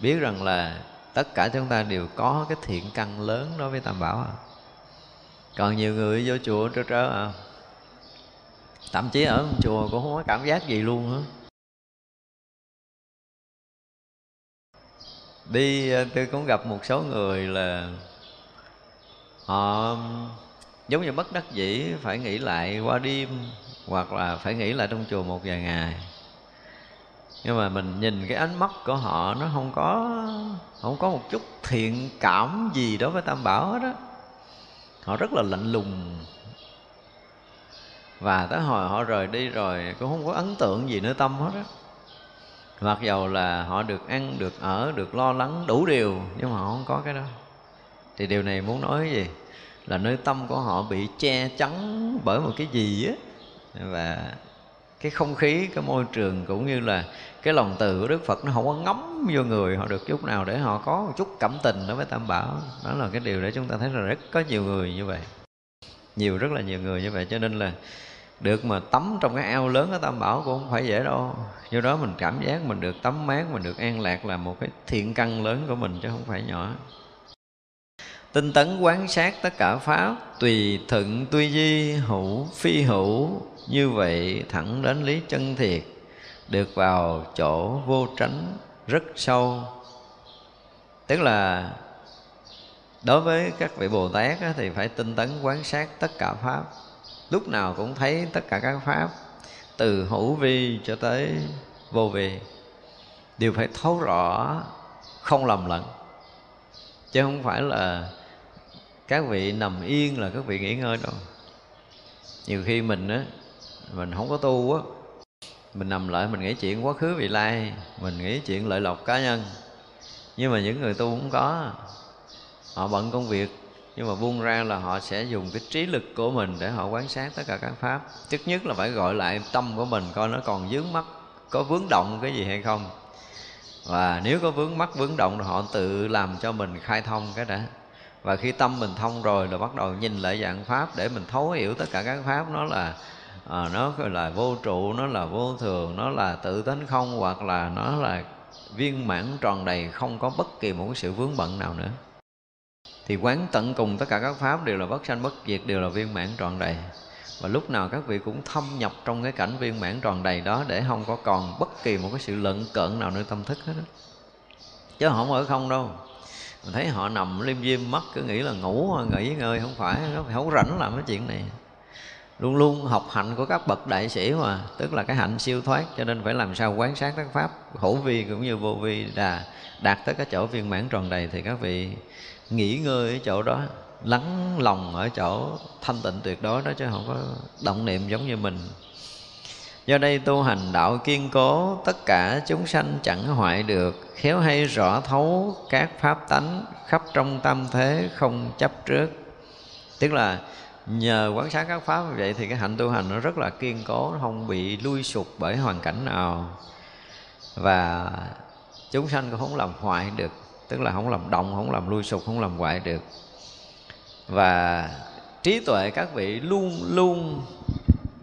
biết 0.00 0.18
rằng 0.18 0.42
là 0.42 0.80
tất 1.14 1.34
cả 1.34 1.48
chúng 1.48 1.66
ta 1.66 1.82
đều 1.82 2.06
có 2.16 2.46
cái 2.48 2.58
thiện 2.62 2.84
căn 2.94 3.20
lớn 3.20 3.52
đối 3.58 3.70
với 3.70 3.80
tam 3.80 4.00
bảo 4.00 4.16
à. 4.16 4.32
còn 5.56 5.76
nhiều 5.76 5.94
người 5.94 6.24
vô 6.26 6.34
chùa 6.44 6.68
trớ 6.74 6.82
trớ 6.88 7.08
à 7.08 7.32
thậm 8.92 9.08
chí 9.12 9.24
ở 9.24 9.46
chùa 9.62 9.88
cũng 9.90 10.02
không 10.02 10.14
có 10.14 10.22
cảm 10.26 10.46
giác 10.46 10.68
gì 10.68 10.82
luôn 10.82 11.14
á 11.14 11.20
đi, 15.50 15.90
tôi 16.14 16.26
cũng 16.26 16.46
gặp 16.46 16.66
một 16.66 16.84
số 16.84 17.02
người 17.02 17.46
là 17.46 17.88
họ 19.46 19.96
giống 20.92 21.02
như 21.02 21.12
bất 21.12 21.32
đắc 21.32 21.44
dĩ 21.52 21.94
phải 22.00 22.18
nghỉ 22.18 22.38
lại 22.38 22.80
qua 22.80 22.98
đêm, 22.98 23.28
hoặc 23.86 24.12
là 24.12 24.36
phải 24.36 24.54
nghỉ 24.54 24.72
lại 24.72 24.88
trong 24.90 25.04
chùa 25.10 25.22
một 25.22 25.40
vài 25.44 25.60
ngày. 25.60 25.94
Nhưng 27.44 27.56
mà 27.56 27.68
mình 27.68 28.00
nhìn 28.00 28.26
cái 28.28 28.38
ánh 28.38 28.58
mắt 28.58 28.70
của 28.84 28.96
họ, 28.96 29.34
nó 29.34 29.50
không 29.54 29.72
có 29.74 30.20
không 30.80 30.96
có 30.98 31.10
một 31.10 31.22
chút 31.30 31.42
thiện 31.62 32.10
cảm 32.20 32.70
gì 32.74 32.96
đối 32.96 33.10
với 33.10 33.22
tam 33.22 33.44
bảo 33.44 33.72
hết 33.72 33.82
á. 33.82 33.92
Họ 35.04 35.16
rất 35.16 35.32
là 35.32 35.42
lạnh 35.42 35.72
lùng. 35.72 36.16
Và 38.20 38.46
tới 38.46 38.60
hồi 38.60 38.88
họ 38.88 39.04
rời 39.04 39.26
đi 39.26 39.48
rồi, 39.48 39.94
cũng 39.98 40.10
không 40.10 40.26
có 40.26 40.32
ấn 40.32 40.54
tượng 40.56 40.88
gì 40.88 41.00
nơi 41.00 41.14
tâm 41.14 41.38
hết 41.38 41.50
á. 41.54 41.64
Mặc 42.80 42.98
dầu 43.02 43.28
là 43.28 43.62
họ 43.62 43.82
được 43.82 44.08
ăn, 44.08 44.38
được 44.38 44.60
ở, 44.60 44.92
được 44.92 45.14
lo 45.14 45.32
lắng 45.32 45.64
đủ 45.66 45.86
điều, 45.86 46.22
nhưng 46.36 46.50
mà 46.50 46.56
họ 46.56 46.66
không 46.66 46.84
có 46.86 47.02
cái 47.04 47.14
đó. 47.14 47.24
Thì 48.16 48.26
điều 48.26 48.42
này 48.42 48.60
muốn 48.60 48.80
nói 48.80 49.10
gì? 49.10 49.26
Là 49.86 49.98
nơi 49.98 50.16
tâm 50.16 50.46
của 50.48 50.60
họ 50.60 50.82
bị 50.82 51.08
che 51.18 51.48
chắn 51.48 51.72
bởi 52.24 52.40
một 52.40 52.50
cái 52.56 52.66
gì 52.72 53.06
á. 53.06 53.12
Và 53.80 54.32
cái 55.00 55.10
không 55.10 55.34
khí, 55.34 55.68
cái 55.74 55.84
môi 55.86 56.04
trường 56.12 56.44
cũng 56.46 56.66
như 56.66 56.80
là 56.80 57.04
cái 57.42 57.54
lòng 57.54 57.76
từ 57.78 58.00
của 58.00 58.08
đức 58.08 58.26
phật 58.26 58.44
nó 58.44 58.52
không 58.54 58.66
có 58.66 58.74
ngấm 58.74 59.28
vô 59.34 59.42
người 59.42 59.76
họ 59.76 59.86
được 59.86 60.06
chút 60.06 60.24
nào 60.24 60.44
để 60.44 60.58
họ 60.58 60.78
có 60.78 61.00
một 61.00 61.12
chút 61.16 61.36
cảm 61.40 61.52
tình 61.62 61.76
đối 61.86 61.96
với 61.96 62.06
tam 62.06 62.26
bảo. 62.26 62.60
Đó 62.84 62.92
là 62.92 63.08
cái 63.12 63.20
điều 63.20 63.42
để 63.42 63.50
chúng 63.50 63.66
ta 63.68 63.76
thấy 63.76 63.88
là 63.88 64.00
rất 64.00 64.18
có 64.30 64.42
nhiều 64.48 64.62
người 64.62 64.94
như 64.94 65.06
vậy. 65.06 65.20
Nhiều, 66.16 66.38
rất 66.38 66.52
là 66.52 66.60
nhiều 66.60 66.80
người 66.80 67.02
như 67.02 67.10
vậy. 67.10 67.26
Cho 67.30 67.38
nên 67.38 67.58
là 67.58 67.72
được 68.40 68.64
mà 68.64 68.80
tắm 68.80 69.18
trong 69.20 69.34
cái 69.34 69.44
ao 69.44 69.68
lớn 69.68 69.92
ở 69.92 69.98
tam 69.98 70.18
bảo 70.18 70.42
cũng 70.44 70.58
không 70.58 70.70
phải 70.70 70.86
dễ 70.86 71.04
đâu. 71.04 71.36
Do 71.70 71.80
đó 71.80 71.96
mình 71.96 72.12
cảm 72.18 72.40
giác 72.46 72.64
mình 72.64 72.80
được 72.80 73.02
tắm 73.02 73.26
mát, 73.26 73.44
mình 73.52 73.62
được 73.62 73.78
an 73.78 74.00
lạc 74.00 74.24
là 74.24 74.36
một 74.36 74.56
cái 74.60 74.68
thiện 74.86 75.14
căn 75.14 75.44
lớn 75.44 75.64
của 75.68 75.74
mình 75.74 75.98
chứ 76.02 76.08
không 76.08 76.24
phải 76.26 76.42
nhỏ 76.42 76.70
tinh 78.32 78.52
tấn 78.52 78.80
quán 78.80 79.08
sát 79.08 79.34
tất 79.42 79.58
cả 79.58 79.76
pháp 79.76 80.16
tùy 80.38 80.80
thuận 80.88 81.26
tuy 81.30 81.52
di 81.52 81.92
hữu 81.92 82.46
phi 82.54 82.82
hữu. 82.82 83.42
Như 83.68 83.90
vậy 83.90 84.44
thẳng 84.48 84.82
đến 84.82 85.02
lý 85.02 85.20
chân 85.28 85.56
thiệt 85.56 85.82
được 86.48 86.74
vào 86.74 87.26
chỗ 87.34 87.68
vô 87.86 88.06
tránh 88.16 88.56
rất 88.86 89.02
sâu. 89.16 89.60
Tức 91.06 91.20
là 91.20 91.70
đối 93.02 93.20
với 93.20 93.52
các 93.58 93.76
vị 93.76 93.88
bồ 93.88 94.08
tát 94.08 94.40
á, 94.40 94.54
thì 94.56 94.70
phải 94.70 94.88
tinh 94.88 95.16
tấn 95.16 95.42
quán 95.42 95.64
sát 95.64 96.00
tất 96.00 96.10
cả 96.18 96.34
pháp. 96.34 96.62
Lúc 97.30 97.48
nào 97.48 97.74
cũng 97.76 97.94
thấy 97.94 98.26
tất 98.32 98.44
cả 98.48 98.58
các 98.58 98.80
pháp 98.84 99.08
từ 99.76 100.04
hữu 100.04 100.34
vi 100.34 100.80
cho 100.84 100.96
tới 100.96 101.36
vô 101.90 102.08
vi 102.08 102.38
đều 103.38 103.52
phải 103.52 103.68
thấu 103.82 103.98
rõ 104.00 104.62
không 105.22 105.46
lầm 105.46 105.66
lẫn. 105.66 105.84
Chứ 107.12 107.22
không 107.22 107.42
phải 107.42 107.62
là 107.62 108.08
các 109.08 109.24
vị 109.28 109.52
nằm 109.52 109.82
yên 109.82 110.20
là 110.20 110.30
các 110.34 110.46
vị 110.46 110.58
nghỉ 110.58 110.74
ngơi 110.74 110.98
đâu 111.02 111.14
nhiều 112.46 112.62
khi 112.66 112.82
mình 112.82 113.08
á, 113.08 113.24
mình 113.92 114.14
không 114.14 114.28
có 114.28 114.36
tu 114.36 114.74
á, 114.74 114.80
mình 115.74 115.88
nằm 115.88 116.08
lại 116.08 116.28
mình 116.28 116.40
nghĩ 116.40 116.54
chuyện 116.54 116.86
quá 116.86 116.92
khứ 116.92 117.14
vị 117.14 117.28
lai, 117.28 117.72
mình 118.00 118.18
nghĩ 118.18 118.40
chuyện 118.40 118.68
lợi 118.68 118.80
lộc 118.80 119.04
cá 119.04 119.20
nhân. 119.20 119.44
Nhưng 120.36 120.52
mà 120.52 120.60
những 120.60 120.80
người 120.80 120.94
tu 120.94 121.10
cũng 121.10 121.30
có, 121.30 121.70
họ 122.74 122.88
bận 122.88 123.10
công 123.10 123.28
việc, 123.28 123.50
nhưng 123.96 124.06
mà 124.08 124.14
buông 124.14 124.40
ra 124.40 124.64
là 124.64 124.76
họ 124.76 125.00
sẽ 125.00 125.22
dùng 125.22 125.50
cái 125.52 125.62
trí 125.70 125.86
lực 125.86 126.02
của 126.16 126.30
mình 126.30 126.56
để 126.58 126.70
họ 126.70 126.86
quan 126.86 127.08
sát 127.08 127.32
tất 127.34 127.42
cả 127.46 127.56
các 127.56 127.72
pháp. 127.80 128.00
Trước 128.28 128.40
nhất 128.46 128.66
là 128.66 128.74
phải 128.74 128.90
gọi 128.90 129.14
lại 129.14 129.40
tâm 129.52 129.72
của 129.76 129.84
mình 129.84 130.04
coi 130.14 130.28
nó 130.28 130.38
còn 130.44 130.68
vướng 130.70 130.92
mắc, 130.92 131.04
có 131.50 131.62
vướng 131.62 131.88
động 131.90 132.18
cái 132.22 132.34
gì 132.34 132.44
hay 132.44 132.62
không. 132.62 132.90
Và 133.86 134.20
nếu 134.24 134.38
có 134.40 134.50
vướng 134.50 134.78
mắc, 134.78 134.96
vướng 134.96 135.16
động 135.16 135.38
thì 135.38 135.44
họ 135.44 135.64
tự 135.72 136.08
làm 136.08 136.36
cho 136.42 136.52
mình 136.52 136.78
khai 136.82 137.02
thông 137.02 137.32
cái 137.36 137.44
đã 137.44 137.66
và 138.22 138.36
khi 138.36 138.52
tâm 138.52 138.80
mình 138.80 138.90
thông 138.96 139.22
rồi 139.22 139.48
là 139.48 139.58
bắt 139.58 139.74
đầu 139.74 139.94
nhìn 139.94 140.18
lại 140.18 140.40
dạng 140.40 140.64
pháp 140.64 140.88
để 140.96 141.08
mình 141.08 141.24
thấu 141.28 141.50
hiểu 141.50 141.74
tất 141.74 141.86
cả 141.92 142.02
các 142.02 142.22
pháp. 142.26 142.50
Nó 142.50 142.64
là 142.64 142.94
à, 143.48 143.68
nó 143.72 143.92
là 143.98 144.30
vô 144.30 144.56
trụ 144.62 144.92
nó 144.92 145.06
là 145.06 145.24
vô 145.24 145.56
thường 145.56 145.96
nó 145.96 146.10
là 146.10 146.36
tự 146.36 146.62
tánh 146.62 146.86
không 146.86 147.18
hoặc 147.18 147.42
là 147.42 147.70
nó 147.74 147.96
là 147.96 148.24
viên 148.74 149.06
mãn 149.06 149.26
tròn 149.40 149.64
đầy 149.64 149.88
không 149.92 150.18
có 150.18 150.30
bất 150.38 150.60
kỳ 150.60 150.72
một 150.72 150.84
cái 150.86 150.94
sự 150.94 151.12
vướng 151.12 151.36
bận 151.36 151.58
nào 151.58 151.74
nữa. 151.74 151.90
Thì 153.06 153.16
quán 153.16 153.46
tận 153.52 153.74
cùng 153.74 153.98
tất 153.98 154.08
cả 154.08 154.20
các 154.20 154.36
pháp 154.36 154.64
đều 154.64 154.76
là 154.76 154.86
bất 154.86 155.06
sanh 155.06 155.22
bất 155.22 155.32
diệt 155.46 155.60
đều 155.66 155.80
là 155.80 155.88
viên 155.88 156.14
mãn 156.14 156.28
tròn 156.36 156.58
đầy. 156.58 156.76
Và 157.40 157.48
lúc 157.48 157.70
nào 157.70 157.88
các 157.88 158.06
vị 158.06 158.18
cũng 158.18 158.42
thâm 158.44 158.64
nhập 158.78 158.92
trong 159.04 159.22
cái 159.22 159.32
cảnh 159.32 159.56
viên 159.58 159.80
mãn 159.80 160.00
tròn 160.00 160.22
đầy 160.22 160.40
đó 160.40 160.64
để 160.68 160.84
không 160.88 161.04
có 161.06 161.16
còn 161.16 161.58
bất 161.58 161.68
kỳ 161.82 161.98
một 161.98 162.08
cái 162.12 162.20
sự 162.20 162.34
lận 162.34 162.64
cận 162.72 162.98
nào 162.98 163.10
nơi 163.10 163.24
tâm 163.28 163.44
thức 163.44 163.58
hết 163.66 163.72
đó. 163.76 163.82
chứ 164.98 165.08
không 165.08 165.32
ở 165.32 165.44
không 165.44 165.68
đâu 165.68 165.90
mình 166.64 166.72
thấy 166.72 166.88
họ 166.88 167.08
nằm 167.08 167.40
liêm 167.40 167.62
diêm 167.62 167.80
mắt, 167.90 168.02
cứ 168.14 168.22
nghĩ 168.22 168.42
là 168.42 168.52
ngủ 168.52 168.98
nghỉ 169.16 169.34
ngơi, 169.34 169.60
không 169.60 169.74
phải, 169.76 170.00
nó 170.14 170.22
phải 170.22 170.34
không 170.34 170.50
rảnh 170.50 170.78
làm 170.78 170.92
cái 170.92 171.02
chuyện 171.06 171.26
này. 171.28 171.44
Luôn 172.38 172.56
luôn 172.56 172.84
học 172.84 173.08
hạnh 173.10 173.34
của 173.36 173.46
các 173.46 173.66
bậc 173.66 173.86
đại 173.86 174.08
sĩ 174.08 174.32
mà, 174.32 174.60
tức 174.78 174.92
là 174.92 175.02
cái 175.02 175.16
hạnh 175.16 175.38
siêu 175.38 175.62
thoát, 175.62 175.84
cho 175.96 176.04
nên 176.04 176.24
phải 176.24 176.34
làm 176.34 176.54
sao 176.54 176.74
quán 176.74 176.96
sát 176.96 177.14
các 177.16 177.26
pháp 177.32 177.50
hữu 177.74 177.96
vi 177.96 178.24
cũng 178.24 178.42
như 178.42 178.56
vô 178.56 178.74
vi 178.74 179.04
là 179.04 179.44
đạt 179.80 179.98
tới 180.04 180.14
cái 180.14 180.26
chỗ 180.30 180.46
viên 180.46 180.70
mãn 180.70 180.88
tròn 180.88 181.10
đầy 181.10 181.28
thì 181.32 181.42
các 181.42 181.60
vị 181.60 181.88
nghỉ 182.50 182.78
ngơi 182.78 183.12
ở 183.12 183.18
chỗ 183.24 183.42
đó, 183.42 183.60
lắng 184.04 184.56
lòng 184.58 184.96
ở 184.96 185.08
chỗ 185.08 185.58
thanh 185.80 185.96
tịnh 186.02 186.20
tuyệt 186.22 186.42
đối 186.42 186.62
đó, 186.62 186.72
chứ 186.78 186.86
không 186.90 187.04
có 187.08 187.16
động 187.64 187.84
niệm 187.84 188.08
giống 188.08 188.26
như 188.26 188.36
mình 188.36 188.58
do 189.86 189.98
đây 189.98 190.18
tu 190.18 190.42
hành 190.42 190.72
đạo 190.72 190.98
kiên 190.98 191.30
cố, 191.32 191.78
tất 191.84 192.06
cả 192.06 192.40
chúng 192.46 192.66
sanh 192.66 192.98
chẳng 193.02 193.26
hoại 193.26 193.62
được. 193.62 194.06
Khéo 194.14 194.40
hay 194.40 194.64
rõ 194.64 195.00
thấu 195.00 195.56
các 195.70 195.90
pháp 196.00 196.28
tánh 196.28 196.64
khắp 196.86 197.02
trong 197.12 197.40
tâm 197.40 197.66
thế 197.70 198.08
không 198.14 198.50
chấp 198.58 198.86
trước. 198.86 199.10
Tức 199.98 200.12
là 200.12 200.38
nhờ 200.86 201.32
quán 201.36 201.50
sát 201.50 201.64
các 201.68 201.82
pháp 201.84 202.02
như 202.02 202.14
vậy 202.18 202.34
thì 202.38 202.46
cái 202.46 202.58
hạnh 202.58 202.76
tu 202.76 202.90
hành 202.90 203.08
nó 203.08 203.18
rất 203.18 203.38
là 203.38 203.50
kiên 203.50 203.82
cố, 203.86 204.12
nó 204.12 204.18
không 204.18 204.46
bị 204.46 204.76
lui 204.76 205.02
sụp 205.02 205.26
bởi 205.38 205.56
hoàn 205.56 205.80
cảnh 205.80 206.04
nào. 206.04 206.58
Và 207.54 208.10
chúng 208.90 209.08
sanh 209.08 209.30
cũng 209.30 209.40
không 209.40 209.56
làm 209.56 209.72
hoại 209.80 210.10
được, 210.16 210.32
tức 210.68 210.80
là 210.80 210.92
không 210.92 211.08
làm 211.08 211.30
động, 211.30 211.52
không 211.56 211.70
làm 211.70 211.90
lui 211.90 212.02
sụp, 212.02 212.22
không 212.26 212.40
làm 212.40 212.58
hoại 212.58 212.80
được. 212.80 213.02
Và 214.28 214.88
trí 215.42 215.60
tuệ 215.60 215.90
các 215.90 216.14
vị 216.14 216.40
luôn 216.40 216.80
luôn 216.88 217.44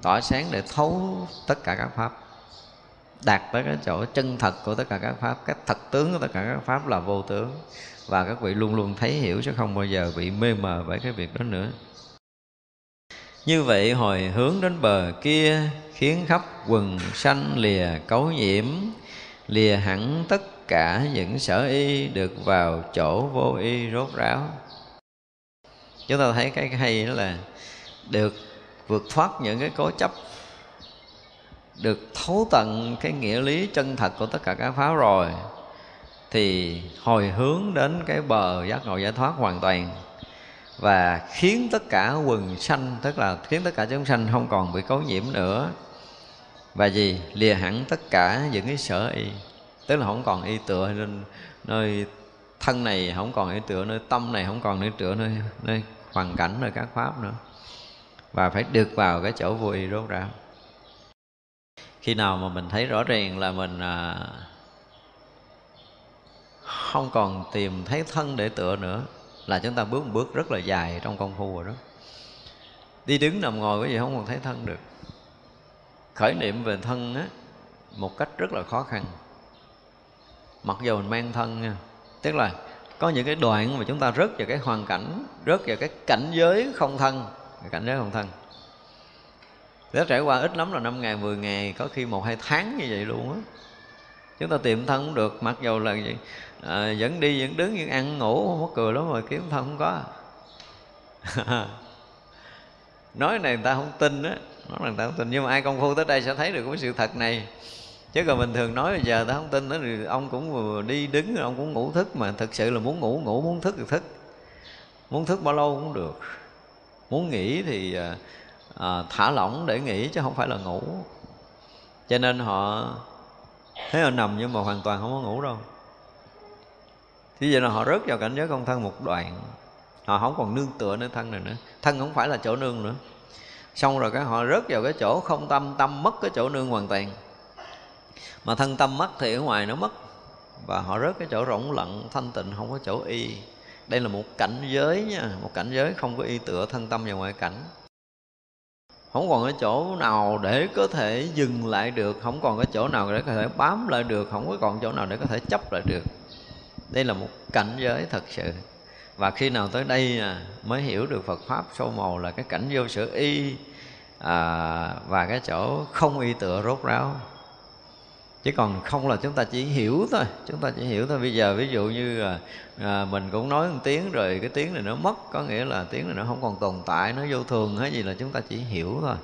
tỏa 0.02 0.22
sáng 0.22 0.48
để 0.52 0.64
thấu 0.76 1.18
tất 1.48 1.64
cả 1.64 1.76
các 1.76 1.90
pháp, 1.96 2.20
đạt 3.24 3.42
tới 3.54 3.64
cái 3.64 3.78
chỗ 3.86 4.06
chân 4.06 4.38
thật 4.38 4.54
của 4.66 4.76
tất 4.76 4.90
cả 4.90 4.98
các 4.98 5.16
pháp, 5.20 5.46
cái 5.46 5.56
thật 5.66 5.78
tướng 5.92 6.14
của 6.14 6.20
tất 6.20 6.28
cả 6.34 6.46
các 6.54 6.60
pháp 6.66 6.88
là 6.88 7.00
vô 7.00 7.22
tướng, 7.22 7.52
và 8.08 8.26
các 8.26 8.42
vị 8.42 8.54
luôn 8.54 8.76
luôn 8.76 8.96
thấy 9.00 9.12
hiểu 9.12 9.42
chứ 9.42 9.54
không 9.58 9.76
bao 9.76 9.86
giờ 9.86 10.12
bị 10.16 10.32
mê 10.32 10.54
mờ 10.54 10.84
bởi 10.88 11.00
cái 11.00 11.12
việc 11.12 11.34
đó 11.34 11.44
nữa. 11.44 11.72
Như 13.46 13.64
vậy 13.64 13.94
hồi 13.94 14.22
hướng 14.22 14.62
đến 14.62 14.82
bờ 14.82 15.12
kia 15.22 15.62
khiến 15.94 16.26
khắp 16.28 16.46
quần 16.68 17.00
xanh 17.14 17.54
lìa 17.58 17.88
cấu 18.08 18.32
nhiễm, 18.32 18.66
lìa 19.48 19.76
hẳn 19.76 20.26
tất 20.30 20.68
cả 20.68 21.06
những 21.14 21.40
sở 21.40 21.66
y 21.68 22.08
được 22.08 22.46
vào 22.46 22.84
chỗ 22.94 23.22
vô 23.22 23.54
y 23.54 23.92
rốt 23.92 24.10
ráo. 24.16 24.48
Chúng 26.08 26.20
ta 26.20 26.32
thấy 26.34 26.50
cái 26.50 26.70
hay 26.70 27.06
đó 27.06 27.14
là 27.14 27.38
được 28.10 28.34
vượt 28.90 29.04
thoát 29.10 29.42
những 29.42 29.60
cái 29.60 29.72
cố 29.78 29.92
chấp, 29.92 30.12
được 31.82 32.00
thấu 32.14 32.48
tận 32.52 32.96
cái 33.02 33.12
nghĩa 33.12 33.42
lý 33.42 33.68
chân 33.68 33.96
thật 33.96 34.14
của 34.20 34.26
tất 34.26 34.44
cả 34.44 34.54
các 34.54 34.72
pháp 34.72 34.94
rồi, 34.94 35.28
thì 36.32 36.82
hồi 37.04 37.28
hướng 37.28 37.74
đến 37.74 38.04
cái 38.06 38.22
bờ 38.22 38.66
giác 38.66 38.86
ngộ 38.86 38.98
giải 38.98 39.12
thoát 39.12 39.34
hoàn 39.38 39.60
toàn 39.60 39.90
và 40.80 41.28
khiến 41.34 41.68
tất 41.72 41.90
cả 41.90 42.14
quần 42.14 42.60
sanh, 42.60 42.98
tức 43.02 43.18
là 43.18 43.38
khiến 43.44 43.62
tất 43.64 43.76
cả 43.76 43.86
chúng 43.86 44.06
sanh 44.06 44.28
không 44.32 44.48
còn 44.48 44.74
bị 44.74 44.82
cấu 44.82 45.02
nhiễm 45.02 45.24
nữa. 45.32 45.70
Và 46.76 46.86
gì? 46.86 47.22
Lìa 47.34 47.54
hẳn 47.54 47.86
tất 47.90 48.00
cả 48.10 48.42
những 48.52 48.66
cái 48.66 48.78
sở 48.78 49.08
y, 49.08 49.26
tức 49.88 49.96
là 49.96 50.06
không 50.06 50.24
còn 50.24 50.44
y 50.44 50.58
tựa 50.66 50.94
nên 50.94 51.24
nơi 51.64 52.06
thân 52.60 52.84
này, 52.84 53.14
không 53.16 53.32
còn 53.32 53.54
y 53.54 53.60
tựa 53.68 53.86
nơi 53.86 54.00
tâm 54.10 54.34
này, 54.34 54.46
không 54.46 54.62
còn 54.62 54.82
y 54.82 54.90
tựa 54.98 55.16
nơi 55.16 55.32
nơi 55.64 55.84
hoàn 56.14 56.36
cảnh, 56.36 56.58
nơi 56.62 56.72
các 56.72 56.88
pháp 56.94 57.22
nữa 57.22 57.34
và 58.34 58.50
phải 58.50 58.64
được 58.64 58.90
vào 58.96 59.22
cái 59.22 59.32
chỗ 59.32 59.54
vô 59.54 59.70
y 59.70 59.90
rốt 59.90 60.10
ráo. 60.10 60.28
Khi 62.02 62.14
nào 62.14 62.38
mà 62.38 62.50
mình 62.50 62.70
thấy 62.70 62.86
rõ 62.86 63.04
ràng 63.04 63.40
là 63.40 63.52
mình 63.52 63.80
à, 63.80 64.18
không 66.62 67.10
còn 67.14 67.44
tìm 67.52 67.86
thấy 67.86 68.04
thân 68.04 68.36
để 68.36 68.50
tựa 68.50 68.76
nữa 68.76 69.04
là 69.46 69.60
chúng 69.60 69.74
ta 69.74 69.84
bước 69.84 70.06
một 70.06 70.12
bước 70.14 70.34
rất 70.34 70.52
là 70.52 70.60
dài 70.60 71.00
trong 71.04 71.18
công 71.18 71.34
phu 71.38 71.56
rồi 71.56 71.66
đó. 71.66 71.74
Đi 73.06 73.18
đứng 73.18 73.42
nằm 73.42 73.60
ngồi 73.60 73.84
cái 73.84 73.94
gì 73.94 74.00
không 74.00 74.16
còn 74.16 74.26
thấy 74.26 74.40
thân 74.44 74.66
được. 74.66 74.80
Khởi 76.14 76.34
niệm 76.34 76.64
về 76.64 76.78
thân 76.78 77.16
á 77.16 77.28
một 77.96 78.18
cách 78.18 78.30
rất 78.38 78.54
là 78.54 78.64
khó 78.64 78.84
khăn. 78.84 79.06
Mặc 80.64 80.78
dù 80.82 80.98
mình 80.98 81.10
mang 81.10 81.32
thân 81.34 81.62
nha 81.62 81.76
tức 82.22 82.36
là 82.36 82.52
có 83.00 83.10
những 83.10 83.26
cái 83.26 83.36
đoạn 83.36 83.78
mà 83.78 83.86
chúng 83.88 84.00
ta 84.00 84.12
rớt 84.12 84.38
vào 84.38 84.48
cái 84.48 84.58
hoàn 84.58 84.86
cảnh 84.86 85.26
rớt 85.46 85.62
vào 85.68 85.78
cái 85.80 85.90
cảnh 86.08 86.32
giới 86.34 86.74
không 86.76 86.98
thân 86.98 87.26
cảnh 87.72 87.86
giới 87.86 87.98
không 87.98 88.12
thân. 88.12 88.28
Nếu 89.94 90.06
trải 90.06 90.20
qua 90.20 90.40
ít 90.40 90.58
lắm 90.58 90.72
là 90.72 90.80
năm 90.80 91.02
ngày, 91.02 91.18
10 91.18 91.38
ngày 91.38 91.74
Có 91.78 91.88
khi 91.94 92.06
một 92.06 92.22
hai 92.22 92.38
tháng 92.40 92.78
như 92.78 92.86
vậy 92.90 93.06
luôn 93.06 93.34
á. 93.34 93.40
Chúng 94.40 94.50
ta 94.50 94.58
tìm 94.58 94.86
thân 94.86 95.06
cũng 95.06 95.16
được 95.16 95.44
Mặc 95.44 95.56
dù 95.62 95.80
là 95.80 95.94
gì 95.94 96.16
à, 96.62 96.94
Vẫn 97.00 97.20
đi, 97.20 97.42
vẫn 97.42 97.58
đứng, 97.58 97.78
vẫn 97.78 97.90
ăn, 97.90 98.18
ngủ 98.18 98.48
Không 98.48 98.68
có 98.68 98.76
cười 98.76 98.94
lắm 98.94 99.10
rồi 99.10 99.24
kiếm 99.30 99.44
thân 99.50 99.66
không 99.66 99.78
có. 99.78 100.02
Nói 103.14 103.40
này 103.40 103.56
người 103.56 103.64
ta 103.64 103.74
không 103.76 103.92
tin 104.00 104.24
á 104.24 104.36
Nói 104.70 104.80
là 104.82 104.90
người 104.90 104.98
ta 104.98 105.06
không 105.06 105.16
tin 105.18 105.30
Nhưng 105.30 105.44
mà 105.44 105.50
ai 105.50 105.62
công 105.62 105.80
phu 105.80 105.96
tới 105.96 106.06
đây 106.06 106.22
sẽ 106.22 106.36
thấy 106.36 106.52
được 106.52 106.66
cái 106.68 106.78
sự 106.78 106.94
thật 106.94 107.16
này. 107.16 107.48
Chứ 108.14 108.24
còn 108.28 108.40
bình 108.40 108.54
thường 108.54 108.76
nói 108.76 108.92
bây 108.92 109.02
giờ 109.04 109.26
ta 109.28 109.34
không 109.34 109.50
tin 109.52 109.70
đó 109.70 109.78
thì 109.82 110.04
ông 110.06 110.30
cũng 110.30 110.54
vừa 110.54 110.82
đi 110.82 111.08
đứng 111.08 111.36
ông 111.36 111.56
cũng 111.58 111.74
ngủ 111.74 111.92
thức 111.92 112.16
mà 112.16 112.32
thực 112.32 112.56
sự 112.56 112.70
là 112.70 112.80
muốn 112.80 113.00
ngủ 113.00 113.22
ngủ 113.24 113.42
muốn 113.42 113.62
thức 113.62 113.76
thì 113.78 113.84
thức. 113.88 114.04
Muốn 115.10 115.26
thức 115.26 115.44
bao 115.44 115.54
lâu 115.54 115.76
cũng 115.76 115.94
được 115.94 116.20
muốn 117.10 117.30
nghỉ 117.30 117.64
thì 117.64 117.94
à, 117.96 118.16
à, 118.78 119.04
thả 119.10 119.32
lỏng 119.32 119.66
để 119.66 119.80
nghỉ 119.80 120.08
chứ 120.08 120.22
không 120.22 120.36
phải 120.36 120.48
là 120.48 120.58
ngủ. 120.58 120.82
Cho 122.10 122.18
nên 122.18 122.40
họ 122.40 122.90
thấy 123.92 124.02
họ 124.02 124.10
nằm 124.10 124.38
nhưng 124.38 124.54
mà 124.54 124.60
hoàn 124.60 124.82
toàn 124.84 125.02
không 125.02 125.12
có 125.12 125.30
ngủ 125.30 125.42
đâu. 125.42 125.58
Thì 127.40 127.52
vậy 127.52 127.62
là 127.62 127.70
họ 127.70 127.86
rớt 127.86 128.02
vào 128.08 128.18
cảnh 128.18 128.36
giới 128.36 128.48
không 128.48 128.66
thân 128.66 128.84
một 128.84 129.04
đoạn 129.04 129.40
họ 130.10 130.20
không 130.20 130.34
còn 130.38 130.56
nương 130.56 130.68
tựa 130.78 130.96
nơi 130.96 131.10
thân 131.10 131.32
này 131.32 131.40
nữa. 131.40 131.56
Thân 131.82 132.00
không 132.00 132.14
phải 132.14 132.28
là 132.28 132.38
chỗ 132.38 132.56
nương 132.56 132.84
nữa. 132.84 132.94
Xong 133.76 134.00
rồi 134.00 134.12
cái 134.12 134.24
họ 134.24 134.46
rớt 134.46 134.64
vào 134.70 134.84
cái 134.84 134.94
chỗ 135.00 135.20
không 135.20 135.48
tâm 135.48 135.76
tâm 135.78 136.04
mất 136.04 136.16
cái 136.22 136.32
chỗ 136.36 136.50
nương 136.50 136.70
hoàn 136.70 136.88
toàn. 136.88 137.12
Mà 138.46 138.56
thân 138.56 138.78
tâm 138.78 138.98
mất 138.98 139.10
thì 139.20 139.34
ở 139.34 139.42
ngoài 139.42 139.66
nó 139.66 139.76
mất. 139.76 139.92
Và 140.68 140.82
họ 140.82 141.00
rớt 141.00 141.20
cái 141.20 141.28
chỗ 141.32 141.46
rỗng 141.46 141.72
lặng 141.72 142.04
thanh 142.12 142.32
tịnh 142.32 142.54
không 142.58 142.72
có 142.72 142.80
chỗ 142.86 143.02
y 143.02 143.38
đây 143.90 144.00
là 144.00 144.08
một 144.08 144.24
cảnh 144.38 144.62
giới 144.68 145.04
nha 145.04 145.32
một 145.42 145.52
cảnh 145.54 145.72
giới 145.72 145.94
không 145.94 146.18
có 146.18 146.24
y 146.24 146.38
tựa 146.38 146.66
thân 146.66 146.88
tâm 146.88 147.06
vào 147.06 147.18
ngoại 147.18 147.34
cảnh. 147.34 147.54
Không 149.14 149.30
còn 149.30 149.44
cái 149.44 149.54
chỗ 149.60 149.96
nào 149.96 150.38
để 150.38 150.68
có 150.76 150.88
thể 150.88 151.28
dừng 151.34 151.68
lại 151.68 151.92
được 151.92 152.18
không 152.22 152.40
còn 152.42 152.58
cái 152.58 152.66
chỗ 152.74 152.88
nào 152.88 153.12
để 153.12 153.22
có 153.26 153.34
thể 153.34 153.48
bám 153.58 153.88
lại 153.88 154.04
được 154.04 154.30
không 154.32 154.50
có 154.50 154.58
còn 154.62 154.80
chỗ 154.82 154.92
nào 154.92 155.06
để 155.06 155.18
có 155.18 155.26
thể 155.26 155.40
chấp 155.50 155.74
lại 155.74 155.82
được. 155.86 156.04
Đây 156.90 157.04
là 157.04 157.14
một 157.14 157.28
cảnh 157.54 157.76
giới 157.78 158.06
thật 158.10 158.24
sự. 158.30 158.54
Và 159.18 159.32
khi 159.32 159.50
nào 159.50 159.68
tới 159.68 159.84
đây 159.84 160.20
à, 160.20 160.42
mới 160.64 160.82
hiểu 160.82 161.06
được 161.06 161.26
Phật 161.26 161.40
pháp 161.48 161.66
sâu 161.78 161.92
màu 161.98 162.18
là 162.18 162.32
cái 162.32 162.46
cảnh 162.50 162.70
vô 162.72 162.88
sở 162.88 163.06
y 163.06 163.56
à, 164.20 164.94
và 165.08 165.26
cái 165.26 165.40
chỗ 165.40 165.86
không 165.92 166.20
y 166.20 166.34
tựa 166.34 166.62
rốt 166.64 166.84
ráo 166.84 167.16
chứ 168.44 168.52
còn 168.58 168.82
không 168.84 169.08
là 169.08 169.16
chúng 169.16 169.34
ta 169.34 169.44
chỉ 169.44 169.64
hiểu 169.64 170.08
thôi. 170.12 170.24
Chúng 170.48 170.60
ta 170.60 170.72
chỉ 170.76 170.84
hiểu 170.84 171.08
thôi. 171.08 171.20
Bây 171.20 171.34
giờ 171.34 171.56
ví 171.56 171.68
dụ 171.68 171.84
như 171.84 172.22
à, 172.22 172.40
à, 172.78 173.06
mình 173.06 173.30
cũng 173.32 173.50
nói 173.50 173.68
một 173.68 173.80
tiếng 173.84 174.12
rồi 174.12 174.40
cái 174.42 174.50
tiếng 174.50 174.74
này 174.74 174.84
nó 174.84 174.96
mất. 174.96 175.14
Có 175.32 175.42
nghĩa 175.42 175.66
là 175.66 175.84
tiếng 175.84 176.08
này 176.08 176.16
nó 176.16 176.24
không 176.26 176.42
còn 176.42 176.56
tồn 176.60 176.76
tại 176.86 177.14
nó 177.14 177.22
vô 177.30 177.44
thường 177.44 177.78
hay 177.78 177.92
gì 177.92 178.04
là 178.04 178.14
chúng 178.20 178.32
ta 178.32 178.40
chỉ 178.50 178.58
hiểu 178.58 178.98
thôi. 179.02 179.16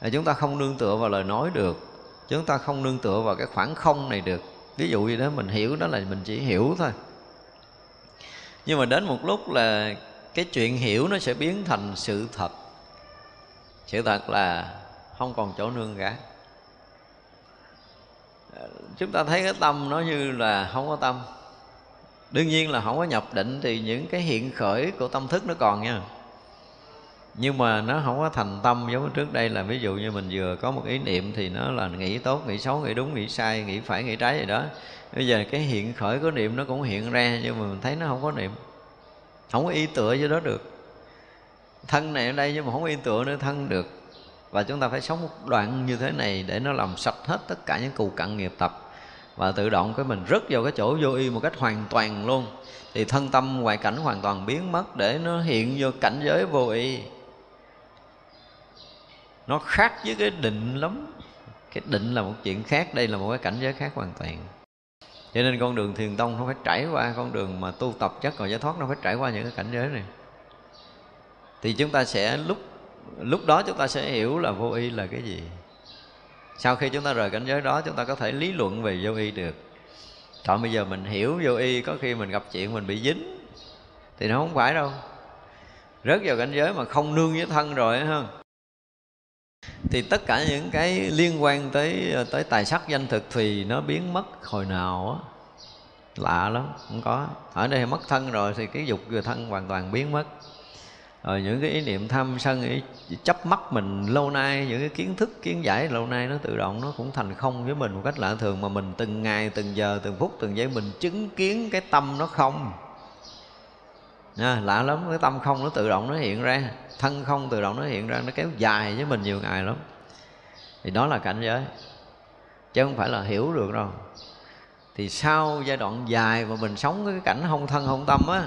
À, 0.00 0.08
chúng 0.12 0.24
ta 0.24 0.32
không 0.32 0.58
nương 0.58 0.78
tựa 0.78 0.96
vào 0.96 1.08
lời 1.08 1.24
nói 1.24 1.50
được. 1.54 1.86
Chúng 2.28 2.44
ta 2.44 2.58
không 2.58 2.82
nương 2.82 2.98
tựa 2.98 3.20
vào 3.20 3.34
cái 3.34 3.46
khoảng 3.46 3.74
không 3.74 4.08
này 4.08 4.20
được. 4.20 4.42
Ví 4.76 4.88
dụ 4.88 5.02
như 5.02 5.16
đó 5.16 5.30
mình 5.30 5.48
hiểu 5.48 5.76
đó 5.76 5.86
là 5.86 6.02
mình 6.10 6.20
chỉ 6.24 6.38
hiểu 6.38 6.74
thôi. 6.78 6.90
Nhưng 8.66 8.78
mà 8.78 8.84
đến 8.84 9.04
một 9.04 9.24
lúc 9.24 9.50
là 9.50 9.94
cái 10.34 10.44
chuyện 10.44 10.76
hiểu 10.76 11.08
nó 11.08 11.18
sẽ 11.18 11.34
biến 11.34 11.64
thành 11.64 11.92
sự 11.96 12.28
thật. 12.32 12.52
Sự 13.86 14.02
thật 14.02 14.30
là 14.30 14.74
không 15.18 15.34
còn 15.34 15.52
chỗ 15.58 15.70
nương 15.70 15.96
cả 15.98 16.16
chúng 18.98 19.12
ta 19.12 19.24
thấy 19.24 19.42
cái 19.42 19.52
tâm 19.60 19.88
nó 19.90 20.00
như 20.00 20.32
là 20.32 20.70
không 20.72 20.88
có 20.88 20.96
tâm. 20.96 21.20
Đương 22.30 22.48
nhiên 22.48 22.70
là 22.70 22.80
không 22.80 22.98
có 22.98 23.04
nhập 23.04 23.24
định 23.34 23.60
thì 23.62 23.80
những 23.80 24.06
cái 24.06 24.20
hiện 24.20 24.50
khởi 24.50 24.90
của 24.90 25.08
tâm 25.08 25.28
thức 25.28 25.46
nó 25.46 25.54
còn 25.54 25.82
nha. 25.82 26.00
Nhưng 27.34 27.58
mà 27.58 27.80
nó 27.80 28.02
không 28.04 28.18
có 28.18 28.28
thành 28.28 28.60
tâm 28.62 28.88
giống 28.92 29.10
trước 29.10 29.32
đây 29.32 29.48
là 29.48 29.62
ví 29.62 29.78
dụ 29.78 29.94
như 29.94 30.10
mình 30.10 30.28
vừa 30.30 30.56
có 30.56 30.70
một 30.70 30.82
ý 30.86 30.98
niệm 30.98 31.32
thì 31.36 31.48
nó 31.48 31.70
là 31.70 31.88
nghĩ 31.88 32.18
tốt, 32.18 32.42
nghĩ 32.46 32.58
xấu, 32.58 32.78
nghĩ 32.80 32.94
đúng, 32.94 33.14
nghĩ 33.14 33.28
sai, 33.28 33.62
nghĩ 33.62 33.80
phải, 33.80 34.02
nghĩ 34.02 34.16
trái 34.16 34.38
gì 34.38 34.44
đó. 34.44 34.62
Bây 35.14 35.26
giờ 35.26 35.44
cái 35.50 35.60
hiện 35.60 35.92
khởi 35.92 36.18
của 36.18 36.30
niệm 36.30 36.56
nó 36.56 36.64
cũng 36.64 36.82
hiện 36.82 37.10
ra 37.10 37.40
nhưng 37.42 37.58
mà 37.60 37.66
mình 37.66 37.80
thấy 37.82 37.96
nó 37.96 38.06
không 38.06 38.22
có 38.22 38.30
niệm. 38.32 38.50
Không 39.52 39.64
có 39.64 39.70
y 39.70 39.86
tựa 39.86 40.08
với 40.08 40.28
đó 40.28 40.40
được. 40.40 40.72
Thân 41.86 42.12
này 42.12 42.26
ở 42.26 42.32
đây 42.32 42.52
nhưng 42.54 42.66
mà 42.66 42.72
không 42.72 42.82
có 42.82 42.88
y 42.88 42.96
tựa 42.96 43.24
nữa, 43.24 43.36
thân 43.40 43.68
được 43.68 43.99
và 44.50 44.62
chúng 44.62 44.80
ta 44.80 44.88
phải 44.88 45.00
sống 45.00 45.22
một 45.22 45.46
đoạn 45.46 45.86
như 45.86 45.96
thế 45.96 46.10
này 46.10 46.44
để 46.46 46.60
nó 46.60 46.72
làm 46.72 46.96
sạch 46.96 47.26
hết 47.26 47.40
tất 47.48 47.66
cả 47.66 47.78
những 47.78 47.92
cù 47.92 48.10
cặn 48.10 48.36
nghiệp 48.36 48.52
tập. 48.58 48.90
Và 49.36 49.52
tự 49.52 49.68
động 49.68 49.94
cái 49.96 50.04
mình 50.04 50.24
rớt 50.30 50.42
vào 50.48 50.62
cái 50.62 50.72
chỗ 50.76 50.96
vô 51.02 51.12
y 51.12 51.30
một 51.30 51.40
cách 51.40 51.58
hoàn 51.58 51.84
toàn 51.90 52.26
luôn. 52.26 52.46
Thì 52.94 53.04
thân 53.04 53.28
tâm 53.28 53.60
ngoại 53.60 53.76
cảnh 53.76 53.96
hoàn 53.96 54.20
toàn 54.20 54.46
biến 54.46 54.72
mất 54.72 54.96
để 54.96 55.18
nó 55.18 55.40
hiện 55.40 55.76
vô 55.78 55.90
cảnh 56.00 56.20
giới 56.24 56.46
vô 56.46 56.68
y. 56.68 56.98
Nó 59.46 59.58
khác 59.58 59.92
với 60.04 60.14
cái 60.14 60.30
định 60.30 60.76
lắm. 60.76 61.06
Cái 61.72 61.82
định 61.86 62.14
là 62.14 62.22
một 62.22 62.34
chuyện 62.42 62.62
khác, 62.62 62.94
đây 62.94 63.08
là 63.08 63.18
một 63.18 63.30
cái 63.30 63.38
cảnh 63.38 63.56
giới 63.60 63.72
khác 63.72 63.92
hoàn 63.94 64.12
toàn. 64.18 64.38
Cho 65.34 65.42
nên 65.42 65.58
con 65.60 65.74
đường 65.74 65.94
thiền 65.94 66.16
tông 66.16 66.38
nó 66.38 66.46
phải 66.46 66.54
trải 66.64 66.86
qua 66.86 67.12
con 67.16 67.32
đường 67.32 67.60
mà 67.60 67.70
tu 67.70 67.94
tập 67.98 68.14
chắc 68.22 68.34
còn 68.36 68.50
giải 68.50 68.58
thoát, 68.58 68.78
nó 68.78 68.86
phải 68.86 68.96
trải 69.02 69.14
qua 69.14 69.30
những 69.30 69.42
cái 69.42 69.52
cảnh 69.56 69.66
giới 69.72 69.88
này. 69.88 70.02
Thì 71.62 71.72
chúng 71.72 71.90
ta 71.90 72.04
sẽ 72.04 72.36
lúc 72.36 72.58
lúc 73.20 73.46
đó 73.46 73.62
chúng 73.62 73.76
ta 73.76 73.88
sẽ 73.88 74.10
hiểu 74.10 74.38
là 74.38 74.50
vô 74.50 74.70
y 74.70 74.90
là 74.90 75.06
cái 75.06 75.22
gì. 75.22 75.42
Sau 76.58 76.76
khi 76.76 76.88
chúng 76.88 77.04
ta 77.04 77.12
rời 77.12 77.30
cảnh 77.30 77.46
giới 77.46 77.60
đó, 77.60 77.80
chúng 77.80 77.96
ta 77.96 78.04
có 78.04 78.14
thể 78.14 78.32
lý 78.32 78.52
luận 78.52 78.82
về 78.82 79.00
vô 79.02 79.14
y 79.14 79.30
được. 79.30 79.54
Còn 80.46 80.62
bây 80.62 80.72
giờ 80.72 80.84
mình 80.84 81.04
hiểu 81.04 81.40
vô 81.44 81.56
y, 81.56 81.82
có 81.82 81.96
khi 82.00 82.14
mình 82.14 82.30
gặp 82.30 82.44
chuyện 82.52 82.74
mình 82.74 82.86
bị 82.86 83.00
dính, 83.00 83.38
thì 84.18 84.28
nó 84.28 84.38
không 84.38 84.54
phải 84.54 84.74
đâu. 84.74 84.92
Rớt 86.04 86.20
vào 86.24 86.36
cảnh 86.36 86.52
giới 86.52 86.72
mà 86.72 86.84
không 86.84 87.14
nương 87.14 87.32
với 87.32 87.46
thân 87.46 87.74
rồi 87.74 88.00
ha. 88.00 88.24
Thì 89.90 90.02
tất 90.02 90.26
cả 90.26 90.44
những 90.48 90.70
cái 90.70 91.10
liên 91.10 91.42
quan 91.42 91.70
tới 91.70 92.14
tới 92.30 92.44
tài 92.44 92.64
sắc 92.64 92.88
danh 92.88 93.06
thực 93.06 93.24
thì 93.30 93.64
nó 93.64 93.80
biến 93.80 94.12
mất 94.12 94.46
hồi 94.46 94.64
nào 94.66 95.20
á. 95.22 95.28
Lạ 96.16 96.48
lắm, 96.48 96.68
không 96.88 97.02
có. 97.02 97.28
Ở 97.52 97.66
đây 97.66 97.86
mất 97.86 98.08
thân 98.08 98.30
rồi 98.30 98.54
thì 98.56 98.66
cái 98.66 98.86
dục 98.86 99.00
về 99.08 99.22
thân 99.22 99.46
hoàn 99.46 99.68
toàn 99.68 99.92
biến 99.92 100.12
mất 100.12 100.24
rồi 101.24 101.42
những 101.42 101.60
cái 101.60 101.70
ý 101.70 101.80
niệm 101.80 102.08
tham 102.08 102.38
sân 102.38 102.62
ý 102.62 102.82
chấp 103.24 103.46
mắt 103.46 103.72
mình 103.72 104.06
lâu 104.06 104.30
nay 104.30 104.66
những 104.68 104.80
cái 104.80 104.88
kiến 104.88 105.16
thức 105.16 105.42
kiến 105.42 105.64
giải 105.64 105.88
lâu 105.88 106.06
nay 106.06 106.26
nó 106.26 106.36
tự 106.42 106.56
động 106.56 106.80
nó 106.80 106.92
cũng 106.96 107.12
thành 107.12 107.34
không 107.34 107.64
với 107.64 107.74
mình 107.74 107.94
một 107.94 108.00
cách 108.04 108.18
lạ 108.18 108.34
thường 108.38 108.60
mà 108.60 108.68
mình 108.68 108.92
từng 108.96 109.22
ngày 109.22 109.50
từng 109.50 109.76
giờ 109.76 110.00
từng 110.02 110.16
phút 110.18 110.36
từng 110.40 110.56
giây 110.56 110.68
mình 110.68 110.90
chứng 111.00 111.28
kiến 111.30 111.70
cái 111.70 111.80
tâm 111.80 112.18
nó 112.18 112.26
không. 112.26 112.72
À, 114.36 114.60
lạ 114.64 114.82
lắm 114.82 115.04
cái 115.08 115.18
tâm 115.18 115.40
không 115.40 115.64
nó 115.64 115.70
tự 115.70 115.88
động 115.88 116.08
nó 116.08 116.14
hiện 116.14 116.42
ra 116.42 116.62
thân 116.98 117.24
không 117.24 117.48
tự 117.50 117.60
động 117.60 117.76
nó 117.76 117.82
hiện 117.82 118.06
ra 118.06 118.22
nó 118.26 118.32
kéo 118.34 118.48
dài 118.58 118.94
với 118.94 119.04
mình 119.04 119.22
nhiều 119.22 119.40
ngày 119.42 119.62
lắm. 119.62 119.76
Thì 120.82 120.90
đó 120.90 121.06
là 121.06 121.18
cảnh 121.18 121.40
giới 121.40 121.62
chứ 122.72 122.84
không 122.84 122.96
phải 122.96 123.08
là 123.08 123.22
hiểu 123.22 123.52
được 123.52 123.72
đâu. 123.72 123.88
Thì 124.94 125.08
sau 125.08 125.62
giai 125.64 125.76
đoạn 125.76 126.04
dài 126.08 126.44
mà 126.44 126.56
mình 126.60 126.76
sống 126.76 127.06
cái 127.06 127.20
cảnh 127.24 127.42
không 127.48 127.66
thân 127.66 127.86
không 127.86 128.04
tâm 128.06 128.20
á 128.28 128.42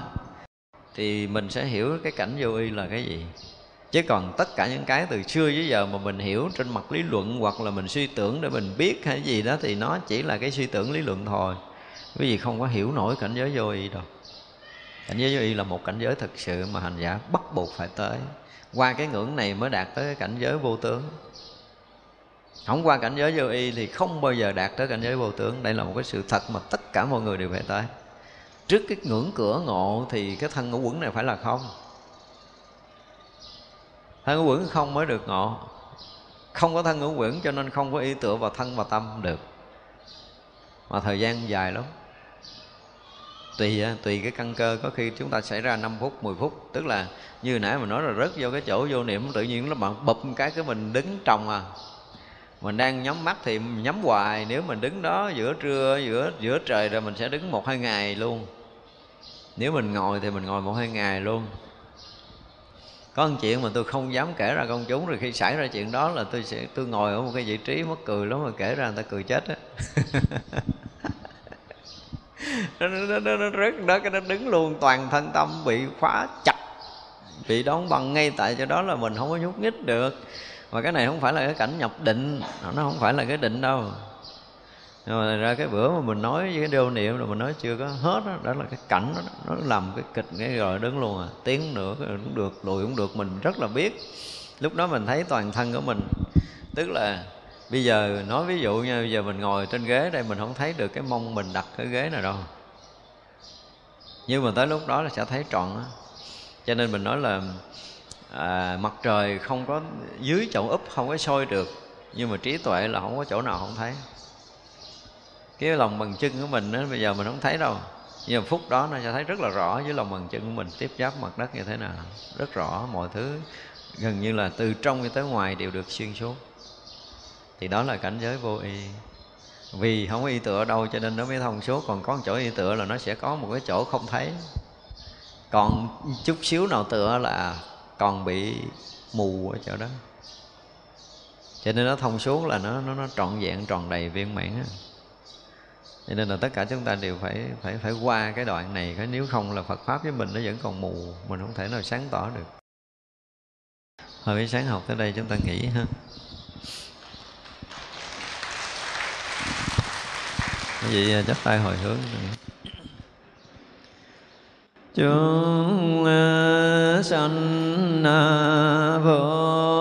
thì 0.94 1.26
mình 1.26 1.50
sẽ 1.50 1.64
hiểu 1.64 1.98
cái 2.02 2.12
cảnh 2.12 2.36
vô 2.38 2.56
y 2.56 2.70
là 2.70 2.86
cái 2.90 3.04
gì. 3.04 3.24
Chứ 3.90 4.02
còn 4.08 4.34
tất 4.38 4.56
cả 4.56 4.66
những 4.66 4.84
cái 4.84 5.06
từ 5.10 5.22
xưa 5.22 5.50
tới 5.50 5.68
giờ 5.68 5.86
mà 5.86 5.98
mình 5.98 6.18
hiểu 6.18 6.48
trên 6.54 6.74
mặt 6.74 6.92
lý 6.92 7.02
luận 7.02 7.38
hoặc 7.40 7.60
là 7.60 7.70
mình 7.70 7.88
suy 7.88 8.06
tưởng 8.06 8.40
để 8.40 8.48
mình 8.48 8.74
biết 8.78 9.04
hay 9.04 9.22
gì 9.22 9.42
đó 9.42 9.56
thì 9.62 9.74
nó 9.74 9.98
chỉ 10.06 10.22
là 10.22 10.38
cái 10.38 10.50
suy 10.50 10.66
tưởng 10.66 10.92
lý 10.92 11.00
luận 11.00 11.26
thôi. 11.26 11.54
Quý 12.18 12.26
vị 12.26 12.36
không 12.36 12.60
có 12.60 12.66
hiểu 12.66 12.92
nổi 12.92 13.16
cảnh 13.20 13.34
giới 13.34 13.50
vô 13.54 13.70
y 13.70 13.88
đâu. 13.88 14.02
Cảnh 15.08 15.18
giới 15.18 15.36
vô 15.36 15.40
y 15.40 15.54
là 15.54 15.64
một 15.64 15.84
cảnh 15.84 15.98
giới 15.98 16.14
thực 16.14 16.30
sự 16.36 16.66
mà 16.72 16.80
hành 16.80 16.96
giả 17.00 17.18
bắt 17.32 17.42
buộc 17.54 17.68
phải 17.76 17.88
tới. 17.96 18.18
Qua 18.74 18.92
cái 18.92 19.06
ngưỡng 19.06 19.36
này 19.36 19.54
mới 19.54 19.70
đạt 19.70 19.94
tới 19.94 20.04
cái 20.04 20.14
cảnh 20.14 20.36
giới 20.38 20.58
vô 20.58 20.76
tướng. 20.76 21.02
Không 22.66 22.86
qua 22.86 22.98
cảnh 22.98 23.14
giới 23.16 23.32
vô 23.36 23.48
y 23.48 23.70
thì 23.70 23.86
không 23.86 24.20
bao 24.20 24.32
giờ 24.32 24.52
đạt 24.52 24.76
tới 24.76 24.88
cảnh 24.88 25.00
giới 25.02 25.16
vô 25.16 25.30
tướng. 25.30 25.62
Đây 25.62 25.74
là 25.74 25.84
một 25.84 25.92
cái 25.94 26.04
sự 26.04 26.22
thật 26.28 26.50
mà 26.50 26.60
tất 26.70 26.92
cả 26.92 27.04
mọi 27.04 27.20
người 27.20 27.36
đều 27.36 27.50
phải 27.50 27.62
tới 27.68 27.82
trước 28.68 28.82
cái 28.88 28.98
ngưỡng 29.02 29.30
cửa 29.34 29.62
ngộ 29.66 30.06
thì 30.10 30.36
cái 30.36 30.50
thân 30.50 30.70
ngũ 30.70 30.78
quẩn 30.78 31.00
này 31.00 31.10
phải 31.10 31.24
là 31.24 31.36
không. 31.36 31.60
Thân 34.24 34.38
ngũ 34.38 34.50
quẩn 34.50 34.68
không 34.68 34.94
mới 34.94 35.06
được 35.06 35.28
ngộ. 35.28 35.58
Không 36.52 36.74
có 36.74 36.82
thân 36.82 37.00
ngũ 37.00 37.12
quẩn 37.12 37.40
cho 37.40 37.50
nên 37.50 37.70
không 37.70 37.92
có 37.92 37.98
ý 37.98 38.14
tựa 38.14 38.36
vào 38.36 38.50
thân 38.50 38.76
và 38.76 38.84
tâm 38.84 39.20
được. 39.22 39.40
Mà 40.90 41.00
thời 41.00 41.20
gian 41.20 41.48
dài 41.48 41.72
lắm. 41.72 41.84
Tùy 43.58 43.82
à, 43.82 43.96
tùy 44.02 44.20
cái 44.22 44.30
căn 44.30 44.54
cơ, 44.54 44.78
có 44.82 44.90
khi 44.90 45.12
chúng 45.18 45.30
ta 45.30 45.40
xảy 45.40 45.60
ra 45.60 45.76
5 45.76 45.96
phút 46.00 46.24
10 46.24 46.34
phút. 46.34 46.68
Tức 46.72 46.86
là 46.86 47.06
như 47.42 47.58
nãy 47.58 47.78
mình 47.78 47.88
nói 47.88 48.02
là 48.02 48.12
rớt 48.12 48.30
vô 48.36 48.50
cái 48.50 48.60
chỗ 48.60 48.86
vô 48.90 49.04
niệm, 49.04 49.32
tự 49.32 49.42
nhiên 49.42 49.68
nó 49.68 49.74
bạn 49.74 50.06
bụp 50.06 50.18
cái 50.36 50.50
cái 50.50 50.64
mình 50.64 50.92
đứng 50.92 51.18
trồng 51.24 51.48
à 51.48 51.62
mình 52.64 52.76
đang 52.76 53.02
nhắm 53.02 53.24
mắt 53.24 53.36
thì 53.44 53.58
nhắm 53.58 54.02
hoài 54.02 54.46
nếu 54.48 54.62
mình 54.62 54.80
đứng 54.80 55.02
đó 55.02 55.30
giữa 55.34 55.52
trưa 55.52 56.00
giữa 56.06 56.30
giữa 56.40 56.58
trời 56.58 56.88
rồi 56.88 57.00
mình 57.00 57.14
sẽ 57.16 57.28
đứng 57.28 57.50
một 57.50 57.66
hai 57.66 57.78
ngày 57.78 58.14
luôn. 58.14 58.46
Nếu 59.56 59.72
mình 59.72 59.92
ngồi 59.92 60.20
thì 60.20 60.30
mình 60.30 60.46
ngồi 60.46 60.62
một 60.62 60.72
hai 60.72 60.88
ngày 60.88 61.20
luôn. 61.20 61.46
Có 63.14 63.26
một 63.26 63.36
chuyện 63.40 63.62
mà 63.62 63.68
tôi 63.74 63.84
không 63.84 64.14
dám 64.14 64.28
kể 64.36 64.54
ra 64.54 64.66
công 64.68 64.84
chúng 64.88 65.06
rồi 65.06 65.18
khi 65.20 65.32
xảy 65.32 65.56
ra 65.56 65.66
chuyện 65.66 65.92
đó 65.92 66.08
là 66.08 66.24
tôi 66.24 66.42
sẽ 66.42 66.66
tôi 66.74 66.86
ngồi 66.86 67.12
ở 67.12 67.22
một 67.22 67.30
cái 67.34 67.44
vị 67.44 67.56
trí 67.56 67.82
mất 67.82 68.04
cười 68.04 68.26
lắm 68.26 68.44
mà 68.44 68.50
kể 68.56 68.74
ra 68.74 68.86
người 68.86 68.96
ta 68.96 69.02
cười 69.10 69.22
chết 69.22 69.48
á. 69.48 69.54
Nó, 72.80 72.88
nó, 72.88 73.18
nó, 73.18 73.36
nó 73.36 73.50
rớt 73.50 73.86
đó 73.86 73.98
cái 73.98 74.10
nó 74.10 74.20
đứng 74.20 74.48
luôn 74.48 74.74
toàn 74.80 75.08
thân 75.10 75.30
tâm 75.34 75.64
bị 75.64 75.80
khóa 76.00 76.28
chặt 76.44 76.56
bị 77.48 77.62
đóng 77.62 77.88
băng 77.88 78.12
ngay 78.12 78.30
tại 78.36 78.54
chỗ 78.58 78.66
đó 78.66 78.82
là 78.82 78.94
mình 78.94 79.14
không 79.16 79.30
có 79.30 79.36
nhúc 79.36 79.58
nhích 79.58 79.84
được 79.84 80.14
mà 80.74 80.80
cái 80.80 80.92
này 80.92 81.06
không 81.06 81.20
phải 81.20 81.32
là 81.32 81.40
cái 81.40 81.54
cảnh 81.54 81.78
nhập 81.78 81.92
định 82.02 82.40
nó 82.62 82.82
không 82.82 82.96
phải 83.00 83.12
là 83.12 83.24
cái 83.24 83.36
định 83.36 83.60
đâu. 83.60 83.84
Nhưng 85.06 85.18
mà 85.18 85.36
ra 85.36 85.54
cái 85.54 85.66
bữa 85.66 85.90
mà 85.90 86.00
mình 86.00 86.22
nói 86.22 86.42
với 86.42 86.58
cái 86.58 86.68
điều 86.68 86.90
niệm 86.90 87.18
rồi 87.18 87.28
mình 87.28 87.38
nói 87.38 87.54
chưa 87.58 87.76
có 87.76 87.86
hết 87.86 88.22
đó, 88.26 88.32
đó 88.42 88.54
là 88.54 88.64
cái 88.70 88.78
cảnh 88.88 89.14
đó, 89.16 89.22
nó 89.46 89.56
làm 89.64 89.92
cái 89.96 90.04
kịch 90.14 90.26
cái 90.38 90.56
rồi 90.56 90.78
đứng 90.78 90.98
luôn 90.98 91.22
à. 91.22 91.28
Tiếng 91.44 91.74
nữa 91.74 91.94
cũng 91.98 92.34
được 92.34 92.64
lùi 92.64 92.82
cũng 92.82 92.96
được 92.96 93.16
mình 93.16 93.40
rất 93.42 93.58
là 93.58 93.66
biết. 93.66 94.12
Lúc 94.60 94.74
đó 94.74 94.86
mình 94.86 95.06
thấy 95.06 95.24
toàn 95.24 95.52
thân 95.52 95.72
của 95.72 95.80
mình. 95.80 96.00
Tức 96.74 96.88
là 96.88 97.24
bây 97.70 97.84
giờ 97.84 98.22
nói 98.28 98.44
ví 98.44 98.60
dụ 98.60 98.74
nha 98.76 98.96
bây 98.96 99.10
giờ 99.10 99.22
mình 99.22 99.40
ngồi 99.40 99.66
trên 99.66 99.84
ghế 99.84 100.10
đây 100.10 100.22
mình 100.22 100.38
không 100.38 100.54
thấy 100.54 100.72
được 100.72 100.88
cái 100.88 101.02
mông 101.02 101.34
mình 101.34 101.52
đặt 101.52 101.66
cái 101.76 101.86
ghế 101.86 102.10
nào 102.12 102.22
đâu. 102.22 102.36
Nhưng 104.26 104.44
mà 104.44 104.50
tới 104.54 104.66
lúc 104.66 104.86
đó 104.86 105.02
là 105.02 105.08
sẽ 105.08 105.24
thấy 105.24 105.44
trọn 105.50 105.76
á. 105.76 105.84
Cho 106.66 106.74
nên 106.74 106.92
mình 106.92 107.04
nói 107.04 107.16
là 107.16 107.42
à, 108.36 108.78
mặt 108.80 108.92
trời 109.02 109.38
không 109.38 109.66
có 109.66 109.80
dưới 110.20 110.48
chậu 110.52 110.70
úp 110.70 110.88
không 110.90 111.08
có 111.08 111.16
sôi 111.16 111.46
được 111.46 111.68
nhưng 112.16 112.30
mà 112.30 112.36
trí 112.36 112.58
tuệ 112.58 112.88
là 112.88 113.00
không 113.00 113.16
có 113.16 113.24
chỗ 113.24 113.42
nào 113.42 113.58
không 113.58 113.74
thấy. 113.76 113.92
Cái 115.58 115.70
lòng 115.70 115.98
bằng 115.98 116.14
chân 116.18 116.32
của 116.40 116.46
mình 116.46 116.72
đó, 116.72 116.80
bây 116.90 117.00
giờ 117.00 117.14
mình 117.14 117.26
không 117.26 117.40
thấy 117.40 117.56
đâu. 117.56 117.76
Nhưng 118.26 118.42
mà 118.42 118.48
phút 118.48 118.60
đó 118.68 118.88
nó 118.90 118.98
sẽ 119.02 119.12
thấy 119.12 119.24
rất 119.24 119.40
là 119.40 119.48
rõ 119.48 119.80
với 119.84 119.94
lòng 119.94 120.10
bằng 120.10 120.28
chân 120.30 120.40
của 120.40 120.50
mình 120.50 120.68
tiếp 120.78 120.90
giáp 120.98 121.12
mặt 121.20 121.38
đất 121.38 121.54
như 121.54 121.62
thế 121.64 121.76
nào. 121.76 121.92
Rất 122.38 122.54
rõ 122.54 122.86
mọi 122.92 123.08
thứ 123.14 123.40
gần 123.98 124.20
như 124.20 124.32
là 124.32 124.50
từ 124.56 124.74
trong 124.74 125.02
cho 125.02 125.08
tới 125.08 125.24
ngoài 125.24 125.54
đều 125.54 125.70
được 125.70 125.90
xuyên 125.90 126.14
suốt. 126.14 126.34
Thì 127.60 127.68
đó 127.68 127.82
là 127.82 127.96
cảnh 127.96 128.18
giới 128.20 128.36
vô 128.36 128.56
y. 128.56 128.80
Vì 129.72 130.06
không 130.06 130.22
có 130.22 130.28
y 130.28 130.38
tựa 130.38 130.64
đâu 130.64 130.86
cho 130.86 130.98
nên 130.98 131.16
nó 131.16 131.24
mới 131.24 131.38
thông 131.38 131.60
suốt 131.60 131.84
còn 131.86 132.02
có 132.02 132.16
một 132.16 132.22
chỗ 132.24 132.34
y 132.34 132.50
tựa 132.50 132.74
là 132.74 132.84
nó 132.84 132.98
sẽ 132.98 133.14
có 133.14 133.36
một 133.36 133.48
cái 133.52 133.60
chỗ 133.66 133.84
không 133.84 134.06
thấy. 134.06 134.30
Còn 135.50 135.88
chút 136.24 136.36
xíu 136.42 136.66
nào 136.66 136.84
tựa 136.84 137.18
là 137.18 137.56
còn 137.98 138.24
bị 138.24 138.56
mù 139.12 139.50
ở 139.50 139.58
chỗ 139.66 139.76
đó. 139.76 139.86
Cho 141.64 141.72
nên 141.72 141.86
nó 141.86 141.96
thông 141.96 142.18
suốt 142.18 142.46
là 142.46 142.58
nó 142.58 142.80
nó, 142.80 142.94
nó 142.94 143.08
trọn 143.16 143.40
vẹn 143.40 143.66
tròn 143.66 143.88
đầy 143.88 144.08
viên 144.08 144.34
mãn 144.34 144.54
á. 144.56 144.64
Cho 146.06 146.14
nên 146.14 146.28
là 146.28 146.36
tất 146.36 146.48
cả 146.54 146.64
chúng 146.64 146.84
ta 146.84 146.94
đều 146.94 147.18
phải 147.20 147.50
phải 147.62 147.78
phải 147.78 147.92
qua 147.92 148.32
cái 148.36 148.44
đoạn 148.44 148.74
này 148.74 148.94
cái 148.96 149.06
nếu 149.06 149.26
không 149.26 149.52
là 149.52 149.62
Phật 149.62 149.80
pháp 149.86 150.02
với 150.02 150.12
mình 150.12 150.28
nó 150.34 150.40
vẫn 150.44 150.58
còn 150.62 150.80
mù 150.80 151.14
mình 151.28 151.40
không 151.40 151.54
thể 151.54 151.68
nào 151.68 151.82
sáng 151.82 152.08
tỏ 152.10 152.30
được. 152.30 152.44
Hồi 154.22 154.36
buổi 154.36 154.48
sáng 154.48 154.66
học 154.66 154.82
tới 154.86 154.96
đây 154.96 155.12
chúng 155.16 155.26
ta 155.26 155.36
nghỉ 155.46 155.66
ha. 155.66 155.84
Cái 160.82 160.90
gì 160.92 161.12
à, 161.12 161.22
chắp 161.26 161.36
tay 161.44 161.58
hồi 161.58 161.76
hướng 161.76 161.98
chúng 164.94 166.04
ờ, 166.04 167.02
sanh 167.04 168.02
ờ, 168.04 169.00
vô 169.04 169.73